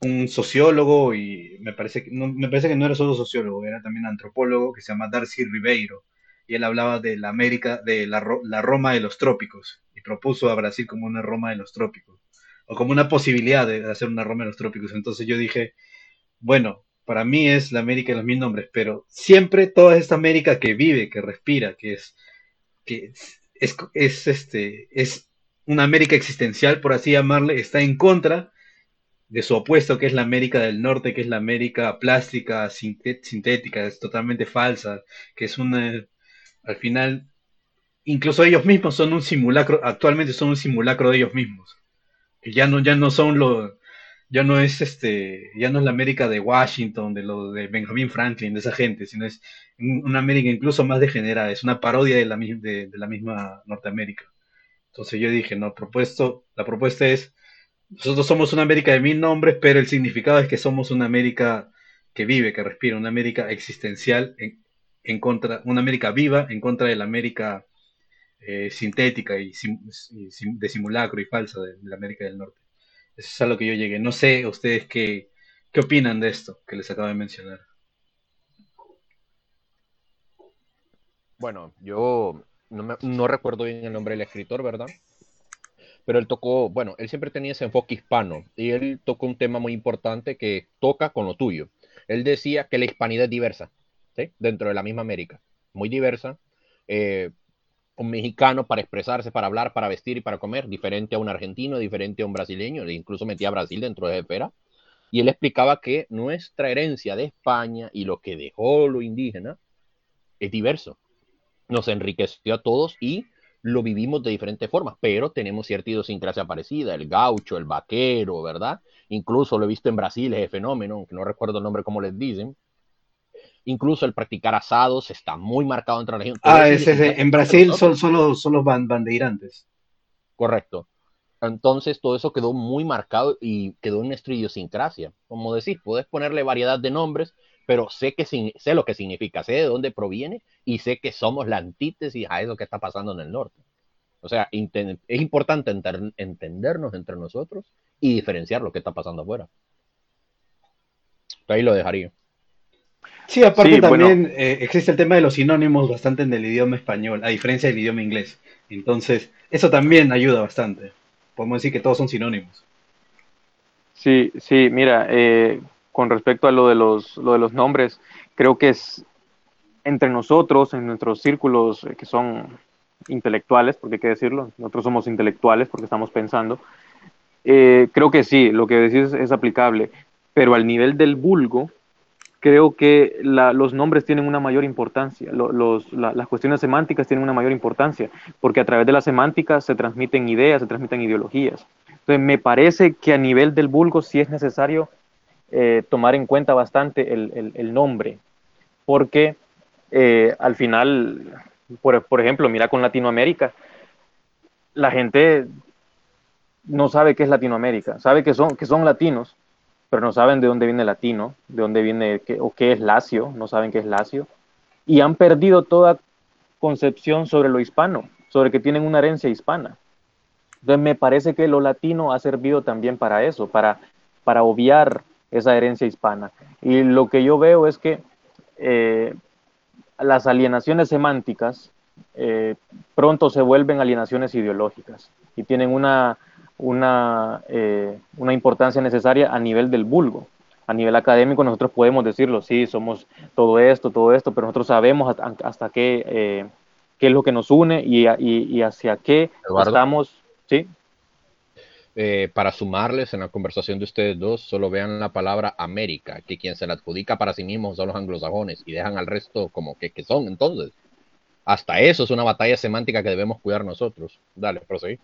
un 0.00 0.28
sociólogo 0.28 1.14
y 1.14 1.58
me 1.60 1.72
parece 1.72 2.04
que 2.04 2.10
no, 2.10 2.28
me 2.28 2.48
parece 2.48 2.68
que 2.68 2.76
no 2.76 2.86
era 2.86 2.94
solo 2.94 3.14
sociólogo, 3.14 3.64
era 3.66 3.82
también 3.82 4.06
antropólogo 4.06 4.72
que 4.72 4.80
se 4.80 4.92
llama 4.92 5.08
Darcy 5.10 5.44
Ribeiro 5.44 6.04
y 6.46 6.54
él 6.54 6.64
hablaba 6.64 7.00
de 7.00 7.16
la 7.16 7.28
América, 7.28 7.80
de 7.84 8.06
la, 8.06 8.24
la 8.44 8.62
Roma 8.62 8.92
de 8.92 9.00
los 9.00 9.18
trópicos 9.18 9.82
propuso 10.02 10.50
a 10.50 10.54
Brasil 10.54 10.86
como 10.86 11.06
una 11.06 11.22
Roma 11.22 11.50
de 11.50 11.56
los 11.56 11.72
trópicos 11.72 12.20
o 12.66 12.76
como 12.76 12.92
una 12.92 13.08
posibilidad 13.08 13.66
de 13.66 13.90
hacer 13.90 14.08
una 14.08 14.24
Roma 14.24 14.44
en 14.44 14.48
los 14.48 14.56
trópicos. 14.56 14.92
Entonces 14.92 15.26
yo 15.26 15.36
dije, 15.36 15.74
bueno, 16.38 16.84
para 17.04 17.24
mí 17.24 17.48
es 17.48 17.72
la 17.72 17.80
América 17.80 18.12
de 18.12 18.16
los 18.18 18.24
mil 18.24 18.38
nombres, 18.38 18.70
pero 18.72 19.04
siempre 19.08 19.66
toda 19.66 19.96
esta 19.96 20.14
América 20.14 20.60
que 20.60 20.74
vive, 20.74 21.10
que 21.10 21.20
respira, 21.20 21.74
que 21.76 21.94
es, 21.94 22.14
que 22.84 23.12
es, 23.54 23.76
es, 23.94 24.26
este, 24.28 24.88
es 24.92 25.28
una 25.66 25.82
América 25.82 26.14
existencial, 26.14 26.80
por 26.80 26.92
así 26.92 27.10
llamarle, 27.12 27.56
está 27.56 27.80
en 27.80 27.96
contra 27.96 28.52
de 29.28 29.42
su 29.42 29.54
opuesto, 29.54 29.98
que 29.98 30.06
es 30.06 30.12
la 30.12 30.22
América 30.22 30.60
del 30.60 30.82
Norte, 30.82 31.14
que 31.14 31.20
es 31.20 31.26
la 31.26 31.36
América 31.36 31.98
plástica, 31.98 32.68
sintética, 32.70 33.84
es 33.84 34.00
totalmente 34.00 34.46
falsa, 34.46 35.02
que 35.36 35.44
es 35.44 35.58
una, 35.58 36.06
al 36.64 36.76
final, 36.76 37.28
incluso 38.12 38.44
ellos 38.44 38.64
mismos 38.64 38.94
son 38.96 39.12
un 39.12 39.22
simulacro, 39.22 39.80
actualmente 39.84 40.32
son 40.32 40.50
un 40.50 40.56
simulacro 40.56 41.10
de 41.10 41.18
ellos 41.18 41.34
mismos, 41.34 41.76
ya 42.42 42.66
no, 42.66 42.80
ya 42.80 42.96
no 42.96 43.10
son 43.10 43.38
lo, 43.38 43.78
ya 44.28 44.44
no 44.44 44.60
es 44.60 44.80
este, 44.80 45.50
ya 45.56 45.70
no 45.70 45.78
es 45.80 45.84
la 45.84 45.90
América 45.90 46.28
de 46.28 46.40
Washington, 46.40 47.14
de 47.14 47.22
lo 47.22 47.52
de 47.52 47.66
Benjamin 47.68 48.10
Franklin, 48.10 48.54
de 48.54 48.60
esa 48.60 48.72
gente, 48.72 49.06
sino 49.06 49.26
es 49.26 49.40
una 49.78 50.20
América 50.20 50.48
incluso 50.48 50.84
más 50.84 51.00
degenerada, 51.00 51.50
es 51.50 51.64
una 51.64 51.80
parodia 51.80 52.16
de 52.16 52.26
la, 52.26 52.36
de 52.36 52.90
la 52.94 53.06
misma 53.06 53.62
Norteamérica. 53.66 54.24
Entonces 54.92 55.20
yo 55.20 55.30
dije, 55.30 55.56
no, 55.56 55.74
propuesto, 55.74 56.46
la 56.56 56.64
propuesta 56.64 57.06
es 57.06 57.32
nosotros 57.90 58.26
somos 58.26 58.52
una 58.52 58.62
América 58.62 58.92
de 58.92 59.00
mil 59.00 59.20
nombres, 59.20 59.56
pero 59.60 59.80
el 59.80 59.88
significado 59.88 60.38
es 60.38 60.46
que 60.48 60.56
somos 60.56 60.92
una 60.92 61.06
América 61.06 61.72
que 62.14 62.24
vive, 62.24 62.52
que 62.52 62.62
respira, 62.62 62.96
una 62.96 63.08
América 63.08 63.50
existencial 63.50 64.36
en, 65.02 65.20
contra, 65.20 65.60
una 65.64 65.80
América 65.80 66.12
viva 66.12 66.46
en 66.50 66.60
contra 66.60 66.86
de 66.86 66.94
la 66.94 67.04
América 67.04 67.66
eh, 68.40 68.70
sintética 68.70 69.38
y, 69.38 69.52
de 69.52 70.68
simulacro 70.68 71.20
y 71.20 71.26
falsa 71.26 71.60
de, 71.60 71.76
la 71.82 71.96
América 71.96 72.24
del 72.24 72.38
Norte. 72.38 72.60
Eso 73.16 73.28
es 73.28 73.40
a 73.40 73.46
lo 73.46 73.58
que 73.58 73.66
yo 73.66 73.74
llegué. 73.74 73.98
No 73.98 74.12
sé 74.12 74.46
ustedes 74.46 74.86
qué, 74.86 75.30
qué 75.72 75.80
opinan 75.80 76.20
de 76.20 76.28
esto 76.28 76.60
que 76.66 76.76
les 76.76 76.90
acabo 76.90 77.08
de 77.08 77.14
mencionar. 77.14 77.60
Bueno, 81.38 81.74
yo 81.80 82.44
no, 82.68 82.98
no 83.00 83.28
recuerdo 83.28 83.64
bien 83.64 83.84
el 83.84 83.92
nombre 83.92 84.12
del 84.12 84.22
escritor, 84.22 84.62
¿verdad? 84.62 84.88
pero 86.04 86.18
él 86.18 86.26
tocó, 86.26 86.68
bueno, 86.70 86.94
él 86.98 87.08
siempre 87.08 87.30
tenía 87.30 87.52
ese 87.52 87.64
enfoque 87.64 87.94
hispano 87.94 88.44
y 88.56 88.70
él 88.70 89.00
tocó 89.04 89.26
un 89.26 89.36
tema 89.36 89.58
muy 89.58 89.72
importante 89.72 90.36
que 90.36 90.66
toca 90.80 91.10
con 91.10 91.26
lo 91.26 91.36
tuyo. 91.36 91.68
Él 92.08 92.24
decía 92.24 92.66
que 92.68 92.78
la 92.78 92.84
hispanidad 92.84 93.24
es 93.24 93.30
diversa, 93.30 93.70
¿sí? 94.16 94.32
Dentro 94.38 94.68
de 94.68 94.74
la 94.74 94.82
misma 94.82 95.02
América, 95.02 95.40
muy 95.72 95.88
diversa. 95.88 96.38
Eh, 96.88 97.30
un 98.00 98.08
mexicano 98.10 98.66
para 98.66 98.80
expresarse, 98.80 99.30
para 99.30 99.46
hablar, 99.46 99.74
para 99.74 99.86
vestir 99.88 100.16
y 100.16 100.20
para 100.22 100.38
comer, 100.38 100.68
diferente 100.68 101.16
a 101.16 101.18
un 101.18 101.28
argentino, 101.28 101.78
diferente 101.78 102.22
a 102.22 102.26
un 102.26 102.32
brasileño, 102.32 102.84
e 102.84 102.94
incluso 102.94 103.26
metía 103.26 103.48
a 103.48 103.50
Brasil 103.50 103.78
dentro 103.78 104.08
de 104.08 104.20
esfera. 104.20 104.52
Y 105.10 105.20
él 105.20 105.28
explicaba 105.28 105.82
que 105.82 106.06
nuestra 106.08 106.70
herencia 106.70 107.14
de 107.14 107.24
España 107.24 107.90
y 107.92 108.06
lo 108.06 108.18
que 108.18 108.36
dejó 108.36 108.88
lo 108.88 109.02
indígena 109.02 109.58
es 110.38 110.50
diverso. 110.50 110.96
Nos 111.68 111.88
enriqueció 111.88 112.54
a 112.54 112.62
todos 112.62 112.96
y 113.00 113.26
lo 113.60 113.82
vivimos 113.82 114.22
de 114.22 114.30
diferentes 114.30 114.70
formas, 114.70 114.94
pero 114.98 115.30
tenemos 115.30 115.66
cierta 115.66 115.90
idiosincrasia 115.90 116.46
parecida, 116.46 116.94
el 116.94 117.06
gaucho, 117.06 117.58
el 117.58 117.66
vaquero, 117.66 118.40
¿verdad? 118.40 118.80
Incluso 119.10 119.58
lo 119.58 119.66
he 119.66 119.68
visto 119.68 119.90
en 119.90 119.96
Brasil, 119.96 120.32
ese 120.32 120.48
fenómeno, 120.48 120.94
aunque 120.94 121.14
no 121.14 121.22
recuerdo 121.22 121.58
el 121.58 121.64
nombre 121.64 121.84
como 121.84 122.00
les 122.00 122.18
dicen. 122.18 122.56
Incluso 123.64 124.06
el 124.06 124.14
practicar 124.14 124.54
asados 124.54 125.10
está 125.10 125.36
muy 125.36 125.64
marcado 125.64 126.00
entre 126.00 126.12
la 126.12 126.18
región. 126.18 126.38
Ah, 126.42 126.68
ese, 126.68 127.20
en 127.20 127.30
Brasil 127.30 127.72
son 127.74 127.96
solo, 127.96 128.34
solo 128.34 128.62
bandeirantes. 128.62 129.66
Correcto. 130.34 130.88
Entonces 131.40 132.00
todo 132.00 132.16
eso 132.16 132.32
quedó 132.32 132.52
muy 132.52 132.84
marcado 132.84 133.38
y 133.40 133.72
quedó 133.80 134.02
en 134.02 134.08
nuestra 134.08 134.34
idiosincrasia. 134.34 135.12
Como 135.26 135.54
decir, 135.54 135.80
puedes 135.82 136.06
ponerle 136.06 136.42
variedad 136.42 136.78
de 136.78 136.90
nombres, 136.90 137.34
pero 137.66 137.88
sé, 137.88 138.14
que, 138.14 138.24
sé 138.24 138.74
lo 138.74 138.84
que 138.84 138.94
significa, 138.94 139.42
sé 139.42 139.52
de 139.52 139.64
dónde 139.64 139.90
proviene 139.90 140.42
y 140.64 140.78
sé 140.78 140.98
que 140.98 141.12
somos 141.12 141.46
la 141.46 141.58
antítesis 141.58 142.26
a 142.28 142.42
eso 142.42 142.56
que 142.56 142.64
está 142.64 142.78
pasando 142.78 143.12
en 143.12 143.20
el 143.20 143.32
norte. 143.32 143.62
O 144.20 144.28
sea, 144.28 144.48
es 144.52 145.20
importante 145.20 145.70
entendernos 145.70 146.92
entre 146.92 147.16
nosotros 147.16 147.64
y 148.00 148.14
diferenciar 148.14 148.60
lo 148.60 148.70
que 148.70 148.78
está 148.78 148.92
pasando 148.92 149.22
afuera. 149.22 149.48
Ahí 151.48 151.62
lo 151.62 151.72
dejaría. 151.72 152.12
Sí, 153.30 153.44
aparte 153.44 153.80
también 153.80 154.32
eh, 154.36 154.58
existe 154.60 154.90
el 154.90 154.96
tema 154.96 155.14
de 155.14 155.20
los 155.20 155.34
sinónimos 155.34 155.88
bastante 155.88 156.24
en 156.24 156.34
el 156.34 156.44
idioma 156.44 156.74
español, 156.74 157.20
a 157.22 157.28
diferencia 157.28 157.68
del 157.68 157.78
idioma 157.78 158.02
inglés. 158.02 158.40
Entonces, 158.68 159.30
eso 159.52 159.70
también 159.70 160.10
ayuda 160.10 160.40
bastante. 160.40 160.90
Podemos 161.36 161.62
decir 161.62 161.72
que 161.72 161.78
todos 161.78 161.96
son 161.96 162.08
sinónimos. 162.08 162.64
Sí, 163.94 164.32
sí, 164.36 164.68
mira, 164.72 165.06
eh, 165.10 165.60
con 165.92 166.10
respecto 166.10 166.48
a 166.48 166.50
lo 166.50 166.66
de 166.66 166.74
los, 166.74 167.16
lo 167.18 167.34
de 167.34 167.38
los 167.38 167.52
nombres, 167.52 168.00
creo 168.34 168.58
que 168.58 168.70
es 168.70 169.04
entre 169.84 170.08
nosotros, 170.08 170.74
en 170.74 170.88
nuestros 170.88 171.22
círculos 171.22 171.84
eh, 171.84 171.94
que 171.96 172.06
son 172.06 172.48
intelectuales, 173.06 173.76
porque 173.76 173.94
hay 173.94 174.00
que 174.00 174.08
decirlo, 174.08 174.50
nosotros 174.58 174.82
somos 174.82 175.06
intelectuales 175.06 175.68
porque 175.68 175.84
estamos 175.84 176.10
pensando, 176.10 176.58
eh, 177.44 177.86
creo 177.92 178.10
que 178.10 178.24
sí, 178.24 178.50
lo 178.50 178.66
que 178.66 178.74
decís 178.74 179.12
es, 179.12 179.30
aplicable, 179.30 179.92
pero 180.34 180.54
al 180.54 180.66
nivel 180.66 180.96
del 180.96 181.14
vulgo, 181.14 181.70
creo 182.40 182.74
que 182.74 183.18
los 183.22 183.74
nombres 183.74 184.06
tienen 184.06 184.26
una 184.26 184.40
mayor 184.40 184.64
importancia, 184.64 185.30
las 185.30 186.26
cuestiones 186.26 186.60
semánticas 186.60 187.06
tienen 187.06 187.22
una 187.22 187.34
mayor 187.34 187.52
importancia, 187.52 188.08
porque 188.40 188.60
a 188.60 188.64
través 188.64 188.86
de 188.86 188.92
la 188.92 189.02
semántica 189.02 189.60
se 189.60 189.74
transmiten 189.74 190.28
ideas, 190.28 190.62
se 190.62 190.66
transmiten 190.66 191.02
ideologías. 191.02 191.66
Entonces, 191.86 192.18
me 192.18 192.38
parece 192.38 192.94
que 192.94 193.12
a 193.12 193.18
nivel 193.18 193.54
del 193.54 193.68
vulgo 193.68 194.00
sí 194.00 194.20
es 194.20 194.30
necesario 194.30 194.88
eh, 195.52 195.82
tomar 195.88 196.14
en 196.14 196.26
cuenta 196.26 196.54
bastante 196.54 197.12
el, 197.12 197.74
nombre, 197.74 198.18
porque 198.86 199.36
eh, 199.90 200.34
al 200.38 200.56
final, 200.56 201.42
por, 201.82 202.20
ejemplo, 202.20 202.48
mira 202.48 202.68
con 202.68 202.80
Latinoamérica, 202.80 203.52
la 204.72 204.90
gente 204.90 205.46
no 206.64 206.88
sabe 206.88 207.14
qué 207.14 207.24
es 207.24 207.28
Latinoamérica, 207.28 207.98
sabe 207.98 208.24
que 208.24 208.32
son, 208.32 208.56
que 208.56 208.64
son 208.64 208.84
latinos, 208.86 209.36
pero 209.90 210.02
no 210.02 210.12
saben 210.12 210.40
de 210.40 210.46
dónde 210.46 210.66
viene 210.66 210.84
latino, 210.84 211.34
de 211.48 211.62
dónde 211.62 211.82
viene 211.82 212.22
o 212.38 212.50
qué 212.50 212.72
es 212.72 212.80
lacio, 212.80 213.32
no 213.34 213.48
saben 213.48 213.72
qué 213.72 213.80
es 213.80 213.84
lacio, 213.84 214.28
y 214.86 215.00
han 215.00 215.16
perdido 215.16 215.64
toda 215.64 215.98
concepción 216.60 217.26
sobre 217.26 217.48
lo 217.48 217.58
hispano, 217.58 218.08
sobre 218.28 218.52
que 218.52 218.60
tienen 218.60 218.86
una 218.86 218.98
herencia 218.98 219.28
hispana. 219.28 219.76
Entonces 220.60 220.82
me 220.82 220.94
parece 220.94 221.34
que 221.34 221.48
lo 221.48 221.60
latino 221.60 222.12
ha 222.12 222.18
servido 222.20 222.62
también 222.62 222.98
para 222.98 223.24
eso, 223.24 223.48
para, 223.48 223.80
para 224.22 224.44
obviar 224.44 225.02
esa 225.30 225.56
herencia 225.56 225.86
hispana. 225.86 226.30
Y 226.62 226.82
lo 226.82 227.08
que 227.08 227.24
yo 227.24 227.38
veo 227.38 227.66
es 227.66 227.78
que 227.78 228.00
eh, 228.58 229.14
las 229.98 230.26
alienaciones 230.26 230.88
semánticas 230.88 231.72
eh, 232.14 232.54
pronto 232.94 233.30
se 233.30 233.42
vuelven 233.42 233.80
alienaciones 233.80 234.34
ideológicas 234.34 235.10
y 235.34 235.42
tienen 235.42 235.70
una, 235.70 236.18
una, 236.60 237.42
eh, 237.48 237.98
una 238.16 238.32
importancia 238.32 238.80
necesaria 238.80 239.32
a 239.32 239.38
nivel 239.38 239.70
del 239.70 239.84
vulgo. 239.84 240.26
A 240.66 240.74
nivel 240.74 240.94
académico 240.94 241.42
nosotros 241.42 241.72
podemos 241.72 242.04
decirlo, 242.04 242.42
sí, 242.42 242.66
somos 242.66 243.06
todo 243.34 243.58
esto, 243.58 243.90
todo 243.90 244.14
esto, 244.14 244.32
pero 244.32 244.46
nosotros 244.46 244.68
sabemos 244.68 245.16
hasta 245.42 245.70
qué, 245.70 246.46
qué 246.96 247.06
es 247.06 247.12
lo 247.12 247.24
que 247.24 247.32
nos 247.32 247.50
une 247.50 247.82
y, 247.84 248.06
y, 248.06 248.62
hacia 248.62 248.96
qué 248.96 249.30
estamos. 249.58 250.14
¿sí? 250.46 250.68
Eh, 251.96 252.30
para 252.32 252.52
sumarles 252.52 253.14
en 253.14 253.20
la 253.20 253.28
conversación 253.28 253.78
de 253.78 253.84
ustedes 253.84 254.18
dos, 254.18 254.42
solo 254.42 254.70
vean 254.70 255.00
la 255.00 255.08
palabra 255.08 255.54
América, 255.58 256.20
que 256.24 256.38
quien 256.38 256.54
se 256.54 256.66
la 256.66 256.74
adjudica 256.74 257.18
para 257.18 257.32
sí 257.32 257.42
mismos 257.42 257.76
son 257.76 257.88
los 257.88 257.96
anglosajones 257.96 258.62
y 258.64 258.72
dejan 258.72 258.96
al 258.96 259.08
resto 259.08 259.48
como 259.48 259.76
que, 259.76 259.90
que 259.90 260.04
son. 260.04 260.28
Entonces, 260.28 260.72
hasta 261.44 261.80
eso 261.80 262.04
es 262.04 262.10
una 262.10 262.22
batalla 262.22 262.56
semántica 262.56 263.02
que 263.02 263.08
debemos 263.08 263.40
cuidar 263.40 263.64
nosotros. 263.64 264.20
Dale, 264.36 264.60
proseguir. 264.60 265.00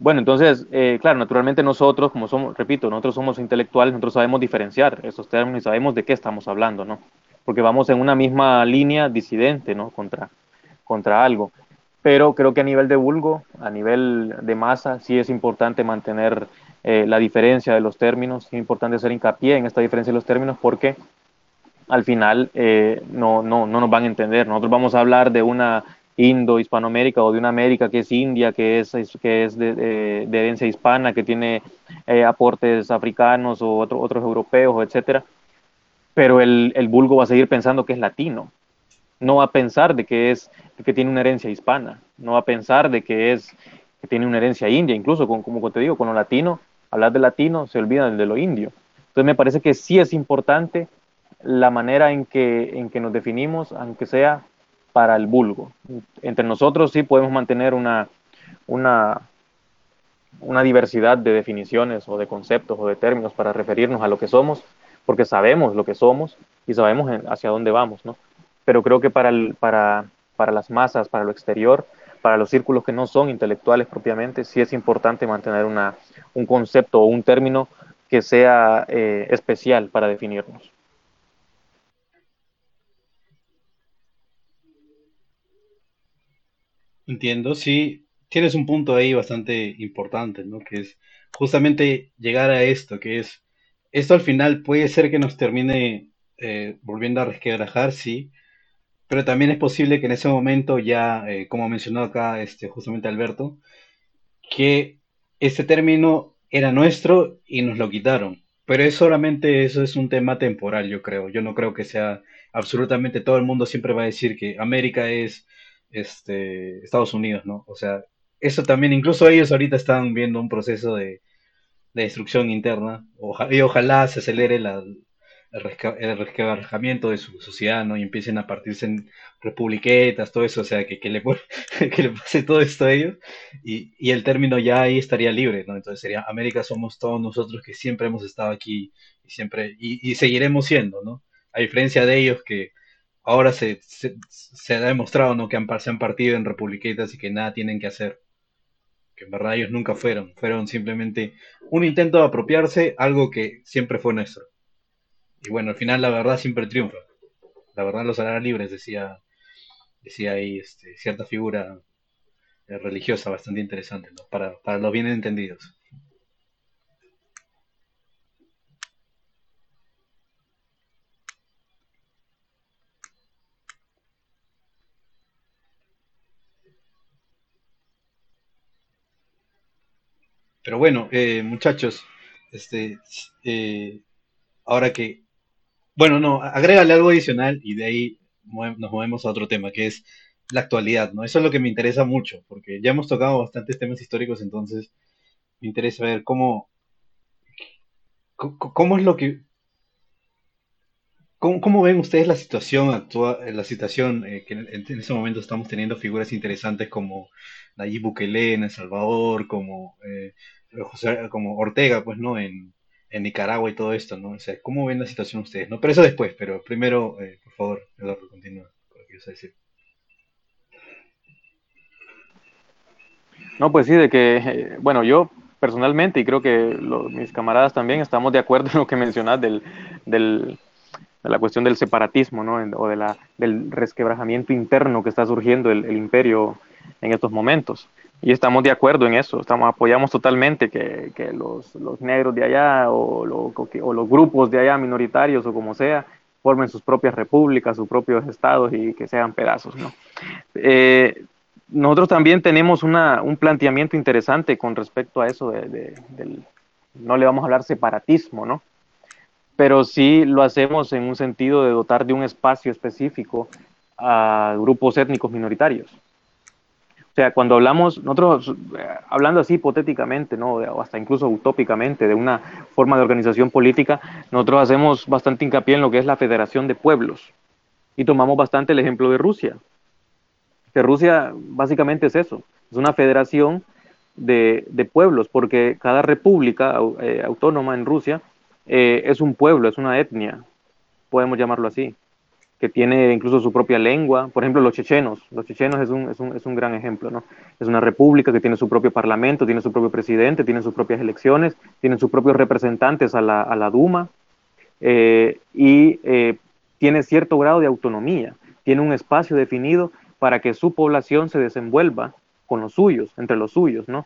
Bueno, 0.00 0.18
entonces, 0.18 0.66
eh, 0.72 0.98
claro, 1.00 1.20
naturalmente 1.20 1.62
nosotros, 1.62 2.10
como 2.10 2.26
somos, 2.26 2.56
repito, 2.56 2.90
nosotros 2.90 3.14
somos 3.14 3.38
intelectuales, 3.38 3.92
nosotros 3.92 4.14
sabemos 4.14 4.40
diferenciar 4.40 4.98
esos 5.04 5.28
términos 5.28 5.60
y 5.60 5.62
sabemos 5.62 5.94
de 5.94 6.04
qué 6.04 6.12
estamos 6.12 6.48
hablando, 6.48 6.84
¿no? 6.84 6.98
Porque 7.44 7.60
vamos 7.60 7.88
en 7.90 8.00
una 8.00 8.16
misma 8.16 8.64
línea 8.64 9.08
disidente, 9.08 9.76
¿no? 9.76 9.90
Contra, 9.90 10.28
contra 10.84 11.24
algo 11.24 11.52
pero 12.02 12.34
creo 12.34 12.54
que 12.54 12.62
a 12.62 12.64
nivel 12.64 12.88
de 12.88 12.96
vulgo, 12.96 13.42
a 13.60 13.70
nivel 13.70 14.34
de 14.40 14.54
masa, 14.54 15.00
sí 15.00 15.18
es 15.18 15.28
importante 15.28 15.84
mantener 15.84 16.46
eh, 16.82 17.04
la 17.06 17.18
diferencia 17.18 17.74
de 17.74 17.80
los 17.80 17.98
términos, 17.98 18.46
es 18.46 18.54
importante 18.54 18.96
hacer 18.96 19.12
hincapié 19.12 19.56
en 19.56 19.66
esta 19.66 19.80
diferencia 19.80 20.12
de 20.12 20.14
los 20.14 20.24
términos 20.24 20.56
porque 20.60 20.96
al 21.88 22.04
final 22.04 22.50
eh, 22.54 23.02
no, 23.10 23.42
no, 23.42 23.66
no, 23.66 23.80
nos 23.80 23.90
van 23.90 24.04
a 24.04 24.06
entender. 24.06 24.46
Nosotros 24.46 24.70
vamos 24.70 24.94
a 24.94 25.00
hablar 25.00 25.30
de 25.32 25.42
una 25.42 25.84
Indo-Hispanoamérica 26.16 27.22
o 27.22 27.32
de 27.32 27.38
una 27.38 27.48
América 27.48 27.88
que 27.88 28.00
es 28.00 28.12
India, 28.12 28.52
que 28.52 28.80
es, 28.80 28.92
que 29.20 29.44
es 29.44 29.56
de, 29.56 30.22
herencia 30.24 30.66
hispana, 30.66 31.12
que 31.12 31.22
tiene 31.22 31.62
eh, 32.06 32.24
aportes 32.24 32.90
africanos 32.90 33.62
o 33.62 33.78
otros 33.78 34.22
europeos, 34.22 34.84
etcétera. 34.84 35.24
Pero 36.14 36.40
el, 36.40 36.72
el 36.76 36.88
vulgo 36.88 37.16
va 37.16 37.24
a 37.24 37.26
seguir 37.26 37.48
pensando 37.48 37.84
que 37.84 37.92
es 37.94 37.98
latino 37.98 38.50
no 39.20 39.36
va 39.36 39.44
a 39.44 39.52
pensar 39.52 39.94
de 39.94 40.04
que 40.04 40.30
es 40.30 40.50
que 40.84 40.94
tiene 40.94 41.10
una 41.10 41.20
herencia 41.20 41.50
hispana, 41.50 42.00
no 42.16 42.32
va 42.32 42.38
a 42.38 42.44
pensar 42.44 42.90
de 42.90 43.02
que 43.02 43.32
es 43.32 43.54
que 44.00 44.08
tiene 44.08 44.26
una 44.26 44.38
herencia 44.38 44.68
india, 44.68 44.96
incluso 44.96 45.28
con, 45.28 45.42
como 45.42 45.70
te 45.70 45.80
digo, 45.80 45.96
con 45.96 46.08
lo 46.08 46.14
latino, 46.14 46.58
hablar 46.90 47.12
de 47.12 47.18
latino 47.18 47.66
se 47.66 47.78
olvida 47.78 48.10
de 48.10 48.26
lo 48.26 48.38
indio. 48.38 48.72
Entonces 49.08 49.24
me 49.24 49.34
parece 49.34 49.60
que 49.60 49.74
sí 49.74 49.98
es 49.98 50.14
importante 50.14 50.88
la 51.42 51.70
manera 51.70 52.12
en 52.12 52.24
que, 52.24 52.78
en 52.78 52.88
que 52.88 52.98
nos 53.00 53.12
definimos, 53.12 53.72
aunque 53.72 54.06
sea 54.06 54.42
para 54.92 55.16
el 55.16 55.26
vulgo. 55.26 55.72
Entre 56.22 56.44
nosotros 56.44 56.92
sí 56.92 57.02
podemos 57.02 57.32
mantener 57.32 57.74
una, 57.74 58.08
una, 58.66 59.20
una 60.40 60.62
diversidad 60.62 61.18
de 61.18 61.32
definiciones 61.32 62.08
o 62.08 62.18
de 62.18 62.26
conceptos 62.26 62.78
o 62.78 62.86
de 62.86 62.96
términos 62.96 63.32
para 63.32 63.52
referirnos 63.52 64.02
a 64.02 64.08
lo 64.08 64.18
que 64.18 64.28
somos, 64.28 64.62
porque 65.06 65.24
sabemos 65.24 65.74
lo 65.74 65.84
que 65.84 65.94
somos 65.94 66.36
y 66.66 66.74
sabemos 66.74 67.10
hacia 67.28 67.50
dónde 67.50 67.70
vamos, 67.70 68.04
¿no? 68.04 68.16
Pero 68.64 68.82
creo 68.82 69.00
que 69.00 69.10
para, 69.10 69.30
para, 69.58 70.04
para 70.36 70.52
las 70.52 70.70
masas, 70.70 71.08
para 71.08 71.24
lo 71.24 71.30
exterior, 71.30 71.86
para 72.22 72.36
los 72.36 72.50
círculos 72.50 72.84
que 72.84 72.92
no 72.92 73.06
son 73.06 73.30
intelectuales 73.30 73.86
propiamente, 73.86 74.44
sí 74.44 74.60
es 74.60 74.72
importante 74.72 75.26
mantener 75.26 75.64
una, 75.64 75.94
un 76.34 76.46
concepto 76.46 77.00
o 77.00 77.06
un 77.06 77.22
término 77.22 77.68
que 78.08 78.22
sea 78.22 78.84
eh, 78.88 79.26
especial 79.30 79.88
para 79.88 80.08
definirnos. 80.08 80.70
Entiendo, 87.10 87.56
sí, 87.56 88.06
tienes 88.28 88.54
un 88.54 88.66
punto 88.66 88.94
ahí 88.94 89.14
bastante 89.14 89.74
importante, 89.78 90.44
¿no? 90.44 90.60
Que 90.60 90.82
es 90.82 90.98
justamente 91.36 92.12
llegar 92.18 92.50
a 92.50 92.62
esto, 92.62 93.00
que 93.00 93.18
es, 93.18 93.42
esto 93.90 94.14
al 94.14 94.20
final 94.20 94.62
puede 94.62 94.86
ser 94.86 95.10
que 95.10 95.18
nos 95.18 95.36
termine 95.36 96.12
eh, 96.38 96.78
volviendo 96.82 97.20
a 97.20 97.24
resquebrajar, 97.24 97.90
sí, 97.90 98.30
pero 99.08 99.24
también 99.24 99.50
es 99.50 99.58
posible 99.58 99.98
que 99.98 100.06
en 100.06 100.12
ese 100.12 100.28
momento 100.28 100.78
ya, 100.78 101.24
eh, 101.28 101.48
como 101.48 101.68
mencionó 101.68 102.02
acá 102.04 102.42
este, 102.42 102.68
justamente 102.68 103.08
Alberto, 103.08 103.58
que 104.50 105.00
ese 105.40 105.64
término 105.64 106.36
era 106.48 106.70
nuestro 106.70 107.40
y 107.44 107.62
nos 107.62 107.76
lo 107.78 107.90
quitaron. 107.90 108.44
Pero 108.66 108.84
es 108.84 108.94
solamente 108.94 109.64
eso 109.64 109.82
es 109.82 109.96
un 109.96 110.08
tema 110.08 110.38
temporal, 110.38 110.88
yo 110.88 111.02
creo. 111.02 111.28
Yo 111.28 111.42
no 111.42 111.54
creo 111.56 111.74
que 111.74 111.84
sea 111.84 112.22
absolutamente 112.52 113.20
todo 113.20 113.36
el 113.36 113.44
mundo 113.44 113.66
siempre 113.66 113.94
va 113.94 114.02
a 114.02 114.06
decir 114.06 114.36
que 114.36 114.56
América 114.60 115.10
es 115.10 115.46
este, 115.90 116.78
Estados 116.84 117.14
Unidos, 117.14 117.44
¿no? 117.46 117.64
O 117.66 117.74
sea, 117.74 118.04
eso 118.40 118.62
también, 118.62 118.92
incluso 118.92 119.28
ellos 119.28 119.52
ahorita 119.52 119.76
están 119.76 120.14
viendo 120.14 120.40
un 120.40 120.48
proceso 120.48 120.94
de, 120.96 121.22
destrucción 121.92 122.50
interna, 122.50 123.04
y 123.50 123.60
ojalá 123.62 124.06
se 124.08 124.20
acelere 124.20 124.60
la, 124.60 124.82
el, 125.52 126.18
resquebrajamiento 126.18 127.10
de 127.10 127.18
su 127.18 127.40
sociedad, 127.40 127.84
¿no? 127.84 127.96
Y 127.96 128.02
empiecen 128.02 128.38
a 128.38 128.46
partirse 128.46 128.86
en 128.86 129.10
republiquetas, 129.40 130.30
todo 130.32 130.44
eso, 130.44 130.60
o 130.60 130.64
sea, 130.64 130.86
que, 130.86 131.00
que, 131.00 131.10
le, 131.10 131.20
pase 131.20 132.42
todo 132.44 132.60
esto 132.60 132.84
a 132.84 132.92
ellos, 132.92 133.16
y, 133.64 133.92
y, 133.98 134.12
el 134.12 134.22
término 134.24 134.58
ya 134.58 134.82
ahí 134.82 134.98
estaría 134.98 135.32
libre, 135.32 135.64
¿no? 135.66 135.76
Entonces 135.76 136.00
sería, 136.00 136.24
América 136.28 136.62
somos 136.62 136.98
todos 136.98 137.20
nosotros 137.20 137.62
que 137.64 137.74
siempre 137.74 138.06
hemos 138.06 138.24
estado 138.24 138.50
aquí, 138.52 138.92
y 139.24 139.30
siempre, 139.30 139.76
y 139.78 140.14
seguiremos 140.14 140.66
siendo, 140.66 141.02
¿no? 141.04 141.24
A 141.52 141.60
diferencia 141.60 142.06
de 142.06 142.16
ellos 142.18 142.42
que 142.44 142.70
ahora 143.22 143.52
se, 143.52 143.80
se, 143.82 144.16
se 144.28 144.74
ha 144.74 144.80
demostrado, 144.80 145.34
¿no? 145.34 145.48
Que 145.48 145.56
han, 145.56 145.66
se 145.80 145.90
han 145.90 145.98
partido 145.98 146.36
en 146.36 146.44
republiquetas 146.44 147.14
y 147.14 147.18
que 147.18 147.30
nada 147.30 147.52
tienen 147.52 147.80
que 147.80 147.86
hacer 147.86 148.20
que 149.20 149.26
en 149.26 149.30
verdad 149.30 149.54
ellos 149.54 149.70
nunca 149.70 149.94
fueron, 149.94 150.32
fueron 150.36 150.66
simplemente 150.66 151.34
un 151.70 151.84
intento 151.84 152.16
de 152.16 152.24
apropiarse 152.24 152.94
algo 152.96 153.30
que 153.30 153.60
siempre 153.64 153.98
fue 153.98 154.14
nuestro. 154.14 154.44
Y 155.42 155.50
bueno, 155.50 155.70
al 155.70 155.76
final 155.76 156.00
la 156.00 156.08
verdad 156.08 156.38
siempre 156.38 156.66
triunfa. 156.66 156.96
La 157.76 157.84
verdad 157.84 158.04
los 158.04 158.18
hará 158.18 158.40
libres, 158.40 158.70
decía, 158.70 159.22
decía 160.00 160.32
ahí 160.32 160.58
este, 160.58 160.96
cierta 160.96 161.26
figura 161.26 161.82
religiosa 162.66 163.28
bastante 163.28 163.60
interesante, 163.60 164.08
¿no? 164.10 164.24
para, 164.30 164.58
para 164.62 164.78
los 164.78 164.90
bien 164.90 165.06
entendidos. 165.06 165.78
Pero 180.62 180.78
bueno, 180.78 181.08
eh, 181.10 181.42
muchachos, 181.42 182.04
este, 182.52 182.98
eh, 183.44 184.02
ahora 184.64 184.92
que 184.92 185.24
bueno, 186.00 186.18
no, 186.18 186.42
agrégale 186.42 186.94
algo 186.94 187.10
adicional 187.10 187.60
y 187.62 187.74
de 187.74 187.84
ahí 187.84 188.18
nos 188.44 188.90
movemos 188.90 189.26
a 189.26 189.30
otro 189.30 189.48
tema, 189.48 189.70
que 189.70 189.86
es 189.86 190.02
la 190.50 190.60
actualidad, 190.60 191.12
¿no? 191.12 191.24
Eso 191.24 191.38
es 191.38 191.44
lo 191.44 191.50
que 191.50 191.60
me 191.60 191.68
interesa 191.68 192.06
mucho, 192.06 192.42
porque 192.48 192.80
ya 192.82 192.92
hemos 192.92 193.06
tocado 193.06 193.40
bastantes 193.40 193.78
temas 193.78 194.00
históricos, 194.00 194.40
entonces 194.40 194.90
me 195.60 195.68
interesa 195.68 196.04
ver 196.06 196.24
cómo, 196.24 196.70
cómo, 198.36 198.96
es 198.96 199.04
lo 199.04 199.16
que, 199.18 199.40
cómo, 201.40 201.82
ven 201.82 201.98
ustedes 201.98 202.28
la 202.28 202.36
situación 202.36 202.90
actual, 202.94 203.38
la 203.56 203.64
situación 203.64 204.24
eh, 204.26 204.44
que 204.46 204.54
en, 204.54 204.68
en, 204.70 205.00
ese 205.00 205.14
momento 205.14 205.40
estamos 205.40 205.66
teniendo 205.68 205.96
figuras 205.96 206.32
interesantes 206.32 206.88
como 206.88 207.30
Nayib 207.76 208.02
Bukele 208.02 208.54
en 208.54 208.64
El 208.64 208.70
Salvador, 208.70 209.46
como 209.48 209.96
eh, 210.06 210.34
José, 210.82 211.28
como 211.30 211.56
Ortega, 211.56 212.04
pues, 212.04 212.18
¿no? 212.18 212.38
En, 212.38 212.72
Nicaragua 213.12 213.68
y 213.68 213.74
todo 213.74 213.92
esto, 213.92 214.16
¿no? 214.16 214.30
O 214.30 214.38
sea, 214.38 214.54
¿cómo 214.62 214.86
ven 214.86 215.00
la 215.00 215.06
situación 215.06 215.42
ustedes? 215.42 215.68
¿no? 215.68 215.80
Pero 215.80 215.90
eso 215.90 216.02
después, 216.02 216.32
pero 216.38 216.62
primero, 216.62 217.20
eh, 217.20 217.40
por 217.42 217.52
favor, 217.54 217.82
Eduardo, 217.98 218.28
continúa 218.28 218.70
con 218.88 219.00
lo 219.00 219.06
que 219.08 219.30
decir. 219.32 219.52
No, 223.58 223.72
pues 223.72 223.88
sí, 223.88 223.94
de 223.94 224.08
que, 224.08 224.36
eh, 224.36 224.76
bueno, 224.78 225.02
yo 225.02 225.28
personalmente, 225.58 226.20
y 226.20 226.24
creo 226.24 226.40
que 226.40 226.78
mis 227.10 227.32
camaradas 227.32 227.74
también, 227.74 228.00
estamos 228.00 228.32
de 228.32 228.38
acuerdo 228.38 228.70
en 228.72 228.78
lo 228.78 228.86
que 228.86 228.94
mencionas 228.94 229.40
del, 229.40 229.60
del, 230.06 230.56
de 231.22 231.30
la 231.30 231.38
cuestión 231.38 231.64
del 231.64 231.76
separatismo, 231.76 232.42
¿no? 232.42 232.56
o 232.76 232.88
de 232.88 232.96
la, 232.96 233.16
del 233.38 233.70
resquebrajamiento 233.70 234.52
interno 234.52 235.02
que 235.02 235.10
está 235.10 235.26
surgiendo 235.26 235.70
el, 235.70 235.84
el 235.84 235.96
imperio 235.96 236.56
en 237.00 237.12
estos 237.12 237.30
momentos. 237.30 237.88
Y 238.22 238.32
estamos 238.32 238.62
de 238.62 238.70
acuerdo 238.70 239.06
en 239.06 239.14
eso, 239.14 239.40
estamos, 239.40 239.68
apoyamos 239.68 240.10
totalmente 240.10 240.68
que, 240.68 241.10
que 241.14 241.32
los, 241.32 241.74
los, 241.74 242.00
negros 242.02 242.34
de 242.34 242.44
allá 242.44 242.90
o, 242.90 243.22
o, 243.22 243.92
los 243.92 244.08
grupos 244.08 244.50
de 244.50 244.60
allá 244.60 244.76
minoritarios 244.76 245.46
o 245.46 245.54
como 245.54 245.72
sea, 245.74 246.04
formen 246.42 246.68
sus 246.68 246.82
propias 246.82 247.14
repúblicas, 247.14 247.76
sus 247.76 247.88
propios 247.88 248.26
estados 248.28 248.72
y 248.74 248.92
que 248.92 249.08
sean 249.08 249.32
pedazos. 249.32 249.74
¿no? 249.76 249.92
Eh, 250.54 251.24
nosotros 251.68 252.08
también 252.08 252.42
tenemos 252.42 252.82
una, 252.82 253.22
un 253.22 253.36
planteamiento 253.36 253.96
interesante 253.96 254.58
con 254.58 254.76
respecto 254.76 255.22
a 255.22 255.26
eso 255.26 255.50
de, 255.50 255.62
de, 255.68 255.94
del, 256.10 256.42
no 256.94 257.16
le 257.16 257.24
vamos 257.24 257.42
a 257.42 257.46
hablar 257.46 257.62
separatismo, 257.62 258.44
¿no? 258.44 258.62
Pero 259.60 259.84
sí 259.84 260.24
lo 260.24 260.42
hacemos 260.42 260.90
en 260.94 261.02
un 261.02 261.14
sentido 261.14 261.64
de 261.64 261.70
dotar 261.72 262.06
de 262.06 262.14
un 262.14 262.22
espacio 262.22 262.72
específico 262.72 263.46
a 263.98 264.56
grupos 264.58 264.96
étnicos 264.96 265.30
minoritarios. 265.30 265.92
O 265.92 267.14
sea, 267.14 267.32
cuando 267.32 267.56
hablamos, 267.56 268.02
nosotros, 268.02 268.54
eh, 268.78 268.88
hablando 269.10 269.40
así 269.40 269.56
hipotéticamente, 269.56 270.38
¿no? 270.38 270.54
o 270.54 270.80
hasta 270.80 270.96
incluso 270.96 271.28
utópicamente, 271.28 272.08
de 272.08 272.14
una 272.14 272.38
forma 272.74 272.96
de 272.96 273.02
organización 273.02 273.50
política, 273.50 274.00
nosotros 274.30 274.62
hacemos 274.62 275.06
bastante 275.06 275.44
hincapié 275.44 275.74
en 275.74 275.82
lo 275.82 275.90
que 275.90 275.98
es 275.98 276.06
la 276.06 276.16
Federación 276.16 276.66
de 276.66 276.74
Pueblos. 276.74 277.30
Y 277.98 278.06
tomamos 278.06 278.38
bastante 278.38 278.72
el 278.72 278.78
ejemplo 278.78 279.10
de 279.10 279.18
Rusia. 279.18 279.58
Que 280.72 280.80
Rusia 280.80 281.34
básicamente 281.34 282.06
es 282.06 282.16
eso, 282.16 282.44
es 282.70 282.78
una 282.78 282.94
federación 282.94 283.62
de, 284.16 284.90
pueblos, 284.90 285.28
porque 285.28 285.76
cada 285.78 286.00
república 286.00 286.78
eh, 287.02 287.22
autónoma 287.26 287.74
en 287.74 287.84
Rusia 287.84 288.22
eh, 288.66 289.02
es 289.06 289.20
un 289.20 289.34
pueblo, 289.34 289.68
es 289.68 289.78
una 289.78 289.98
etnia, 289.98 290.44
podemos 291.08 291.38
llamarlo 291.38 291.68
así 291.68 291.94
que 292.60 292.68
tiene 292.68 293.12
incluso 293.14 293.40
su 293.40 293.52
propia 293.52 293.78
lengua. 293.78 294.28
Por 294.28 294.44
ejemplo, 294.44 294.60
los 294.60 294.74
chechenos. 294.74 295.20
Los 295.30 295.46
chechenos 295.46 295.80
es 295.80 295.88
un, 295.88 296.10
es 296.10 296.20
un, 296.20 296.36
es 296.36 296.44
un 296.44 296.54
gran 296.54 296.74
ejemplo, 296.74 297.10
¿no? 297.10 297.24
Es 297.58 297.66
una 297.66 297.80
república 297.80 298.32
que 298.32 298.40
tiene 298.40 298.56
su 298.58 298.68
propio 298.68 298.90
parlamento, 298.90 299.46
tiene 299.46 299.62
su 299.62 299.72
propio 299.72 299.88
presidente, 299.88 300.44
tiene 300.44 300.60
sus 300.60 300.74
propias 300.74 301.00
elecciones, 301.00 301.56
tienen 301.80 301.98
sus 301.98 302.10
propios 302.10 302.36
representantes 302.36 303.14
a 303.14 303.22
la, 303.22 303.40
a 303.40 303.56
la 303.56 303.70
Duma 303.70 304.08
eh, 304.82 305.40
y 305.54 306.00
eh, 306.02 306.36
tiene 306.76 307.02
cierto 307.02 307.38
grado 307.38 307.60
de 307.60 307.66
autonomía. 307.66 308.34
Tiene 308.62 308.82
un 308.82 308.92
espacio 308.92 309.36
definido 309.36 309.90
para 310.18 310.40
que 310.40 310.52
su 310.52 310.74
población 310.74 311.30
se 311.30 311.38
desenvuelva 311.38 312.12
con 312.44 312.60
los 312.60 312.74
suyos, 312.74 313.10
entre 313.16 313.38
los 313.38 313.52
suyos, 313.52 313.88
¿no? 313.88 314.04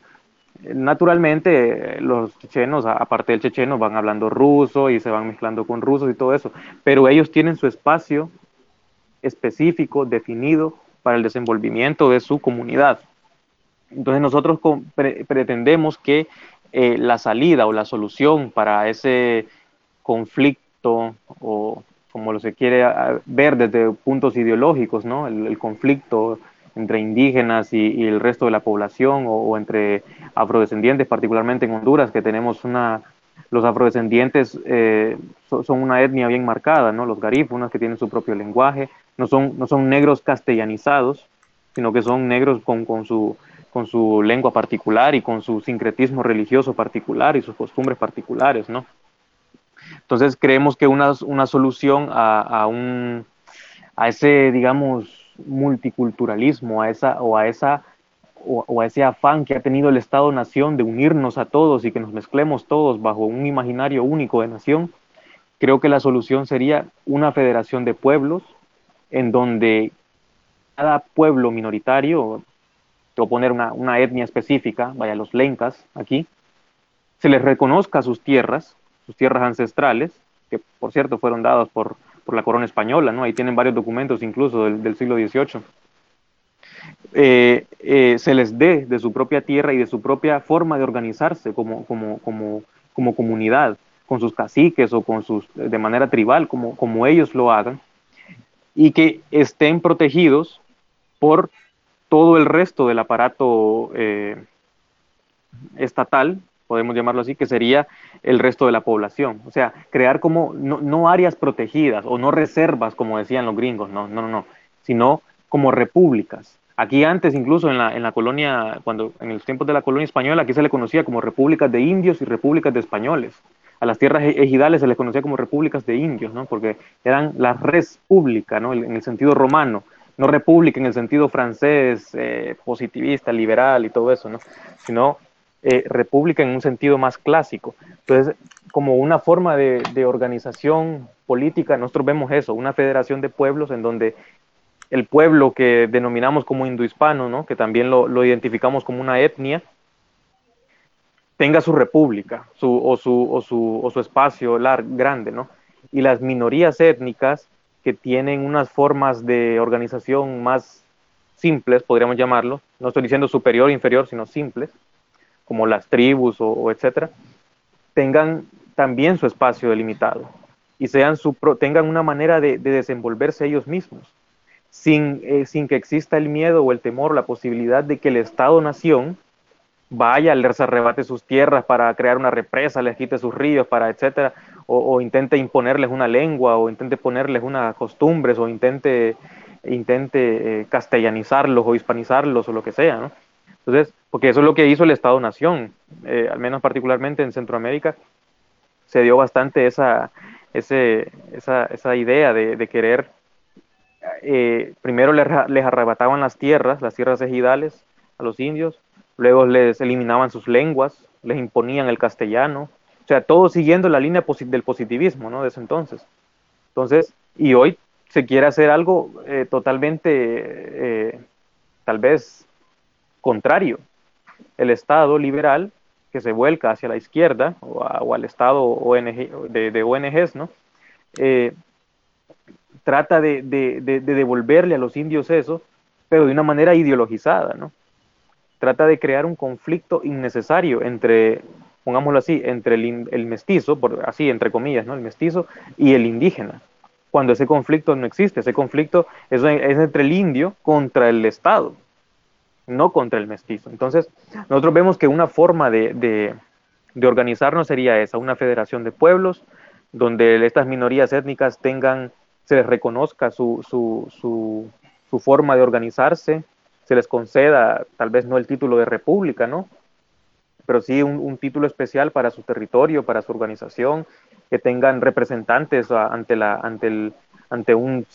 Naturalmente, 0.63 2.01
los 2.01 2.39
chechenos, 2.39 2.87
aparte 2.87 3.33
del 3.33 3.41
checheno, 3.41 3.77
van 3.77 3.97
hablando 3.97 4.31
ruso 4.31 4.89
y 4.89 5.01
se 5.01 5.11
van 5.11 5.27
mezclando 5.27 5.67
con 5.67 5.81
rusos 5.81 6.11
y 6.11 6.15
todo 6.15 6.33
eso, 6.33 6.53
pero 6.85 7.09
ellos 7.09 7.31
tienen 7.31 7.57
su 7.57 7.67
espacio 7.67 8.31
específico, 9.21 10.05
definido 10.05 10.75
para 11.03 11.17
el 11.17 11.23
desenvolvimiento 11.23 12.11
de 12.11 12.21
su 12.21 12.39
comunidad. 12.39 13.01
Entonces 13.91 14.23
nosotros 14.23 14.59
pretendemos 14.95 15.99
que 15.99 16.29
eh, 16.73 16.97
la 16.99 17.19
salida 17.19 17.67
o 17.67 17.73
la 17.73 17.85
solución 17.85 18.51
para 18.51 18.89
ese 18.89 19.47
conflicto 20.03 21.15
o 21.41 21.83
como 22.11 22.33
lo 22.33 22.39
se 22.39 22.53
quiere 22.53 22.87
ver 23.27 23.57
desde 23.57 23.91
puntos 23.91 24.37
ideológicos, 24.37 25.05
¿no? 25.05 25.27
el, 25.27 25.59
conflicto 25.59 26.39
entre 26.77 26.99
indígenas 27.01 27.73
y, 27.73 28.07
el 28.07 28.21
resto 28.21 28.47
de 28.47 28.51
la 28.51 28.61
población 28.61 29.25
o, 29.27 29.57
entre 29.57 30.03
afrodescendientes, 30.35 31.07
particularmente 31.07 31.67
en 31.67 31.73
Honduras, 31.73 32.11
que 32.11 32.23
tenemos 32.23 32.65
una, 32.65 33.03
los 33.51 33.65
afrodescendientes 33.65 34.59
eh, 34.65 35.17
son 35.49 35.83
una 35.83 36.03
etnia 36.03 36.27
bien 36.27 36.45
marcada, 36.45 36.93
¿no? 36.93 37.07
Los 37.07 37.21
garífunas 37.21 37.71
que 37.71 37.79
tienen 37.79 37.99
su 37.99 38.09
propio 38.09 38.35
lenguaje, 38.35 38.89
no 39.17 39.27
son, 39.27 39.59
no 39.59 39.67
son 39.67 39.89
negros 39.89 40.21
castellanizados, 40.23 41.27
sino 41.75 41.93
que 41.93 42.03
son 42.03 42.29
negros 42.29 42.63
con, 42.65 42.85
con, 42.85 43.05
su, 43.05 43.37
con 43.73 43.87
su 43.87 44.23
lengua 44.23 44.53
particular 44.53 45.15
y 45.15 45.23
con 45.23 45.43
su 45.43 45.61
sincretismo 45.61 46.23
religioso 46.23 46.75
particular 46.75 47.37
y 47.37 47.43
sus 47.43 47.55
costumbres 47.55 47.99
particulares, 47.99 48.69
¿no? 48.69 48.85
Entonces 50.01 50.37
creemos 50.37 50.77
que 50.77 50.87
una, 50.87 51.13
una 51.25 51.47
solución 51.47 52.09
a, 52.11 52.41
a, 52.41 52.67
un, 52.67 53.27
a 53.97 54.09
ese, 54.09 54.51
digamos, 54.51 55.24
multiculturalismo, 55.47 56.83
a 56.83 56.91
esa, 56.91 57.21
o 57.23 57.37
a 57.37 57.49
esa 57.49 57.85
o, 58.47 58.81
a 58.81 58.87
ese 58.87 59.03
afán 59.03 59.45
que 59.45 59.55
ha 59.55 59.61
tenido 59.61 59.89
el 59.89 59.97
Estado-Nación 59.97 60.77
de 60.77 60.83
unirnos 60.83 61.39
a 61.39 61.47
todos 61.47 61.85
y 61.85 61.93
que 61.93 62.01
nos 62.01 62.13
mezclemos 62.13 62.67
todos 62.67 63.01
bajo 63.01 63.25
un 63.25 63.47
imaginario 63.47 64.05
único 64.05 64.43
de 64.43 64.49
nación, 64.49 64.93
creo 65.59 65.81
que 65.81 65.89
la 65.89 66.01
solución 66.01 66.47
sería 66.47 66.87
una 67.07 67.33
federación 67.33 67.85
de 67.85 67.95
pueblos 67.95 68.43
en 69.11 69.33
donde 69.33 69.93
cada 70.75 70.99
pueblo 71.01 71.51
minoritario, 71.51 72.43
o 73.17 73.27
poner 73.29 73.53
una, 73.53 73.73
una 73.73 74.01
etnia 74.01 74.25
específica, 74.25 74.93
vaya 74.95 75.15
los 75.15 75.33
lencas 75.35 75.85
aquí, 75.95 76.27
se 77.21 77.29
les 77.29 77.41
reconozca 77.41 78.03
sus 78.03 78.21
tierras, 78.21 78.77
sus 79.07 79.17
tierras 79.17 79.45
ancestrales, 79.45 80.13
que 80.51 80.61
por 80.81 80.93
cierto 80.93 81.19
fueron 81.19 81.43
dadas 81.43 81.69
por, 81.69 81.97
por 82.25 82.35
la 82.35 82.43
corona 82.43 82.65
española, 82.65 83.13
¿no? 83.13 83.23
Ahí 83.23 83.33
tienen 83.33 83.57
varios 83.57 83.75
documentos 83.75 84.23
incluso 84.23 84.65
del, 84.65 84.97
siglo 84.97 85.17
XVIII. 85.17 85.63
Eh, 87.13 87.67
eh, 87.81 88.17
se 88.19 88.35
les 88.35 88.59
dé 88.59 88.87
de 88.87 88.99
su 88.99 89.13
propia 89.13 89.43
tierra 89.43 89.73
y 89.73 89.79
de 89.79 89.87
su 89.87 90.01
propia 90.01 90.41
forma 90.41 90.79
de 90.79 90.85
organizarse 90.85 91.53
como, 91.53 91.85
comunidad, 92.95 93.77
con 94.07 94.21
sus 94.21 94.35
caciques 94.35 94.93
o 94.93 95.03
con 95.03 95.23
sus, 95.23 95.47
de 95.55 95.79
manera 95.79 96.09
tribal, 96.09 96.49
como, 96.49 96.77
como 96.77 97.07
ellos 97.07 97.35
lo 97.35 97.53
hagan, 97.53 97.81
y 98.75 98.91
que 98.91 99.21
estén 99.31 99.81
protegidos 99.81 100.61
por 101.19 101.51
todo 102.09 102.37
el 102.37 102.47
resto 102.47 102.89
del 102.89 102.99
aparato 102.99 103.91
eh, 103.95 104.45
estatal, 105.77 106.39
podemos 106.67 106.95
llamarlo 106.95 107.21
así, 107.21 107.35
que 107.35 107.47
sería 107.47 107.87
el 108.23 108.39
resto 108.39 108.67
de 108.67 108.73
la 108.73 108.81
población. 108.81 109.41
O 109.47 109.51
sea, 109.51 109.73
crear 109.91 110.21
como, 110.21 110.53
no, 110.55 110.81
no 110.81 111.09
áreas 111.09 111.37
protegidas 111.37 112.05
o 112.07 112.19
no 112.19 112.31
reservas, 112.31 112.95
como 112.95 113.19
decían 113.19 113.47
los 113.47 113.57
gringos, 113.57 113.91
no, 113.91 114.09
no, 114.09 114.27
no, 114.29 114.47
sino 114.83 115.23
como 115.49 115.71
repúblicas. 115.71 116.59
Aquí 116.77 117.05
antes, 117.05 117.35
incluso 117.35 117.71
en 117.71 117.79
la, 117.79 117.95
en 117.95 118.03
la 118.03 118.13
colonia, 118.13 118.81
cuando 118.83 119.13
en 119.21 119.35
los 119.35 119.45
tiempos 119.45 119.67
de 119.67 119.73
la 119.73 119.83
colonia 119.83 120.05
española, 120.05 120.43
aquí 120.43 120.53
se 120.53 120.63
le 120.63 120.71
conocía 120.71 121.05
como 121.05 121.21
repúblicas 121.21 121.71
de 121.71 121.81
indios 121.81 122.21
y 122.21 122.25
repúblicas 122.25 122.75
de 122.75 122.81
españoles. 122.81 123.41
A 123.79 123.87
las 123.87 123.99
tierras 123.99 124.25
e-, 124.25 124.43
ejidales 124.43 124.81
se 124.81 124.87
les 124.89 124.97
conocía 124.97 125.23
como 125.23 125.37
repúblicas 125.37 125.87
de 125.87 125.95
indios, 125.95 126.35
¿no? 126.35 126.47
Porque 126.47 126.77
eran 127.05 127.35
la 127.39 127.53
res 127.53 128.01
pública, 128.09 128.59
¿no? 128.59 128.73
En 128.73 128.97
el 128.97 129.03
sentido 129.03 129.35
romano, 129.35 129.85
no 130.17 130.27
república 130.27 130.81
en 130.81 130.87
el 130.87 130.95
sentido 130.95 131.29
francés, 131.29 132.11
eh, 132.15 132.57
positivista, 132.65 133.33
liberal 133.33 133.85
y 133.85 133.91
todo 133.91 134.13
eso, 134.13 134.29
¿no? 134.29 134.39
Sino 134.79 135.19
eh, 135.65 135.83
república 135.87 136.43
en 136.43 136.51
un 136.51 136.61
sentido 136.61 136.99
más 136.99 137.19
clásico. 137.19 137.75
Entonces, 138.01 138.37
como 138.71 138.97
una 138.97 139.19
forma 139.19 139.57
de, 139.57 139.83
de 139.93 140.05
organización 140.05 141.09
política, 141.27 141.77
nosotros 141.77 142.07
vemos 142.07 142.31
eso, 142.31 142.55
una 142.55 142.73
federación 142.73 143.21
de 143.21 143.29
pueblos 143.29 143.71
en 143.71 143.83
donde 143.83 144.15
el 144.91 145.07
pueblo 145.07 145.53
que 145.53 145.89
denominamos 145.91 146.45
como 146.45 146.67
indohispano, 146.67 147.29
¿no? 147.29 147.47
que 147.47 147.57
también 147.57 147.91
lo, 147.91 148.25
identificamos 148.25 148.85
como 148.85 149.01
una 149.01 149.21
etnia, 149.21 149.63
tenga 151.37 151.61
su 151.61 151.73
república 151.73 152.45
su, 152.55 152.81
o, 152.85 152.97
su, 152.97 153.29
o, 153.33 153.41
su, 153.41 153.81
o 153.83 153.91
su 153.91 154.01
espacio 154.01 154.57
grande, 154.57 155.33
¿no? 155.33 155.49
Y 155.91 156.01
las 156.01 156.21
minorías 156.21 156.81
étnicas 156.81 157.49
que 157.83 157.93
tienen 157.93 158.45
unas 158.45 158.71
formas 158.71 159.27
de 159.27 159.59
organización 159.59 160.45
más 160.45 160.85
simples, 161.35 161.83
podríamos 161.83 162.17
llamarlo, 162.17 162.61
no 162.79 162.89
estoy 162.89 163.03
diciendo 163.03 163.27
superior 163.27 163.71
inferior, 163.71 164.07
sino 164.07 164.27
simples, 164.27 164.71
como 165.45 165.67
las 165.67 165.87
tribus 165.87 166.37
o, 166.41 166.71
etcétera, 166.71 167.11
tengan 167.93 168.47
también 168.75 169.19
su 169.19 169.27
espacio 169.27 169.71
delimitado 169.71 170.29
y 170.79 170.89
sean 170.89 171.17
su, 171.17 171.37
tengan 171.61 171.87
una 171.87 172.03
manera 172.03 172.41
de 172.41 172.59
desenvolverse 172.59 173.47
ellos 173.47 173.67
mismos 173.67 174.15
sin, 174.75 175.21
eh, 175.23 175.47
sin 175.47 175.69
que 175.69 175.77
exista 175.77 176.17
el 176.17 176.29
miedo 176.29 176.65
o 176.65 176.73
el 176.73 176.81
temor, 176.81 177.15
la 177.15 177.27
posibilidad 177.27 177.85
de 177.85 177.99
que 177.99 178.09
el 178.09 178.17
Estado-nación 178.17 179.17
vaya, 179.89 180.35
les 180.35 180.61
arrebate 180.61 181.05
sus 181.05 181.23
tierras 181.23 181.65
para 181.65 181.95
crear 181.95 182.17
una 182.17 182.33
represa, 182.33 182.83
les 182.83 182.97
quite 182.97 183.19
sus 183.19 183.33
ríos, 183.33 183.69
para 183.69 183.89
etcétera, 183.89 184.35
o, 184.67 185.01
intente 185.01 185.37
imponerles 185.37 185.91
una 185.91 186.09
lengua, 186.09 186.57
o 186.57 186.69
intente 186.69 186.97
ponerles 186.97 187.45
unas 187.45 187.77
costumbres, 187.77 188.37
o 188.37 188.49
intente, 188.49 189.17
intente 189.63 190.63
eh, 190.63 190.67
castellanizarlos 190.69 191.65
o 191.65 191.77
hispanizarlos 191.77 192.49
o 192.49 192.53
lo 192.53 192.65
que 192.65 192.73
sea, 192.73 192.97
¿no? 192.97 193.13
Entonces, 193.67 193.95
porque 194.11 194.29
eso 194.29 194.41
es 194.41 194.47
lo 194.47 194.55
que 194.55 194.67
hizo 194.67 194.85
el 194.85 194.91
Estado-Nación, 194.91 195.73
eh, 196.05 196.29
al 196.31 196.39
menos 196.39 196.61
particularmente 196.61 197.23
en 197.23 197.33
Centroamérica, 197.33 197.97
se 198.87 199.01
dio 199.03 199.17
bastante 199.17 199.67
esa, 199.67 200.11
esa, 200.53 201.65
esa 201.65 201.97
idea 201.97 202.35
de, 202.35 202.69
querer 202.69 203.09
eh, 204.23 204.75
primero 204.83 205.15
les, 205.15 205.27
arrebataban 205.65 206.21
las 206.21 206.37
tierras, 206.37 206.83
las 206.83 206.95
tierras 206.95 207.23
ejidales 207.23 207.85
a 208.19 208.23
los 208.23 208.39
indios, 208.39 208.79
luego 209.17 209.47
les 209.47 209.81
eliminaban 209.81 210.31
sus 210.31 210.47
lenguas, 210.47 211.03
les 211.23 211.39
imponían 211.39 211.89
el 211.89 211.99
castellano, 211.99 212.69
o 213.03 213.09
sea, 213.09 213.23
todo 213.23 213.49
siguiendo 213.49 213.89
la 213.89 213.99
línea 214.01 214.25
del 214.41 214.63
positivismo, 214.63 215.31
¿no? 215.31 215.43
De 215.43 215.49
ese 215.49 215.61
entonces. 215.61 216.07
Entonces, 216.69 217.15
y 217.37 217.55
hoy 217.55 217.79
se 218.11 218.27
quiere 218.27 218.47
hacer 218.47 218.71
algo 218.71 219.11
eh, 219.27 219.47
totalmente, 219.49 221.19
tal 221.85 221.99
vez, 221.99 222.47
contrario. 223.25 223.79
El 224.59 224.69
Estado 224.71 225.19
liberal 225.19 225.73
que 226.13 226.21
se 226.21 226.31
vuelca 226.31 226.71
hacia 226.71 226.91
la 226.91 226.97
izquierda 226.97 227.55
o, 227.61 228.15
al 228.15 228.25
Estado 228.25 228.63
ONG, 228.63 229.49
de, 229.49 229.71
de 229.71 229.83
ONGs, 229.83 230.37
¿no? 230.37 230.49
trata 232.85 233.21
de, 233.21 233.43
devolverle 233.83 234.75
a 234.75 234.79
los 234.79 234.97
indios 234.97 235.31
eso, 235.31 235.63
pero 236.09 236.27
de 236.27 236.33
una 236.33 236.43
manera 236.43 236.75
ideologizada, 236.75 237.55
¿no? 237.55 237.73
Trata 238.59 238.87
de 238.87 238.99
crear 238.99 239.27
un 239.27 239.35
conflicto 239.35 240.03
innecesario 240.05 240.83
entre, 240.83 241.41
pongámoslo 241.83 242.19
así, 242.19 242.41
entre 242.45 242.75
el, 242.77 243.27
mestizo, 243.27 243.77
por, 243.77 244.05
así 244.07 244.31
entre 244.31 244.51
comillas, 244.51 244.87
¿no? 244.87 244.95
El 244.95 245.01
mestizo 245.01 245.47
y 245.77 245.95
el 245.95 246.07
indígena, 246.07 246.61
cuando 247.11 247.33
ese 247.33 247.47
conflicto 247.47 247.97
no 247.97 248.07
existe, 248.07 248.41
ese 248.41 248.53
conflicto 248.53 249.07
es 249.31 249.43
entre 249.43 250.03
el 250.03 250.13
indio 250.13 250.55
contra 250.63 251.09
el 251.09 251.25
Estado, 251.25 251.75
no 252.67 252.93
contra 252.93 253.19
el 253.19 253.27
mestizo. 253.27 253.71
Entonces, 253.71 254.09
nosotros 254.49 254.75
vemos 254.75 254.99
que 254.99 255.09
una 255.09 255.27
forma 255.27 255.71
de, 255.71 256.35
de 256.95 257.07
organizarnos 257.07 257.67
sería 257.67 258.01
esa, 258.01 258.19
una 258.19 258.37
federación 258.37 258.85
de 258.85 258.93
pueblos, 258.93 259.43
donde 259.93 260.45
estas 260.45 260.67
minorías 260.67 261.13
étnicas 261.13 261.59
tengan 261.59 262.13
se 262.45 262.57
les 262.57 262.67
reconozca 262.67 263.31
su, 263.31 263.65
su, 263.69 264.09
su, 264.11 264.71
su, 265.09 265.19
forma 265.19 265.57
de 265.57 265.63
organizarse, 265.63 266.45
se 266.85 266.95
les 266.95 267.09
conceda 267.09 267.87
tal 267.97 268.11
vez 268.11 268.27
no 268.27 268.37
el 268.37 268.47
título 268.47 268.77
de 268.77 268.85
república, 268.85 269.47
¿no? 269.47 269.69
Pero 270.67 270.81
sí 270.83 271.03
un, 271.03 271.19
un 271.19 271.39
título 271.39 271.67
especial 271.67 272.11
para 272.11 272.31
su 272.31 272.43
territorio, 272.43 273.03
para 273.03 273.23
su 273.23 273.33
organización, 273.33 274.07
que 274.51 274.59
tengan 274.59 275.01
representantes 275.01 275.91
ante, 275.91 276.37
la, 276.37 276.57
ante, 276.57 276.87
el, 276.87 277.15
ante 277.49 277.75
un 277.75 278.07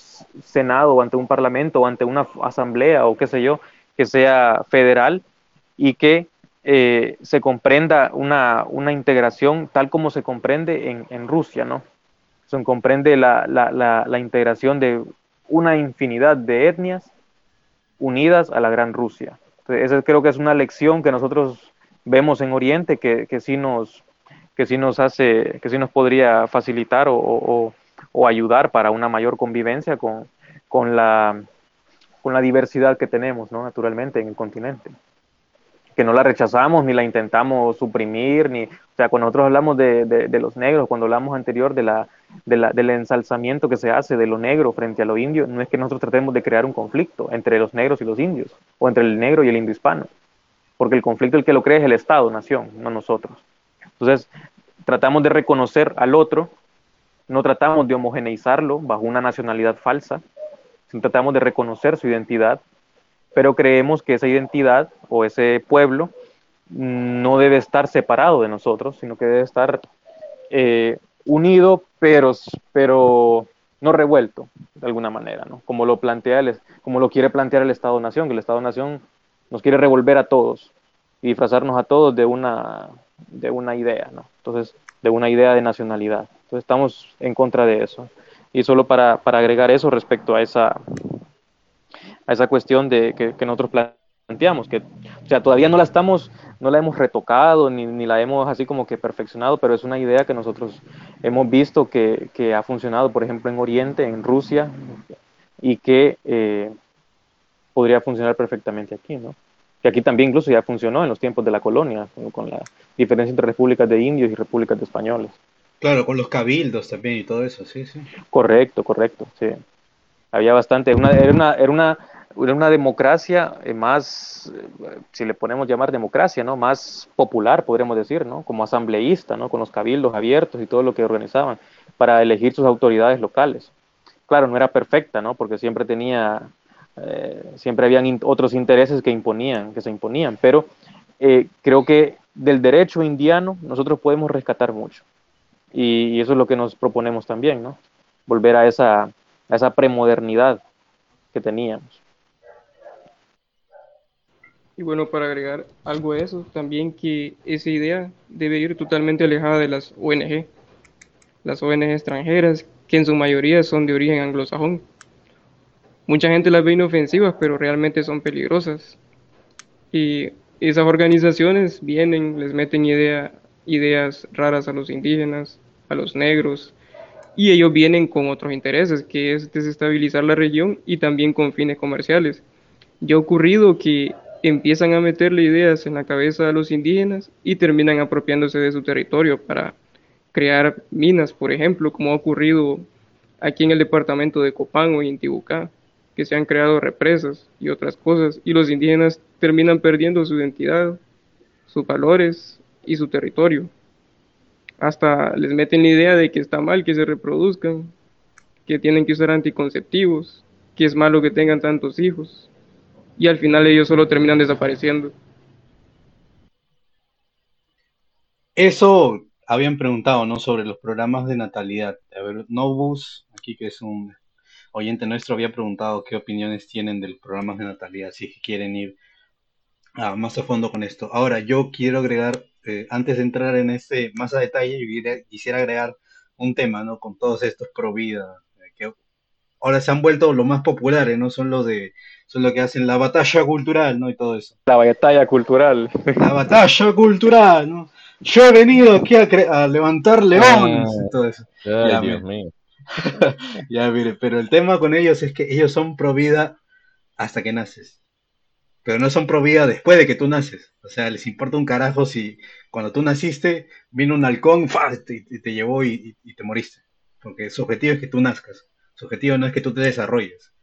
Senado, 0.43 1.01
ante 1.01 1.15
un 1.15 1.27
Parlamento, 1.27 1.85
ante 1.85 2.05
una 2.05 2.27
asamblea, 2.43 3.07
o 3.07 3.17
qué 3.17 3.25
sé 3.25 3.41
yo, 3.41 3.59
que 3.99 4.05
sea 4.05 4.61
federal 4.69 5.23
y 5.75 5.95
que 5.95 6.27
eh, 6.63 7.17
se 7.21 7.41
comprenda 7.41 8.11
una, 8.13 8.63
una, 8.65 8.93
integración 8.93 9.69
tal 9.73 9.89
como 9.89 10.09
se 10.09 10.23
comprende 10.23 10.89
en, 10.89 11.05
en 11.09 11.27
Rusia, 11.27 11.65
¿no? 11.65 11.81
se 12.45 12.63
comprende 12.63 13.17
la, 13.17 13.45
la, 13.45 13.71
la, 14.07 14.19
integración 14.19 14.79
de 14.79 15.03
una 15.49 15.75
infinidad 15.75 16.37
de 16.37 16.69
etnias 16.69 17.11
unidas 17.99 18.49
a 18.51 18.61
la 18.61 18.69
Gran 18.69 18.93
Rusia. 18.93 19.37
esa 19.67 20.01
creo 20.01 20.21
que 20.21 20.29
es 20.29 20.37
una 20.37 20.53
lección 20.53 21.03
que 21.03 21.11
nosotros 21.11 21.73
vemos 22.05 22.39
en 22.39 22.53
Oriente 22.53 22.95
que, 22.95 23.27
que 23.27 23.41
sí 23.41 23.57
nos 23.57 24.05
que 24.55 24.65
sí 24.65 24.77
nos 24.77 25.01
hace, 25.01 25.59
que 25.61 25.69
sí 25.69 25.77
nos 25.77 25.89
podría 25.89 26.47
facilitar 26.47 27.09
o, 27.09 27.17
o, 27.17 27.73
o 28.13 28.27
ayudar 28.27 28.71
para 28.71 28.91
una 28.91 29.09
mayor 29.09 29.35
convivencia 29.35 29.97
con, 29.97 30.25
con, 30.69 30.95
la, 30.95 31.41
con 32.21 32.33
la 32.33 32.41
diversidad 32.41 32.97
que 32.97 33.07
tenemos, 33.07 33.51
¿no? 33.51 33.63
naturalmente, 33.63 34.19
en 34.19 34.29
el 34.29 34.35
continente 34.35 34.91
que 35.99 36.05
no 36.05 36.13
la 36.13 36.23
rechazamos 36.23 36.85
ni 36.85 36.93
la 36.93 37.03
intentamos 37.03 37.75
suprimir, 37.75 38.49
ni, 38.49 38.63
o 38.63 38.69
sea, 38.95 39.09
cuando 39.09 39.25
nosotros 39.25 39.47
hablamos 39.47 39.75
de, 39.75 40.29
los 40.39 40.55
negros, 40.55 40.87
cuando 40.87 41.07
hablamos 41.07 41.35
anterior 41.35 41.73
de 41.73 41.83
la, 41.83 42.07
del 42.45 42.89
ensalzamiento 42.89 43.67
que 43.67 43.75
se 43.75 43.91
hace 43.91 44.15
de 44.15 44.25
lo 44.25 44.37
negro 44.37 44.71
frente 44.71 45.01
a 45.01 45.05
lo 45.05 45.17
indio, 45.17 45.45
no 45.45 45.61
es 45.61 45.67
que 45.67 45.77
nosotros 45.77 45.99
tratemos 45.99 46.33
de 46.33 46.41
crear 46.41 46.63
un 46.63 46.71
conflicto 46.71 47.27
entre 47.33 47.59
los 47.59 47.73
negros 47.73 47.99
y 47.99 48.05
los 48.05 48.17
indios, 48.17 48.55
o 48.77 48.87
entre 48.87 49.03
el 49.03 49.19
negro 49.19 49.43
y 49.43 49.49
el 49.49 49.57
indio 49.57 49.73
hispano, 49.73 50.05
porque 50.77 50.95
el 50.95 51.01
conflicto 51.01 51.35
el 51.35 51.43
que 51.43 51.51
lo 51.51 51.63
crea 51.63 51.79
es 51.79 51.83
el 51.83 51.91
Estado, 51.91 52.31
nación, 52.31 52.69
no 52.77 52.89
nosotros. 52.89 53.37
Entonces, 53.83 54.29
tratamos 54.85 55.21
de 55.21 55.27
reconocer 55.27 55.93
al 55.97 56.15
otro, 56.15 56.47
no 57.27 57.43
tratamos 57.43 57.85
de 57.89 57.95
homogeneizarlo 57.95 58.79
bajo 58.79 59.01
una 59.01 59.19
nacionalidad 59.19 59.75
falsa, 59.75 60.21
tratamos 61.01 61.33
de 61.33 61.39
reconocer 61.39 61.97
su 61.97 62.07
identidad, 62.07 62.61
pero 63.33 63.55
creemos 63.55 64.01
que 64.01 64.15
esa 64.15 64.27
identidad 64.27 64.89
o 65.07 65.23
ese 65.25 65.63
pueblo 65.67 66.09
no 66.69 67.37
debe 67.37 67.57
estar 67.57 67.87
separado 67.87 68.41
de 68.41 68.47
nosotros, 68.47 68.97
sino 68.99 69.15
que 69.15 69.25
debe 69.25 69.41
estar 69.41 69.81
eh, 70.49 70.97
unido, 71.25 71.83
pero, 71.99 72.31
pero 72.71 73.47
no 73.81 73.91
revuelto 73.91 74.47
de 74.75 74.87
alguna 74.87 75.09
manera, 75.09 75.45
¿no? 75.45 75.61
Como 75.65 75.85
lo 75.85 75.97
plantea 75.97 76.39
el, 76.39 76.59
como 76.81 76.99
lo 76.99 77.09
quiere 77.09 77.29
plantear 77.29 77.63
el 77.63 77.71
Estado-Nación, 77.71 78.27
que 78.27 78.33
el 78.33 78.39
Estado-Nación 78.39 79.01
nos 79.49 79.61
quiere 79.61 79.77
revolver 79.77 80.17
a 80.17 80.25
todos 80.25 80.71
y 81.21 81.27
disfrazarnos 81.29 81.77
a 81.77 81.83
todos 81.83 82.15
de 82.15 82.25
una, 82.25 82.89
de 83.27 83.51
una 83.51 83.75
idea, 83.75 84.09
¿no? 84.11 84.25
Entonces, 84.37 84.75
de 85.01 85.09
una 85.09 85.29
idea 85.29 85.53
de 85.53 85.61
nacionalidad. 85.61 86.27
Entonces, 86.43 86.63
estamos 86.63 87.07
en 87.19 87.33
contra 87.33 87.65
de 87.65 87.83
eso. 87.83 88.09
Y 88.51 88.63
solo 88.63 88.85
para, 88.85 89.17
para 89.17 89.39
agregar 89.39 89.71
eso 89.71 89.89
respecto 89.89 90.35
a 90.35 90.41
esa, 90.41 90.79
a 92.25 92.33
esa 92.33 92.47
cuestión 92.47 92.89
de 92.89 93.13
que, 93.13 93.35
que 93.35 93.45
nosotros 93.45 93.69
planteamos, 94.27 94.67
que 94.67 94.77
o 94.77 95.27
sea, 95.27 95.41
todavía 95.43 95.69
no 95.69 95.77
la 95.77 95.83
estamos, 95.83 96.31
no 96.59 96.71
la 96.71 96.79
hemos 96.79 96.97
retocado 96.97 97.69
ni, 97.69 97.85
ni, 97.85 98.05
la 98.05 98.21
hemos 98.21 98.47
así 98.47 98.65
como 98.65 98.87
que 98.87 98.97
perfeccionado, 98.97 99.57
pero 99.57 99.73
es 99.73 99.83
una 99.83 99.99
idea 99.99 100.25
que 100.25 100.33
nosotros 100.33 100.81
hemos 101.21 101.49
visto 101.49 101.89
que, 101.89 102.29
que 102.33 102.53
ha 102.55 102.63
funcionado, 102.63 103.11
por 103.11 103.23
ejemplo, 103.23 103.51
en 103.51 103.59
Oriente, 103.59 104.03
en 104.03 104.23
Rusia, 104.23 104.69
y 105.61 105.77
que 105.77 106.17
eh, 106.25 106.71
podría 107.73 108.01
funcionar 108.01 108.35
perfectamente 108.35 108.95
aquí, 108.95 109.15
¿no? 109.15 109.35
Que 109.81 109.87
aquí 109.87 110.01
también 110.01 110.29
incluso 110.29 110.51
ya 110.51 110.61
funcionó 110.61 111.03
en 111.03 111.09
los 111.09 111.19
tiempos 111.19 111.45
de 111.45 111.51
la 111.51 111.61
colonia, 111.61 112.07
con 112.31 112.49
la 112.49 112.61
diferencia 112.97 113.31
entre 113.31 113.45
repúblicas 113.45 113.87
de 113.87 114.01
indios 114.01 114.29
y 114.29 114.35
repúblicas 114.35 114.77
de 114.77 114.83
españoles. 114.83 115.31
Claro, 115.79 116.05
con 116.05 116.17
los 116.17 116.27
cabildos 116.27 116.89
también 116.89 117.17
y 117.17 117.23
todo 117.23 117.43
eso, 117.45 117.65
sí, 117.65 117.85
sí. 117.85 118.01
Correcto, 118.29 118.83
correcto, 118.83 119.27
sí. 119.39 119.47
Había 120.31 120.53
bastante, 120.53 120.93
una, 120.93 121.11
era, 121.11 121.31
una, 121.31 121.53
era, 121.53 121.71
una, 121.71 121.97
era 122.41 122.53
una 122.53 122.69
democracia 122.69 123.53
eh, 123.63 123.73
más, 123.73 124.51
eh, 124.53 124.97
si 125.13 125.25
le 125.25 125.33
ponemos 125.33 125.67
llamar 125.67 125.91
democracia, 125.91 126.43
¿no? 126.43 126.57
Más 126.57 127.07
popular, 127.15 127.63
podríamos 127.63 127.95
decir, 127.95 128.25
¿no? 128.25 128.43
Como 128.43 128.63
asambleísta, 128.63 129.37
¿no? 129.37 129.47
Con 129.49 129.61
los 129.61 129.71
cabildos 129.71 130.13
abiertos 130.13 130.61
y 130.61 130.67
todo 130.67 130.83
lo 130.83 130.93
que 130.93 131.03
organizaban 131.03 131.57
para 131.97 132.21
elegir 132.21 132.53
sus 132.53 132.65
autoridades 132.65 133.19
locales. 133.19 133.71
Claro, 134.25 134.47
no 134.47 134.57
era 134.57 134.67
perfecta, 134.67 135.21
¿no? 135.21 135.33
Porque 135.33 135.57
siempre 135.57 135.85
tenía, 135.85 136.41
eh, 136.97 137.53
siempre 137.55 137.85
habían 137.85 138.19
otros 138.23 138.53
intereses 138.53 139.01
que 139.01 139.11
imponían, 139.11 139.73
que 139.73 139.81
se 139.81 139.89
imponían, 139.89 140.37
pero 140.39 140.65
eh, 141.19 141.47
creo 141.61 141.83
que 141.85 142.17
del 142.33 142.61
derecho 142.61 143.01
indiano 143.01 143.57
nosotros 143.61 143.99
podemos 143.99 144.29
rescatar 144.29 144.71
mucho. 144.73 145.03
Y, 145.73 146.19
eso 146.19 146.33
es 146.33 146.37
lo 146.37 146.47
que 146.47 146.55
nos 146.55 146.75
proponemos 146.75 147.25
también, 147.25 147.61
¿no? 147.61 147.77
Volver 148.25 148.55
a 148.55 148.67
esa, 148.67 149.03
a 149.03 149.55
esa 149.55 149.71
premodernidad 149.71 150.61
que 151.33 151.41
teníamos. 151.41 152.01
Y 154.77 154.83
bueno, 154.83 155.07
para 155.07 155.25
agregar 155.25 155.65
algo 155.83 156.13
a 156.13 156.19
eso, 156.19 156.45
también 156.53 156.93
que 156.93 157.33
esa 157.45 157.69
idea 157.69 158.11
debe 158.29 158.59
ir 158.59 158.77
totalmente 158.77 159.25
alejada 159.25 159.59
de 159.59 159.67
las 159.67 159.93
ONG, 159.99 160.45
las 161.43 161.61
ONG 161.61 161.83
extranjeras, 161.83 162.65
que 162.87 162.97
en 162.97 163.05
su 163.05 163.13
mayoría 163.13 163.61
son 163.63 163.85
de 163.85 163.93
origen 163.93 164.19
anglosajón. 164.19 164.81
Mucha 166.07 166.29
gente 166.29 166.49
las 166.49 166.63
ve 166.63 166.73
inofensivas, 166.73 167.35
pero 167.39 167.57
realmente 167.57 168.03
son 168.03 168.21
peligrosas. 168.21 168.97
Y 169.91 170.29
esas 170.59 170.85
organizaciones 170.85 171.79
vienen, 171.83 172.39
les 172.39 172.53
meten 172.53 172.85
idea, 172.85 173.31
ideas 173.69 174.27
raras 174.31 174.67
a 174.67 174.73
los 174.73 174.89
indígenas, 174.89 175.59
a 175.89 175.95
los 175.95 176.15
negros, 176.15 176.73
y 177.35 177.51
ellos 177.51 177.71
vienen 177.71 178.07
con 178.07 178.29
otros 178.29 178.51
intereses, 178.51 179.03
que 179.03 179.33
es 179.33 179.51
desestabilizar 179.51 180.23
la 180.23 180.35
región 180.35 180.79
y 180.85 180.97
también 180.97 181.31
con 181.31 181.53
fines 181.53 181.77
comerciales. 181.77 182.43
Ya 182.99 183.15
ha 183.15 183.19
ocurrido 183.19 183.77
que 183.77 184.13
empiezan 184.43 184.93
a 184.93 185.01
meterle 185.01 185.43
ideas 185.43 185.85
en 185.85 185.93
la 185.93 186.03
cabeza 186.03 186.49
a 186.49 186.51
los 186.51 186.71
indígenas 186.71 187.31
y 187.43 187.55
terminan 187.55 187.99
apropiándose 187.99 188.59
de 188.59 188.71
su 188.71 188.81
territorio 188.81 189.41
para 189.41 189.73
crear 190.31 190.83
minas, 190.91 191.33
por 191.33 191.51
ejemplo, 191.51 191.91
como 191.91 192.11
ha 192.11 192.15
ocurrido 192.15 192.79
aquí 193.39 193.63
en 193.63 193.71
el 193.71 193.79
departamento 193.79 194.41
de 194.41 194.53
Copán 194.53 194.93
o 194.95 195.01
en 195.01 195.17
Tibucá, 195.17 195.69
que 196.15 196.25
se 196.25 196.35
han 196.35 196.45
creado 196.45 196.79
represas 196.79 197.47
y 197.59 197.69
otras 197.69 197.95
cosas, 197.95 198.41
y 198.43 198.51
los 198.51 198.69
indígenas 198.69 199.21
terminan 199.39 199.79
perdiendo 199.79 200.25
su 200.25 200.37
identidad, 200.37 200.99
sus 201.67 201.85
valores 201.87 202.58
y 202.85 202.95
su 202.95 203.07
territorio. 203.07 203.69
Hasta 204.79 205.35
les 205.35 205.51
meten 205.51 205.83
la 205.83 205.89
idea 205.89 206.15
de 206.15 206.31
que 206.31 206.39
está 206.39 206.61
mal 206.61 206.83
que 206.83 206.95
se 206.95 207.05
reproduzcan, 207.05 207.91
que 208.65 208.79
tienen 208.79 209.05
que 209.05 209.13
usar 209.13 209.31
anticonceptivos, 209.31 210.43
que 210.75 210.85
es 210.85 210.95
malo 210.95 211.21
que 211.21 211.31
tengan 211.31 211.59
tantos 211.59 211.99
hijos, 211.99 212.49
y 213.17 213.27
al 213.27 213.37
final 213.37 213.67
ellos 213.67 213.87
solo 213.87 214.07
terminan 214.07 214.37
desapareciendo. 214.37 215.11
Eso 218.55 219.25
habían 219.47 219.77
preguntado, 219.77 220.25
¿no? 220.25 220.37
Sobre 220.37 220.63
los 220.65 220.77
programas 220.77 221.27
de 221.27 221.35
natalidad. 221.35 221.97
A 222.15 222.21
ver, 222.21 222.45
Nobus, 222.49 223.25
aquí 223.37 223.57
que 223.57 223.67
es 223.67 223.81
un 223.81 224.13
oyente 224.71 225.05
nuestro, 225.05 225.35
había 225.35 225.51
preguntado 225.51 226.03
qué 226.03 226.15
opiniones 226.15 226.67
tienen 226.67 227.01
del 227.01 227.17
programa 227.19 227.55
de 227.55 227.65
natalidad, 227.65 228.11
si 228.11 228.39
quieren 228.41 228.75
ir 228.75 228.95
ah, 229.95 230.15
más 230.15 230.37
a 230.37 230.43
fondo 230.43 230.71
con 230.71 230.83
esto. 230.83 231.09
Ahora, 231.13 231.39
yo 231.39 231.71
quiero 231.71 231.99
agregar, 231.99 232.43
eh, 232.65 232.87
antes 232.89 233.17
de 233.17 233.23
entrar 233.23 233.55
en 233.55 233.69
este 233.69 234.11
más 234.15 234.33
a 234.33 234.39
detalle, 234.39 234.79
yo 234.79 235.11
quisiera 235.29 235.59
agregar 235.59 235.95
un 236.37 236.55
tema, 236.55 236.83
¿no? 236.83 236.99
Con 236.99 237.17
todos 237.17 237.43
estos 237.43 237.69
pro 237.75 237.93
vida, 237.93 238.25
eh, 238.57 238.71
que 238.77 238.93
ahora 239.61 239.81
se 239.81 239.91
han 239.91 240.01
vuelto 240.01 240.33
los 240.33 240.45
más 240.45 240.61
populares, 240.61 241.17
¿no? 241.17 241.29
Son 241.29 241.49
los 241.49 241.65
de, 241.65 241.93
son 242.27 242.43
lo 242.43 242.53
que 242.53 242.61
hacen 242.61 242.87
la 242.87 242.97
batalla 242.97 243.43
cultural, 243.45 243.99
¿no? 243.99 244.09
Y 244.09 244.15
todo 244.15 244.35
eso. 244.37 244.55
La 244.65 244.77
batalla 244.77 245.25
cultural. 245.27 245.89
La 246.15 246.33
batalla 246.33 246.93
cultural, 246.93 247.69
¿no? 247.69 247.91
Yo 248.21 248.45
he 248.45 248.51
venido 248.51 248.95
aquí 248.95 249.15
a, 249.15 249.27
a 249.49 249.67
levantar 249.67 250.23
leones 250.23 250.89
y 251.07 251.09
todo 251.09 251.25
eso. 251.25 251.45
Ay, 251.65 251.91
Ya, 251.91 252.01
Dios 252.01 252.21
mire. 252.21 252.21
mío. 252.21 252.51
Ya, 253.69 253.91
mire, 253.91 254.15
pero 254.15 254.39
el 254.39 254.49
tema 254.49 254.79
con 254.79 254.93
ellos 254.93 255.21
es 255.23 255.33
que 255.33 255.47
ellos 255.53 255.71
son 255.71 255.95
pro 255.95 256.13
vida 256.13 256.57
hasta 257.17 257.43
que 257.43 257.53
naces. 257.53 258.01
Pero 258.83 258.99
no 258.99 259.09
son 259.09 259.27
pro 259.27 259.41
vida 259.41 259.67
después 259.67 259.97
de 259.97 260.07
que 260.07 260.15
tú 260.15 260.27
naces. 260.27 260.73
O 260.83 260.87
sea, 260.89 261.09
les 261.09 261.27
importa 261.27 261.57
un 261.57 261.65
carajo 261.65 262.05
si 262.05 262.39
cuando 262.71 262.91
tú 262.91 263.01
naciste 263.01 263.67
vino 263.91 264.15
un 264.15 264.25
halcón 264.25 264.69
¡fa! 264.69 264.91
Te, 265.03 265.21
te, 265.21 265.53
llevó 265.53 265.83
y, 265.83 266.17
te 266.35 266.43
moriste. 266.43 266.79
Porque 267.21 267.49
su 267.49 267.63
objetivo 267.63 267.93
es 267.93 267.99
que 267.99 268.07
tú 268.07 268.21
nazcas. 268.21 268.65
Su 268.93 269.05
objetivo 269.05 269.37
no 269.37 269.45
es 269.45 269.53
que 269.53 269.61
tú 269.61 269.73
te 269.73 269.81
desarrolles. 269.81 270.53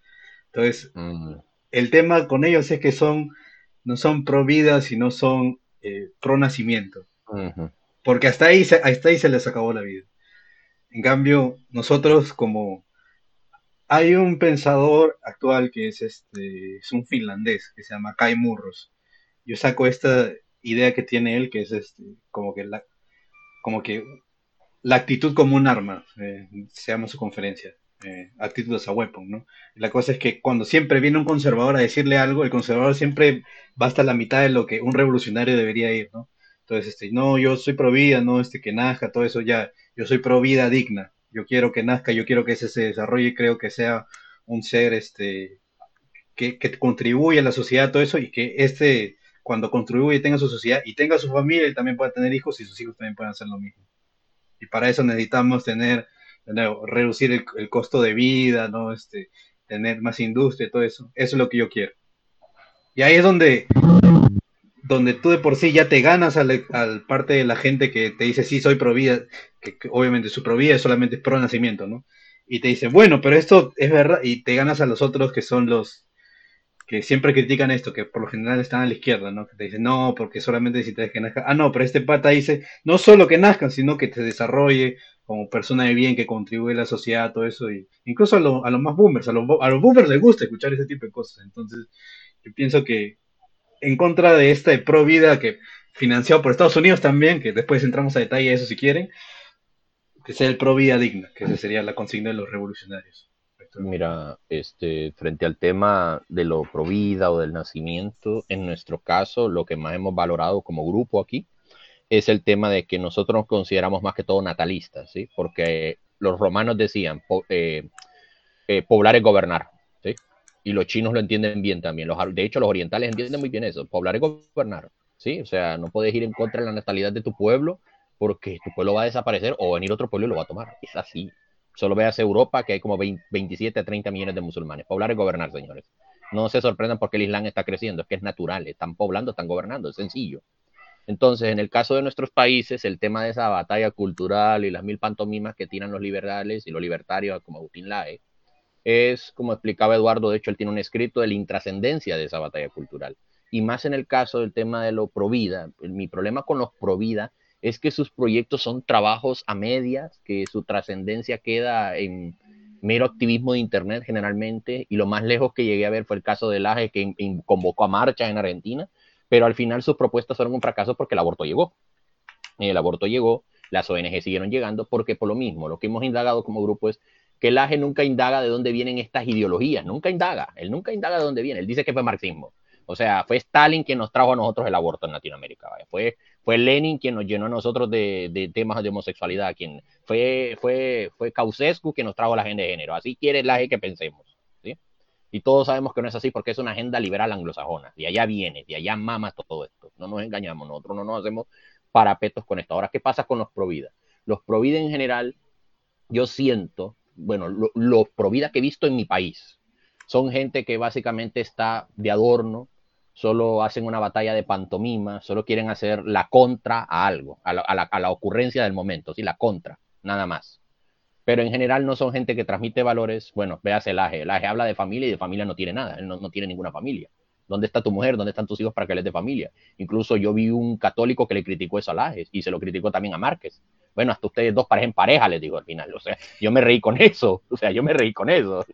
Entonces, 0.47 0.91
Mm, 0.95 1.37
el 1.71 1.91
tema 1.91 2.27
con 2.27 2.45
ellos 2.45 2.71
es 2.71 2.81
que 2.81 2.91
son, 2.91 3.31
no 3.85 3.97
son 3.99 4.25
pro 4.25 4.47
vida, 4.47 4.81
sino 4.81 5.11
son 5.11 5.61
eh, 5.83 6.11
pro 6.21 6.39
nacimiento. 6.39 7.07
Porque 8.03 8.29
hasta 8.29 8.47
ahí, 8.47 8.63
hasta 8.63 9.09
ahí 9.09 9.19
se 9.19 9.29
les 9.29 9.47
acabó 9.47 9.73
la 9.75 9.83
vida. 9.83 10.07
En 10.91 11.03
cambio, 11.03 11.59
nosotros 11.69 12.33
como... 12.33 12.86
Hay 13.89 14.15
un 14.17 14.39
pensador 14.39 15.19
actual 15.23 15.71
que 15.71 15.89
es, 15.89 16.03
este, 16.03 16.79
es 16.79 16.93
un 16.93 17.07
finlandés, 17.07 17.73
que 17.75 17.83
se 17.85 17.95
llama 17.95 18.15
Kai 18.17 18.37
Murros. 18.37 18.93
Yo 19.45 19.57
saco 19.57 19.87
esta 19.87 20.33
idea 20.63 20.95
que 20.95 21.03
tiene 21.03 21.37
él, 21.37 21.51
que 21.51 21.63
es 21.63 21.73
este, 21.73 22.03
como 22.31 22.55
que 22.55 22.65
la, 22.65 22.83
como 23.63 23.83
que 23.83 24.05
la 24.83 24.97
actitud 24.97 25.35
como 25.35 25.57
un 25.57 25.67
arma, 25.69 26.05
eh, 26.21 26.49
se 26.73 26.93
llama 26.93 27.09
su 27.09 27.19
conferencia, 27.19 27.75
eh, 28.05 28.33
Actitud 28.39 28.81
a 28.87 28.93
Weapon, 28.93 29.31
¿no? 29.31 29.47
La 29.75 29.91
cosa 29.91 30.13
es 30.13 30.19
que 30.19 30.41
cuando 30.41 30.65
siempre 30.65 31.01
viene 31.01 31.19
un 31.19 31.25
conservador 31.25 31.77
a 31.77 31.81
decirle 31.81 32.19
algo, 32.19 32.45
el 32.45 32.51
conservador 32.51 32.95
siempre 32.95 33.43
va 33.81 33.87
hasta 33.87 34.03
la 34.03 34.15
mitad 34.15 34.43
de 34.43 34.51
lo 34.51 34.67
que 34.67 34.81
un 34.83 34.93
revolucionario 34.93 35.57
debería 35.57 35.93
ir, 35.93 36.11
¿no? 36.13 36.29
Entonces, 36.61 36.89
este, 36.95 37.11
no, 37.13 37.39
yo 37.39 37.57
soy 37.57 37.75
pro 37.75 37.91
vida, 37.93 38.21
no, 38.21 38.41
este, 38.41 38.61
que 38.61 38.73
nazca, 38.73 39.13
todo 39.13 39.25
eso 39.25 39.41
ya, 39.41 39.71
yo 39.97 40.07
soy 40.07 40.19
pro 40.19 40.41
vida 40.41 40.69
digna, 40.71 41.13
yo 41.37 41.45
quiero 41.45 41.71
que 41.71 41.83
nazca, 41.83 42.13
yo 42.13 42.25
quiero 42.25 42.47
que 42.47 42.53
ese 42.53 42.69
se 42.69 42.85
desarrolle, 42.85 43.35
creo 43.35 43.59
que 43.59 43.69
sea 43.69 44.07
un 44.47 44.63
ser, 44.63 44.95
este, 44.95 45.61
que, 46.35 46.59
que 46.59 46.79
contribuya 46.79 47.43
a 47.43 47.45
la 47.45 47.53
sociedad, 47.53 47.93
todo 47.93 48.03
eso, 48.03 48.17
y 48.17 48.31
que 48.31 48.55
este, 48.57 49.19
cuando 49.43 49.71
contribuye 49.71 50.17
y 50.17 50.23
tenga 50.23 50.39
su 50.39 50.49
sociedad 50.49 50.81
y 50.87 50.95
tenga 50.95 51.19
su 51.19 51.31
familia, 51.31 51.67
él 51.67 51.75
también 51.75 51.99
pueda 51.99 52.11
tener 52.11 52.33
hijos 52.33 52.59
y 52.61 52.65
sus 52.65 52.81
hijos 52.81 52.97
también 52.97 53.15
puedan 53.15 53.33
hacer 53.33 53.49
lo 53.49 53.59
mismo. 53.59 53.85
Y 54.59 54.67
para 54.67 54.89
eso 54.89 55.05
necesitamos 55.05 55.63
tener, 55.63 56.09
reducir 56.87 57.33
el, 57.33 57.45
el 57.59 57.69
costo 57.69 58.01
de 58.01 58.15
vida, 58.15 58.69
¿no? 58.69 58.95
Este, 58.95 59.29
tener 59.67 60.01
más 60.01 60.19
industria, 60.21 60.71
todo 60.71 60.83
eso. 60.83 61.13
Eso 61.15 61.37
es 61.37 61.39
lo 61.39 61.51
que 61.51 61.59
yo 61.59 61.69
quiero. 61.69 61.93
Y 62.95 63.03
ahí 63.03 63.17
es 63.17 63.23
donde, 63.23 63.67
donde 64.87 65.15
tú 65.15 65.31
de 65.31 65.39
por 65.39 65.57
sí 65.57 65.73
ya 65.73 65.89
te 65.89 66.01
ganas 66.01 66.37
al, 66.37 66.67
al 66.73 67.03
parte 67.07 67.35
de 67.35 67.45
la 67.45 67.57
gente 67.57 67.91
que 67.91 68.11
te 68.11 68.25
dice, 68.25 68.45
sí, 68.45 68.61
soy 68.61 68.77
pro 68.77 68.95
vida, 68.95 69.23
que, 69.61 69.77
obviamente 69.91 70.29
su 70.29 70.43
pro 70.43 70.57
vida 70.57 70.79
solamente 70.79 71.17
es 71.17 71.23
pro 71.23 71.39
nacimiento, 71.39 71.87
¿no? 71.87 72.05
Y 72.47 72.61
te 72.61 72.69
dicen, 72.69 72.93
bueno, 72.93 73.21
pero 73.21 73.37
esto 73.37 73.73
es 73.77 73.91
verdad, 73.91 74.21
y 74.23 74.43
te 74.45 74.55
ganas 74.55 74.81
a 74.81 74.87
los 74.87 75.03
otros 75.03 75.33
que 75.33 75.43
son 75.43 75.67
los 75.67 76.07
que 76.87 77.03
siempre 77.03 77.33
critican 77.33 77.73
esto, 77.73 77.93
que 77.93 78.05
por 78.05 78.23
lo 78.23 78.29
general 78.29 78.61
están 78.61 78.83
a 78.83 78.87
la 78.87 78.93
izquierda, 78.93 79.33
¿no? 79.33 79.49
Que 79.49 79.57
te 79.57 79.65
dicen, 79.65 79.83
no, 79.83 80.15
porque 80.17 80.41
solamente 80.41 80.79
necesitas 80.79 81.11
que 81.11 81.21
nazca. 81.21 81.45
Ah, 81.47 81.55
no, 81.55 81.73
pero 81.73 81.85
este 81.85 82.01
pata 82.01 82.29
dice, 82.29 82.65
no 82.85 82.97
solo 82.99 83.27
que 83.27 83.39
nazcan, 83.39 83.73
sino 83.73 83.97
que 83.97 84.07
te 84.07 84.23
desarrolle, 84.23 84.99
como 85.25 85.51
persona 85.51 85.85
de 85.85 85.95
bien 85.95 86.15
que 86.15 86.27
contribuye 86.27 86.75
a 86.75 86.79
la 86.79 86.87
sociedad, 86.87 87.33
todo 87.33 87.45
eso, 87.45 87.71
y 87.73 87.89
incluso 88.05 88.37
a, 88.37 88.39
a 88.39 88.71
los 88.71 88.81
más 88.81 88.95
boomers, 88.95 89.27
a 89.27 89.33
los, 89.33 89.45
a 89.61 89.69
los 89.69 89.81
boomers 89.83 90.09
les 90.09 90.21
gusta 90.21 90.45
escuchar 90.45 90.73
ese 90.75 90.87
tipo 90.87 91.05
de 91.07 91.13
cosas. 91.13 91.45
Entonces, 91.45 91.89
yo 92.45 92.53
pienso 92.55 92.85
que 92.85 93.19
en 93.81 93.97
contra 93.97 94.35
de 94.35 94.51
este 94.51 94.78
pro 94.78 95.05
vida 95.05 95.39
que 95.40 95.59
financiado 95.93 96.43
por 96.43 96.53
Estados 96.53 96.77
Unidos 96.77 97.01
también, 97.01 97.40
que 97.40 97.53
después 97.53 97.82
entramos 97.82 98.16
a 98.16 98.20
detalle 98.20 98.51
de 98.51 98.55
eso 98.55 98.66
si 98.66 98.77
quieren, 98.77 99.11
que 100.24 100.32
sea 100.32 100.48
el 100.48 100.59
pro 100.59 100.74
vida 100.74 100.98
digna, 100.98 101.31
que 101.35 101.44
esa 101.44 101.57
sería 101.57 101.82
la 101.82 101.94
consigna 101.94 102.31
de 102.31 102.36
los 102.36 102.51
revolucionarios. 102.51 103.31
Mira, 103.78 104.39
este, 104.48 105.12
frente 105.16 105.44
al 105.44 105.59
tema 105.59 106.23
de 106.28 106.44
lo 106.44 106.62
pro 106.62 106.85
vida 106.85 107.31
o 107.31 107.39
del 107.39 107.53
nacimiento, 107.53 108.44
en 108.48 108.65
nuestro 108.66 108.98
caso, 108.98 109.48
lo 109.48 109.65
que 109.65 109.77
más 109.77 109.94
hemos 109.94 110.15
valorado 110.15 110.62
como 110.62 110.86
grupo 110.86 111.20
aquí 111.20 111.47
es 112.09 112.28
el 112.28 112.43
tema 112.43 112.70
de 112.70 112.86
que 112.86 112.98
nosotros 112.98 113.35
nos 113.35 113.47
consideramos 113.47 114.03
más 114.03 114.15
que 114.15 114.23
todo 114.23 114.40
natalistas, 114.40 115.11
¿sí? 115.11 115.28
Porque 115.35 115.98
los 116.19 116.39
romanos 116.39 116.77
decían, 116.77 117.23
eh, 117.48 117.89
eh, 118.69 118.82
poblar 118.82 119.16
es 119.16 119.23
gobernar. 119.23 119.70
Y 120.67 120.73
los 120.73 120.89
chinos 120.89 121.13
lo 121.13 121.21
entienden 121.21 121.63
bien 121.63 121.81
también. 121.81 122.09
Los, 122.09 122.19
de 122.35 122.43
hecho, 122.43 122.59
los 122.59 122.69
orientales 122.69 123.09
entienden 123.09 123.39
muy 123.39 123.51
bien 123.51 123.63
eso. 123.63 123.87
Poblar 123.87 124.17
es 124.17 124.21
gobernar, 124.21 124.91
¿sí? 125.17 125.39
O 125.41 125.47
sea, 125.47 125.79
no 125.79 125.87
puedes 125.87 126.13
ir 126.13 126.25
en 126.25 126.33
contra 126.33 126.61
de 126.61 126.67
la 126.67 126.73
natalidad 126.73 127.13
de 127.13 127.23
tu 127.23 127.37
pueblo 127.37 127.79
porque 128.19 128.59
tu 128.65 128.73
pueblo 128.75 128.95
va 128.95 129.03
a 129.03 129.05
desaparecer 129.05 129.55
o 129.61 129.75
venir 129.75 129.93
otro 129.93 130.11
pueblo 130.11 130.27
y 130.27 130.31
lo 130.31 130.35
va 130.35 130.43
a 130.43 130.47
tomar. 130.47 130.77
Es 130.83 130.97
así. 130.97 131.31
Solo 131.77 131.95
veas 131.95 132.19
Europa, 132.19 132.65
que 132.65 132.73
hay 132.73 132.81
como 132.81 132.99
27 132.99 133.79
a 133.79 133.85
30 133.85 134.11
millones 134.11 134.35
de 134.35 134.41
musulmanes. 134.41 134.87
Poblar 134.87 135.13
es 135.13 135.17
gobernar, 135.17 135.53
señores. 135.53 135.85
No 136.33 136.49
se 136.49 136.61
sorprendan 136.61 136.99
porque 136.99 137.19
el 137.19 137.23
Islam 137.23 137.47
está 137.47 137.63
creciendo, 137.63 138.03
es 138.03 138.09
que 138.09 138.17
es 138.17 138.23
natural. 138.23 138.67
Están 138.67 138.97
poblando, 138.97 139.31
están 139.31 139.47
gobernando, 139.47 139.91
es 139.91 139.95
sencillo. 139.95 140.43
Entonces, 141.07 141.53
en 141.53 141.61
el 141.61 141.71
caso 141.71 141.95
de 141.95 142.03
nuestros 142.03 142.33
países, 142.33 142.85
el 142.85 142.99
tema 142.99 143.23
de 143.23 143.31
esa 143.31 143.51
batalla 143.51 143.93
cultural 143.93 144.65
y 144.65 144.73
las 144.73 144.83
mil 144.83 144.99
pantomimas 144.99 145.55
que 145.55 145.69
tiran 145.69 145.93
los 145.93 146.01
liberales 146.01 146.67
y 146.67 146.73
los 146.73 146.83
libertarios, 146.83 147.41
como 147.45 147.59
Agustín 147.59 147.89
Lae, 147.89 148.21
es, 148.87 149.33
como 149.33 149.53
explicaba 149.53 149.97
Eduardo, 149.97 150.31
de 150.31 150.37
hecho, 150.37 150.49
él 150.49 150.57
tiene 150.57 150.71
un 150.71 150.79
escrito 150.79 151.21
de 151.21 151.27
la 151.27 151.35
intrascendencia 151.35 152.17
de 152.17 152.23
esa 152.23 152.39
batalla 152.39 152.69
cultural. 152.69 153.17
Y 153.51 153.61
más 153.61 153.85
en 153.85 153.95
el 153.95 154.07
caso 154.07 154.39
del 154.39 154.53
tema 154.53 154.85
de 154.85 154.93
lo 154.93 155.09
provida, 155.09 155.71
mi 155.81 156.07
problema 156.07 156.45
con 156.45 156.59
los 156.59 156.71
provida 156.79 157.33
es 157.63 157.81
que 157.81 157.91
sus 157.91 158.13
proyectos 158.13 158.63
son 158.63 158.83
trabajos 158.83 159.43
a 159.49 159.57
medias, 159.57 160.21
que 160.25 160.45
su 160.51 160.63
trascendencia 160.63 161.39
queda 161.39 161.97
en 161.97 162.37
mero 162.81 163.07
activismo 163.07 163.55
de 163.55 163.59
Internet 163.59 164.05
generalmente, 164.07 164.87
y 164.89 164.95
lo 164.95 165.07
más 165.07 165.25
lejos 165.25 165.53
que 165.53 165.65
llegué 165.65 165.85
a 165.85 165.91
ver 165.91 166.05
fue 166.05 166.15
el 166.15 166.23
caso 166.23 166.49
de 166.49 166.61
Laje, 166.61 166.91
que 166.91 167.13
convocó 167.45 167.83
a 167.83 167.89
marchas 167.89 168.31
en 168.31 168.39
Argentina, 168.39 168.89
pero 169.29 169.47
al 169.47 169.57
final 169.57 169.83
sus 169.83 169.97
propuestas 169.97 170.37
fueron 170.37 170.55
un 170.55 170.61
fracaso 170.61 170.95
porque 170.95 171.17
el 171.17 171.19
aborto 171.19 171.45
llegó. 171.45 171.73
El 172.61 172.77
aborto 172.77 173.09
llegó, 173.09 173.43
las 173.71 173.91
ONG 173.91 174.23
siguieron 174.23 174.49
llegando 174.49 174.85
porque 174.85 175.17
por 175.17 175.27
lo 175.27 175.35
mismo, 175.35 175.69
lo 175.69 175.81
que 175.81 175.89
hemos 175.89 176.05
indagado 176.05 176.45
como 176.45 176.63
grupo 176.63 176.89
es 176.89 177.01
que 177.41 177.49
el 177.49 177.59
AGE 177.59 177.77
nunca 177.77 178.05
indaga 178.05 178.41
de 178.41 178.49
dónde 178.49 178.73
vienen 178.73 178.99
estas 178.99 179.27
ideologías, 179.27 179.85
nunca 179.85 180.11
indaga, 180.11 180.49
él 180.57 180.71
nunca 180.71 180.93
indaga 180.93 181.19
de 181.19 181.25
dónde 181.25 181.43
viene, 181.43 181.61
él 181.61 181.67
dice 181.67 181.85
que 181.85 181.93
fue 181.93 182.03
marxismo. 182.03 182.53
O 182.89 182.95
sea, 182.95 183.25
fue 183.25 183.37
Stalin 183.37 183.83
quien 183.83 183.99
nos 183.99 184.13
trajo 184.13 184.33
a 184.33 184.37
nosotros 184.37 184.67
el 184.67 184.75
aborto 184.75 185.07
en 185.07 185.13
Latinoamérica, 185.13 185.69
Fue, 185.91 186.17
fue 186.43 186.57
Lenin 186.57 186.99
quien 186.99 187.17
nos 187.17 187.27
llenó 187.27 187.47
a 187.47 187.49
nosotros 187.49 187.91
de, 187.91 188.51
temas 188.55 188.83
de 188.83 188.91
homosexualidad, 188.91 189.57
quien 189.57 189.83
fue, 190.05 190.57
fue, 190.61 191.11
fue 191.19 191.33
Ceausescu 191.35 191.93
quien 191.93 192.07
nos 192.07 192.15
trajo 192.15 192.37
la 192.37 192.43
agenda 192.43 192.63
de 192.63 192.71
género. 192.71 192.95
Así 192.95 193.17
quiere 193.17 193.41
el 193.41 193.51
AGE 193.51 193.69
que 193.69 193.79
pensemos. 193.79 194.37
Y 195.37 195.41
todos 195.41 195.67
sabemos 195.67 195.93
que 195.93 196.01
no 196.01 196.09
es 196.09 196.15
así 196.15 196.31
porque 196.31 196.53
es 196.53 196.59
una 196.59 196.71
agenda 196.71 197.01
liberal 197.01 197.33
anglosajona. 197.33 197.93
De 197.97 198.07
allá 198.07 198.25
viene, 198.27 198.65
de 198.67 198.77
allá 198.77 198.97
mama 198.97 199.33
todo 199.33 199.65
esto. 199.65 199.93
No 199.99 200.07
nos 200.07 200.23
engañamos, 200.23 200.67
nosotros 200.69 200.97
no 200.97 201.05
nos 201.05 201.21
hacemos 201.21 201.47
parapetos 201.91 202.45
con 202.45 202.59
esto. 202.59 202.75
Ahora, 202.75 202.89
¿qué 202.93 203.01
pasa 203.01 203.25
con 203.25 203.39
los 203.39 203.51
Provida? 203.51 203.91
Los 204.25 204.43
Provida 204.43 204.79
en 204.79 204.91
general, 204.91 205.37
yo 206.09 206.27
siento, 206.27 206.97
bueno, 207.17 207.49
lo 207.75 208.05
Provida 208.05 208.51
que 208.51 208.61
he 208.61 208.63
visto 208.63 208.87
en 208.87 208.97
mi 208.97 209.05
país, 209.05 209.59
son 210.07 210.31
gente 210.31 210.65
que 210.65 210.77
básicamente 210.77 211.41
está 211.41 211.89
de 211.97 212.11
adorno, 212.11 212.69
solo 213.13 213.63
hacen 213.63 213.85
una 213.87 213.99
batalla 213.99 214.35
de 214.35 214.43
pantomima, 214.43 215.21
solo 215.21 215.45
quieren 215.45 215.71
hacer 215.71 216.05
la 216.05 216.29
contra 216.29 216.87
a 216.89 217.07
algo, 217.07 217.41
a 217.45 217.53
la, 217.53 217.63
a 217.63 218.01
la 218.01 218.11
ocurrencia 218.11 218.63
del 218.65 218.73
momento, 218.73 219.15
¿sí? 219.15 219.23
la 219.23 219.37
contra, 219.37 219.79
nada 220.03 220.27
más 220.27 220.61
pero 221.27 221.43
en 221.43 221.51
general 221.51 221.85
no 221.85 221.97
son 221.97 222.13
gente 222.13 222.37
que 222.37 222.45
transmite 222.45 222.85
valores. 222.85 223.33
Bueno, 223.35 223.59
veas 223.65 223.85
el 223.89 223.99
AGE. 223.99 224.23
El 224.23 224.31
AGE 224.31 224.47
habla 224.47 224.65
de 224.65 224.77
familia 224.77 225.09
y 225.09 225.11
de 225.11 225.19
familia 225.19 225.45
no 225.45 225.57
tiene 225.57 225.73
nada. 225.73 225.97
Él 225.97 226.07
no, 226.07 226.31
tiene 226.31 226.47
ninguna 226.47 226.71
familia. 226.71 227.11
¿Dónde 227.48 227.66
está 227.66 227.82
tu 227.82 227.90
mujer? 227.90 228.16
¿Dónde 228.16 228.31
están 228.31 228.47
tus 228.47 228.60
hijos 228.60 228.74
para 228.74 228.86
que 228.86 228.94
les 228.94 229.05
dé 229.05 229.12
familia? 229.12 229.51
Incluso 229.78 230.16
yo 230.16 230.35
vi 230.35 230.51
un 230.51 230.77
católico 230.77 231.27
que 231.27 231.35
le 231.35 231.44
criticó 231.44 231.78
eso 231.78 231.90
al 231.90 232.01
AGE 232.01 232.28
y 232.32 232.43
se 232.43 232.51
lo 232.51 232.59
criticó 232.59 232.90
también 232.90 233.14
a 233.14 233.18
Márquez. 233.18 233.62
Bueno, 233.94 234.12
hasta 234.12 234.27
ustedes 234.27 234.55
dos 234.55 234.66
parejas 234.66 234.89
en 234.89 234.93
pareja, 234.93 235.28
les 235.28 235.40
digo 235.40 235.56
al 235.56 235.64
final. 235.64 235.94
O 235.94 236.01
sea, 236.01 236.18
yo 236.40 236.51
me 236.51 236.60
reí 236.60 236.81
con 236.81 237.01
eso. 237.01 237.43
O 237.51 237.56
sea, 237.56 237.70
yo 237.70 237.82
me 237.82 237.93
reí 237.93 238.12
con 238.12 238.28
eso. 238.28 238.64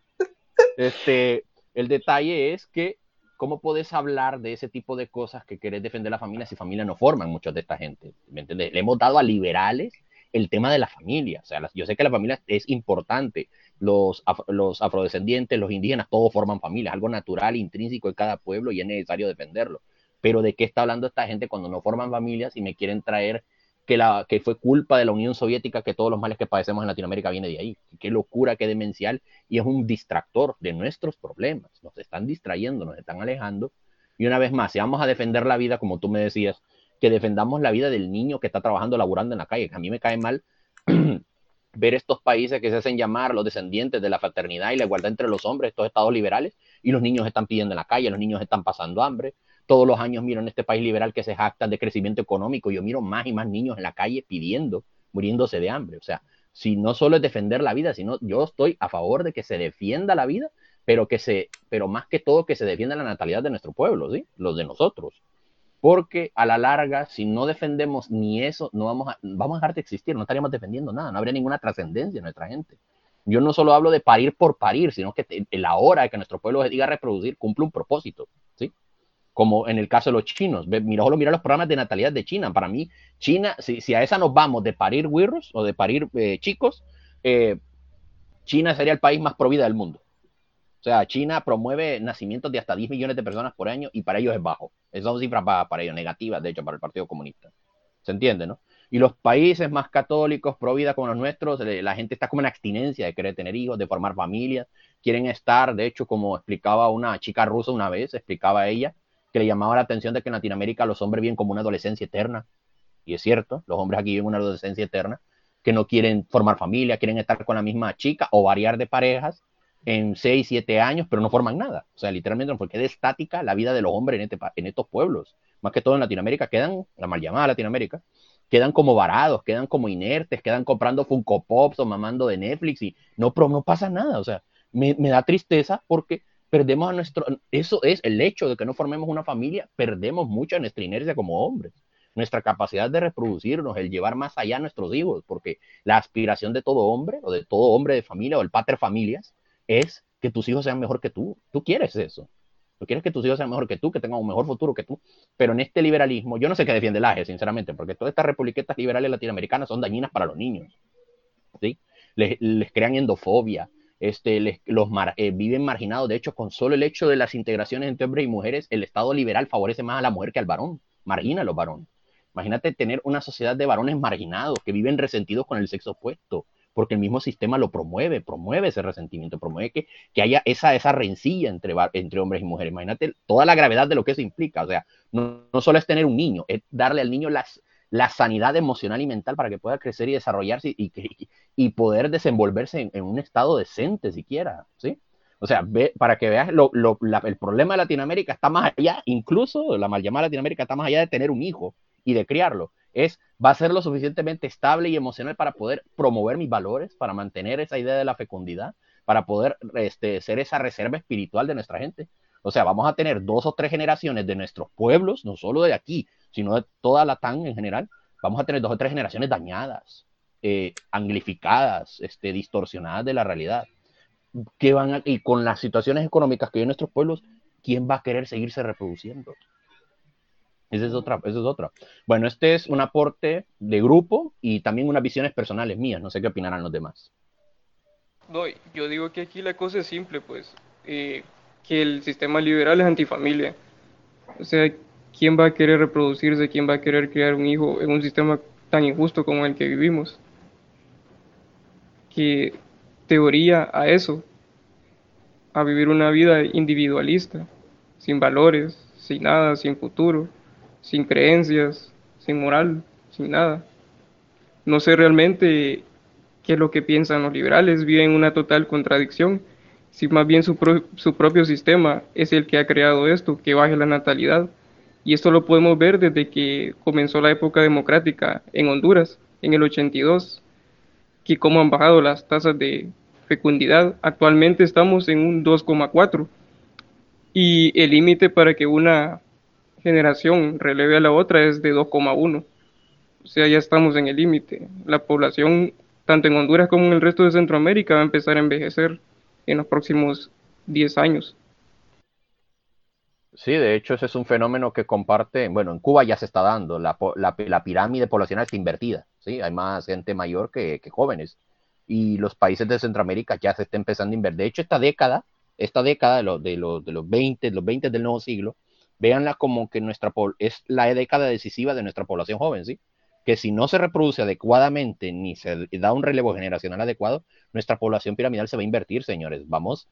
Este, 0.77 1.45
el 1.73 1.87
detalle 1.87 2.53
es 2.53 2.67
que, 2.67 2.97
¿cómo 3.37 3.59
puedes 3.59 3.93
hablar 3.93 4.39
de 4.39 4.53
ese 4.53 4.67
tipo 4.67 4.95
de 4.95 5.07
cosas 5.07 5.45
que 5.45 5.59
querés 5.59 5.81
defender 5.81 6.11
la 6.11 6.19
familia 6.19 6.45
si 6.45 6.55
familia 6.55 6.83
no 6.83 6.95
forman 6.95 7.29
muchos 7.29 7.53
de 7.53 7.61
esta 7.61 7.77
gente? 7.77 8.13
¿Me 8.29 8.41
entiendes? 8.41 8.73
Le 8.73 8.79
hemos 8.79 8.97
dado 8.97 9.17
a 9.17 9.23
liberales 9.23 9.93
el 10.33 10.49
tema 10.49 10.71
de 10.71 10.79
la 10.79 10.87
familia. 10.87 11.41
O 11.43 11.45
sea, 11.45 11.69
yo 11.73 11.85
sé 11.85 11.95
que 11.95 12.03
la 12.03 12.09
familia 12.09 12.41
es 12.47 12.67
importante. 12.67 13.49
Los, 13.83 14.23
los 14.47 14.81
afrodescendientes, 14.81 15.59
los 15.59 15.69
indígenas, 15.69 16.07
todos 16.09 16.31
forman 16.31 16.61
familia, 16.61 16.93
algo 16.93 17.09
natural, 17.09 17.57
intrínseco 17.57 18.07
de 18.07 18.15
cada 18.15 18.37
pueblo 18.37 18.71
y 18.71 18.79
es 18.79 18.87
necesario 18.87 19.27
defenderlo. 19.27 19.81
Pero 20.21 20.41
¿de 20.41 20.55
qué 20.55 20.63
está 20.63 20.83
hablando 20.83 21.05
esta 21.05 21.27
gente 21.27 21.49
cuando 21.49 21.67
no 21.67 21.81
forman 21.81 22.09
familias 22.09 22.55
y 22.55 22.61
me 22.61 22.75
quieren 22.75 23.01
traer 23.01 23.43
que, 23.85 23.97
la, 23.97 24.25
que 24.29 24.39
fue 24.39 24.57
culpa 24.57 24.97
de 24.97 25.03
la 25.03 25.11
Unión 25.11 25.35
Soviética 25.35 25.81
que 25.81 25.93
todos 25.93 26.09
los 26.09 26.17
males 26.17 26.37
que 26.37 26.45
padecemos 26.45 26.81
en 26.81 26.87
Latinoamérica 26.87 27.29
viene 27.29 27.49
de 27.49 27.59
ahí? 27.59 27.77
Qué 27.99 28.09
locura, 28.09 28.55
qué 28.55 28.67
demencial 28.67 29.21
y 29.49 29.59
es 29.59 29.65
un 29.65 29.85
distractor 29.85 30.55
de 30.61 30.71
nuestros 30.71 31.17
problemas. 31.17 31.69
Nos 31.83 31.97
están 31.97 32.25
distrayendo, 32.25 32.85
nos 32.85 32.97
están 32.97 33.21
alejando. 33.21 33.73
Y 34.17 34.27
una 34.27 34.39
vez 34.39 34.53
más, 34.53 34.71
si 34.71 34.79
vamos 34.79 35.01
a 35.01 35.07
defender 35.07 35.45
la 35.45 35.57
vida, 35.57 35.77
como 35.77 35.99
tú 35.99 36.07
me 36.07 36.21
decías, 36.21 36.61
que 37.01 37.09
defendamos 37.09 37.59
la 37.59 37.71
vida 37.71 37.89
del 37.89 38.13
niño 38.13 38.39
que 38.39 38.47
está 38.47 38.61
trabajando, 38.61 38.97
laburando 38.97 39.33
en 39.33 39.39
la 39.39 39.45
calle. 39.45 39.69
A 39.73 39.79
mí 39.79 39.89
me 39.89 39.99
cae 39.99 40.15
mal 40.15 40.41
ver 41.75 41.93
estos 41.93 42.21
países 42.21 42.61
que 42.61 42.69
se 42.69 42.77
hacen 42.77 42.97
llamar 42.97 43.33
los 43.33 43.43
descendientes 43.43 44.01
de 44.01 44.09
la 44.09 44.19
fraternidad 44.19 44.71
y 44.71 44.77
la 44.77 44.85
igualdad 44.85 45.11
entre 45.11 45.27
los 45.27 45.45
hombres, 45.45 45.69
estos 45.69 45.87
estados 45.87 46.13
liberales, 46.13 46.55
y 46.81 46.91
los 46.91 47.01
niños 47.01 47.25
están 47.25 47.47
pidiendo 47.47 47.73
en 47.73 47.77
la 47.77 47.85
calle, 47.85 48.09
los 48.09 48.19
niños 48.19 48.41
están 48.41 48.63
pasando 48.63 49.01
hambre. 49.01 49.33
Todos 49.65 49.87
los 49.87 49.99
años 49.99 50.23
miro 50.23 50.41
en 50.41 50.47
este 50.47 50.63
país 50.63 50.83
liberal 50.83 51.13
que 51.13 51.23
se 51.23 51.35
jactan 51.35 51.69
de 51.69 51.79
crecimiento 51.79 52.21
económico, 52.21 52.69
yo 52.69 52.83
miro 52.83 53.01
más 53.01 53.25
y 53.25 53.33
más 53.33 53.47
niños 53.47 53.77
en 53.77 53.83
la 53.83 53.93
calle 53.93 54.25
pidiendo, 54.27 54.83
muriéndose 55.13 55.59
de 55.59 55.69
hambre. 55.69 55.97
O 55.97 56.03
sea, 56.03 56.21
si 56.51 56.75
no 56.75 56.93
solo 56.93 57.15
es 57.15 57.21
defender 57.21 57.63
la 57.63 57.73
vida, 57.73 57.93
sino 57.93 58.17
yo 58.21 58.43
estoy 58.43 58.77
a 58.79 58.89
favor 58.89 59.23
de 59.23 59.33
que 59.33 59.43
se 59.43 59.57
defienda 59.57 60.15
la 60.15 60.25
vida, 60.25 60.51
pero 60.85 61.07
que 61.07 61.17
se, 61.17 61.49
pero 61.69 61.87
más 61.87 62.07
que 62.07 62.19
todo 62.19 62.45
que 62.45 62.55
se 62.55 62.65
defienda 62.65 62.95
la 62.95 63.03
natalidad 63.03 63.41
de 63.41 63.49
nuestro 63.49 63.71
pueblo, 63.71 64.11
¿sí? 64.11 64.27
Los 64.35 64.57
de 64.57 64.65
nosotros 64.65 65.23
porque 65.83 66.31
a 66.33 66.45
la 66.45 66.57
larga, 66.57 67.07
si 67.07 67.25
no 67.25 67.45
defendemos 67.45 68.09
ni 68.09 68.41
eso, 68.41 68.69
no 68.71 68.85
vamos 68.85 69.09
a, 69.09 69.19
vamos 69.21 69.57
dejar 69.57 69.73
de 69.73 69.81
existir, 69.81 70.15
no 70.15 70.21
estaríamos 70.21 70.49
defendiendo 70.49 70.93
nada, 70.93 71.11
no 71.11 71.17
habría 71.17 71.33
ninguna 71.33 71.57
trascendencia 71.57 72.19
en 72.19 72.23
nuestra 72.23 72.47
gente. 72.47 72.77
Yo 73.25 73.41
no 73.41 73.51
solo 73.51 73.73
hablo 73.73 73.91
de 73.91 73.99
parir 73.99 74.33
por 74.33 74.57
parir, 74.57 74.93
sino 74.93 75.11
que 75.11 75.27
la 75.51 75.75
hora 75.75 76.03
de 76.03 76.09
que 76.09 76.15
nuestro 76.15 76.39
pueblo 76.39 76.63
se 76.63 76.69
diga 76.69 76.85
reproducir 76.85 77.37
cumple 77.37 77.65
un 77.65 77.71
propósito, 77.71 78.29
¿sí? 78.55 78.71
Como 79.33 79.67
en 79.67 79.77
el 79.77 79.89
caso 79.89 80.09
de 80.09 80.13
los 80.13 80.23
chinos. 80.23 80.67
Mira, 80.67 81.03
solo 81.03 81.17
mira 81.17 81.31
los 81.31 81.41
programas 81.41 81.67
de 81.67 81.75
natalidad 81.75 82.13
de 82.13 82.23
China. 82.23 82.53
Para 82.53 82.69
mí, 82.69 82.89
China, 83.19 83.53
si, 83.59 83.93
a 83.93 84.01
esa 84.01 84.17
nos 84.17 84.33
vamos 84.33 84.63
de 84.63 84.71
parir 84.71 85.07
wirros 85.07 85.51
o 85.53 85.65
de 85.65 85.73
parir 85.73 86.07
eh, 86.13 86.39
chicos, 86.39 86.85
eh, 87.25 87.57
China 88.45 88.73
sería 88.73 88.93
el 88.93 88.99
país 88.99 89.19
más 89.19 89.33
provida 89.33 89.65
del 89.65 89.73
mundo. 89.73 89.99
O 90.83 90.89
sea, 90.89 91.05
China 91.05 91.45
promueve 91.45 92.01
nacimientos 92.01 92.51
de 92.51 92.59
hasta 92.59 92.75
10 92.75 92.89
millones 92.89 93.15
de 93.15 93.23
personas 93.23 93.53
por 93.53 93.69
año 93.69 93.89
y 93.93 94.01
para 94.01 94.19
ellos 94.19 94.35
es 94.35 94.41
bajo. 94.41 94.73
Esas 94.91 95.05
son 95.05 95.21
cifras 95.21 95.41
para 95.69 95.81
ellos, 95.81 95.95
negativas, 95.95 96.43
de 96.43 96.49
hecho, 96.49 96.61
para 96.65 96.75
el 96.75 96.81
Partido 96.81 97.07
Comunista. 97.07 97.53
¿Se 98.01 98.11
entiende, 98.11 98.45
no? 98.45 98.59
Y 98.89 98.99
los 98.99 99.15
países 99.15 99.71
más 99.71 99.87
católicos, 99.87 100.57
pro 100.59 100.73
vida 100.73 100.93
como 100.93 101.07
los 101.07 101.15
nuestros, 101.15 101.61
la 101.61 101.95
gente 101.95 102.15
está 102.15 102.27
como 102.27 102.41
en 102.41 102.47
abstinencia 102.47 103.05
de 103.05 103.13
querer 103.13 103.33
tener 103.33 103.55
hijos, 103.55 103.77
de 103.77 103.87
formar 103.87 104.13
familias, 104.13 104.67
quieren 105.01 105.25
estar, 105.27 105.73
de 105.73 105.85
hecho, 105.85 106.05
como 106.05 106.35
explicaba 106.35 106.89
una 106.89 107.17
chica 107.17 107.45
rusa 107.45 107.71
una 107.71 107.89
vez, 107.89 108.13
explicaba 108.13 108.67
ella, 108.67 108.93
que 109.31 109.39
le 109.39 109.45
llamaba 109.45 109.75
la 109.75 109.83
atención 109.83 110.13
de 110.13 110.21
que 110.21 110.27
en 110.27 110.33
Latinoamérica 110.33 110.85
los 110.85 111.01
hombres 111.01 111.21
viven 111.21 111.37
como 111.37 111.53
una 111.53 111.61
adolescencia 111.61 112.03
eterna. 112.03 112.45
Y 113.05 113.13
es 113.13 113.21
cierto, 113.21 113.63
los 113.67 113.79
hombres 113.79 114.01
aquí 114.01 114.11
viven 114.11 114.25
una 114.25 114.39
adolescencia 114.39 114.83
eterna, 114.83 115.21
que 115.63 115.71
no 115.71 115.87
quieren 115.87 116.27
formar 116.29 116.57
familia, 116.57 116.97
quieren 116.97 117.19
estar 117.19 117.45
con 117.45 117.55
la 117.55 117.61
misma 117.61 117.95
chica 117.95 118.27
o 118.31 118.43
variar 118.43 118.77
de 118.77 118.85
parejas 118.85 119.43
en 119.85 120.15
6, 120.15 120.47
7 120.47 120.79
años, 120.79 121.07
pero 121.09 121.21
no 121.21 121.29
forman 121.29 121.57
nada. 121.57 121.85
O 121.95 121.97
sea, 121.97 122.11
literalmente 122.11 122.55
porque 122.55 122.77
queda 122.77 122.85
estática 122.85 123.43
la 123.43 123.55
vida 123.55 123.73
de 123.73 123.81
los 123.81 123.91
hombres 123.93 124.19
en, 124.19 124.23
este, 124.23 124.37
en 124.55 124.67
estos 124.67 124.87
pueblos. 124.87 125.35
Más 125.61 125.73
que 125.73 125.81
todo 125.81 125.95
en 125.95 126.01
Latinoamérica, 126.01 126.47
quedan, 126.47 126.85
la 126.97 127.07
mal 127.07 127.21
llamada 127.21 127.47
Latinoamérica, 127.47 128.01
quedan 128.49 128.71
como 128.71 128.95
varados, 128.95 129.43
quedan 129.43 129.67
como 129.67 129.89
inertes, 129.89 130.41
quedan 130.41 130.63
comprando 130.63 131.05
Funko 131.05 131.43
Pops 131.43 131.79
o 131.79 131.85
mamando 131.85 132.27
de 132.27 132.37
Netflix 132.37 132.81
y 132.81 132.95
no, 133.17 133.33
no 133.35 133.63
pasa 133.63 133.89
nada. 133.89 134.19
O 134.19 134.23
sea, 134.23 134.43
me, 134.71 134.93
da 134.95 135.23
tristeza 135.23 135.83
porque 135.87 136.23
perdemos 136.49 136.89
a 136.89 136.93
nuestro, 136.93 137.25
eso 137.51 137.81
es 137.83 137.99
el 138.03 138.21
hecho 138.21 138.47
de 138.47 138.55
que 138.55 138.65
no 138.65 138.73
formemos 138.73 139.09
una 139.09 139.23
familia, 139.23 139.69
perdemos 139.75 140.27
mucha 140.27 140.59
nuestra 140.59 140.83
inercia 140.83 141.15
como 141.15 141.45
hombres. 141.45 141.73
nuestra 142.15 142.43
capacidad 142.43 142.91
de 142.91 142.99
reproducirnos, 142.99 143.75
el 143.75 143.89
llevar 143.89 144.13
más 144.15 144.37
allá 144.37 144.57
a 144.57 144.59
nuestros 144.59 144.93
hijos, 144.93 145.23
porque 145.25 145.57
la 145.83 145.97
aspiración 145.97 146.53
de 146.53 146.61
todo 146.61 146.81
hombre 146.81 147.19
o 147.23 147.31
de 147.31 147.43
todo 147.43 147.71
hombre 147.71 147.95
de 147.95 148.03
familia 148.03 148.37
o 148.37 148.41
el 148.41 148.51
pater 148.51 148.77
familias 148.77 149.33
es 149.67 150.03
que 150.21 150.31
tus 150.31 150.47
hijos 150.49 150.63
sean 150.63 150.79
mejor 150.79 151.01
que 151.01 151.09
tú. 151.09 151.37
Tú 151.51 151.63
quieres 151.63 151.95
eso. 151.95 152.29
Tú 152.79 152.85
quieres 152.85 153.03
que 153.03 153.11
tus 153.11 153.25
hijos 153.25 153.37
sean 153.37 153.49
mejor 153.49 153.67
que 153.67 153.77
tú, 153.77 153.91
que 153.91 153.99
tengan 153.99 154.19
un 154.19 154.27
mejor 154.27 154.45
futuro 154.45 154.73
que 154.73 154.83
tú. 154.83 154.99
Pero 155.37 155.53
en 155.53 155.59
este 155.59 155.81
liberalismo, 155.81 156.37
yo 156.37 156.49
no 156.49 156.55
sé 156.55 156.65
qué 156.65 156.73
defiende 156.73 156.99
el 156.99 157.05
AGE, 157.05 157.25
sinceramente, 157.25 157.73
porque 157.73 157.95
todas 157.95 158.11
estas 158.11 158.25
republiquetas 158.25 158.77
liberales 158.77 159.09
latinoamericanas 159.09 159.69
son 159.69 159.81
dañinas 159.81 160.11
para 160.11 160.25
los 160.25 160.37
niños. 160.37 160.77
¿sí? 161.61 161.77
Les, 162.15 162.39
les 162.41 162.71
crean 162.71 162.95
endofobia, 162.95 163.69
este, 163.99 164.59
los 164.65 164.89
eh, 165.15 165.31
viven 165.31 165.63
marginados. 165.63 166.09
De 166.09 166.15
hecho, 166.15 166.35
con 166.35 166.51
solo 166.51 166.75
el 166.75 166.83
hecho 166.83 167.07
de 167.07 167.15
las 167.15 167.35
integraciones 167.35 167.87
entre 167.87 168.05
hombres 168.05 168.25
y 168.25 168.27
mujeres, 168.27 168.67
el 168.69 168.83
Estado 168.83 169.13
liberal 169.13 169.47
favorece 169.47 169.81
más 169.81 169.99
a 169.99 170.01
la 170.01 170.09
mujer 170.09 170.33
que 170.33 170.39
al 170.39 170.45
varón, 170.45 170.81
margina 171.05 171.41
a 171.41 171.45
los 171.45 171.55
varones. 171.55 171.87
Imagínate 172.33 172.73
tener 172.73 172.99
una 173.05 173.21
sociedad 173.21 173.55
de 173.55 173.65
varones 173.65 173.97
marginados 173.97 174.59
que 174.65 174.71
viven 174.71 174.97
resentidos 174.97 175.45
con 175.45 175.57
el 175.57 175.67
sexo 175.69 175.91
opuesto, 175.91 176.45
porque 176.73 176.95
el 176.95 176.99
mismo 176.99 177.19
sistema 177.19 177.57
lo 177.57 177.71
promueve, 177.71 178.21
promueve 178.21 178.69
ese 178.69 178.81
resentimiento, 178.81 179.39
promueve 179.39 179.71
que, 179.71 179.87
que 180.13 180.21
haya 180.21 180.41
esa, 180.45 180.75
esa 180.75 180.91
rencilla 180.91 181.49
entre, 181.49 181.73
entre 181.93 182.19
hombres 182.19 182.41
y 182.41 182.45
mujeres. 182.45 182.71
Imagínate 182.71 183.13
toda 183.25 183.45
la 183.45 183.55
gravedad 183.55 183.87
de 183.87 183.95
lo 183.95 184.03
que 184.03 184.11
eso 184.11 184.21
implica. 184.21 184.63
O 184.63 184.67
sea, 184.67 184.85
no, 185.11 185.47
no 185.53 185.61
solo 185.61 185.77
es 185.77 185.85
tener 185.85 186.05
un 186.05 186.17
niño, 186.17 186.45
es 186.47 186.61
darle 186.71 187.01
al 187.01 187.11
niño 187.11 187.29
las, 187.29 187.61
la 187.93 188.09
sanidad 188.09 188.55
emocional 188.55 189.01
y 189.01 189.05
mental 189.05 189.35
para 189.35 189.51
que 189.51 189.59
pueda 189.59 189.77
crecer 189.77 190.09
y 190.09 190.13
desarrollarse 190.13 190.73
y, 190.75 190.91
y, 191.55 191.69
poder 191.69 192.09
desenvolverse 192.09 192.89
en, 192.91 193.03
un 193.03 193.19
estado 193.19 193.55
decente 193.57 194.11
siquiera, 194.11 194.65
¿sí? 194.77 194.99
O 195.37 195.45
sea, 195.45 195.61
ve, 195.63 195.93
para 195.99 196.17
que 196.17 196.27
veas, 196.27 196.51
lo, 196.51 196.71
lo, 196.73 196.97
el 197.23 197.37
problema 197.37 197.75
de 197.75 197.77
Latinoamérica 197.77 198.33
está 198.33 198.49
más 198.49 198.73
allá, 198.75 199.03
incluso 199.05 199.77
la 199.77 199.87
mal 199.87 200.01
llamada 200.01 200.25
Latinoamérica 200.25 200.63
está 200.63 200.75
más 200.75 200.87
allá 200.87 201.01
de 201.01 201.07
tener 201.07 201.29
un 201.29 201.43
hijo 201.43 201.75
y 202.03 202.15
de 202.15 202.25
criarlo. 202.25 202.71
Es, 202.93 203.19
va 203.43 203.49
a 203.49 203.55
ser 203.55 203.73
lo 203.73 203.81
suficientemente 203.81 204.47
estable 204.47 204.89
y 204.89 204.95
emocional 204.95 205.35
para 205.35 205.51
poder 205.51 205.83
promover 205.95 206.37
mis 206.37 206.49
valores, 206.49 206.95
para 206.95 207.13
mantener 207.13 207.59
esa 207.59 207.77
idea 207.77 207.95
de 207.95 208.05
la 208.05 208.15
fecundidad, 208.15 208.75
para 209.05 209.25
poder 209.25 209.57
este, 209.75 210.21
ser 210.21 210.39
esa 210.39 210.59
reserva 210.59 210.97
espiritual 210.97 211.47
de 211.47 211.55
nuestra 211.55 211.79
gente. 211.79 212.07
O 212.41 212.51
sea, 212.51 212.63
vamos 212.63 212.87
a 212.87 212.93
tener 212.93 213.23
dos 213.23 213.45
o 213.45 213.53
tres 213.53 213.71
generaciones 213.71 214.27
de 214.27 214.35
nuestros 214.35 214.69
pueblos, 214.75 215.25
no 215.25 215.35
solo 215.35 215.63
de 215.63 215.73
aquí, 215.73 216.07
sino 216.31 216.55
de 216.55 216.65
toda 216.81 217.05
la 217.05 217.15
TAN 217.15 217.45
en 217.45 217.55
general, 217.55 217.89
vamos 218.21 218.39
a 218.39 218.43
tener 218.43 218.61
dos 218.61 218.71
o 218.71 218.77
tres 218.77 218.89
generaciones 218.89 219.29
dañadas, 219.29 220.05
eh, 220.41 220.73
anglificadas, 220.91 221.99
este, 222.01 222.33
distorsionadas 222.33 223.05
de 223.05 223.13
la 223.13 223.23
realidad. 223.23 223.65
¿Qué 224.57 224.73
van 224.73 225.01
y 225.05 225.19
con 225.19 225.45
las 225.45 225.59
situaciones 225.59 226.05
económicas 226.05 226.49
que 226.51 226.59
hay 226.59 226.63
en 226.63 226.69
nuestros 226.69 226.91
pueblos, 226.91 227.23
¿quién 227.61 227.87
va 227.89 227.95
a 227.95 228.03
querer 228.03 228.27
seguirse 228.27 228.61
reproduciendo? 228.63 229.33
Esa 230.73 230.87
es 230.87 230.93
otra, 230.95 231.17
esa 231.17 231.39
es 231.39 231.45
otra. 231.45 231.71
Bueno, 232.07 232.25
este 232.25 232.55
es 232.55 232.65
un 232.65 232.81
aporte 232.81 233.45
de 233.59 233.79
grupo 233.79 234.33
y 234.41 234.61
también 234.61 234.87
unas 234.87 235.03
visiones 235.03 235.31
personales 235.31 235.77
mías. 235.77 236.01
No 236.01 236.09
sé 236.09 236.19
qué 236.19 236.25
opinarán 236.25 236.63
los 236.63 236.71
demás. 236.71 237.11
No, 238.27 238.45
yo 238.73 238.87
digo 238.87 239.11
que 239.11 239.21
aquí 239.21 239.43
la 239.43 239.53
cosa 239.53 239.77
es 239.77 239.85
simple, 239.85 240.19
pues, 240.19 240.51
eh, 240.85 241.21
que 241.61 241.83
el 241.83 242.01
sistema 242.01 242.41
liberal 242.41 242.81
es 242.81 242.87
antifamilia. 242.87 243.55
O 244.39 244.43
sea, 244.43 244.73
¿quién 245.15 245.39
va 245.39 245.45
a 245.45 245.53
querer 245.53 245.79
reproducirse? 245.79 246.49
¿Quién 246.49 246.67
va 246.67 246.73
a 246.73 246.81
querer 246.81 247.11
crear 247.11 247.35
un 247.35 247.45
hijo 247.45 247.79
en 247.79 247.91
un 247.91 248.01
sistema 248.01 248.39
tan 248.71 248.83
injusto 248.83 249.23
como 249.23 249.45
el 249.45 249.53
que 249.53 249.67
vivimos? 249.67 250.19
Que 252.09 252.55
teoría 253.05 253.69
a 253.71 253.89
eso, 253.89 254.23
a 255.53 255.63
vivir 255.63 255.89
una 255.89 256.09
vida 256.09 256.43
individualista, 256.43 257.45
sin 257.99 258.19
valores, 258.19 258.75
sin 258.97 259.21
nada, 259.21 259.55
sin 259.55 259.77
futuro, 259.77 260.29
sin 260.83 261.05
creencias, 261.05 261.91
sin 262.19 262.39
moral, 262.39 262.83
sin 263.09 263.31
nada. 263.31 263.65
No 264.65 264.79
sé 264.79 264.95
realmente 264.95 265.83
qué 266.43 266.53
es 266.53 266.59
lo 266.59 266.69
que 266.69 266.81
piensan 266.81 267.23
los 267.23 267.33
liberales, 267.33 267.85
viven 267.85 268.11
una 268.11 268.33
total 268.33 268.67
contradicción. 268.67 269.41
Si 269.91 270.07
más 270.07 270.27
bien 270.27 270.43
su, 270.43 270.55
propio 270.55 271.45
sistema 271.45 272.03
es 272.13 272.33
el 272.33 272.45
que 272.45 272.57
ha 272.57 272.67
creado 272.67 273.07
esto, 273.07 273.39
que 273.41 273.53
baje 273.53 273.75
la 273.77 273.85
natalidad, 273.85 274.49
y 275.05 275.13
esto 275.13 275.31
lo 275.31 275.45
podemos 275.45 275.77
ver 275.77 275.99
desde 275.99 276.29
que 276.29 276.75
comenzó 276.83 277.21
la 277.21 277.31
época 277.31 277.61
democrática 277.61 278.41
en 278.51 278.67
Honduras, 278.67 279.19
en 279.41 279.53
el 279.53 279.63
82, 279.63 280.41
que 281.23 281.37
cómo 281.37 281.61
han 281.61 281.69
bajado 281.69 282.01
las 282.01 282.27
tasas 282.27 282.57
de 282.59 282.89
fecundidad. 283.27 283.95
Actualmente 284.01 284.63
estamos 284.63 285.07
en 285.07 285.19
un 285.19 285.45
2,4 285.45 286.27
y 287.33 287.71
el 287.79 287.91
límite 287.91 288.29
para 288.29 288.53
que 288.53 288.65
una 288.65 289.21
generación 289.83 290.59
releve 290.59 290.97
a 290.97 291.01
la 291.01 291.11
otra 291.11 291.43
es 291.43 291.61
de 291.61 291.73
2,1. 291.73 292.43
O 293.23 293.27
sea, 293.27 293.47
ya 293.47 293.57
estamos 293.57 293.95
en 293.95 294.07
el 294.07 294.15
límite. 294.15 294.67
La 294.85 294.99
población, 294.99 295.73
tanto 296.05 296.27
en 296.27 296.35
Honduras 296.35 296.67
como 296.69 296.85
en 296.85 296.93
el 296.93 297.01
resto 297.01 297.23
de 297.23 297.31
Centroamérica, 297.31 297.95
va 297.95 298.01
a 298.01 298.03
empezar 298.03 298.37
a 298.37 298.39
envejecer 298.39 298.99
en 299.45 299.57
los 299.57 299.67
próximos 299.67 300.31
10 300.67 300.97
años. 300.97 301.35
Sí, 303.35 303.51
de 303.51 303.75
hecho 303.75 303.95
ese 303.95 304.05
es 304.05 304.15
un 304.15 304.25
fenómeno 304.25 304.73
que 304.73 304.85
comparte, 304.85 305.47
bueno, 305.47 305.71
en 305.71 305.79
Cuba 305.79 306.03
ya 306.03 306.15
se 306.17 306.25
está 306.25 306.41
dando, 306.43 306.77
la, 306.77 306.95
pirámide 307.63 308.05
poblacional 308.07 308.43
está 308.43 308.55
invertida, 308.55 309.07
¿sí? 309.19 309.41
Hay 309.41 309.51
más 309.51 309.87
gente 309.87 310.13
mayor 310.13 310.51
que, 310.51 310.79
jóvenes 310.91 311.37
y 311.87 312.17
los 312.17 312.35
países 312.35 312.67
de 312.67 312.77
Centroamérica 312.77 313.39
ya 313.41 313.55
se 313.55 313.63
está 313.63 313.77
empezando 313.77 314.13
a 314.13 314.15
invertir. 314.15 314.37
De 314.37 314.45
hecho, 314.45 314.61
esta 314.61 314.77
década, 314.77 315.25
esta 315.57 315.81
década 315.81 316.17
de, 316.21 316.39
de, 316.51 316.57
los, 316.57 316.85
de 316.85 316.91
los 316.91 317.09
20, 317.09 317.49
los 317.51 317.65
20 317.65 317.89
del 317.89 318.03
nuevo 318.03 318.19
siglo, 318.19 318.55
véanla 318.99 319.35
como 319.35 319.69
que 319.69 319.81
nuestra 319.81 320.13
es 320.39 320.63
la 320.67 320.93
década 320.93 321.25
decisiva 321.25 321.73
de 321.73 321.83
nuestra 321.83 322.05
población 322.05 322.39
joven, 322.39 322.65
¿sí? 322.65 322.79
Que 323.25 323.37
si 323.37 323.51
no 323.51 323.67
se 323.67 323.77
reproduce 323.77 324.21
adecuadamente 324.21 325.11
ni 325.11 325.35
se 325.35 325.67
da 325.71 325.93
un 325.93 326.03
relevo 326.03 326.33
generacional 326.33 326.81
adecuado, 326.81 327.25
nuestra 327.53 327.77
población 327.77 328.15
piramidal 328.15 328.47
se 328.47 328.57
va 328.57 328.61
a 328.61 328.65
invertir, 328.65 329.03
señores. 329.03 329.43
Vamos 329.47 329.87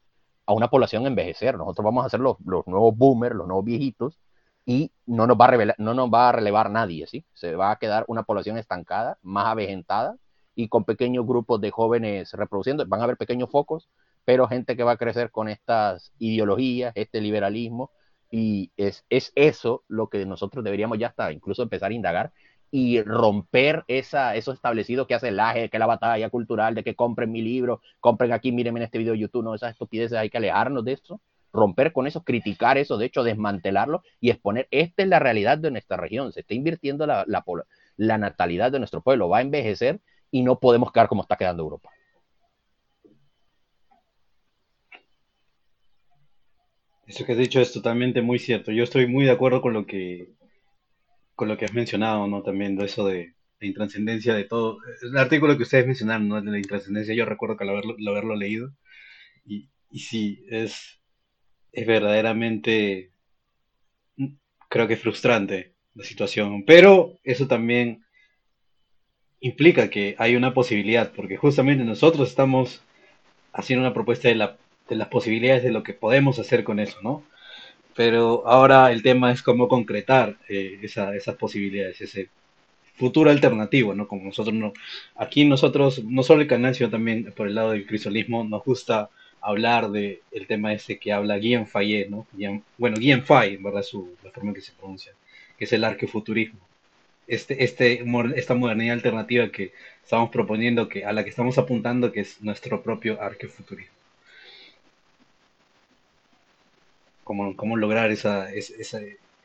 a 0.45 0.53
una 0.53 0.69
población 0.69 1.06
envejecer. 1.07 1.57
Nosotros 1.57 1.86
vamos 1.86 2.06
a 2.06 2.10
ser 2.10 2.19
los, 2.19 2.38
nuevos 2.40 2.95
boomers, 2.98 3.36
los 3.36 3.48
nuevos 3.48 3.65
viejitos, 3.65 4.19
y 4.65 4.91
no 5.06 5.28
nos 5.28 5.38
va 5.38 5.48
a, 5.48 5.76
no 5.78 5.94
nos 5.94 6.10
va 6.10 6.30
a 6.30 6.32
relevar 6.34 6.69
nadie, 6.69 7.07
¿sí? 7.07 7.26
Se 7.34 7.56
va 7.56 7.72
a 7.72 7.78
quedar 7.78 8.06
una 8.07 8.23
población 8.23 8.57
estancada, 8.57 9.18
más 9.22 9.48
avejentada, 9.48 10.18
y 10.56 10.68
con 10.68 10.84
pequeños 10.84 11.26
grupos 11.26 11.61
de 11.61 11.72
jóvenes 11.72 12.34
reproduciendo. 12.34 12.86
Van 12.86 13.02
a 13.02 13.06
haber 13.06 13.18
pequeños 13.18 13.49
focos, 13.49 13.90
pero 14.26 14.48
gente 14.48 14.76
que 14.76 14.84
va 14.84 14.94
a 14.94 14.98
crecer 14.98 15.32
con 15.32 15.49
estas 15.49 16.14
ideologías, 16.19 16.94
este 16.95 17.22
liberalismo, 17.22 17.91
y 18.31 18.71
es, 18.77 19.05
es 19.09 19.31
eso 19.35 19.83
lo 19.87 20.09
que 20.09 20.25
nosotros 20.25 20.63
deberíamos 20.63 20.97
ya 20.97 21.07
hasta 21.07 21.31
incluso 21.31 21.61
empezar 21.61 21.91
a 21.91 21.93
indagar 21.93 22.31
y 22.71 23.01
romper 23.03 23.83
esa, 23.87 24.35
eso 24.35 24.53
establecido 24.53 25.05
que 25.05 25.13
hace 25.13 25.27
el 25.27 25.39
AGE, 25.39 25.69
que 25.69 25.77
la 25.77 25.85
batalla 25.85 26.29
cultural, 26.29 26.73
de 26.73 26.83
que 26.83 26.95
compren 26.95 27.31
mi 27.31 27.41
libro, 27.41 27.81
compren 27.99 28.31
aquí, 28.31 28.53
mírenme 28.53 28.79
en 28.79 28.85
este 28.85 28.97
video 28.97 29.13
de 29.13 29.19
YouTube, 29.19 29.43
no, 29.43 29.53
esas 29.53 29.73
estupideces 29.73 30.17
hay 30.17 30.29
que 30.29 30.37
alejarnos 30.37 30.85
de 30.85 30.93
eso, 30.93 31.21
romper 31.51 31.91
con 31.91 32.07
eso, 32.07 32.23
criticar 32.23 32.77
eso, 32.77 32.97
de 32.97 33.07
hecho, 33.07 33.23
desmantelarlo 33.23 34.03
y 34.21 34.29
exponer, 34.29 34.69
esta 34.71 35.03
es 35.03 35.09
la 35.09 35.19
realidad 35.19 35.57
de 35.57 35.69
nuestra 35.69 35.97
región, 35.97 36.31
se 36.31 36.39
está 36.39 36.53
invirtiendo 36.53 37.05
la, 37.05 37.25
la, 37.27 37.43
la 37.97 38.17
natalidad 38.17 38.71
de 38.71 38.79
nuestro 38.79 39.01
pueblo, 39.01 39.27
va 39.27 39.39
a 39.39 39.41
envejecer 39.41 39.99
y 40.31 40.43
no 40.43 40.59
podemos 40.59 40.93
quedar 40.93 41.09
como 41.09 41.23
está 41.23 41.35
quedando 41.35 41.63
Europa. 41.63 41.89
Eso 47.11 47.25
que 47.25 47.33
has 47.33 47.38
dicho 47.38 47.59
es 47.59 47.73
totalmente 47.73 48.21
muy 48.21 48.39
cierto. 48.39 48.71
Yo 48.71 48.85
estoy 48.85 49.05
muy 49.05 49.25
de 49.25 49.31
acuerdo 49.31 49.61
con 49.61 49.73
lo 49.73 49.85
que 49.85 50.29
con 51.35 51.49
lo 51.49 51.57
que 51.57 51.65
has 51.65 51.73
mencionado, 51.73 52.25
¿no? 52.25 52.41
También 52.41 52.77
de 52.77 52.85
eso 52.85 53.05
de 53.05 53.35
la 53.59 53.67
intrascendencia 53.67 54.33
de 54.33 54.45
todo. 54.45 54.77
El 55.01 55.17
artículo 55.17 55.57
que 55.57 55.63
ustedes 55.63 55.85
mencionaron, 55.85 56.29
¿no? 56.29 56.41
De 56.41 56.49
la 56.49 56.57
intrascendencia, 56.57 57.13
yo 57.13 57.25
recuerdo 57.25 57.57
que 57.57 57.65
al 57.65 57.71
haberlo, 57.71 57.95
haberlo 58.11 58.38
leído. 58.38 58.71
Y, 59.45 59.67
y 59.89 59.99
sí, 59.99 60.45
es, 60.49 61.01
es 61.73 61.85
verdaderamente, 61.85 63.11
creo 64.69 64.88
que 64.88 64.95
frustrante 64.95 65.75
la 65.95 66.05
situación. 66.05 66.63
Pero 66.65 67.19
eso 67.25 67.45
también 67.45 68.05
implica 69.41 69.89
que 69.89 70.15
hay 70.17 70.38
una 70.38 70.53
posibilidad, 70.53 71.11
porque 71.11 71.35
justamente 71.35 71.83
nosotros 71.83 72.29
estamos 72.29 72.81
haciendo 73.51 73.85
una 73.85 73.93
propuesta 73.93 74.29
de, 74.29 74.35
la, 74.35 74.57
de 74.91 74.97
las 74.97 75.07
posibilidades 75.07 75.63
de 75.63 75.72
lo 75.72 75.84
que 75.84 75.93
podemos 75.93 76.38
hacer 76.38 76.63
con 76.63 76.80
eso, 76.80 76.97
¿no? 77.01 77.23
pero 77.95 78.47
ahora 78.47 78.91
el 78.91 79.03
tema 79.03 79.31
es 79.31 79.41
cómo 79.41 79.68
concretar 79.68 80.38
eh, 80.49 80.80
esas 80.81 81.35
posibilidades, 81.35 82.01
ese 82.01 82.30
futuro 82.95 83.30
alternativo, 83.30 83.93
¿no? 83.93 84.07
Como 84.07 84.26
nosotros 84.26 84.53
no, 84.55 84.73
aquí 85.15 85.45
nosotros, 85.45 86.03
no 86.03 86.23
solo 86.23 86.41
el 86.41 86.47
canal, 86.47 86.76
sino 86.76 86.89
también 86.89 87.34
por 87.35 87.47
el 87.47 87.55
lado 87.55 87.72
del 87.72 87.85
crisolismo, 87.85 88.43
nos 88.43 88.63
gusta 88.63 89.09
hablar 89.41 89.91
de 89.91 90.22
el 90.31 90.47
tema 90.47 90.73
ese 90.73 90.99
que 90.99 91.11
habla 91.11 91.38
Guillaume 91.38 91.65
Fayet, 91.65 92.09
¿no? 92.09 92.27
bueno, 92.77 92.97
Guillaume 92.97 93.23
Fay, 93.23 93.55
en 93.55 93.63
verdad, 93.63 93.81
su, 93.84 94.15
la 94.23 94.31
forma 94.31 94.49
en 94.49 94.55
que 94.55 94.61
se 94.61 94.73
pronuncia, 94.73 95.11
que 95.57 95.65
es 95.65 95.73
el 95.73 95.84
arqueofuturismo. 95.84 96.59
Este, 97.27 97.63
este, 97.63 98.03
esta 98.35 98.55
modernidad 98.55 98.93
alternativa 98.93 99.49
que 99.49 99.73
estamos 100.03 100.30
proponiendo, 100.31 100.89
que, 100.89 101.05
a 101.05 101.13
la 101.13 101.23
que 101.23 101.30
estamos 101.30 101.57
apuntando, 101.57 102.11
que 102.11 102.22
es 102.22 102.41
nuestro 102.41 102.81
propio 102.84 103.22
arqueofuturismo. 103.22 104.01
Cómo, 107.31 107.55
cómo 107.55 107.77
lograr 107.77 108.11
esa, 108.11 108.51
esa, 108.51 108.99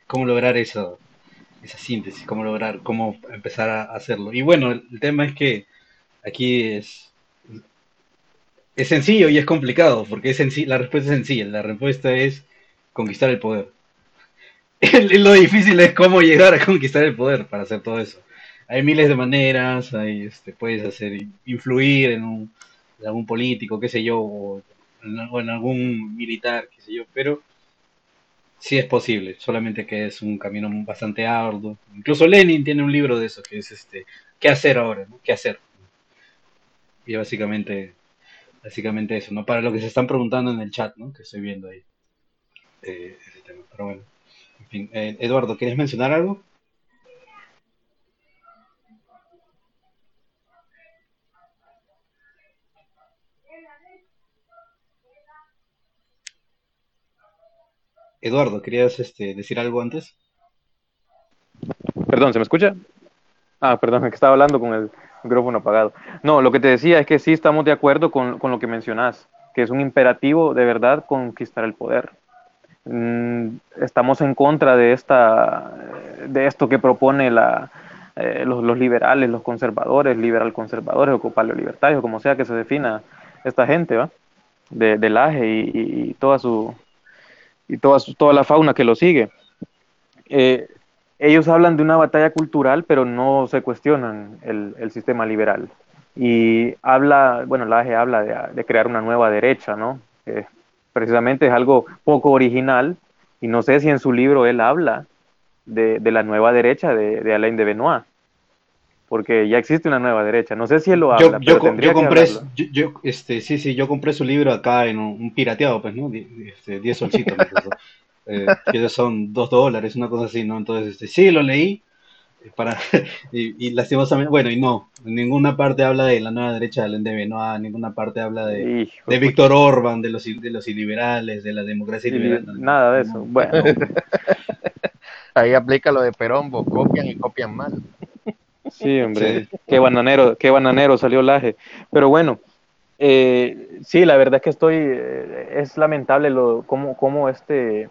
cómo 0.07 0.25
lograr 0.25 0.57
esa, 0.57 0.89
esa 1.63 1.77
síntesis, 1.77 2.25
cómo 2.25 2.43
lograr, 2.43 2.79
cómo 2.83 3.17
empezar 3.31 3.69
a 3.69 3.83
hacerlo. 3.83 4.33
Y 4.33 4.41
bueno, 4.41 4.71
el, 4.71 4.99
tema 4.99 5.23
es 5.23 5.33
que 5.33 5.67
aquí 6.25 6.63
es, 6.63 7.09
es 8.75 8.89
sencillo 8.89 9.29
y 9.29 9.37
es 9.37 9.45
complicado, 9.45 10.05
porque 10.09 10.31
es 10.31 10.67
la 10.67 10.77
respuesta 10.77 11.11
es 11.11 11.15
sencilla, 11.15 11.45
la 11.45 11.61
respuesta 11.61 12.13
es 12.13 12.43
conquistar 12.91 13.29
el 13.29 13.39
poder. 13.39 13.69
lo 15.19 15.31
difícil 15.31 15.79
es 15.79 15.93
cómo 15.93 16.21
llegar 16.21 16.53
a 16.53 16.65
conquistar 16.65 17.03
el 17.03 17.15
poder 17.15 17.45
para 17.45 17.63
hacer 17.63 17.79
todo 17.79 18.01
eso. 18.01 18.19
Hay 18.67 18.83
miles 18.83 19.07
de 19.07 19.15
maneras, 19.15 19.93
hay, 19.93 20.23
este, 20.23 20.51
puedes 20.51 20.85
hacer 20.85 21.25
influir 21.45 22.11
en, 22.11 22.25
un, 22.25 22.51
algún 23.05 23.25
político, 23.25 23.79
qué 23.79 23.87
sé 23.87 24.03
yo, 24.03 24.19
o 24.19 24.61
en, 25.03 25.49
algún 25.49 26.17
militar, 26.17 26.67
qué 26.75 26.81
sé 26.81 26.93
yo, 26.93 27.03
pero 27.13 27.41
sí 28.59 28.77
es 28.77 28.85
posible, 28.85 29.35
solamente 29.39 29.85
que 29.85 30.07
es 30.07 30.21
un 30.21 30.37
camino 30.37 30.69
bastante 30.85 31.25
arduo. 31.25 31.77
Incluso 31.95 32.27
Lenin 32.27 32.63
tiene 32.63 32.83
un 32.83 32.91
libro 32.91 33.19
de 33.19 33.27
eso, 33.27 33.41
que 33.43 33.59
es 33.59 33.71
este, 33.71 34.05
¿qué 34.39 34.49
hacer 34.49 34.77
ahora? 34.77 35.07
¿Qué 35.23 35.33
hacer? 35.33 35.59
Y 37.05 37.15
básicamente, 37.15 37.93
básicamente 38.63 39.17
eso, 39.17 39.33
¿no? 39.33 39.45
Para 39.45 39.61
lo 39.61 39.71
que 39.71 39.79
se 39.79 39.87
están 39.87 40.07
preguntando 40.07 40.51
en 40.51 40.59
el 40.59 40.71
chat, 40.71 40.95
¿no? 40.97 41.13
Que 41.13 41.23
estoy 41.23 41.41
viendo 41.41 41.69
ahí. 41.69 41.81
Eh, 42.81 43.17
tema, 43.45 43.61
pero 43.71 43.85
bueno. 43.85 44.01
En 44.59 44.67
fin, 44.67 44.89
eh, 44.93 45.17
Eduardo, 45.19 45.57
¿quieres 45.57 45.77
mencionar 45.77 46.11
algo? 46.11 46.41
Eduardo, 58.21 58.61
¿querías 58.61 58.99
este, 58.99 59.35
decir 59.35 59.59
algo 59.59 59.81
antes? 59.81 60.15
Perdón, 62.07 62.33
¿se 62.33 62.39
me 62.39 62.43
escucha? 62.43 62.75
Ah, 63.61 63.77
perdón, 63.77 64.03
es 64.05 64.11
que 64.11 64.15
estaba 64.15 64.33
hablando 64.33 64.59
con 64.59 64.73
el 64.73 64.89
micrófono 65.23 65.59
apagado. 65.59 65.93
No, 66.23 66.41
lo 66.41 66.51
que 66.51 66.59
te 66.59 66.67
decía 66.67 66.99
es 66.99 67.05
que 67.05 67.19
sí 67.19 67.33
estamos 67.33 67.65
de 67.65 67.71
acuerdo 67.71 68.11
con, 68.11 68.39
lo 68.41 68.59
que 68.59 68.67
mencionas, 68.67 69.27
que 69.53 69.61
es 69.61 69.69
un 69.69 69.81
imperativo 69.81 70.53
de 70.53 70.65
verdad 70.65 71.05
conquistar 71.05 71.63
el 71.63 71.73
poder. 71.73 72.11
Mm, 72.85 73.57
estamos 73.81 74.21
en 74.21 74.33
contra 74.33 74.77
de, 74.77 74.93
esta, 74.93 75.73
de 76.25 76.47
esto 76.47 76.69
que 76.69 76.79
propone 76.79 77.29
la, 77.29 77.69
eh, 78.15 78.45
los, 78.45 78.77
liberales, 78.77 79.29
los 79.29 79.41
conservadores, 79.41 80.17
liberal 80.17 80.53
conservadores 80.53 81.19
o 81.21 81.29
paleolibertarios, 81.29 82.01
como 82.01 82.19
sea 82.19 82.35
que 82.35 82.45
se 82.45 82.53
defina 82.53 83.01
esta 83.43 83.67
gente, 83.67 83.97
¿va? 83.97 84.09
De, 84.69 84.97
del 84.97 85.17
AGE 85.17 85.47
y 85.47 86.13
toda 86.19 86.39
su, 86.39 86.75
y 87.67 87.77
toda, 87.77 87.99
toda 88.17 88.33
la 88.33 88.43
fauna 88.43 88.73
que 88.73 88.83
lo 88.83 88.95
sigue. 88.95 89.29
Eh, 90.29 90.67
ellos 91.19 91.47
hablan 91.47 91.77
de 91.77 91.83
una 91.83 91.97
batalla 91.97 92.31
cultural, 92.31 92.83
pero 92.83 93.05
no 93.05 93.47
se 93.47 93.61
cuestionan 93.61 94.37
el, 94.43 94.91
sistema 94.91 95.25
liberal. 95.25 95.69
Y 96.15 96.75
habla, 96.81 97.43
bueno, 97.47 97.65
Laje 97.65 97.95
habla 97.95 98.49
de, 98.53 98.65
crear 98.65 98.87
una 98.87 99.01
nueva 99.01 99.29
derecha, 99.29 99.75
¿no? 99.75 99.99
precisamente 100.93 101.45
es 101.45 101.53
algo 101.53 101.85
poco 102.03 102.31
original, 102.31 102.97
y 103.39 103.47
no 103.47 103.61
sé 103.61 103.79
si 103.79 103.89
en 103.89 103.99
su 103.99 104.11
libro 104.11 104.47
él 104.47 104.59
habla 104.59 105.05
de, 105.65 105.99
la 105.99 106.23
nueva 106.23 106.51
derecha 106.51 106.95
de, 106.95 107.33
Alain 107.33 107.55
de 107.55 107.65
Benoit, 107.65 108.03
porque 109.07 109.47
ya 109.47 109.57
existe 109.57 109.87
una 109.87 109.99
nueva 109.99 110.23
derecha. 110.23 110.55
No 110.55 110.67
sé 110.67 110.79
si 110.79 110.91
él 110.91 110.99
lo 110.99 111.13
habla, 111.13 111.39
yo, 111.41 111.59
pero 111.59 111.75
yo, 111.79 111.93
compré, 111.93 112.27
yo, 112.55 112.93
este, 113.03 113.41
sí, 113.41 113.57
sí, 113.57 113.73
yo 113.73 113.87
compré 113.87 114.13
su 114.13 114.23
libro 114.23 114.51
acá 114.51 114.85
en 114.87 114.99
un, 114.99 115.33
pirateado, 115.33 115.81
pues, 115.81 115.95
¿no? 115.95 116.09
10 116.09 116.27
este, 116.57 116.93
solcitos, 116.93 117.37
eh, 118.25 118.45
que 118.71 118.89
son 118.89 119.33
2 119.33 119.49
dólares, 119.49 119.95
una 119.95 120.09
cosa 120.09 120.25
así, 120.25 120.43
¿no? 120.43 120.57
Entonces, 120.57 120.93
este, 120.93 121.07
sí, 121.07 121.31
lo 121.31 121.41
leí, 121.41 121.81
eh, 122.43 122.51
para, 122.53 122.77
y, 123.31 123.71
lastimosamente, 123.71 124.29
bueno, 124.29 124.51
y 124.51 124.59
no, 124.59 124.89
en 125.05 125.15
ninguna 125.15 125.55
parte 125.55 125.83
habla 125.83 126.05
de 126.05 126.19
la 126.19 126.31
nueva 126.31 126.51
derecha 126.51 126.83
del 126.83 127.01
NDB, 127.01 127.29
no, 127.29 127.55
en 127.55 127.61
ninguna 127.61 127.93
parte 127.93 128.19
habla 128.19 128.45
de, 128.47 128.89
de 129.07 129.19
Víctor 129.19 129.53
Orban, 129.53 130.01
de 130.01 130.09
los, 130.09 130.25
de 130.25 130.51
los 130.51 130.67
iliberales, 130.67 131.45
de 131.45 131.53
la 131.53 131.63
democracia 131.63 132.11
liberal. 132.11 132.45
nada 132.59 132.93
de 132.93 133.01
eso, 133.03 133.25
bueno. 133.25 133.51
Ahí 135.33 135.53
aplica 135.53 135.91
lo 135.91 136.01
de 136.01 136.11
Perón, 136.11 136.49
copian 136.49 137.05
y 137.05 137.15
copian 137.15 137.55
mal. 137.55 137.71
Sí, 138.71 139.01
hombre, 139.01 139.47
qué 139.67 139.79
bananero, 139.79 140.37
qué 140.37 140.49
bananero 140.49 140.97
salió 140.97 141.21
Laje. 141.21 141.55
Pero 141.91 142.09
bueno, 142.09 142.39
eh, 142.99 143.79
sí, 143.83 144.05
la 144.05 144.17
verdad 144.17 144.35
es 144.35 144.41
que 144.41 144.49
estoy, 144.49 144.75
eh, 144.77 145.49
es 145.57 145.77
lamentable 145.77 146.29
lo, 146.29 146.63
cómo, 146.65 146.97
cómo 146.97 147.29
este, 147.29 147.89